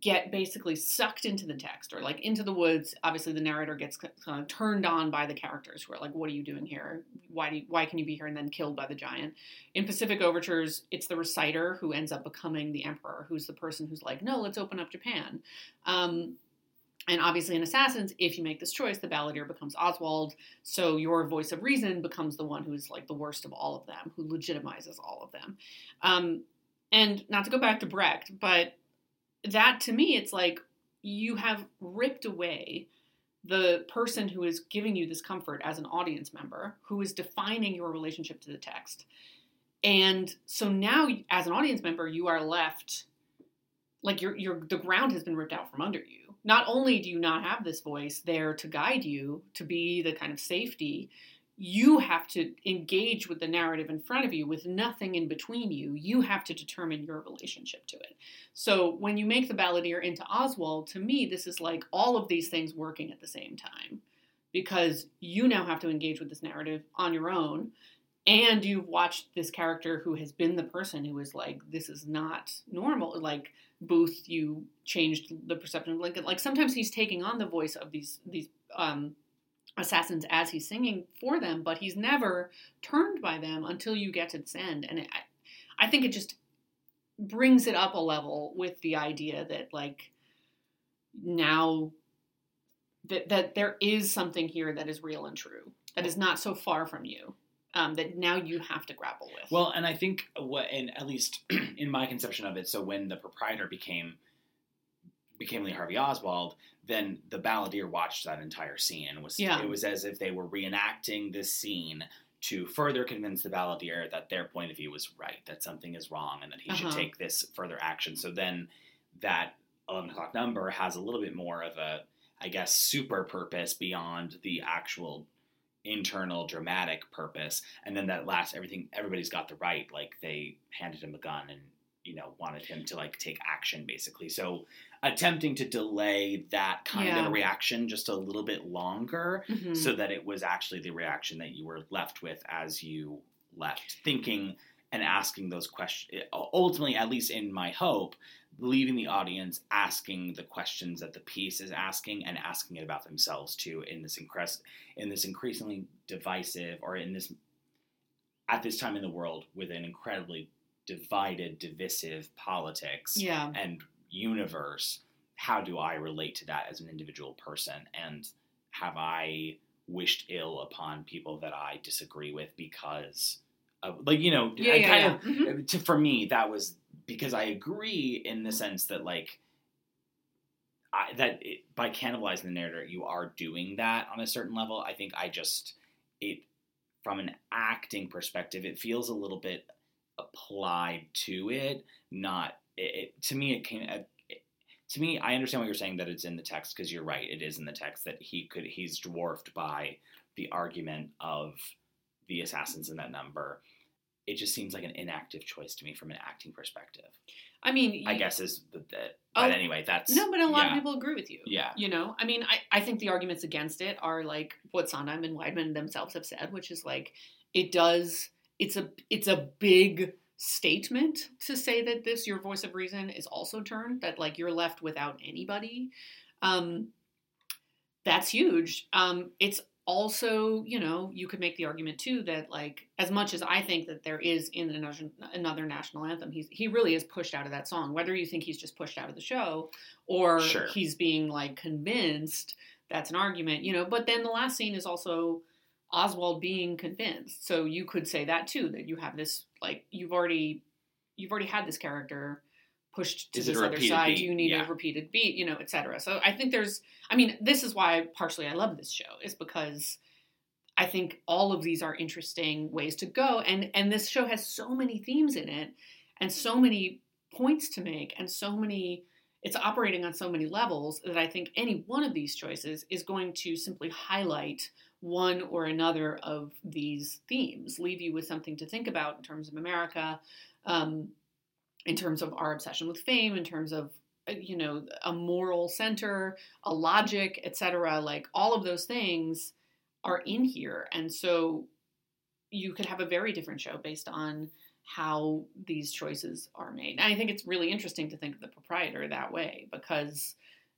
get 0.01 0.31
basically 0.31 0.75
sucked 0.75 1.25
into 1.25 1.45
the 1.45 1.53
text 1.53 1.93
or 1.93 2.01
like 2.01 2.19
into 2.19 2.43
the 2.43 2.53
woods. 2.53 2.93
Obviously 3.03 3.31
the 3.33 3.41
narrator 3.41 3.75
gets 3.75 3.95
kind 3.97 4.41
of 4.41 4.47
turned 4.47 4.85
on 4.85 5.09
by 5.09 5.25
the 5.25 5.33
characters 5.33 5.83
who 5.83 5.93
are 5.93 5.99
like 5.99 6.13
what 6.13 6.29
are 6.29 6.33
you 6.33 6.43
doing 6.43 6.65
here? 6.65 7.03
Why 7.29 7.49
do 7.49 7.55
you, 7.57 7.65
why 7.69 7.85
can 7.85 7.97
you 7.97 8.05
be 8.05 8.15
here? 8.15 8.27
And 8.27 8.35
then 8.35 8.49
killed 8.49 8.75
by 8.75 8.85
the 8.85 8.95
giant. 8.95 9.33
In 9.73 9.85
pacific 9.85 10.21
overtures 10.21 10.83
it's 10.91 11.07
the 11.07 11.15
reciter 11.15 11.75
who 11.79 11.93
ends 11.93 12.11
up 12.11 12.23
becoming 12.23 12.73
the 12.73 12.83
emperor 12.83 13.25
who's 13.29 13.47
the 13.47 13.53
person 13.53 13.87
who's 13.87 14.03
like 14.03 14.21
no 14.21 14.39
let's 14.39 14.57
open 14.57 14.79
up 14.79 14.91
japan. 14.91 15.39
Um, 15.85 16.35
And 17.09 17.21
obviously, 17.21 17.55
in 17.55 17.63
Assassins, 17.63 18.13
if 18.19 18.37
you 18.37 18.43
make 18.43 18.59
this 18.59 18.73
choice, 18.73 18.97
the 18.97 19.07
balladeer 19.07 19.47
becomes 19.47 19.75
Oswald. 19.77 20.35
So 20.63 20.97
your 20.97 21.25
voice 21.25 21.53
of 21.53 21.63
reason 21.63 22.01
becomes 22.01 22.35
the 22.35 22.43
one 22.43 22.65
who's 22.65 22.89
like 22.89 23.07
the 23.07 23.13
worst 23.13 23.45
of 23.45 23.53
all 23.53 23.77
of 23.77 23.85
them, 23.85 24.11
who 24.17 24.25
legitimizes 24.25 24.99
all 24.99 25.21
of 25.23 25.31
them. 25.31 25.57
Um, 26.01 26.43
and 26.91 27.23
not 27.29 27.45
to 27.45 27.51
go 27.51 27.59
back 27.59 27.79
to 27.79 27.85
Brecht, 27.85 28.37
but 28.41 28.73
that 29.51 29.81
to 29.81 29.93
me, 29.93 30.15
it's 30.15 30.33
like 30.33 30.61
you 31.01 31.35
have 31.35 31.65
ripped 31.79 32.25
away 32.25 32.87
the 33.43 33.85
person 33.87 34.27
who 34.27 34.43
is 34.43 34.61
giving 34.69 34.95
you 34.95 35.07
this 35.07 35.21
comfort 35.21 35.61
as 35.63 35.79
an 35.79 35.85
audience 35.85 36.33
member, 36.33 36.75
who 36.81 37.01
is 37.01 37.13
defining 37.13 37.75
your 37.75 37.91
relationship 37.91 38.41
to 38.41 38.51
the 38.51 38.57
text. 38.57 39.05
And 39.83 40.33
so 40.45 40.69
now, 40.69 41.07
as 41.29 41.47
an 41.47 41.53
audience 41.53 41.81
member, 41.81 42.07
you 42.07 42.27
are 42.27 42.41
left 42.41 43.05
like 44.03 44.21
your 44.21 44.35
your 44.35 44.59
the 44.69 44.77
ground 44.77 45.11
has 45.11 45.23
been 45.23 45.35
ripped 45.35 45.53
out 45.53 45.71
from 45.71 45.81
under 45.81 45.99
you. 45.99 46.35
Not 46.43 46.65
only 46.67 46.99
do 46.99 47.09
you 47.09 47.19
not 47.19 47.43
have 47.43 47.63
this 47.63 47.81
voice 47.81 48.19
there 48.19 48.53
to 48.55 48.67
guide 48.67 49.03
you 49.03 49.43
to 49.55 49.63
be 49.63 50.01
the 50.01 50.13
kind 50.13 50.31
of 50.31 50.39
safety, 50.39 51.09
you 51.57 51.97
have 51.97 52.27
to 52.27 52.53
engage 52.65 53.27
with 53.27 53.39
the 53.39 53.47
narrative 53.47 53.89
in 53.89 53.99
front 53.99 54.25
of 54.25 54.33
you 54.33 54.45
with 54.45 54.67
nothing 54.67 55.15
in 55.15 55.27
between 55.27 55.71
you. 55.71 55.93
You 55.93 56.21
have 56.21 56.43
to 56.45 56.53
determine 56.53 57.03
your 57.03 57.21
relationship 57.21 57.87
to 57.87 57.97
it. 57.97 58.15
So 58.53 58.95
when 58.99 59.17
you 59.17 59.25
make 59.25 59.47
the 59.47 59.55
balladeer 59.55 60.03
into 60.03 60.23
Oswald, 60.23 60.87
to 60.87 60.99
me, 60.99 61.25
this 61.25 61.47
is 61.47 61.59
like 61.59 61.83
all 61.91 62.15
of 62.15 62.27
these 62.27 62.49
things 62.49 62.75
working 62.75 63.11
at 63.11 63.19
the 63.19 63.27
same 63.27 63.55
time 63.55 64.01
because 64.53 65.07
you 65.19 65.47
now 65.47 65.65
have 65.65 65.79
to 65.79 65.89
engage 65.89 66.19
with 66.19 66.29
this 66.29 66.43
narrative 66.43 66.83
on 66.95 67.13
your 67.13 67.31
own. 67.31 67.71
And 68.27 68.63
you've 68.63 68.87
watched 68.87 69.33
this 69.35 69.49
character 69.49 70.01
who 70.03 70.13
has 70.15 70.31
been 70.31 70.57
the 70.57 70.63
person 70.63 71.05
who 71.05 71.17
is 71.19 71.33
like, 71.33 71.59
this 71.71 71.89
is 71.89 72.05
not 72.05 72.51
normal. 72.71 73.19
Like 73.19 73.51
Booth, 73.81 74.23
you 74.25 74.65
changed 74.85 75.33
the 75.47 75.55
perception 75.55 75.93
of 75.93 75.99
Lincoln. 75.99 76.23
Like 76.23 76.39
sometimes 76.39 76.73
he's 76.73 76.91
taking 76.91 77.23
on 77.23 77.39
the 77.39 77.45
voice 77.45 77.75
of 77.75 77.91
these 77.91 78.19
these 78.25 78.49
um, 78.75 79.15
assassins 79.77 80.25
as 80.29 80.49
he's 80.49 80.67
singing 80.67 81.05
for 81.19 81.39
them, 81.39 81.63
but 81.63 81.77
he's 81.77 81.95
never 81.95 82.51
turned 82.81 83.21
by 83.21 83.37
them 83.37 83.65
until 83.65 83.95
you 83.95 84.11
get 84.11 84.29
to 84.29 84.39
this 84.39 84.55
end. 84.55 84.85
And 84.89 84.99
it, 84.99 85.07
I, 85.11 85.85
I 85.85 85.89
think 85.89 86.05
it 86.05 86.11
just 86.11 86.35
brings 87.19 87.67
it 87.67 87.75
up 87.75 87.93
a 87.93 87.99
level 87.99 88.53
with 88.55 88.79
the 88.81 88.95
idea 88.95 89.45
that 89.49 89.69
like 89.73 90.11
now 91.23 91.91
that 93.05 93.29
that 93.29 93.55
there 93.55 93.75
is 93.81 94.11
something 94.11 94.47
here 94.47 94.73
that 94.73 94.87
is 94.87 95.01
real 95.01 95.25
and 95.25 95.35
true 95.35 95.71
that 95.95 96.05
is 96.05 96.15
not 96.15 96.39
so 96.39 96.53
far 96.53 96.85
from 96.85 97.05
you 97.05 97.33
um, 97.73 97.95
that 97.95 98.17
now 98.17 98.35
you 98.35 98.59
have 98.59 98.85
to 98.87 98.93
grapple 98.93 99.27
with. 99.27 99.51
Well, 99.51 99.71
and 99.75 99.85
I 99.85 99.93
think 99.93 100.29
what, 100.37 100.67
and 100.71 100.91
at 100.97 101.07
least 101.07 101.41
in 101.77 101.89
my 101.89 102.05
conception 102.05 102.45
of 102.45 102.57
it, 102.57 102.67
so 102.67 102.81
when 102.81 103.07
the 103.07 103.15
proprietor 103.15 103.67
became 103.67 104.15
became 105.37 105.63
Lee 105.63 105.71
Harvey 105.71 105.97
Oswald, 105.97 106.55
then 106.85 107.19
the 107.29 107.39
balladeer 107.39 107.89
watched 107.89 108.25
that 108.25 108.41
entire 108.41 108.77
scene 108.77 109.07
and 109.09 109.23
was 109.23 109.39
Yeah. 109.39 109.61
it 109.61 109.69
was 109.69 109.83
as 109.83 110.05
if 110.05 110.19
they 110.19 110.31
were 110.31 110.47
reenacting 110.47 111.33
this 111.33 111.53
scene 111.53 112.03
to 112.39 112.65
further 112.67 113.03
convince 113.03 113.43
the 113.43 113.49
balladeer 113.49 114.09
that 114.11 114.29
their 114.29 114.45
point 114.45 114.71
of 114.71 114.77
view 114.77 114.91
was 114.91 115.11
right, 115.17 115.39
that 115.45 115.63
something 115.63 115.95
is 115.95 116.11
wrong, 116.11 116.39
and 116.43 116.51
that 116.51 116.61
he 116.61 116.73
should 116.75 116.87
Uh-huh. 116.87 116.95
take 116.97 117.17
this 117.17 117.43
further 117.55 117.77
action. 117.81 118.15
So 118.15 118.31
then 118.31 118.69
that 119.21 119.55
eleven 119.89 120.09
o'clock 120.11 120.33
number 120.33 120.69
has 120.69 120.95
a 120.95 121.01
little 121.01 121.21
bit 121.21 121.35
more 121.35 121.63
of 121.63 121.77
a, 121.77 122.03
I 122.39 122.49
guess, 122.49 122.75
super 122.75 123.23
purpose 123.23 123.73
beyond 123.73 124.37
the 124.43 124.61
actual 124.61 125.25
internal 125.83 126.45
dramatic 126.47 127.09
purpose. 127.11 127.61
And 127.85 127.95
then 127.95 128.07
that 128.07 128.25
last 128.25 128.55
everything 128.55 128.89
everybody's 128.93 129.29
got 129.29 129.47
the 129.47 129.55
right, 129.55 129.91
like 129.91 130.17
they 130.21 130.57
handed 130.69 131.01
him 131.01 131.15
a 131.15 131.17
gun 131.17 131.49
and 131.49 131.61
you 132.03 132.13
know 132.15 132.33
wanted 132.37 132.63
him 132.65 132.85
to 132.85 132.95
like 132.95 133.17
take 133.17 133.39
action 133.45 133.85
basically. 133.85 134.29
So 134.29 134.65
attempting 135.03 135.55
to 135.55 135.67
delay 135.67 136.45
that 136.49 136.81
kind 136.85 137.07
Yeah. 137.07 137.25
of 137.25 137.31
reaction 137.31 137.87
just 137.87 138.09
a 138.09 138.15
little 138.15 138.43
bit 138.43 138.65
longer 138.65 139.45
Mhm. 139.47 139.75
so 139.77 139.93
that 139.95 140.11
it 140.11 140.25
was 140.25 140.43
actually 140.43 140.79
the 140.81 140.91
reaction 140.91 141.37
that 141.39 141.51
you 141.51 141.65
were 141.65 141.85
left 141.89 142.21
with 142.21 142.41
as 142.47 142.81
you 142.83 143.21
left 143.55 143.97
thinking 144.03 144.55
and 144.91 145.03
asking 145.03 145.49
those 145.49 145.67
questions 145.67 146.23
ultimately 146.33 146.95
at 146.95 147.09
least 147.09 147.29
in 147.31 147.51
my 147.51 147.69
hope 147.71 148.15
leaving 148.59 148.95
the 148.95 149.07
audience 149.07 149.61
asking 149.69 150.33
the 150.33 150.43
questions 150.43 150.99
that 151.01 151.13
the 151.13 151.19
piece 151.19 151.59
is 151.61 151.71
asking 151.71 152.25
and 152.25 152.37
asking 152.37 152.77
it 152.77 152.83
about 152.83 153.03
themselves 153.03 153.55
too 153.55 153.81
in 153.81 154.01
this 154.01 154.17
increase 154.17 154.61
in 154.95 155.09
this 155.09 155.25
increasingly 155.25 155.85
divisive 156.07 156.79
or 156.81 156.95
in 156.95 157.13
this 157.13 157.31
at 158.49 158.63
this 158.63 158.77
time 158.77 158.95
in 158.95 159.01
the 159.01 159.09
world 159.09 159.45
with 159.55 159.69
an 159.71 159.83
incredibly 159.83 160.49
divided 160.85 161.59
divisive 161.59 162.33
politics 162.37 163.17
yeah. 163.17 163.51
and 163.55 163.83
universe, 164.09 164.99
how 165.35 165.61
do 165.61 165.77
I 165.77 165.95
relate 165.95 166.35
to 166.35 166.45
that 166.47 166.65
as 166.69 166.79
an 166.81 166.89
individual 166.89 167.33
person? 167.33 167.87
And 167.93 168.27
have 168.71 168.97
I 168.97 169.57
wished 169.87 170.25
ill 170.29 170.61
upon 170.61 171.03
people 171.03 171.39
that 171.39 171.53
I 171.53 171.79
disagree 171.83 172.33
with 172.33 172.49
because 172.57 173.39
of, 173.83 173.99
like, 174.05 174.19
you 174.19 174.31
know, 174.31 174.53
Yeah, 174.57 174.73
I 174.73 174.77
yeah, 174.77 174.87
kind 174.87 175.03
yeah. 175.03 175.13
of, 175.15 175.21
Mhm. 175.21 175.67
to, 175.67 175.79
for 175.79 175.97
me, 175.97 176.25
that 176.27 176.49
was 176.49 176.75
because 177.05 177.33
I 177.33 177.43
agree 177.43 178.21
in 178.25 178.43
the 178.43 178.51
sense 178.51 178.85
that, 178.85 179.03
like, 179.03 179.39
I, 180.91 181.13
that 181.17 181.39
it, 181.41 181.63
by 181.75 181.89
cannibalizing 181.89 182.43
the 182.43 182.51
narrator, 182.51 182.83
you 182.83 183.03
are 183.05 183.33
doing 183.37 183.75
that 183.77 184.07
on 184.11 184.19
a 184.19 184.27
certain 184.27 184.55
level. 184.55 184.79
I 184.79 184.93
think 184.93 185.13
I 185.15 185.29
just, 185.29 185.75
it, 186.19 186.39
from 187.03 187.19
an 187.19 187.35
acting 187.51 188.07
perspective, 188.09 188.65
it 188.65 188.79
feels 188.79 189.09
a 189.09 189.13
little 189.13 189.39
bit 189.39 189.65
applied 190.17 191.05
to 191.13 191.49
it, 191.51 191.85
not 192.11 192.53
it, 192.77 192.95
it 192.95 193.21
to 193.23 193.35
me 193.35 193.55
it 193.55 193.63
came 193.63 193.81
it, 193.83 194.07
to 194.89 195.01
me 195.01 195.19
I 195.19 195.35
understand 195.35 195.61
what 195.61 195.65
you're 195.65 195.73
saying 195.73 195.97
that 195.97 196.07
it's 196.09 196.25
in 196.25 196.35
the 196.35 196.43
text 196.43 196.75
because 196.75 196.91
you're 196.91 197.03
right 197.03 197.29
it 197.29 197.41
is 197.41 197.57
in 197.57 197.65
the 197.65 197.71
text 197.71 198.05
that 198.05 198.21
he 198.21 198.47
could 198.47 198.63
he's 198.63 198.99
dwarfed 198.99 199.53
by 199.53 199.97
the 200.35 200.49
argument 200.51 201.09
of 201.19 201.55
the 202.27 202.41
assassins 202.41 202.89
in 202.89 202.97
that 202.97 203.11
number 203.11 203.61
it 204.25 204.35
just 204.35 204.53
seems 204.53 204.73
like 204.73 204.83
an 204.83 204.91
inactive 204.91 205.45
choice 205.45 205.73
to 205.75 205.85
me 205.85 205.93
from 205.93 206.11
an 206.11 206.17
acting 206.25 206.51
perspective 206.51 207.09
I 207.63 207.71
mean, 207.71 208.07
I 208.07 208.15
guess 208.15 208.39
is 208.39 208.61
the, 208.71 208.79
the 208.89 208.97
Oh, 209.35 209.41
but 209.41 209.51
anyway 209.51 209.83
that's 209.85 210.15
No, 210.15 210.31
but 210.31 210.39
a 210.39 210.47
lot 210.47 210.65
yeah, 210.65 210.67
of 210.69 210.73
people 210.73 210.93
agree 210.95 211.13
with 211.15 211.29
you. 211.29 211.39
yeah 211.45 211.71
You 211.75 211.89
know, 211.89 212.15
I 212.19 212.25
mean, 212.25 212.43
I, 212.43 212.77
I 212.77 212.81
think 212.81 212.99
the 212.99 213.09
arguments 213.09 213.43
against 213.43 213.81
it 213.81 213.97
are 214.01 214.23
like 214.23 214.55
what 214.71 214.89
Sondheim 214.89 215.23
and 215.23 215.37
Weidman 215.37 215.73
themselves 215.75 216.13
have 216.15 216.25
said, 216.25 216.51
which 216.51 216.71
is 216.71 216.83
like 216.85 217.13
it 217.53 217.71
does. 217.71 218.29
It's 218.57 218.77
a 218.77 218.89
it's 219.09 219.27
a 219.27 219.49
big 219.59 220.13
statement 220.37 221.29
to 221.47 221.57
say 221.57 221.83
that 221.83 222.03
this 222.03 222.27
your 222.27 222.39
voice 222.39 222.63
of 222.63 222.75
reason 222.75 223.09
is 223.09 223.25
also 223.27 223.59
turned 223.61 224.01
that 224.01 224.19
like 224.19 224.37
you're 224.37 224.51
left 224.51 224.81
without 224.81 225.19
anybody. 225.27 225.89
Um, 226.41 226.89
that's 228.05 228.29
huge. 228.29 228.87
Um, 228.93 229.31
it's 229.39 229.59
also 229.85 230.65
you 230.65 230.81
know 230.81 231.09
you 231.13 231.29
could 231.29 231.39
make 231.39 231.55
the 231.55 231.63
argument 231.65 231.97
too 231.97 232.21
that 232.21 232.49
like 232.51 232.87
as 232.99 233.09
much 233.09 233.33
as 233.33 233.41
I 233.41 233.61
think 233.61 233.87
that 233.87 234.03
there 234.03 234.19
is 234.19 234.49
in 234.49 234.69
another 234.69 235.09
another 235.33 235.65
national 235.65 236.05
anthem, 236.05 236.31
he's 236.31 236.47
he 236.51 236.67
really 236.67 236.93
is 236.93 237.03
pushed 237.03 237.33
out 237.33 237.45
of 237.45 237.51
that 237.51 237.67
song. 237.67 237.93
Whether 237.93 238.13
you 238.15 238.25
think 238.25 238.43
he's 238.43 238.57
just 238.57 238.77
pushed 238.77 238.97
out 238.97 239.09
of 239.09 239.15
the 239.15 239.21
show 239.21 239.71
or 240.05 240.39
Sure. 240.41 240.67
he's 240.67 240.93
being 240.95 241.29
like 241.29 241.55
convinced, 241.55 242.55
that's 242.89 243.09
an 243.09 243.15
argument, 243.15 243.63
you 243.63 243.73
know. 243.73 243.85
But 243.85 244.05
then 244.05 244.23
the 244.23 244.29
last 244.29 244.55
scene 244.55 244.75
is 244.75 244.85
also 244.85 245.41
Oswald 245.91 246.41
being 246.41 246.77
convinced. 246.77 247.47
So 247.47 247.65
you 247.65 247.85
could 247.85 248.07
say 248.07 248.25
that 248.25 248.47
too 248.47 248.69
that 248.69 248.87
you 248.87 248.95
have 248.97 249.15
this 249.15 249.45
like 249.61 249.85
you've 249.91 250.11
already 250.11 250.63
you've 251.15 251.31
already 251.31 251.47
had 251.47 251.65
this 251.67 251.77
character 251.77 252.43
pushed 252.93 253.31
to 253.33 253.39
Is 253.39 253.45
this 253.45 253.57
other 253.57 253.79
side. 253.79 254.15
beat? 254.15 254.19
You 254.19 254.35
need 254.35 254.51
Yeah. 254.51 254.65
a 254.65 254.69
repeated 254.69 255.11
beat, 255.11 255.35
you 255.35 255.45
know, 255.45 255.57
etc. 255.59 255.99
So 255.99 256.19
I 256.23 256.31
think 256.31 256.51
there's 256.51 256.81
I 257.09 257.15
mean, 257.15 257.37
this 257.41 257.63
is 257.63 257.73
why 257.73 258.07
partially 258.13 258.47
I 258.47 258.53
love 258.53 258.75
this 258.77 258.91
show 258.91 259.05
is 259.23 259.33
because 259.35 259.97
I 260.77 260.85
think 260.85 261.21
all 261.27 261.53
of 261.53 261.63
these 261.63 261.81
are 261.81 261.95
interesting 261.95 262.69
ways 262.71 262.95
to 262.97 263.05
go 263.05 263.39
and 263.41 263.71
and 263.73 263.91
this 263.91 264.09
show 264.09 264.25
has 264.25 264.45
so 264.45 264.69
many 264.69 264.99
themes 264.99 265.35
in 265.35 265.47
it 265.49 265.73
and 266.19 266.31
so 266.31 266.59
many 266.59 267.01
points 267.33 267.69
to 267.69 267.81
make 267.81 268.13
and 268.17 268.29
so 268.29 268.55
many 268.55 269.03
it's 269.43 269.55
operating 269.55 270.03
on 270.03 270.13
so 270.13 270.29
many 270.29 270.47
levels 270.47 270.99
that 271.05 271.17
I 271.17 271.27
think 271.27 271.51
any 271.55 271.83
one 271.87 272.03
of 272.03 272.13
these 272.13 272.35
choices 272.35 272.85
is 272.89 273.03
going 273.03 273.33
to 273.33 273.55
simply 273.55 273.87
highlight 273.89 274.69
one 275.01 275.43
or 275.43 275.65
another 275.65 276.17
of 276.23 276.51
these 276.63 277.21
themes, 277.29 277.79
leave 277.79 278.01
you 278.01 278.13
with 278.13 278.25
something 278.25 278.57
to 278.57 278.65
think 278.65 278.87
about 278.87 279.17
in 279.17 279.23
terms 279.23 279.47
of 279.47 279.55
America, 279.55 280.19
um, 280.65 281.09
in 281.85 281.95
terms 281.95 282.21
of 282.21 282.33
our 282.35 282.53
obsession 282.53 282.87
with 282.87 282.99
fame, 283.01 283.35
in 283.35 283.43
terms 283.43 283.71
of 283.71 283.91
uh, 284.27 284.33
you 284.39 284.57
know 284.57 284.83
a 285.03 285.13
moral 285.13 285.69
center, 285.69 286.37
a 286.63 286.73
logic, 286.73 287.41
etc. 287.43 287.99
Like 287.99 288.27
all 288.33 288.53
of 288.53 288.63
those 288.63 288.85
things 288.85 289.53
are 290.03 290.19
in 290.19 290.43
here, 290.43 290.87
and 290.91 291.13
so 291.13 291.65
you 292.49 292.73
could 292.73 292.85
have 292.85 292.99
a 292.99 293.05
very 293.05 293.33
different 293.33 293.61
show 293.61 293.77
based 293.77 294.07
on 294.07 294.49
how 294.83 295.43
these 295.65 295.91
choices 295.91 296.49
are 296.55 296.71
made. 296.71 296.97
And 296.97 297.13
I 297.13 297.15
think 297.15 297.29
it's 297.29 297.45
really 297.45 297.69
interesting 297.69 298.09
to 298.09 298.17
think 298.17 298.35
of 298.35 298.41
the 298.41 298.47
proprietor 298.47 299.05
that 299.07 299.33
way 299.33 299.67
because 299.71 300.35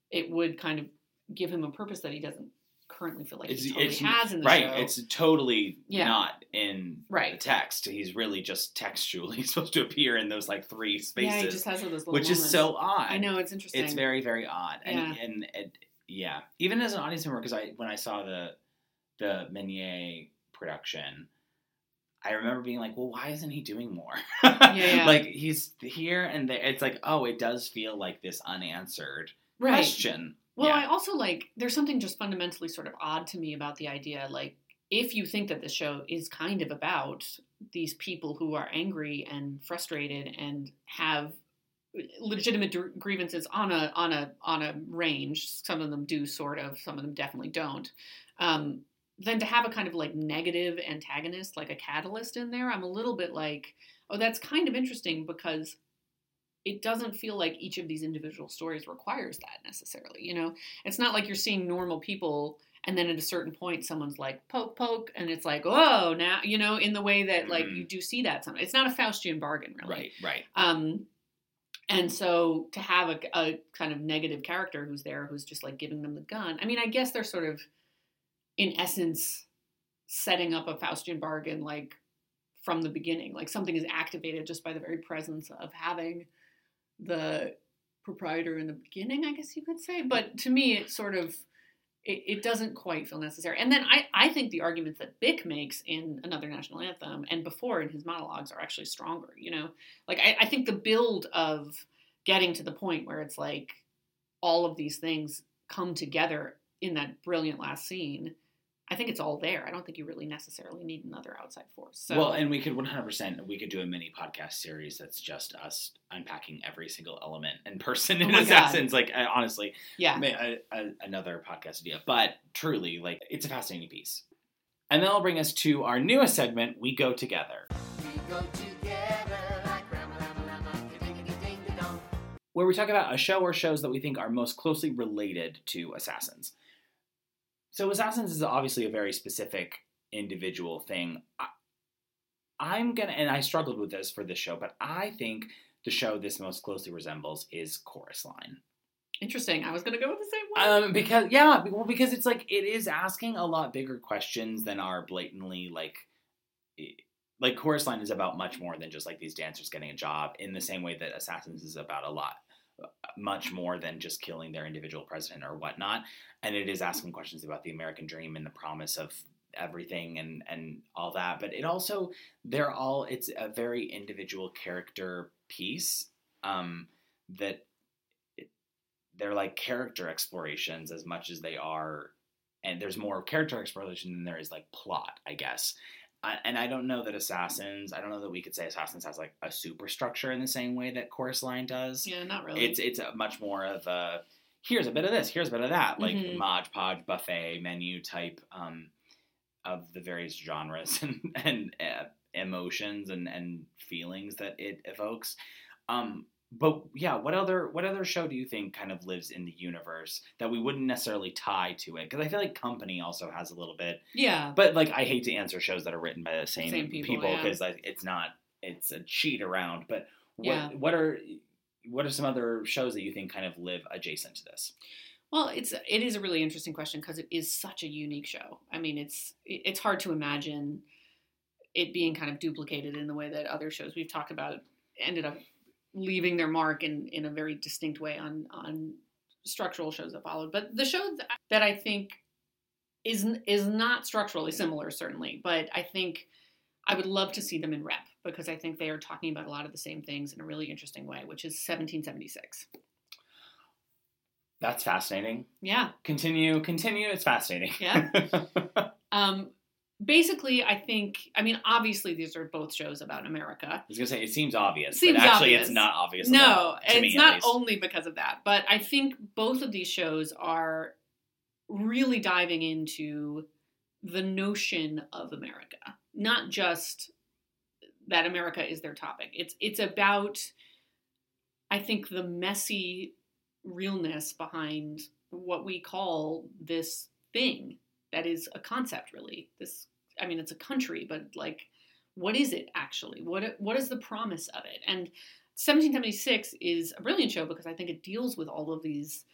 it 0.09 0.31
would 0.31 0.59
kind 0.59 0.79
of 0.79 0.85
give 1.35 1.51
him 1.51 1.63
a 1.63 1.71
purpose 1.71 1.99
that 2.01 2.11
he 2.11 2.19
doesn't 2.19 2.47
currently 2.89 3.23
feel 3.23 3.39
like 3.39 3.49
he 3.49 3.69
totally 3.71 3.95
has 3.95 4.33
in 4.33 4.41
the 4.41 4.45
right 4.45 4.63
show. 4.63 4.73
it's 4.81 5.01
totally 5.07 5.77
Yeah. 5.87 6.05
not 6.07 6.43
in 6.51 7.03
Right. 7.09 7.31
the 7.33 7.37
text 7.37 7.85
he's 7.85 8.15
really 8.15 8.41
just 8.41 8.75
textually 8.75 9.43
supposed 9.43 9.73
to 9.73 9.81
appear 9.81 10.17
in 10.17 10.27
those 10.27 10.49
like 10.49 10.65
three 10.67 10.99
spaces 10.99 11.33
yeah, 11.35 11.41
he 11.43 11.47
just 11.49 11.65
has 11.65 11.81
all 11.83 11.89
those 11.89 12.01
little 12.01 12.13
which 12.13 12.29
is 12.29 12.49
so 12.49 12.75
odd 12.75 13.07
I 13.09 13.17
know 13.17 13.37
it's 13.37 13.53
interesting. 13.53 13.83
It's 13.85 13.93
very, 13.93 14.21
very 14.21 14.45
odd, 14.45 14.79
and 14.83 14.97
Yeah. 15.15 15.23
and, 15.23 15.47
and 15.53 15.71
Yeah, 16.07 16.39
even 16.57 16.81
as 16.81 16.93
an 16.93 16.99
audience 16.99 17.25
member, 17.25 17.39
because 17.39 17.53
I 17.53 17.73
when 17.77 17.87
I 17.87 17.95
saw 17.95 18.23
the 18.23 18.55
the 19.19 19.47
Menier 19.51 20.27
production, 20.53 21.27
I 22.23 22.31
remember 22.31 22.61
being 22.63 22.79
like, 22.79 22.97
"Well, 22.97 23.11
why 23.11 23.29
isn't 23.29 23.49
he 23.51 23.61
doing 23.61 23.93
more?" 23.93 24.15
yeah. 24.43 25.03
like 25.07 25.23
he's 25.25 25.73
here 25.79 26.23
and 26.23 26.49
there. 26.49 26.57
It's 26.61 26.81
like, 26.81 26.99
oh, 27.03 27.25
it 27.25 27.37
does 27.37 27.67
feel 27.67 27.97
like 27.97 28.21
this 28.21 28.41
unanswered 28.45 29.31
question. 29.61 30.35
Well, 30.59 30.67
Yeah. 30.67 30.75
I 30.75 30.85
also 30.87 31.15
like 31.15 31.45
there's 31.55 31.73
something 31.73 32.01
just 32.01 32.17
fundamentally 32.17 32.67
sort 32.67 32.87
of 32.87 32.93
odd 33.01 33.27
to 33.27 33.39
me 33.39 33.53
about 33.53 33.77
the 33.77 33.87
idea 33.87 34.27
like 34.29 34.57
if 34.91 35.15
you 35.15 35.25
think 35.25 35.47
that 35.47 35.61
the 35.61 35.69
show 35.69 36.01
is 36.09 36.27
kind 36.27 36.61
of 36.61 36.69
about 36.71 37.25
these 37.71 37.93
people 37.93 38.35
who 38.35 38.55
are 38.55 38.67
angry 38.73 39.25
and 39.31 39.63
frustrated 39.63 40.35
and 40.37 40.69
have 40.85 41.31
legitimate 42.19 42.99
grievances 42.99 43.47
on 43.53 43.71
a 43.71 43.91
on 43.95 44.11
a 44.11 44.31
on 44.41 44.61
a 44.61 44.75
range 44.89 45.49
some 45.49 45.79
of 45.79 45.89
them 45.91 46.03
do 46.05 46.25
sort 46.25 46.59
of 46.59 46.77
some 46.77 46.97
of 46.97 47.05
them 47.05 47.13
definitely 47.13 47.49
don't 47.49 47.93
um, 48.39 48.81
then 49.17 49.39
to 49.39 49.45
have 49.45 49.65
a 49.65 49.69
kind 49.69 49.87
of 49.87 49.93
like 49.93 50.13
negative 50.13 50.77
antagonist 50.87 51.55
like 51.55 51.69
a 51.69 51.75
catalyst 51.75 52.35
in 52.35 52.51
there 52.51 52.69
i'm 52.69 52.83
a 52.83 52.87
little 52.87 53.15
bit 53.15 53.31
like 53.31 53.73
oh 54.09 54.17
that's 54.17 54.39
kind 54.39 54.67
of 54.67 54.75
interesting 54.75 55.25
because 55.25 55.77
it 56.65 56.81
doesn't 56.81 57.15
feel 57.15 57.37
like 57.37 57.55
each 57.59 57.77
of 57.77 57.87
these 57.87 58.03
individual 58.03 58.49
stories 58.49 58.87
requires 58.87 59.37
that 59.39 59.59
necessarily. 59.65 60.21
You 60.21 60.33
know, 60.35 60.53
it's 60.85 60.99
not 60.99 61.13
like 61.13 61.25
you're 61.27 61.35
seeing 61.35 61.67
normal 61.67 61.99
people 61.99 62.59
and 62.85 62.97
then 62.97 63.09
at 63.09 63.17
a 63.17 63.21
certain 63.21 63.51
point 63.53 63.85
someone's 63.85 64.17
like 64.17 64.47
poke 64.47 64.75
poke 64.77 65.11
and 65.15 65.29
it's 65.29 65.43
like 65.45 65.63
oh 65.65 66.15
now 66.17 66.39
you 66.43 66.57
know 66.57 66.77
in 66.77 66.93
the 66.93 67.01
way 67.01 67.23
that 67.23 67.49
like 67.49 67.65
Mhm. 67.65 67.75
you 67.75 67.83
do 67.85 67.99
see 68.01 68.21
that 68.23 68.45
sometimes. 68.45 68.63
It's 68.63 68.73
not 68.73 68.87
a 68.87 68.95
Faustian 68.95 69.39
bargain 69.39 69.75
really. 69.81 69.93
Right, 69.93 70.11
right. 70.23 70.43
Um, 70.55 71.05
and 71.89 72.11
so 72.11 72.67
to 72.73 72.79
have 72.79 73.09
a, 73.09 73.19
a 73.37 73.59
kind 73.73 73.91
of 73.91 73.99
negative 73.99 74.43
character 74.43 74.85
who's 74.85 75.03
there 75.03 75.25
who's 75.25 75.43
just 75.43 75.63
like 75.63 75.77
giving 75.77 76.01
them 76.01 76.13
the 76.15 76.21
gun. 76.21 76.57
I 76.61 76.65
mean, 76.65 76.79
I 76.79 76.85
guess 76.87 77.11
they're 77.11 77.23
sort 77.23 77.45
of 77.49 77.61
in 78.57 78.79
essence 78.79 79.45
setting 80.07 80.53
up 80.53 80.67
a 80.67 80.75
Faustian 80.75 81.19
bargain 81.19 81.61
like 81.61 81.95
from 82.63 82.81
the 82.81 82.89
beginning. 82.89 83.33
Like 83.33 83.49
something 83.49 83.75
is 83.75 83.85
activated 83.91 84.45
just 84.45 84.63
by 84.63 84.73
the 84.73 84.79
very 84.79 84.97
presence 84.97 85.49
of 85.49 85.71
having 85.73 86.25
the 86.99 87.55
proprietor 88.03 88.57
in 88.57 88.67
the 88.67 88.73
beginning, 88.73 89.25
I 89.25 89.33
guess 89.33 89.55
you 89.55 89.63
could 89.63 89.79
say. 89.79 90.01
But 90.01 90.37
to 90.39 90.49
me, 90.49 90.77
it 90.77 90.89
sort 90.89 91.15
of 91.15 91.35
it, 92.05 92.23
it 92.25 92.43
doesn't 92.43 92.75
quite 92.75 93.07
feel 93.07 93.19
necessary. 93.19 93.57
And 93.59 93.71
then 93.71 93.85
I, 93.89 94.07
I 94.13 94.29
think 94.29 94.51
the 94.51 94.61
arguments 94.61 94.99
that 94.99 95.19
Byck 95.19 95.45
makes 95.45 95.83
in 95.85 96.21
another 96.23 96.47
national 96.47 96.81
anthem 96.81 97.25
and 97.29 97.43
before 97.43 97.81
in 97.81 97.89
his 97.89 98.05
monologues 98.05 98.51
are 98.51 98.61
actually 98.61 98.85
stronger. 98.85 99.29
You 99.37 99.51
know, 99.51 99.69
like 100.07 100.19
I, 100.19 100.37
I 100.41 100.45
think 100.45 100.65
the 100.65 100.73
build 100.73 101.27
of 101.33 101.85
getting 102.25 102.53
to 102.53 102.63
the 102.63 102.71
point 102.71 103.07
where 103.07 103.21
it's 103.21 103.37
like 103.37 103.71
all 104.41 104.65
of 104.65 104.77
these 104.77 104.97
things 104.97 105.43
come 105.67 105.93
together 105.93 106.55
in 106.81 106.95
that 106.95 107.21
brilliant 107.23 107.59
last 107.59 107.87
scene. 107.87 108.35
I 108.91 108.95
think 108.95 109.09
it's 109.09 109.19
all 109.19 109.37
there. 109.37 109.65
I 109.67 109.71
don't 109.71 109.85
think 109.85 109.99
you 109.99 110.05
really 110.05 110.25
necessarily 110.25 110.83
need 110.83 111.05
another 111.05 111.37
outside 111.39 111.65
force. 111.75 111.99
So 111.99 112.17
well, 112.17 112.31
and 112.31 112.49
we 112.49 112.59
could 112.59 112.75
100% 112.75 113.45
we 113.45 113.59
could 113.59 113.69
do 113.69 113.81
a 113.81 113.85
mini 113.85 114.11
podcast 114.17 114.53
series 114.53 114.97
that's 114.97 115.21
just 115.21 115.53
us 115.55 115.91
unpacking 116.09 116.61
every 116.63 116.89
single 116.89 117.19
element 117.21 117.57
and 117.67 117.79
person 117.79 118.17
oh 118.17 118.25
in 118.25 118.29
Oh 118.29 118.33
my 118.33 118.39
God. 118.39 118.43
Assassins. 118.43 118.91
Like 118.91 119.11
honestly, 119.13 119.73
yeah, 119.97 120.19
a, 120.19 120.57
a, 120.71 120.91
another 121.01 121.43
podcast 121.47 121.81
idea. 121.81 122.01
But 122.05 122.31
truly, 122.53 122.99
like 122.99 123.21
it's 123.29 123.45
a 123.45 123.49
fascinating 123.49 123.89
piece. 123.89 124.23
And 124.89 125.03
then 125.03 125.09
I'll 125.09 125.21
bring 125.21 125.37
us 125.37 125.53
to 125.53 125.83
our 125.83 125.99
newest 125.99 126.35
segment, 126.35 126.77
We 126.79 126.95
Go 126.95 127.13
Together. 127.13 127.67
Where 132.53 132.65
we 132.65 132.73
talk 132.73 132.89
about 132.89 133.13
a 133.13 133.17
show 133.17 133.39
or 133.39 133.53
shows 133.53 133.83
that 133.83 133.91
we 133.91 133.99
think 133.99 134.17
are 134.17 134.31
most 134.31 134.57
closely 134.57 134.89
related 134.89 135.59
to 135.67 135.93
Assassins. 135.95 136.53
So 137.71 137.91
Assassins 137.91 138.31
is 138.31 138.43
obviously 138.43 138.85
a 138.85 138.89
very 138.89 139.13
specific 139.13 139.79
individual 140.11 140.79
thing. 140.79 141.21
I, 141.39 141.47
I'm 142.59 142.93
gonna, 142.95 143.11
and 143.13 143.29
I 143.29 143.39
struggled 143.41 143.79
with 143.79 143.91
this 143.91 144.11
for 144.11 144.23
this 144.23 144.37
show, 144.39 144.55
but 144.55 144.75
I 144.81 145.11
think 145.17 145.45
the 145.85 145.91
show 145.91 146.17
this 146.17 146.39
most 146.39 146.63
closely 146.63 146.91
resembles 146.91 147.47
is 147.51 147.77
Chorus 147.77 148.25
Line. 148.25 148.57
interesting. 149.21 149.63
I 149.63 149.71
was 149.71 149.83
gonna 149.83 149.99
go 149.99 150.09
with 150.09 150.19
the 150.19 150.31
same 150.31 150.45
one. 150.73 150.83
Um, 150.83 150.93
because 150.93 151.25
yeah, 151.29 151.63
well, 151.69 151.85
because 151.85 152.13
it's 152.13 152.25
like 152.25 152.45
it 152.49 152.63
is 152.65 152.87
asking 152.87 153.35
a 153.35 153.45
lot 153.45 153.73
bigger 153.73 153.97
questions 153.97 154.63
than 154.63 154.79
are 154.79 155.05
blatantly 155.05 155.69
like, 155.73 155.95
like 157.39 157.55
chorus 157.55 157.87
line 157.87 158.01
is 158.01 158.11
about 158.11 158.37
much 158.37 158.59
more 158.59 158.77
than 158.77 158.91
just 158.91 159.05
like 159.05 159.19
these 159.19 159.33
dancers 159.33 159.69
getting 159.69 159.91
a 159.91 159.95
job. 159.95 160.31
In 160.39 160.53
the 160.53 160.61
same 160.61 160.83
way 160.83 160.97
that 160.99 161.15
Assassins 161.15 161.63
is 161.63 161.75
about 161.75 162.03
a 162.05 162.11
lot, 162.11 162.33
much 163.17 163.51
more 163.51 163.77
than 163.77 163.99
just 163.99 164.21
killing 164.21 164.51
their 164.51 164.65
individual 164.65 165.03
president 165.03 165.43
or 165.43 165.57
whatnot. 165.57 166.03
And 166.43 166.55
it 166.55 166.69
is 166.69 166.81
asking 166.81 167.11
questions 167.11 167.43
about 167.43 167.63
the 167.63 167.71
American 167.71 168.07
dream 168.07 168.35
and 168.35 168.45
the 168.45 168.51
promise 168.51 168.97
of 168.97 169.11
everything 169.53 170.19
and 170.19 170.43
and 170.47 170.79
all 170.95 171.13
that. 171.13 171.39
But 171.39 171.53
it 171.53 171.65
also 171.65 172.11
they're 172.45 172.71
all 172.71 173.05
it's 173.05 173.29
a 173.37 173.49
very 173.49 173.85
individual 173.85 174.49
character 174.51 175.31
piece 175.47 176.05
um, 176.43 176.87
that 177.37 177.65
they're 179.17 179.33
like 179.33 179.55
character 179.55 180.09
explorations 180.09 180.91
as 180.91 181.05
much 181.05 181.29
as 181.29 181.41
they 181.41 181.57
are 181.57 182.11
and 182.63 182.81
there's 182.81 182.97
more 182.97 183.21
character 183.21 183.59
exploration 183.61 184.11
than 184.11 184.23
there 184.23 184.39
is 184.39 184.51
like 184.51 184.65
plot 184.71 185.19
i 185.27 185.33
guess 185.33 185.75
I, 186.23 186.37
and 186.43 186.57
i 186.57 186.67
don't 186.67 186.87
know 186.87 187.03
that 187.03 187.15
assassins 187.15 187.93
i 187.93 188.01
don't 188.01 188.09
know 188.09 188.19
that 188.21 188.29
we 188.31 188.41
could 188.41 188.53
say 188.55 188.65
assassins 188.65 189.05
has 189.05 189.17
like 189.17 189.33
a 189.41 189.51
superstructure 189.51 190.31
in 190.31 190.41
the 190.41 190.47
same 190.47 190.75
way 190.75 190.91
that 190.91 191.09
chorus 191.09 191.41
line 191.43 191.65
does 191.65 192.05
yeah, 192.05 192.23
not 192.23 192.43
really. 192.43 192.65
it's 192.65 192.79
it's 192.79 192.99
a 192.99 193.15
much 193.15 193.39
more 193.39 193.65
of 193.65 193.87
a 193.87 194.21
here's 194.61 194.87
a 194.87 194.91
bit 194.91 195.05
of 195.05 195.11
this 195.11 195.29
here's 195.29 195.47
a 195.47 195.51
bit 195.51 195.61
of 195.61 195.69
that 195.69 195.99
like 195.99 196.15
Mhm. 196.17 196.35
mod 196.35 196.69
podge 196.73 197.05
buffet 197.05 197.61
menu 197.61 198.01
type 198.03 198.41
um 198.51 198.89
of 199.65 199.91
the 199.93 200.01
various 200.01 200.35
genres 200.35 201.01
and 201.03 201.19
and 201.43 201.75
uh, 201.79 202.03
emotions 202.33 203.09
and 203.09 203.27
and 203.29 203.65
feelings 203.77 204.35
that 204.35 204.55
it 204.59 204.81
evokes 204.85 205.35
um 205.87 206.25
but 206.51 206.81
yeah 206.95 207.15
what 207.15 207.33
other 207.33 207.69
what 207.69 207.85
other 207.85 208.03
show 208.03 208.27
do 208.27 208.35
you 208.35 208.45
think 208.45 208.73
kind 208.73 208.91
of 208.91 209.05
lives 209.05 209.29
in 209.29 209.45
the 209.45 209.53
universe 209.55 210.21
that 210.39 210.49
we 210.49 210.59
wouldn't 210.59 210.85
necessarily 210.85 211.29
tie 211.31 211.75
to 211.77 211.97
it 211.97 212.09
because 212.09 212.25
i 212.25 212.27
feel 212.27 212.39
like 212.39 212.59
company 212.59 212.99
also 213.01 213.29
has 213.29 213.51
a 213.51 213.55
little 213.55 213.75
bit 213.77 214.01
yeah, 214.15 214.51
but 214.55 214.73
like 214.73 214.89
i 214.91 215.03
hate 215.03 215.23
to 215.23 215.33
answer 215.33 215.59
shows 215.59 215.83
that 215.83 215.93
are 215.93 215.99
written 215.99 216.23
by 216.23 216.39
the 216.39 216.47
same, 216.47 216.71
Same 216.71 216.89
people, 216.89 217.15
people 217.15 217.29
yeah. 217.29 217.41
because 217.41 217.61
like 217.61 217.79
it's 217.83 218.03
not 218.03 218.29
it's 218.63 218.91
a 218.91 218.99
cheat 219.01 219.41
around 219.41 219.85
but 219.87 220.07
what 220.37 220.45
Yeah. 220.45 220.69
what 220.69 220.93
are 220.93 221.19
what 221.89 222.05
are 222.05 222.09
some 222.09 222.25
other 222.25 222.65
shows 222.65 222.93
that 222.95 223.03
you 223.03 223.11
think 223.11 223.31
kind 223.31 223.45
of 223.45 223.57
live 223.57 223.81
adjacent 223.91 224.35
to 224.35 224.45
this 224.45 224.73
Well, 225.31 225.49
it's 225.49 225.71
it 225.71 226.01
is 226.01 226.15
a 226.15 226.19
really 226.19 226.41
interesting 226.41 226.73
question 226.73 226.99
because 226.99 227.19
it 227.19 227.27
is 227.29 227.53
such 227.53 227.83
a 227.83 227.87
unique 227.87 228.25
show. 228.25 228.59
I 228.73 228.79
mean, 228.79 228.97
it's 228.97 229.35
it's 229.45 229.79
hard 229.79 229.99
to 230.01 230.11
imagine 230.11 230.81
it 231.75 231.93
being 231.93 232.15
kind 232.15 232.31
of 232.31 232.39
duplicated 232.39 232.97
in 232.97 233.05
the 233.05 233.13
way 233.13 233.29
that 233.29 233.45
other 233.45 233.69
shows 233.69 233.93
we've 233.95 234.11
talked 234.11 234.31
about 234.31 234.55
ended 234.99 235.25
up 235.25 235.37
leaving 236.01 236.37
their 236.37 236.47
mark 236.47 236.83
in 236.83 237.07
in 237.07 237.25
a 237.25 237.29
very 237.29 237.55
distinct 237.55 237.99
way 237.99 238.17
on 238.17 238.47
on 238.51 238.93
structural 239.45 239.91
shows 239.91 240.13
that 240.13 240.23
followed. 240.23 240.51
But 240.51 240.75
the 240.75 240.85
show 240.85 241.17
that 241.49 241.61
I 241.63 241.75
think 241.75 242.11
is 243.05 243.25
is 243.47 243.65
not 243.65 244.05
structurally 244.05 244.51
similar, 244.51 244.91
certainly, 244.91 245.41
but 245.43 245.69
I 245.73 245.83
think 245.83 246.27
I 246.87 246.95
would 246.95 247.05
love 247.05 247.31
to 247.33 247.41
see 247.41 247.59
them 247.59 247.73
in 247.73 247.83
rep 247.83 248.07
because 248.23 248.49
I 248.49 248.55
think 248.55 248.77
they 248.79 248.89
are 248.89 248.97
talking 248.97 249.31
about 249.31 249.45
a 249.47 249.49
lot 249.49 249.65
of 249.65 249.71
the 249.71 249.77
same 249.77 250.01
things 250.01 250.33
in 250.33 250.41
a 250.41 250.45
really 250.45 250.65
interesting 250.65 251.05
way, 251.05 251.23
which 251.25 251.45
is 251.45 251.53
1776. 251.65 252.67
that's 254.61 254.83
fascinating 254.83 255.45
Yeah. 255.61 255.91
continue 256.03 256.59
continue 256.61 257.07
it's 257.09 257.23
fascinating 257.23 257.71
Yeah. 257.79 258.09
Um, 259.11 259.49
basically, 260.03 260.63
I 260.63 260.75
think. 260.79 261.17
I 261.35 261.41
mean, 261.41 261.59
obviously, 261.65 262.13
these 262.13 262.35
are 262.35 262.45
both 262.45 262.73
shows 262.73 263.01
about 263.01 263.25
America. 263.25 263.67
I 263.67 263.83
was 263.87 263.97
gonna 263.97 264.07
say 264.07 264.23
it 264.23 264.29
seems 264.33 264.55
obvious, 264.55 264.99
Seems 264.99 265.17
but 265.17 265.25
actually 265.25 265.55
obvious. 265.55 265.61
it's 265.63 265.69
not 265.71 265.93
obvious. 265.95 266.29
No, 266.29 266.77
it's 266.87 267.01
me, 267.01 267.15
not 267.15 267.41
only 267.45 267.75
because 267.77 268.05
of 268.05 268.15
that, 268.15 268.39
but 268.45 268.63
I 268.69 268.77
think 268.77 269.15
both 269.35 269.61
of 269.61 269.71
these 269.71 269.87
shows 269.87 270.31
are 270.33 270.93
really 271.67 272.19
diving 272.19 272.61
into 272.61 273.45
the 274.03 274.21
notion 274.23 275.01
of 275.13 275.33
America, 275.33 275.77
not 276.13 276.49
just 276.49 277.11
that 278.07 278.25
America 278.25 278.67
is 278.67 278.81
their 278.81 278.95
topic. 278.95 279.29
It's 279.33 279.55
it's 279.59 279.79
about, 279.79 280.39
I 281.69 281.79
think, 281.79 282.09
the 282.09 282.23
messy 282.23 283.13
realness 283.63 284.33
behind 284.33 285.01
what 285.31 285.65
we 285.65 285.79
call 285.79 286.45
this 286.59 287.09
thing 287.33 287.77
that 288.11 288.25
is 288.25 288.49
a 288.53 288.59
concept, 288.59 289.13
really. 289.13 289.49
This, 289.59 289.87
I 290.19 290.25
mean, 290.25 290.39
it's 290.39 290.51
a 290.51 290.55
country, 290.55 291.05
but 291.07 291.27
like, 291.35 291.61
what 292.15 292.35
is 292.35 292.53
it 292.53 292.69
actually? 292.75 293.23
What 293.23 293.55
what 293.59 293.77
is 293.77 293.89
the 293.89 293.97
promise 293.97 294.47
of 294.49 294.63
it? 294.65 294.81
And 294.87 295.09
1776 295.55 296.55
is 296.61 296.93
a 296.97 297.01
brilliant 297.01 297.31
show 297.31 297.45
because 297.45 297.65
I 297.65 297.73
think 297.73 297.89
it 297.89 298.03
deals 298.03 298.37
with 298.37 298.47
all 298.47 298.71
of 298.71 298.81
these 298.81 299.25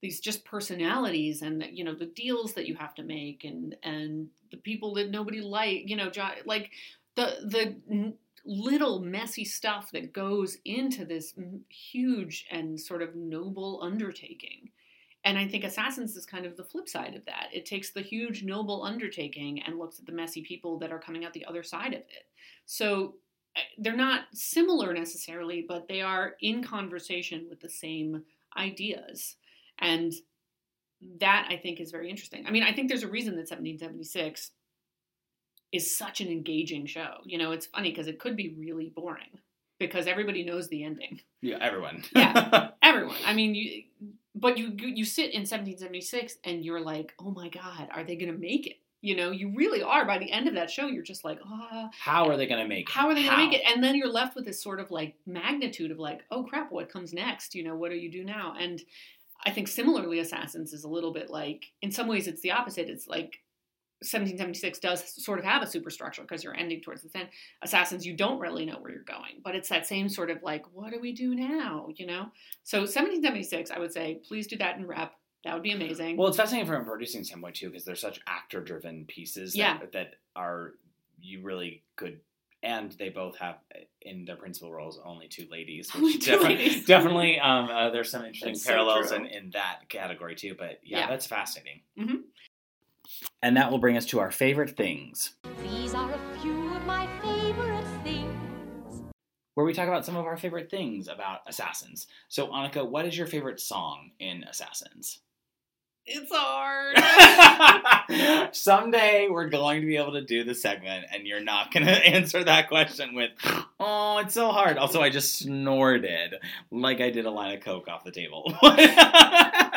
these 0.00 0.20
just 0.20 0.44
personalities 0.44 1.42
and 1.42 1.64
you 1.72 1.84
know 1.84 1.94
the 1.94 2.06
deals 2.06 2.54
that 2.54 2.66
you 2.66 2.74
have 2.76 2.94
to 2.94 3.02
make 3.02 3.44
and 3.44 3.76
and 3.82 4.28
the 4.50 4.56
people 4.56 4.94
that 4.94 5.10
nobody 5.10 5.40
like 5.40 5.88
you 5.88 5.96
know 5.96 6.10
like 6.44 6.70
the 7.16 7.76
the 7.86 8.12
little 8.44 9.00
messy 9.00 9.44
stuff 9.44 9.90
that 9.92 10.12
goes 10.12 10.56
into 10.64 11.04
this 11.04 11.34
huge 11.68 12.46
and 12.50 12.80
sort 12.80 13.02
of 13.02 13.14
noble 13.14 13.80
undertaking 13.82 14.70
and 15.28 15.36
I 15.36 15.46
think 15.46 15.62
Assassins 15.62 16.16
is 16.16 16.24
kind 16.24 16.46
of 16.46 16.56
the 16.56 16.64
flip 16.64 16.88
side 16.88 17.14
of 17.14 17.22
that. 17.26 17.48
It 17.52 17.66
takes 17.66 17.90
the 17.90 18.00
huge 18.00 18.44
noble 18.44 18.82
undertaking 18.82 19.60
and 19.62 19.78
looks 19.78 19.98
at 19.98 20.06
the 20.06 20.12
messy 20.12 20.40
people 20.40 20.78
that 20.78 20.90
are 20.90 20.98
coming 20.98 21.22
out 21.22 21.34
the 21.34 21.44
other 21.44 21.62
side 21.62 21.92
of 21.92 22.00
it. 22.00 22.24
So 22.64 23.16
uh, 23.54 23.60
they're 23.76 23.94
not 23.94 24.22
similar 24.32 24.94
necessarily, 24.94 25.66
but 25.68 25.86
they 25.86 26.00
are 26.00 26.36
in 26.40 26.64
conversation 26.64 27.44
with 27.50 27.60
the 27.60 27.68
same 27.68 28.22
ideas. 28.56 29.36
And 29.78 30.14
that 31.20 31.46
I 31.50 31.58
think 31.58 31.78
is 31.78 31.90
very 31.90 32.08
interesting. 32.08 32.46
I 32.46 32.50
mean, 32.50 32.62
I 32.62 32.72
think 32.72 32.88
there's 32.88 33.02
a 33.02 33.08
reason 33.08 33.34
that 33.34 33.50
1776 33.50 34.52
is 35.72 35.94
such 35.94 36.22
an 36.22 36.28
engaging 36.28 36.86
show. 36.86 37.16
You 37.24 37.36
know, 37.36 37.52
it's 37.52 37.66
funny 37.66 37.90
because 37.90 38.06
it 38.06 38.18
could 38.18 38.34
be 38.34 38.54
really 38.58 38.94
boring 38.96 39.40
because 39.78 40.06
everybody 40.06 40.42
knows 40.42 40.68
the 40.68 40.84
ending. 40.84 41.20
Yeah, 41.42 41.58
everyone. 41.60 42.04
Yeah. 42.16 42.70
Everyone. 42.82 43.16
I 43.26 43.34
mean, 43.34 43.54
you 43.54 43.82
but 44.34 44.58
you 44.58 44.72
you 44.78 44.88
you 44.88 45.04
sit 45.04 45.32
in 45.34 45.40
1776 45.40 46.38
and 46.44 46.64
you're 46.64 46.80
like, 46.80 47.14
"Oh 47.18 47.30
my 47.30 47.48
god, 47.48 47.88
are 47.92 48.04
they 48.04 48.16
going 48.16 48.32
to 48.32 48.38
make 48.38 48.66
it?" 48.66 48.76
You 49.00 49.14
know, 49.14 49.30
you 49.30 49.52
really 49.54 49.80
are 49.82 50.04
by 50.04 50.18
the 50.18 50.30
end 50.32 50.48
of 50.48 50.54
that 50.54 50.70
show, 50.70 50.86
you're 50.86 51.02
just 51.04 51.24
like, 51.24 51.38
"Ah, 51.44 51.88
How 51.98 52.28
are 52.28 52.36
they 52.36 52.46
going 52.46 52.62
to 52.62 52.68
make 52.68 52.88
it? 52.88 52.92
how 52.92 53.08
are 53.08 53.14
they 53.14 53.22
going 53.24 53.36
to 53.36 53.44
make 53.46 53.52
it?" 53.54 53.62
And 53.66 53.82
then 53.82 53.94
you're 53.94 54.10
left 54.10 54.34
with 54.34 54.44
this 54.44 54.62
sort 54.62 54.80
of 54.80 54.90
like 54.90 55.14
magnitude 55.26 55.90
of 55.90 55.98
like, 55.98 56.24
"Oh 56.30 56.44
crap, 56.44 56.72
what 56.72 56.90
comes 56.90 57.12
next?" 57.12 57.54
You 57.54 57.64
know, 57.64 57.76
what 57.76 57.90
do 57.90 57.96
you 57.96 58.10
do 58.10 58.24
now? 58.24 58.54
And 58.58 58.80
I 59.44 59.50
think 59.50 59.68
similarly 59.68 60.18
Assassins 60.18 60.72
is 60.72 60.84
a 60.84 60.88
little 60.88 61.12
bit 61.12 61.30
like 61.30 61.66
in 61.80 61.92
some 61.92 62.08
ways 62.08 62.26
it's 62.26 62.42
the 62.42 62.50
opposite. 62.52 62.88
It's 62.88 63.06
like 63.06 63.38
1776 64.00 64.78
does 64.78 65.24
sort 65.24 65.38
of 65.38 65.44
have 65.44 65.62
a 65.62 65.66
superstructure 65.66 66.22
because 66.22 66.44
you're 66.44 66.54
ending 66.54 66.80
towards 66.80 67.02
the 67.02 67.18
end. 67.18 67.28
Assassins, 67.62 68.06
you 68.06 68.16
don't 68.16 68.38
really 68.38 68.64
know 68.64 68.78
where 68.80 68.92
you're 68.92 69.02
going, 69.02 69.40
but 69.42 69.54
it's 69.54 69.68
that 69.70 69.86
same 69.86 70.08
sort 70.08 70.30
of 70.30 70.42
like, 70.42 70.64
what 70.72 70.92
do 70.92 71.00
we 71.00 71.12
do 71.12 71.34
now? 71.34 71.88
You 71.96 72.06
know? 72.06 72.26
So 72.62 72.78
1776, 72.80 73.70
I 73.70 73.78
would 73.78 73.92
say, 73.92 74.20
please 74.26 74.46
do 74.46 74.56
that 74.58 74.76
in 74.76 74.86
rep. 74.86 75.12
That 75.44 75.54
would 75.54 75.62
be 75.62 75.72
amazing. 75.72 76.16
Well, 76.16 76.28
it's 76.28 76.36
fascinating 76.36 76.66
from 76.68 76.82
a 76.82 76.84
producing 76.84 77.24
standpoint 77.24 77.56
too, 77.56 77.70
because 77.70 77.84
they're 77.84 77.94
such 77.96 78.20
actor-driven 78.26 79.04
pieces 79.06 79.52
that, 79.52 79.58
Yeah. 79.58 79.78
that 79.92 80.14
are 80.36 80.74
you 81.20 81.42
really 81.42 81.82
could, 81.96 82.20
and 82.62 82.92
they 82.92 83.08
both 83.08 83.36
have 83.38 83.56
in 84.02 84.24
their 84.24 84.36
principal 84.36 84.72
roles 84.72 85.00
only 85.04 85.26
two 85.28 85.46
ladies, 85.50 85.92
which 85.94 86.24
two 86.24 86.32
definitely, 86.32 86.56
ladies. 86.56 86.84
definitely, 86.86 87.40
um, 87.40 87.68
uh, 87.68 87.90
there's 87.90 88.10
some 88.10 88.24
interesting 88.24 88.52
That's 88.52 88.66
parallels 88.66 89.08
true. 89.08 89.18
in, 89.18 89.26
in 89.26 89.50
that 89.50 89.88
category 89.88 90.34
too. 90.36 90.54
But 90.58 90.80
yeah, 90.84 91.00
Yeah. 91.00 91.06
that's 91.08 91.26
fascinating. 91.26 91.82
Mhm. 91.98 92.22
And 93.42 93.56
that 93.56 93.70
will 93.70 93.78
bring 93.78 93.96
us 93.96 94.06
to 94.06 94.20
our 94.20 94.30
favorite 94.30 94.76
things, 94.76 95.34
These 95.62 95.94
are 95.94 96.12
a 96.12 96.38
few 96.40 96.74
of 96.74 96.84
my 96.86 97.06
favorite 97.22 97.86
things. 98.04 99.02
where 99.54 99.66
we 99.66 99.72
talk 99.72 99.88
about 99.88 100.04
some 100.06 100.16
of 100.16 100.24
our 100.26 100.36
favorite 100.36 100.70
things 100.70 101.08
about 101.08 101.40
Assassins. 101.46 102.06
So, 102.28 102.48
Annika, 102.48 102.88
what 102.88 103.06
is 103.06 103.16
your 103.18 103.26
favorite 103.26 103.60
song 103.60 104.10
in 104.20 104.44
Assassins? 104.44 105.20
It's 106.08 106.30
hard. 106.34 106.96
Someday 108.54 109.28
we're 109.30 109.48
going 109.48 109.80
to 109.80 109.86
be 109.86 109.96
able 109.96 110.12
to 110.12 110.22
do 110.22 110.44
the 110.44 110.54
segment, 110.54 111.06
and 111.12 111.26
you're 111.26 111.42
not 111.42 111.72
going 111.72 111.86
to 111.86 111.92
answer 111.92 112.42
that 112.44 112.68
question 112.68 113.14
with, 113.14 113.30
"Oh, 113.78 114.18
it's 114.18 114.34
so 114.34 114.50
hard." 114.50 114.78
Also, 114.78 115.00
I 115.00 115.10
just 115.10 115.38
snorted 115.38 116.34
like 116.70 117.00
I 117.00 117.10
did 117.10 117.26
a 117.26 117.30
line 117.30 117.56
of 117.56 117.62
coke 117.62 117.88
off 117.88 118.04
the 118.04 118.10
table. 118.10 118.52
I 118.62 119.68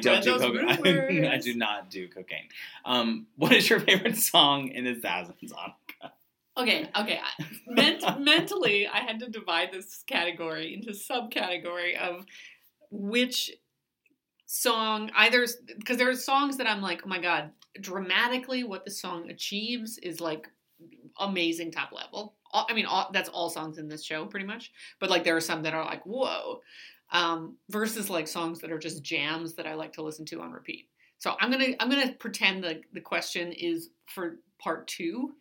don't 0.00 0.22
do 0.22 0.38
cocaine. 0.38 0.96
rumors. 0.96 1.28
I 1.28 1.38
do 1.38 1.54
not 1.54 1.90
do 1.90 2.08
cocaine. 2.08 2.48
Um, 2.84 3.26
what 3.36 3.52
is 3.52 3.68
your 3.68 3.80
favorite 3.80 4.16
song 4.16 4.68
in 4.68 4.86
Assassins? 4.86 5.52
Annika? 5.52 6.10
Okay, 6.56 6.88
okay. 6.98 7.20
Ment- 7.68 8.20
mentally, 8.20 8.88
I 8.88 8.98
had 8.98 9.20
to 9.20 9.28
divide 9.28 9.70
this 9.72 10.02
category 10.06 10.74
into 10.74 10.90
subcategory 10.90 11.96
of 11.96 12.26
which 12.90 13.52
song 14.50 15.10
either 15.14 15.46
because 15.76 15.98
there 15.98 16.08
are 16.08 16.14
songs 16.14 16.56
that 16.56 16.66
I'm 16.66 16.80
like, 16.80 17.02
oh 17.04 17.08
my 17.08 17.20
god, 17.20 17.50
dramatically 17.80 18.64
what 18.64 18.84
the 18.86 18.90
song 18.90 19.30
achieves 19.30 19.98
is 19.98 20.22
like 20.22 20.48
amazing 21.20 21.70
top 21.70 21.92
level. 21.92 22.34
All- 22.52 22.66
I 22.68 22.72
mean, 22.72 22.86
all, 22.86 23.10
that's 23.12 23.28
all 23.28 23.50
songs 23.50 23.76
in 23.76 23.88
this 23.88 24.02
show 24.02 24.24
pretty 24.24 24.46
much. 24.46 24.72
But 25.00 25.10
like 25.10 25.22
there 25.22 25.36
are 25.36 25.40
some 25.40 25.62
that 25.62 25.74
are 25.74 25.84
like 25.84 26.02
whoa, 26.04 26.62
um, 27.12 27.56
versus 27.68 28.08
like 28.08 28.26
songs 28.26 28.58
that 28.60 28.72
are 28.72 28.78
just 28.78 29.02
jams 29.02 29.54
that 29.54 29.66
I 29.66 29.74
like 29.74 29.92
to 29.94 30.02
listen 30.02 30.24
to 30.26 30.40
on 30.40 30.50
repeat. 30.50 30.88
So 31.18 31.36
I'm 31.40 31.50
gonna 31.50 31.74
I'm 31.78 31.90
gonna 31.90 32.14
pretend 32.14 32.64
that 32.64 32.80
the 32.94 33.02
question 33.02 33.52
is 33.52 33.90
for 34.06 34.38
part 34.58 34.86
two, 34.88 35.34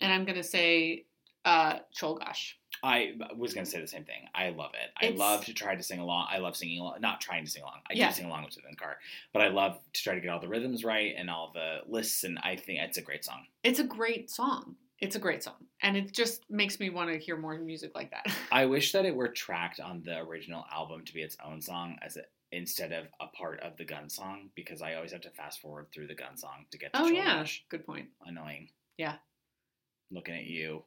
and 0.00 0.10
I'm 0.10 0.24
gonna 0.24 0.42
say 0.42 1.04
uh, 1.44 1.80
Czolgosz. 1.94 2.54
I 2.84 3.14
was 3.34 3.54
going 3.54 3.64
to 3.64 3.70
say 3.70 3.80
the 3.80 3.86
same 3.88 4.04
thing. 4.04 4.28
I 4.34 4.50
love 4.50 4.72
it. 4.74 4.90
I 5.00 5.06
It's- 5.06 5.18
love 5.18 5.44
to 5.46 5.54
try 5.54 5.74
to 5.74 5.82
sing 5.82 6.00
along. 6.00 6.26
I 6.30 6.38
love 6.38 6.54
singing 6.54 6.80
along. 6.80 7.00
Not 7.00 7.20
trying 7.20 7.44
to 7.44 7.50
sing 7.50 7.62
along. 7.62 7.80
I 7.88 7.94
Yeah. 7.94 8.08
do 8.08 8.14
sing 8.14 8.26
along 8.26 8.44
with 8.44 8.58
it 8.58 8.64
in 8.64 8.70
the 8.72 8.76
car, 8.76 8.98
but 9.32 9.40
I 9.42 9.48
love 9.48 9.80
to 9.94 10.02
try 10.02 10.14
to 10.14 10.20
get 10.20 10.28
all 10.28 10.38
the 10.40 10.48
rhythms 10.48 10.84
right 10.84 11.14
and 11.16 11.30
all 11.30 11.50
the 11.52 11.80
lists. 11.86 12.24
And 12.24 12.38
I 12.40 12.56
think 12.56 12.80
it's 12.80 12.98
a 12.98 13.02
great 13.02 13.24
song. 13.24 13.46
It's 13.62 13.78
a 13.78 13.84
great 13.84 14.30
song. 14.30 14.76
It's 15.00 15.16
a 15.16 15.18
great 15.18 15.42
song, 15.42 15.66
and 15.82 15.96
it 15.96 16.12
just 16.12 16.48
makes 16.48 16.78
me 16.78 16.88
want 16.88 17.10
to 17.10 17.18
hear 17.18 17.36
more 17.36 17.58
music 17.58 17.94
like 17.94 18.10
that. 18.12 18.26
I 18.52 18.66
wish 18.66 18.92
that 18.92 19.04
it 19.04 19.14
were 19.14 19.28
tracked 19.28 19.80
on 19.80 20.02
the 20.02 20.18
original 20.18 20.64
album 20.72 21.04
to 21.04 21.12
be 21.12 21.20
its 21.22 21.36
own 21.44 21.60
song 21.60 21.98
as 22.00 22.16
it 22.16 22.30
instead 22.52 22.92
of 22.92 23.08
a 23.20 23.26
part 23.26 23.58
of 23.60 23.76
the 23.76 23.84
gun 23.84 24.08
song 24.08 24.50
because 24.54 24.80
I 24.82 24.94
always 24.94 25.10
have 25.12 25.22
to 25.22 25.30
fast 25.30 25.60
forward 25.60 25.88
through 25.92 26.06
the 26.06 26.14
gun 26.14 26.36
song 26.36 26.66
to 26.70 26.78
get 26.78 26.92
to 26.92 27.02
oh 27.02 27.06
yeah, 27.08 27.38
Rush. 27.38 27.64
good 27.68 27.84
point. 27.84 28.10
Annoying. 28.24 28.70
Yeah. 28.96 29.16
Looking 30.12 30.36
at 30.36 30.44
you, 30.44 30.84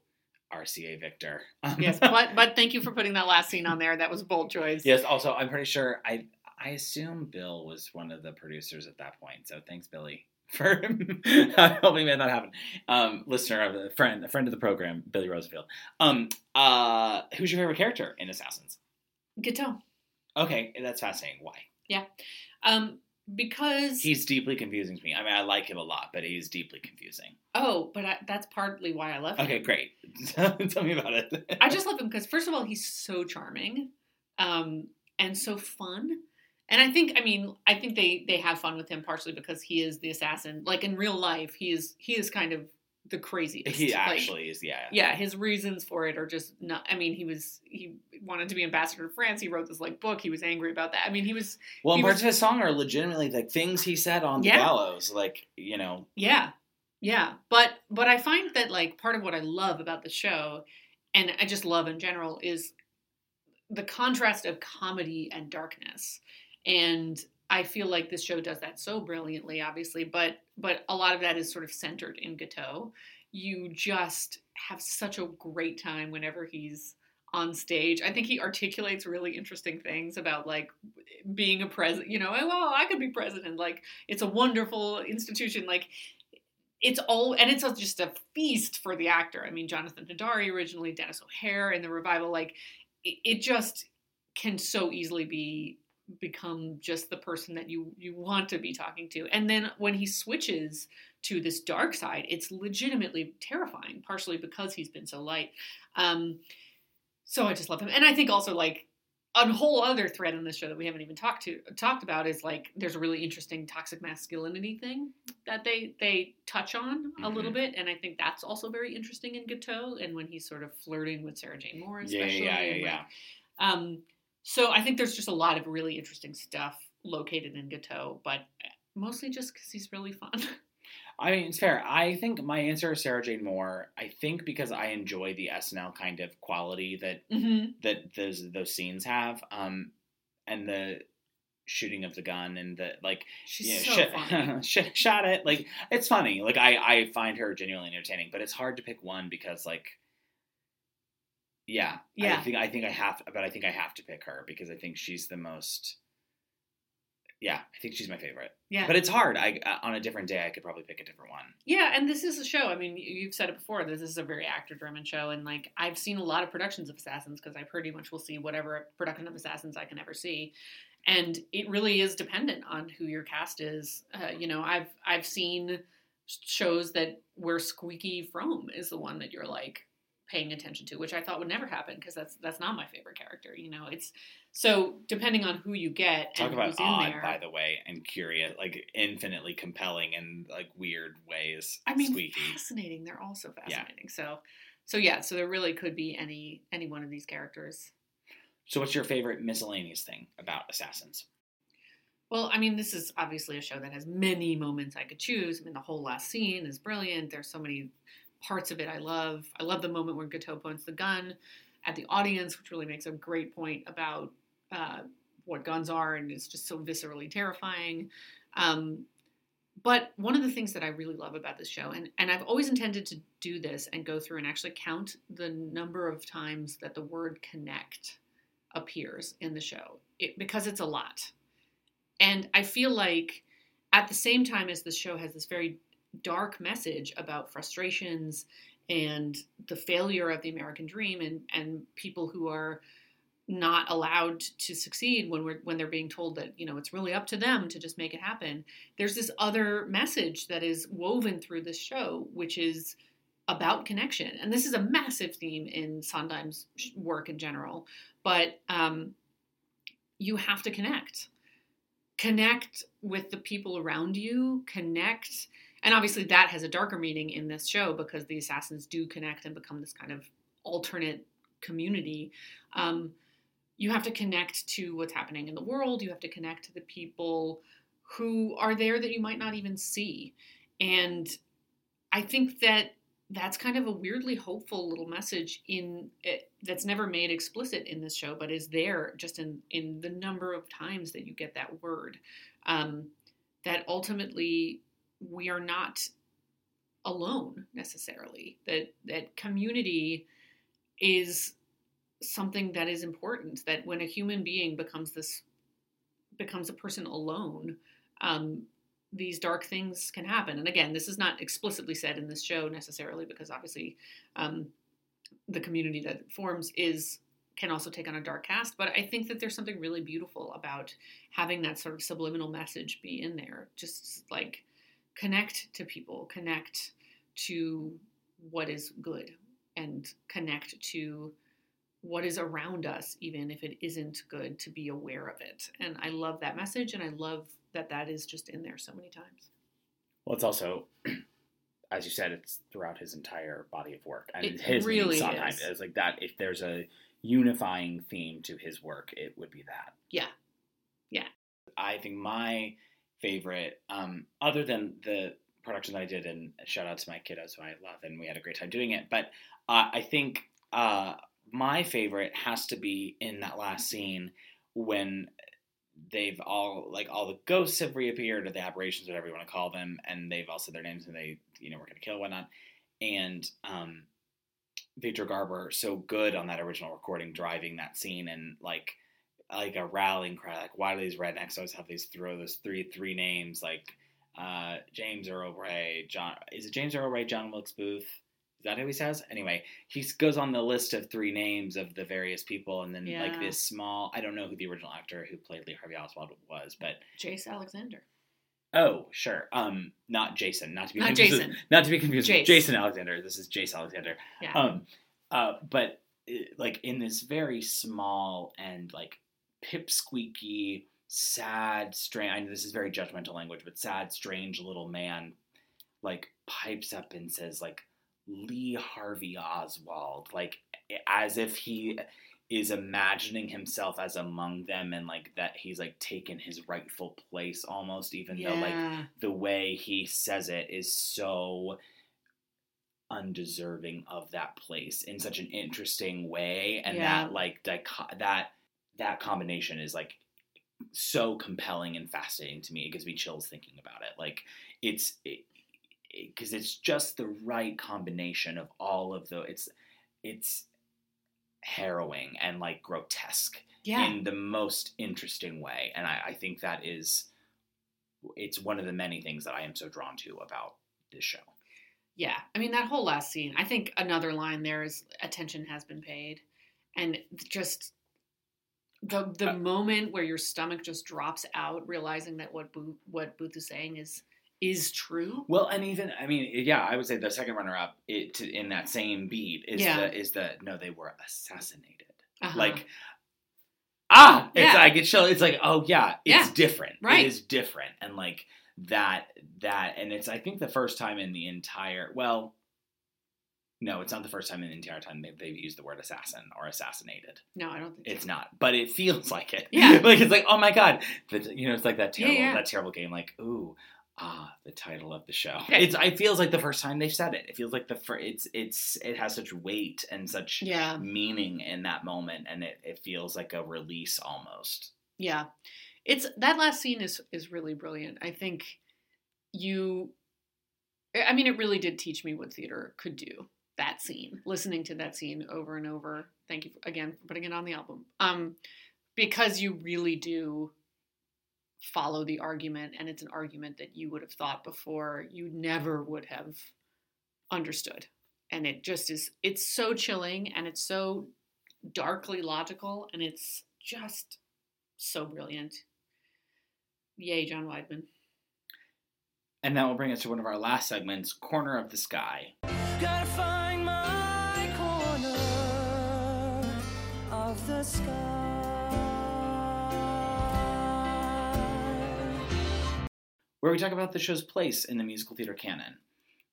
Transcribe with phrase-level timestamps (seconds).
[0.54, 1.42] RCA Victor.
[1.78, 3.96] Yes, but but thank you for putting that last scene on there.
[3.98, 4.86] That was a bold choice.
[4.86, 5.04] yes.
[5.04, 6.26] Also, I'm pretty sure I
[6.60, 9.48] I assume Bill was one of the producers at that point.
[9.48, 10.82] So thanks, Billy, for
[11.26, 12.52] helping make that happen.
[12.88, 15.66] Um, listener of the friend, a friend of the program, Billy Rosenfield.
[16.00, 18.78] Um, uh, who's your favorite character in Assassins?
[19.42, 19.78] Guiteau.
[20.36, 21.40] Okay, that's fascinating.
[21.42, 21.54] Why?
[21.88, 22.04] Yeah.
[22.64, 23.00] Um,
[23.36, 25.14] because He's deeply confusing to me.
[25.14, 27.36] I mean, I like him a lot, but he's deeply confusing.
[27.56, 29.46] oh, but I, that's partly why I love him.
[29.46, 29.92] Okay, great.
[30.70, 31.58] Tell me about it.
[31.62, 33.90] I just love him because first of all, he's so charming,
[34.40, 34.88] um,
[35.20, 36.20] and so fun.
[36.70, 39.62] And I think, I mean, I think they they have fun with him partially because
[39.62, 40.64] he is the assassin.
[40.66, 42.70] Like in real life, he is he is kind of
[43.10, 43.76] the craziest.
[43.76, 44.64] he Like, actually is.
[44.64, 44.80] Yeah.
[44.92, 46.86] yeah, his reasons for it are just not.
[46.90, 49.40] I mean, he was he wanted to be ambassador to France.
[49.42, 50.22] He wrote this like book.
[50.22, 51.02] He was angry about that.
[51.06, 53.82] I mean, he was Well, he parts was- of his song are legitimately like things
[53.82, 55.12] he said on the gallows.
[55.12, 56.52] Like you know, Yeah.
[57.02, 57.34] Yeah.
[57.50, 60.66] But but I find that like part of what I love about the show
[61.14, 62.74] and I just love in general is
[63.70, 66.20] the contrast of comedy and darkness.
[66.66, 67.18] And
[67.50, 71.22] I feel like this show does that so brilliantly, obviously, but but a lot of
[71.22, 72.92] that is sort of centered in Guiteau.
[73.32, 76.96] You just have such a great time whenever he's
[77.34, 78.02] on stage.
[78.02, 80.72] I think he articulates really interesting things about like
[81.36, 83.58] being a president, you know, oh, well, I could be president.
[83.58, 85.66] Like it's a wonderful institution.
[85.66, 85.88] Like
[86.82, 89.44] it's all and it's just a feast for the actor.
[89.46, 92.56] I mean, Jonathan Hadary originally, Denis O'Hare in the revival, like
[93.04, 93.86] it, it just
[94.36, 95.80] can so easily be
[96.20, 99.28] become just the person that you you want to be talking to.
[99.28, 100.88] And then when he switches
[101.24, 105.52] to this dark side, it's legitimately terrifying, partially because he's been so light.
[105.96, 106.40] Um,
[107.26, 108.88] so I just love him, and I think also like
[109.36, 112.26] a whole other thread in this show that we haven't even talked to talked about
[112.26, 115.12] is like there's a really interesting toxic masculinity thing
[115.46, 117.56] that they they touch on a little Mhm.
[117.56, 120.74] bit, and I think that's also very interesting in Guiteau, and when he's sort of
[120.74, 122.46] flirting with Sarah Jane Moore, yeah, especially.
[122.46, 122.98] yeah, yeah, and, yeah.
[122.98, 123.06] like,
[123.60, 124.04] um,
[124.50, 128.46] so I think there's just a lot of really interesting stuff located in Guiteau, but
[128.96, 130.32] mostly just because he's really fun.
[131.20, 131.84] I mean, it's fair.
[131.86, 133.92] I think my answer is Sarah Jane Moore.
[133.98, 137.72] I think because I enjoy the SNL kind of quality that mm-hmm.
[137.84, 139.92] that those those scenes have, um,
[140.48, 141.00] and the
[141.66, 143.26] shooting of the gun and the like.
[143.46, 144.92] She's you know, so shit- funny.
[144.94, 146.42] shot it like it's funny.
[146.42, 149.88] Like I I find her genuinely entertaining, but it's hard to pick one because like.
[151.68, 152.38] Yeah, Yeah.
[152.38, 154.70] I think I think I have, but I think I have to pick her because
[154.72, 155.98] I think she's the most.
[157.40, 158.52] Yeah, I think she's my favorite.
[158.70, 158.88] Yeah.
[158.88, 159.38] But it's hard.
[159.38, 161.44] I uh, on a different day, I could probably pick a different one.
[161.66, 162.68] Yeah, and this is a show.
[162.70, 163.84] I mean, you- you've said it before.
[163.86, 166.96] This is a very actor-driven show, and like I've seen a lot of productions of
[166.96, 170.54] Assassins because I pretty much will see whatever production of Assassins I can ever see,
[171.06, 174.04] and it really is dependent on who your cast is.
[174.16, 175.84] Uh, you know, I've I've seen
[176.26, 179.86] shows that where Squeaky Fromme is the one that you're like
[180.28, 183.18] paying attention to, which I thought would never happen because that's that's not my favorite
[183.18, 183.56] character.
[183.56, 184.12] You know, it's
[184.52, 187.22] so depending on who you get Talk and about who's in odd, there.
[187.22, 191.80] by the way, and curious, like infinitely compelling in like weird ways.
[191.88, 192.42] I mean, squeaky.
[192.54, 193.04] fascinating.
[193.04, 193.80] They're all so Yeah.
[193.80, 194.10] fascinating.
[194.10, 194.40] So,
[194.86, 195.22] so yeah.
[195.22, 197.92] So there really could be any any one of these characters.
[198.66, 201.26] So, what's your favorite miscellaneous thing about Assassins?
[202.30, 205.62] Well, I mean, this is obviously a show that has many moments I could choose.
[205.62, 207.30] I mean, the whole last scene is brilliant.
[207.32, 207.92] There's so many
[208.42, 209.46] parts of it I love.
[209.60, 211.36] I love the moment where Guiteau points the gun
[211.86, 214.32] at the audience, which really makes a great point about
[214.72, 215.00] uh,
[215.46, 218.10] what guns are, and it's just so viscerally terrifying.
[218.56, 219.06] Um,
[219.84, 222.42] but one of the things that I really love about this show, and, and I've
[222.44, 226.78] always intended to do this and go through and actually count the number of times
[226.82, 228.20] that the word connect
[228.74, 231.32] appears in the show, it, because it's a lot.
[232.20, 233.44] And I feel like
[233.94, 235.78] at the same time as the show has this very
[236.24, 238.46] dark message about frustrations
[238.90, 239.38] and
[239.68, 242.82] the failure of the American dream and, and people who are
[243.50, 247.14] not allowed to succeed when we're when they're being told that you know it's really
[247.14, 248.64] up to them to just make it happen.
[248.98, 252.96] There's this other message that is woven through this show which is
[253.48, 254.32] about connection.
[254.42, 256.66] And this is a massive theme in Sondheim's
[256.96, 257.88] work in general
[258.28, 259.14] but um,
[260.20, 261.30] you have to connect.
[262.18, 265.48] Connect with the people around you connect
[265.84, 269.46] and obviously that has a darker meaning in this show because the assassins do connect
[269.46, 270.24] and become this kind of
[270.64, 271.26] alternate
[271.62, 272.32] community.
[272.74, 273.12] Um,
[273.78, 276.02] you have to connect to what's happening in the world.
[276.02, 277.62] You have to connect to the people
[278.02, 280.34] who are there that you might not even see.
[280.80, 281.28] And
[282.14, 282.94] i think that
[283.32, 288.00] that's kind of a weirdly hopeful little message in it, that's never made explicit in
[288.00, 291.54] this show but is there just in in the number of times that you get
[291.54, 292.18] that word.
[292.66, 293.08] Um,
[293.68, 294.80] that ultimately
[295.20, 296.08] we are not
[297.06, 300.26] alone necessarily that that community
[301.00, 301.54] is
[302.22, 305.44] something that is important that when a human being becomes this
[306.38, 307.76] becomes a person alone
[308.22, 308.64] um,
[309.14, 310.60] these dark things can happen.
[310.60, 313.96] And again this is not explicitly said in this show necessarily because obviously
[314.36, 314.68] um,
[315.48, 317.20] the community that forms is
[317.56, 320.54] can also take on a dark cast but i think that there's something really beautiful
[320.54, 320.94] about
[321.32, 323.68] having that sort of subliminal message be in there.
[323.76, 324.64] Just like
[325.20, 326.92] connect to people connect
[327.36, 327.92] to
[328.52, 329.32] what is good
[329.76, 331.32] and connect to
[332.02, 335.98] what is around us even if it isn't good to be aware of it and
[336.02, 339.10] i love that message and i love that that is just in there so many
[339.10, 339.50] times
[340.26, 340.86] Well, it's also,
[341.92, 345.80] as you said, it's throughout his entire body of work, and It his really is
[345.80, 346.20] like that.
[346.22, 346.88] If there's a
[347.22, 349.94] unifying theme to his work, it would be that.
[350.12, 350.28] Yeah.
[351.12, 351.28] Yeah.
[351.78, 352.76] I think my
[353.22, 357.56] favorite, um, other than the production that I did, and shout out to my kiddos
[357.56, 359.08] who I love, and we had a great time doing it.
[359.10, 359.26] But
[359.68, 361.16] uh, I think uh,
[361.52, 364.32] my favorite has to be in that last scene
[364.74, 365.28] when
[366.12, 369.52] they've all like all the ghosts have reappeared or the aberrations, whatever you want to
[369.52, 372.20] call them, and they've all said their names and they, you know, we're gonna kill
[372.20, 372.48] whatnot.
[373.02, 374.04] And um,
[374.98, 378.94] Victor Garber so good on that original recording, driving that scene and like
[379.52, 380.58] like a rallying cry.
[380.62, 383.96] Like, why do these rednecks always have these throw those three three names like
[384.38, 386.36] uh, James Earl Ray, John?
[386.52, 388.04] Is it James Earl Ray, John Wilkes Booth?
[388.60, 389.24] Is that who he says?
[389.30, 393.06] Anyway, he goes on the list of three names of the various people, and then
[393.20, 394.12] like this small.
[394.16, 397.48] I don't know who the original actor who played Lee Harvey Oswald was, but jace
[397.48, 398.02] alexander
[398.74, 401.56] oh sure, um, not Jason, not to be Not confused with- Jason.
[401.72, 402.40] not to be confused Jace.
[402.40, 403.22] with Jason Alexander.
[403.22, 404.18] This is Jace Alexander.
[404.42, 404.82] yeah Um,
[405.32, 409.20] uh, but uh, like in this very small and like
[409.72, 412.32] pipsqueaky, sad, strange.
[412.32, 415.34] I know this is very judgmental language, but sad, strange little man,
[416.02, 417.82] like pipes up and says like
[418.28, 420.58] Lee Harvey Oswald, like
[421.08, 422.00] as if he
[422.50, 427.66] is imagining himself as among them and like that he's like taken his rightful place
[427.66, 428.74] almost even though like
[429.20, 431.78] the way he says it is so
[433.10, 437.24] undeserving of that place in such an interesting way and Yeah.
[437.26, 438.52] that like dicho- that
[438.98, 440.16] that combination is like
[440.92, 444.44] so compelling and fascinating to me it gives me chills thinking about it like
[444.82, 445.14] it's
[446.12, 449.70] because it's just the right combination of all of the it's
[450.24, 450.66] it's
[451.62, 454.06] harrowing and like grotesque Yeah.
[454.08, 455.92] in the most interesting way.
[455.96, 457.26] And I, I think that is
[458.36, 460.76] it's one of the many things that I am so drawn to about
[461.12, 461.40] this show.
[462.16, 463.54] Yeah, I mean that whole last scene.
[463.58, 466.42] I think another line there is attention has been paid,
[466.96, 467.18] and
[467.48, 467.94] just
[469.04, 473.38] the the Uh, moment where your stomach just drops out, realizing that what Booth, what
[473.38, 474.24] Booth is saying is
[474.60, 475.46] is true.
[475.48, 478.50] Well, and even I mean, yeah, I would say the second runner up it to,
[478.52, 479.98] in that same beat is Yeah.
[480.00, 482.08] the is the no, they were assassinated.
[482.42, 482.58] Uh-huh.
[482.58, 482.88] Like
[484.10, 484.80] ah, it's Yeah.
[484.80, 485.26] like it's show.
[485.26, 486.54] It's like oh yeah, it's Yeah.
[486.56, 486.96] different.
[487.02, 487.26] Right.
[487.26, 488.46] It is different, and like
[488.80, 489.28] that
[489.60, 492.56] that and it's I think the first time in the entire well.
[493.80, 496.00] No, it's not the first time in the entire time they've, they've used the word
[496.00, 497.42] assassin or assassinated.
[497.56, 498.28] no, I don't think It's so.
[498.28, 499.68] not, but it feels like it.
[499.72, 500.00] Yeah.
[500.04, 502.54] like it's like, oh my god, the, you know, it's like that terrible, yeah.
[502.56, 503.12] that terrible game.
[503.12, 503.76] Like, ooh,
[504.18, 505.60] ah, the title of the show.
[505.70, 505.78] Yeah.
[505.78, 505.96] It's.
[506.02, 507.46] It feels like the first time they've said it.
[507.50, 508.48] It feels like the fir- It's.
[508.52, 508.98] It's.
[509.06, 513.36] It has such weight and such Yeah, meaning in that moment, and it, it feels
[513.36, 514.92] like a release almost.
[515.20, 515.46] yeah.
[516.04, 518.18] It's that last scene is is really brilliant.
[518.24, 518.64] I think
[519.54, 520.10] you.
[521.16, 523.48] I mean, it really did teach me what theater could do.
[523.78, 526.30] That scene, listening to that scene over and over.
[526.48, 528.06] Thank you for, again for putting it on the album.
[528.20, 528.56] Um,
[529.16, 530.72] because you really do
[531.80, 536.04] follow the argument, and it's an argument that you would have thought before you never
[536.04, 536.56] would have
[537.52, 538.08] understood.
[538.52, 539.32] And it just is.
[539.44, 541.28] It's so chilling, and it's so
[541.94, 544.38] darkly logical, and it's just
[544.98, 545.74] so brilliant.
[547.18, 548.04] Yay, John Weidman.
[549.64, 552.54] And that will bring us to one of our last segments, corner of the sky.
[557.66, 558.38] The sky.
[563.68, 565.98] where we talk about the show's place in the musical theater canon.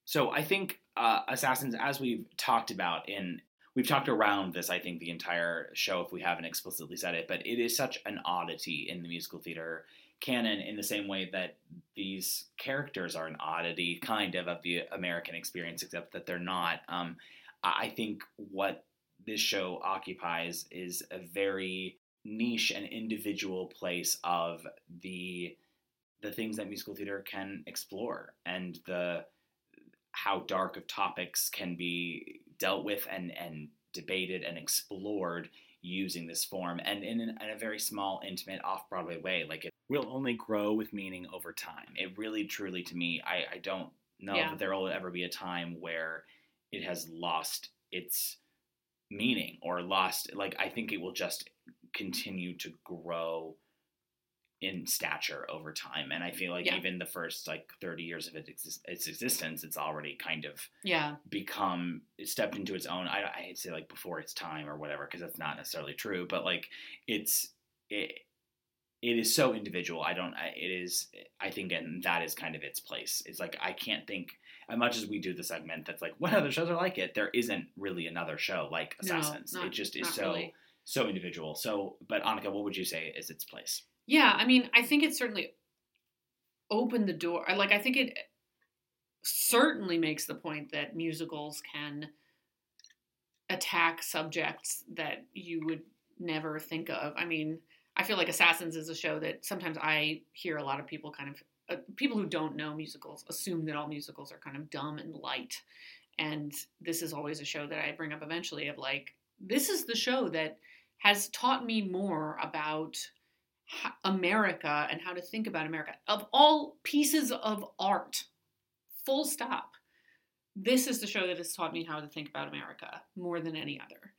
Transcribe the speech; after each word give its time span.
So 0.03 0.31
I 0.31 0.43
think 0.43 0.81
uh, 0.97 1.21
Assassins, 1.29 1.73
as 1.79 1.97
we've 1.97 2.25
talked 2.35 2.71
about 2.71 3.07
in, 3.07 3.41
we've 3.73 3.87
talked 3.87 4.09
around 4.09 4.53
this, 4.53 4.69
I 4.69 4.79
think, 4.79 4.99
the 4.99 5.09
entire 5.11 5.69
show, 5.73 6.01
if 6.01 6.11
we 6.11 6.19
haven't 6.19 6.43
explicitly 6.43 6.97
said 6.97 7.15
it, 7.15 7.27
but 7.27 7.45
it 7.47 7.57
is 7.57 7.75
such 7.75 8.01
an 8.05 8.19
oddity 8.25 8.87
in 8.89 9.01
the 9.01 9.07
musical 9.07 9.39
theater 9.39 9.85
canon 10.19 10.59
in 10.59 10.75
the 10.75 10.83
same 10.83 11.07
way 11.07 11.29
that 11.31 11.55
these 11.95 12.45
characters 12.57 13.15
are 13.15 13.27
an 13.27 13.37
oddity, 13.39 13.97
kind 14.01 14.35
of, 14.35 14.49
of 14.49 14.61
the 14.63 14.81
American 14.91 15.35
experience, 15.35 15.83
except 15.83 16.11
that 16.11 16.25
they're 16.25 16.37
not. 16.37 16.81
Um, 16.89 17.15
I 17.63 17.89
think 17.95 18.23
what 18.51 18.83
this 19.25 19.39
show 19.41 19.79
occupies 19.83 20.65
is 20.71 21.03
a 21.11 21.19
very 21.19 21.97
niche 22.23 22.71
and 22.71 22.85
individual 22.87 23.67
place 23.67 24.17
of 24.23 24.65
the 25.01 25.55
the 26.21 26.31
things 26.31 26.57
that 26.57 26.67
musical 26.67 26.95
theater 26.95 27.23
can 27.29 27.63
explore 27.67 28.33
and 28.45 28.79
the 28.87 29.23
how 30.11 30.39
dark 30.47 30.75
of 30.77 30.87
topics 30.87 31.49
can 31.49 31.75
be 31.75 32.39
dealt 32.57 32.83
with 32.83 33.07
and 33.11 33.31
and 33.37 33.67
debated 33.93 34.43
and 34.43 34.57
explored 34.57 35.49
using 35.81 36.25
this 36.25 36.43
form 36.43 36.79
and 36.83 37.03
in, 37.03 37.21
an, 37.21 37.37
in 37.41 37.49
a 37.51 37.57
very 37.59 37.77
small 37.79 38.19
intimate 38.27 38.59
off-broadway 38.63 39.21
way 39.21 39.45
like 39.47 39.65
it 39.65 39.73
will 39.87 40.07
only 40.09 40.33
grow 40.33 40.73
with 40.73 40.91
meaning 40.93 41.27
over 41.31 41.53
time 41.53 41.93
it 41.95 42.17
really 42.17 42.45
truly 42.45 42.81
to 42.81 42.95
me 42.95 43.21
i, 43.25 43.55
I 43.55 43.57
don't 43.59 43.89
know 44.19 44.35
Yeah. 44.35 44.49
that 44.49 44.59
there 44.59 44.73
will 44.73 44.87
ever 44.87 45.11
be 45.11 45.23
a 45.23 45.29
time 45.29 45.79
where 45.79 46.23
it 46.71 46.83
has 46.83 47.07
lost 47.09 47.69
its 47.91 48.37
meaning 49.11 49.57
or 49.61 49.81
lost 49.81 50.33
like 50.35 50.55
i 50.59 50.67
think 50.69 50.91
it 50.91 50.99
will 51.01 51.11
just 51.13 51.49
continue 51.93 52.57
to 52.57 52.71
grow 52.83 53.55
in 54.61 54.87
stature 54.87 55.45
over 55.51 55.73
time. 55.73 56.11
And 56.11 56.23
i 56.23 56.31
feel 56.31 56.51
like 56.51 56.65
Yeah. 56.65 56.77
even 56.77 56.97
the 56.97 57.05
first 57.05 57.47
like 57.47 57.69
30 57.81 58.03
years 58.03 58.27
of 58.27 58.35
it 58.35 58.47
exis- 58.47 58.79
its 58.85 59.07
existence 59.07 59.63
it's 59.63 59.77
already 59.77 60.15
kind 60.15 60.45
of 60.45 60.59
Yeah, 60.83 61.15
become 61.29 62.01
stepped 62.23 62.55
into 62.55 62.73
its 62.73 62.85
own 62.85 63.07
i 63.07 63.23
i'd 63.49 63.57
say 63.57 63.71
like 63.71 63.89
before 63.89 64.19
its 64.19 64.33
time 64.33 64.67
or 64.67 64.77
whatever 64.77 65.05
because 65.05 65.21
that's 65.21 65.37
not 65.37 65.57
necessarily 65.57 65.93
true 65.93 66.25
but 66.27 66.45
like 66.45 66.67
it's 67.07 67.49
it 67.89 68.13
it 69.01 69.19
is 69.19 69.35
so 69.35 69.53
individual. 69.53 70.01
I 70.01 70.13
don't 70.13 70.33
it 70.55 70.71
is 70.83 71.07
i 71.39 71.51
think 71.51 71.71
and 71.73 72.01
that 72.03 72.23
is 72.23 72.33
kind 72.33 72.55
of 72.55 72.63
its 72.63 72.79
place. 72.79 73.21
It's 73.25 73.39
like 73.39 73.57
i 73.61 73.71
can't 73.73 74.07
think 74.07 74.29
as 74.69 74.77
much 74.77 74.97
as 74.97 75.05
we 75.07 75.19
do 75.19 75.33
the 75.33 75.43
segment 75.43 75.85
that's 75.85 76.01
like 76.01 76.13
what 76.17 76.33
other 76.33 76.51
shows 76.51 76.69
are 76.69 76.75
like 76.75 76.97
it 76.97 77.13
there 77.13 77.29
isn't 77.33 77.67
really 77.77 78.07
another 78.07 78.37
show 78.37 78.67
like 78.71 78.95
No, 79.03 79.17
assassins 79.17 79.53
not- 79.53 79.65
it 79.67 79.71
just 79.71 79.95
is 79.95 80.09
so 80.09 80.23
really. 80.27 80.53
so 80.83 81.07
individual 81.07 81.55
so 81.55 81.97
but 82.07 82.23
annika 82.23 82.51
what 82.51 82.63
would 82.63 82.77
you 82.77 82.85
say 82.85 83.13
is 83.17 83.29
its 83.29 83.43
place 83.43 83.83
yeah. 84.07 84.33
I 84.37 84.45
mean, 84.45 84.69
I 84.71 84.83
think 84.83 85.01
it 85.01 85.15
certainly 85.15 85.53
opened 86.69 87.09
the 87.09 87.13
door. 87.13 87.43
Like, 87.55 87.71
I 87.71 87.79
think 87.79 87.97
it 87.97 88.15
certainly 89.23 89.97
makes 89.97 90.25
the 90.25 90.35
point 90.35 90.71
that 90.73 90.95
musicals 90.95 91.59
can 91.73 92.09
attack 93.49 94.03
subjects 94.03 94.83
that 94.93 95.25
you 95.33 95.65
would 95.65 95.81
never 96.19 96.59
think 96.59 96.89
of. 96.89 97.13
I 97.17 97.25
mean, 97.25 97.59
I 97.97 98.03
feel 98.03 98.17
like 98.17 98.29
Assassins 98.29 98.75
is 98.75 98.89
a 98.89 98.95
show 98.95 99.19
that 99.19 99.45
sometimes 99.45 99.77
I 99.79 100.21
hear 100.33 100.57
a 100.57 100.63
lot 100.63 100.79
of 100.79 100.87
people 100.87 101.11
kind 101.11 101.29
of 101.29 101.41
uh, 101.69 101.77
people 101.95 102.17
who 102.17 102.25
don't 102.25 102.55
know 102.55 102.75
musicals 102.75 103.25
assume 103.29 103.65
that 103.65 103.75
all 103.75 103.87
musicals 103.87 104.31
are 104.31 104.37
kind 104.37 104.55
of 104.55 104.69
dumb 104.69 104.97
and 104.97 105.13
light. 105.13 105.61
And 106.19 106.53
this 106.79 107.01
is 107.01 107.13
always 107.13 107.41
a 107.41 107.45
show 107.45 107.67
that 107.67 107.79
I 107.79 107.91
bring 107.91 108.13
up 108.13 108.23
eventually 108.23 108.67
of 108.67 108.77
like 108.77 109.13
this 109.39 109.69
is 109.69 109.85
the 109.85 109.95
show 109.95 110.29
that 110.29 110.57
has 110.99 111.29
taught 111.29 111.65
me 111.65 111.81
more 111.81 112.37
about 112.41 112.95
America 114.03 114.87
and 114.89 115.01
how 115.01 115.13
to 115.13 115.21
think 115.21 115.47
about 115.47 115.65
America 115.65 115.93
of 116.07 116.25
all 116.31 116.77
pieces 116.83 117.31
of 117.31 117.65
art. 117.79 118.23
Full 119.05 119.25
stop. 119.25 119.71
This 120.55 120.87
is 120.87 121.01
the 121.01 121.07
show 121.07 121.27
that 121.27 121.37
has 121.37 121.53
taught 121.53 121.73
me 121.73 121.83
how 121.83 121.99
to 121.99 122.07
think 122.07 122.29
about 122.29 122.47
America 122.47 123.01
more 123.15 123.39
than 123.41 123.55
any 123.55 123.79
other. 123.79 124.13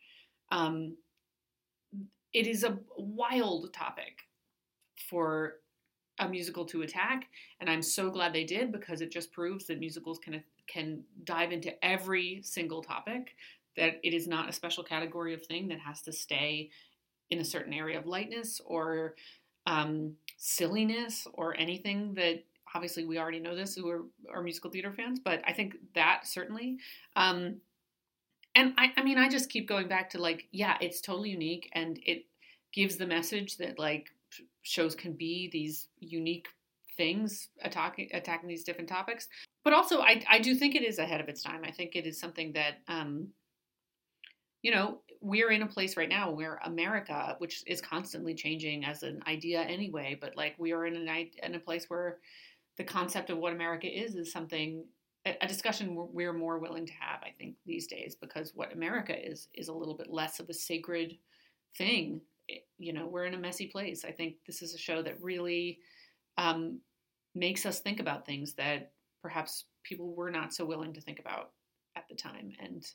Um, 0.52 0.96
it 2.32 2.46
is 2.46 2.64
a 2.64 2.78
wild 2.98 3.72
topic 3.72 4.18
for 5.08 5.54
a 6.18 6.28
musical 6.28 6.64
to 6.66 6.82
attack, 6.82 7.28
and 7.60 7.68
I'm 7.68 7.82
so 7.82 8.10
glad 8.10 8.32
they 8.32 8.44
did 8.44 8.72
because 8.72 9.00
it 9.00 9.10
just 9.10 9.32
proves 9.32 9.66
that 9.66 9.78
musicals 9.78 10.18
can 10.18 10.42
can 10.66 11.04
dive 11.24 11.52
into 11.52 11.84
every 11.84 12.40
single 12.42 12.82
topic. 12.82 13.36
That 13.76 14.00
it 14.02 14.14
is 14.14 14.26
not 14.26 14.48
a 14.48 14.52
special 14.52 14.82
category 14.82 15.34
of 15.34 15.44
thing 15.44 15.68
that 15.68 15.80
has 15.80 16.00
to 16.02 16.12
stay 16.12 16.70
in 17.30 17.38
a 17.40 17.44
certain 17.44 17.74
area 17.74 17.98
of 17.98 18.06
lightness 18.06 18.60
or 18.64 19.14
um, 19.66 20.14
silliness 20.36 21.26
or 21.34 21.56
anything 21.56 22.14
that 22.14 22.44
obviously 22.74 23.04
we 23.04 23.18
already 23.18 23.40
know 23.40 23.54
this 23.54 23.74
who 23.74 23.88
are, 23.88 24.02
are 24.32 24.42
musical 24.42 24.70
theater 24.70 24.92
fans, 24.92 25.18
but 25.18 25.42
I 25.46 25.52
think 25.52 25.76
that 25.94 26.26
certainly. 26.26 26.76
Um, 27.16 27.56
and 28.54 28.74
I, 28.78 28.92
I 28.96 29.02
mean, 29.02 29.18
I 29.18 29.28
just 29.28 29.50
keep 29.50 29.68
going 29.68 29.88
back 29.88 30.10
to 30.10 30.18
like, 30.20 30.48
yeah, 30.52 30.76
it's 30.80 31.00
totally 31.00 31.30
unique, 31.30 31.70
and 31.72 31.98
it 32.04 32.24
gives 32.72 32.96
the 32.96 33.06
message 33.06 33.56
that 33.58 33.78
like 33.78 34.10
shows 34.66 34.94
can 34.94 35.12
be 35.12 35.48
these 35.52 35.88
unique 35.98 36.48
things 36.96 37.48
attacking 37.62 38.08
attacking 38.12 38.48
these 38.48 38.64
different 38.64 38.88
topics. 38.88 39.28
But 39.64 39.72
also, 39.72 40.00
I 40.00 40.22
I 40.28 40.38
do 40.38 40.54
think 40.54 40.74
it 40.74 40.82
is 40.82 40.98
ahead 40.98 41.20
of 41.20 41.28
its 41.28 41.42
time. 41.42 41.62
I 41.64 41.70
think 41.70 41.94
it 41.94 42.06
is 42.06 42.18
something 42.18 42.52
that 42.52 42.78
um, 42.88 43.28
you 44.62 44.72
know, 44.72 45.00
we're 45.20 45.52
in 45.52 45.62
a 45.62 45.66
place 45.66 45.96
right 45.96 46.08
now 46.08 46.30
where 46.30 46.58
America, 46.64 47.36
which 47.38 47.62
is 47.66 47.80
constantly 47.80 48.34
changing 48.34 48.84
as 48.84 49.02
an 49.02 49.20
idea 49.26 49.60
anyway, 49.62 50.18
but 50.20 50.36
like 50.36 50.54
we 50.58 50.72
are 50.72 50.86
in 50.86 50.96
an 50.96 51.28
in 51.42 51.54
a 51.54 51.60
place 51.60 51.86
where 51.88 52.18
the 52.76 52.84
concept 52.84 53.30
of 53.30 53.38
what 53.38 53.52
America 53.52 53.86
is 53.86 54.16
is 54.16 54.32
something 54.32 54.84
a 55.40 55.46
discussion 55.48 56.08
we're 56.12 56.32
more 56.32 56.58
willing 56.58 56.86
to 56.86 56.92
have, 56.92 57.20
I 57.22 57.30
think, 57.36 57.56
these 57.66 57.86
days 57.86 58.14
because 58.14 58.52
what 58.54 58.72
America 58.72 59.14
is 59.14 59.48
is 59.54 59.68
a 59.68 59.72
little 59.72 59.96
bit 59.96 60.08
less 60.08 60.38
of 60.38 60.48
a 60.48 60.54
sacred 60.54 61.16
thing. 61.76 62.20
You 62.78 62.92
know, 62.92 63.06
we're 63.06 63.24
in 63.24 63.34
a 63.34 63.38
messy 63.38 63.66
place. 63.66 64.04
I 64.04 64.10
think 64.10 64.36
this 64.46 64.62
is 64.62 64.74
a 64.74 64.78
show 64.78 65.02
that 65.02 65.22
really 65.22 65.78
um, 66.36 66.80
makes 67.34 67.64
us 67.64 67.80
think 67.80 68.00
about 68.00 68.26
things 68.26 68.54
that 68.54 68.92
perhaps 69.22 69.64
people 69.82 70.14
were 70.14 70.30
not 70.30 70.52
so 70.52 70.64
willing 70.64 70.92
to 70.94 71.00
think 71.00 71.18
about 71.18 71.50
at 71.96 72.08
the 72.08 72.14
time, 72.14 72.52
and 72.60 72.86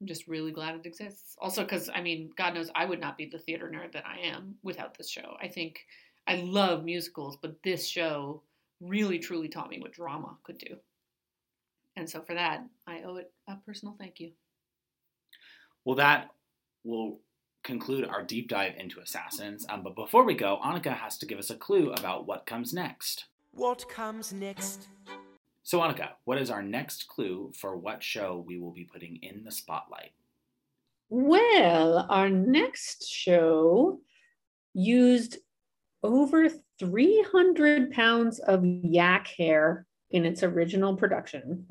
I'm 0.00 0.06
just 0.06 0.28
really 0.28 0.52
glad 0.52 0.76
it 0.76 0.86
exists. 0.86 1.34
Also, 1.38 1.62
because 1.62 1.90
I 1.92 2.00
mean, 2.00 2.30
God 2.36 2.54
knows 2.54 2.70
I 2.74 2.84
would 2.84 3.00
not 3.00 3.18
be 3.18 3.26
the 3.26 3.38
theater 3.38 3.70
nerd 3.74 3.92
that 3.92 4.06
I 4.06 4.20
am 4.26 4.54
without 4.62 4.96
this 4.96 5.10
show. 5.10 5.36
I 5.42 5.48
think 5.48 5.80
I 6.26 6.36
love 6.36 6.84
musicals, 6.84 7.36
but 7.40 7.62
this 7.64 7.86
show 7.86 8.42
really 8.80 9.18
truly 9.18 9.48
taught 9.48 9.70
me 9.70 9.80
what 9.80 9.92
drama 9.92 10.36
could 10.44 10.58
do. 10.58 10.76
And 11.96 12.08
so 12.08 12.20
for 12.20 12.34
that, 12.34 12.64
I 12.86 13.02
owe 13.02 13.16
it 13.16 13.32
a 13.48 13.56
personal 13.66 13.96
thank 13.98 14.20
you. 14.20 14.30
Well, 15.84 15.96
that 15.96 16.30
will 16.84 17.20
conclude 17.64 18.06
our 18.06 18.22
deep 18.22 18.48
dive 18.48 18.74
into 18.78 19.00
Assassins. 19.00 19.66
Um, 19.68 19.82
but 19.82 19.94
before 19.94 20.24
we 20.24 20.34
go, 20.34 20.58
Annika 20.64 20.94
has 20.94 21.18
to 21.18 21.26
give 21.26 21.38
us 21.38 21.50
a 21.50 21.56
clue 21.56 21.92
about 21.92 22.26
what 22.26 22.46
comes 22.46 22.72
next. 22.72 23.26
What 23.52 23.88
comes 23.88 24.32
next? 24.32 24.88
So, 25.62 25.80
Annika, 25.80 26.10
what 26.24 26.38
is 26.38 26.50
our 26.50 26.62
next 26.62 27.08
clue 27.08 27.52
for 27.54 27.76
what 27.76 28.02
show 28.02 28.44
we 28.46 28.58
will 28.58 28.72
be 28.72 28.84
putting 28.84 29.16
in 29.16 29.44
the 29.44 29.52
spotlight? 29.52 30.12
Well, 31.10 32.06
our 32.08 32.28
next 32.28 33.08
show 33.08 34.00
used 34.74 35.38
over 36.02 36.48
300 36.78 37.90
pounds 37.90 38.38
of 38.38 38.64
yak 38.64 39.28
hair 39.36 39.86
in 40.10 40.24
its 40.24 40.42
original 40.42 40.96
production. 40.96 41.66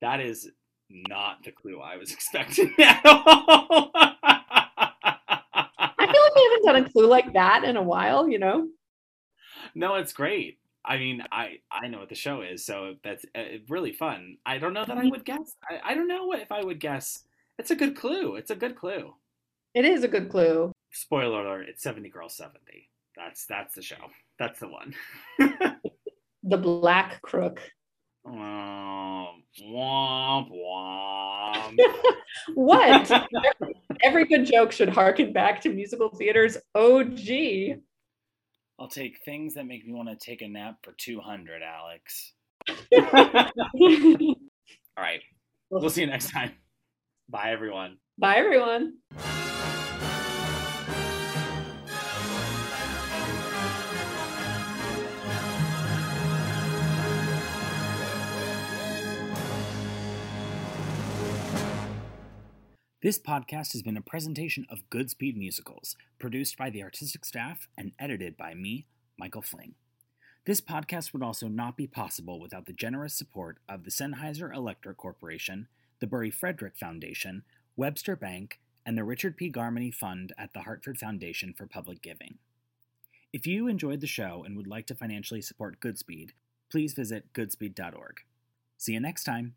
That 0.00 0.20
is 0.20 0.50
not 0.90 1.44
the 1.44 1.52
clue 1.52 1.80
I 1.80 1.96
was 1.96 2.12
expecting 2.14 2.72
at 2.78 3.00
all. 3.04 3.90
I 3.94 5.68
feel 5.98 6.22
like 6.22 6.34
we 6.34 6.42
haven't 6.42 6.64
done 6.64 6.76
a 6.76 6.90
clue 6.90 7.06
like 7.06 7.32
that 7.32 7.64
in 7.64 7.76
a 7.76 7.82
while, 7.82 8.28
you 8.28 8.38
know? 8.38 8.68
no, 9.74 9.96
it's 9.96 10.12
great. 10.12 10.58
I 10.84 10.98
mean, 10.98 11.22
I 11.32 11.58
I 11.70 11.88
know 11.88 11.98
what 11.98 12.08
the 12.08 12.14
show 12.14 12.42
is, 12.42 12.64
so 12.64 12.94
that's 13.02 13.24
uh, 13.34 13.58
really 13.68 13.92
fun. 13.92 14.36
I 14.46 14.58
don't 14.58 14.72
know 14.72 14.84
that 14.84 14.96
I 14.96 15.06
would 15.06 15.24
guess. 15.24 15.56
I, 15.68 15.92
I 15.92 15.94
don't 15.94 16.06
know 16.06 16.32
if 16.32 16.52
I 16.52 16.62
would 16.62 16.78
guess. 16.78 17.24
It's 17.58 17.72
a 17.72 17.76
good 17.76 17.96
clue. 17.96 18.36
It's 18.36 18.52
a 18.52 18.56
good 18.56 18.76
clue. 18.76 19.12
It 19.74 19.84
is 19.84 20.04
a 20.04 20.08
good 20.08 20.28
clue. 20.30 20.70
Spoiler 20.92 21.44
alert: 21.44 21.68
It's 21.68 21.82
Seventy 21.82 22.08
Girls 22.08 22.36
Seventy. 22.36 22.88
That's 23.16 23.46
that's 23.46 23.74
the 23.74 23.82
show. 23.82 23.96
That's 24.38 24.60
the 24.60 24.68
one. 24.68 24.94
The 26.48 26.56
Black 26.56 27.20
Crook. 27.22 27.60
Um, 28.24 29.42
womp 29.62 30.50
womp. 30.50 31.78
What? 32.54 33.10
Every 34.04 34.26
good 34.26 34.46
joke 34.46 34.70
should 34.70 34.88
harken 34.88 35.32
back 35.32 35.60
to 35.62 35.70
musical 35.70 36.10
theater's 36.10 36.56
OG. 36.74 37.80
I'll 38.78 38.88
take 38.88 39.18
things 39.24 39.54
that 39.54 39.66
make 39.66 39.86
me 39.86 39.94
want 39.94 40.08
to 40.08 40.16
take 40.16 40.42
a 40.42 40.48
nap 40.48 40.76
for 40.82 40.92
200, 40.92 41.62
Alex. 41.62 42.34
All 42.94 44.34
right. 44.98 45.20
We'll 45.70 45.90
see 45.90 46.02
you 46.02 46.06
next 46.06 46.30
time. 46.30 46.52
Bye, 47.28 47.50
everyone. 47.50 47.96
Bye, 48.18 48.36
everyone. 48.36 48.98
This 63.02 63.18
podcast 63.18 63.72
has 63.72 63.82
been 63.82 63.98
a 63.98 64.02
presentation 64.02 64.66
of 64.70 64.88
Goodspeed 64.88 65.36
Musicals, 65.36 65.96
produced 66.18 66.56
by 66.56 66.70
the 66.70 66.82
artistic 66.82 67.26
staff 67.26 67.68
and 67.76 67.92
edited 67.98 68.38
by 68.38 68.54
me, 68.54 68.86
Michael 69.18 69.42
Flynn. 69.42 69.74
This 70.46 70.62
podcast 70.62 71.12
would 71.12 71.22
also 71.22 71.46
not 71.46 71.76
be 71.76 71.86
possible 71.86 72.40
without 72.40 72.64
the 72.64 72.72
generous 72.72 73.12
support 73.12 73.58
of 73.68 73.84
the 73.84 73.90
Sennheiser 73.90 74.54
Electric 74.54 74.96
Corporation, 74.96 75.68
the 76.00 76.06
Burry 76.06 76.30
Frederick 76.30 76.78
Foundation, 76.78 77.42
Webster 77.76 78.16
Bank, 78.16 78.60
and 78.86 78.96
the 78.96 79.04
Richard 79.04 79.36
P. 79.36 79.52
Garmany 79.52 79.92
Fund 79.92 80.32
at 80.38 80.54
the 80.54 80.60
Hartford 80.60 80.96
Foundation 80.96 81.52
for 81.52 81.66
Public 81.66 82.00
Giving. 82.00 82.38
If 83.30 83.46
you 83.46 83.68
enjoyed 83.68 84.00
the 84.00 84.06
show 84.06 84.42
and 84.42 84.56
would 84.56 84.66
like 84.66 84.86
to 84.86 84.94
financially 84.94 85.42
support 85.42 85.80
Goodspeed, 85.80 86.30
please 86.70 86.94
visit 86.94 87.34
goodspeed.org. 87.34 88.20
See 88.78 88.94
you 88.94 89.00
next 89.00 89.24
time. 89.24 89.54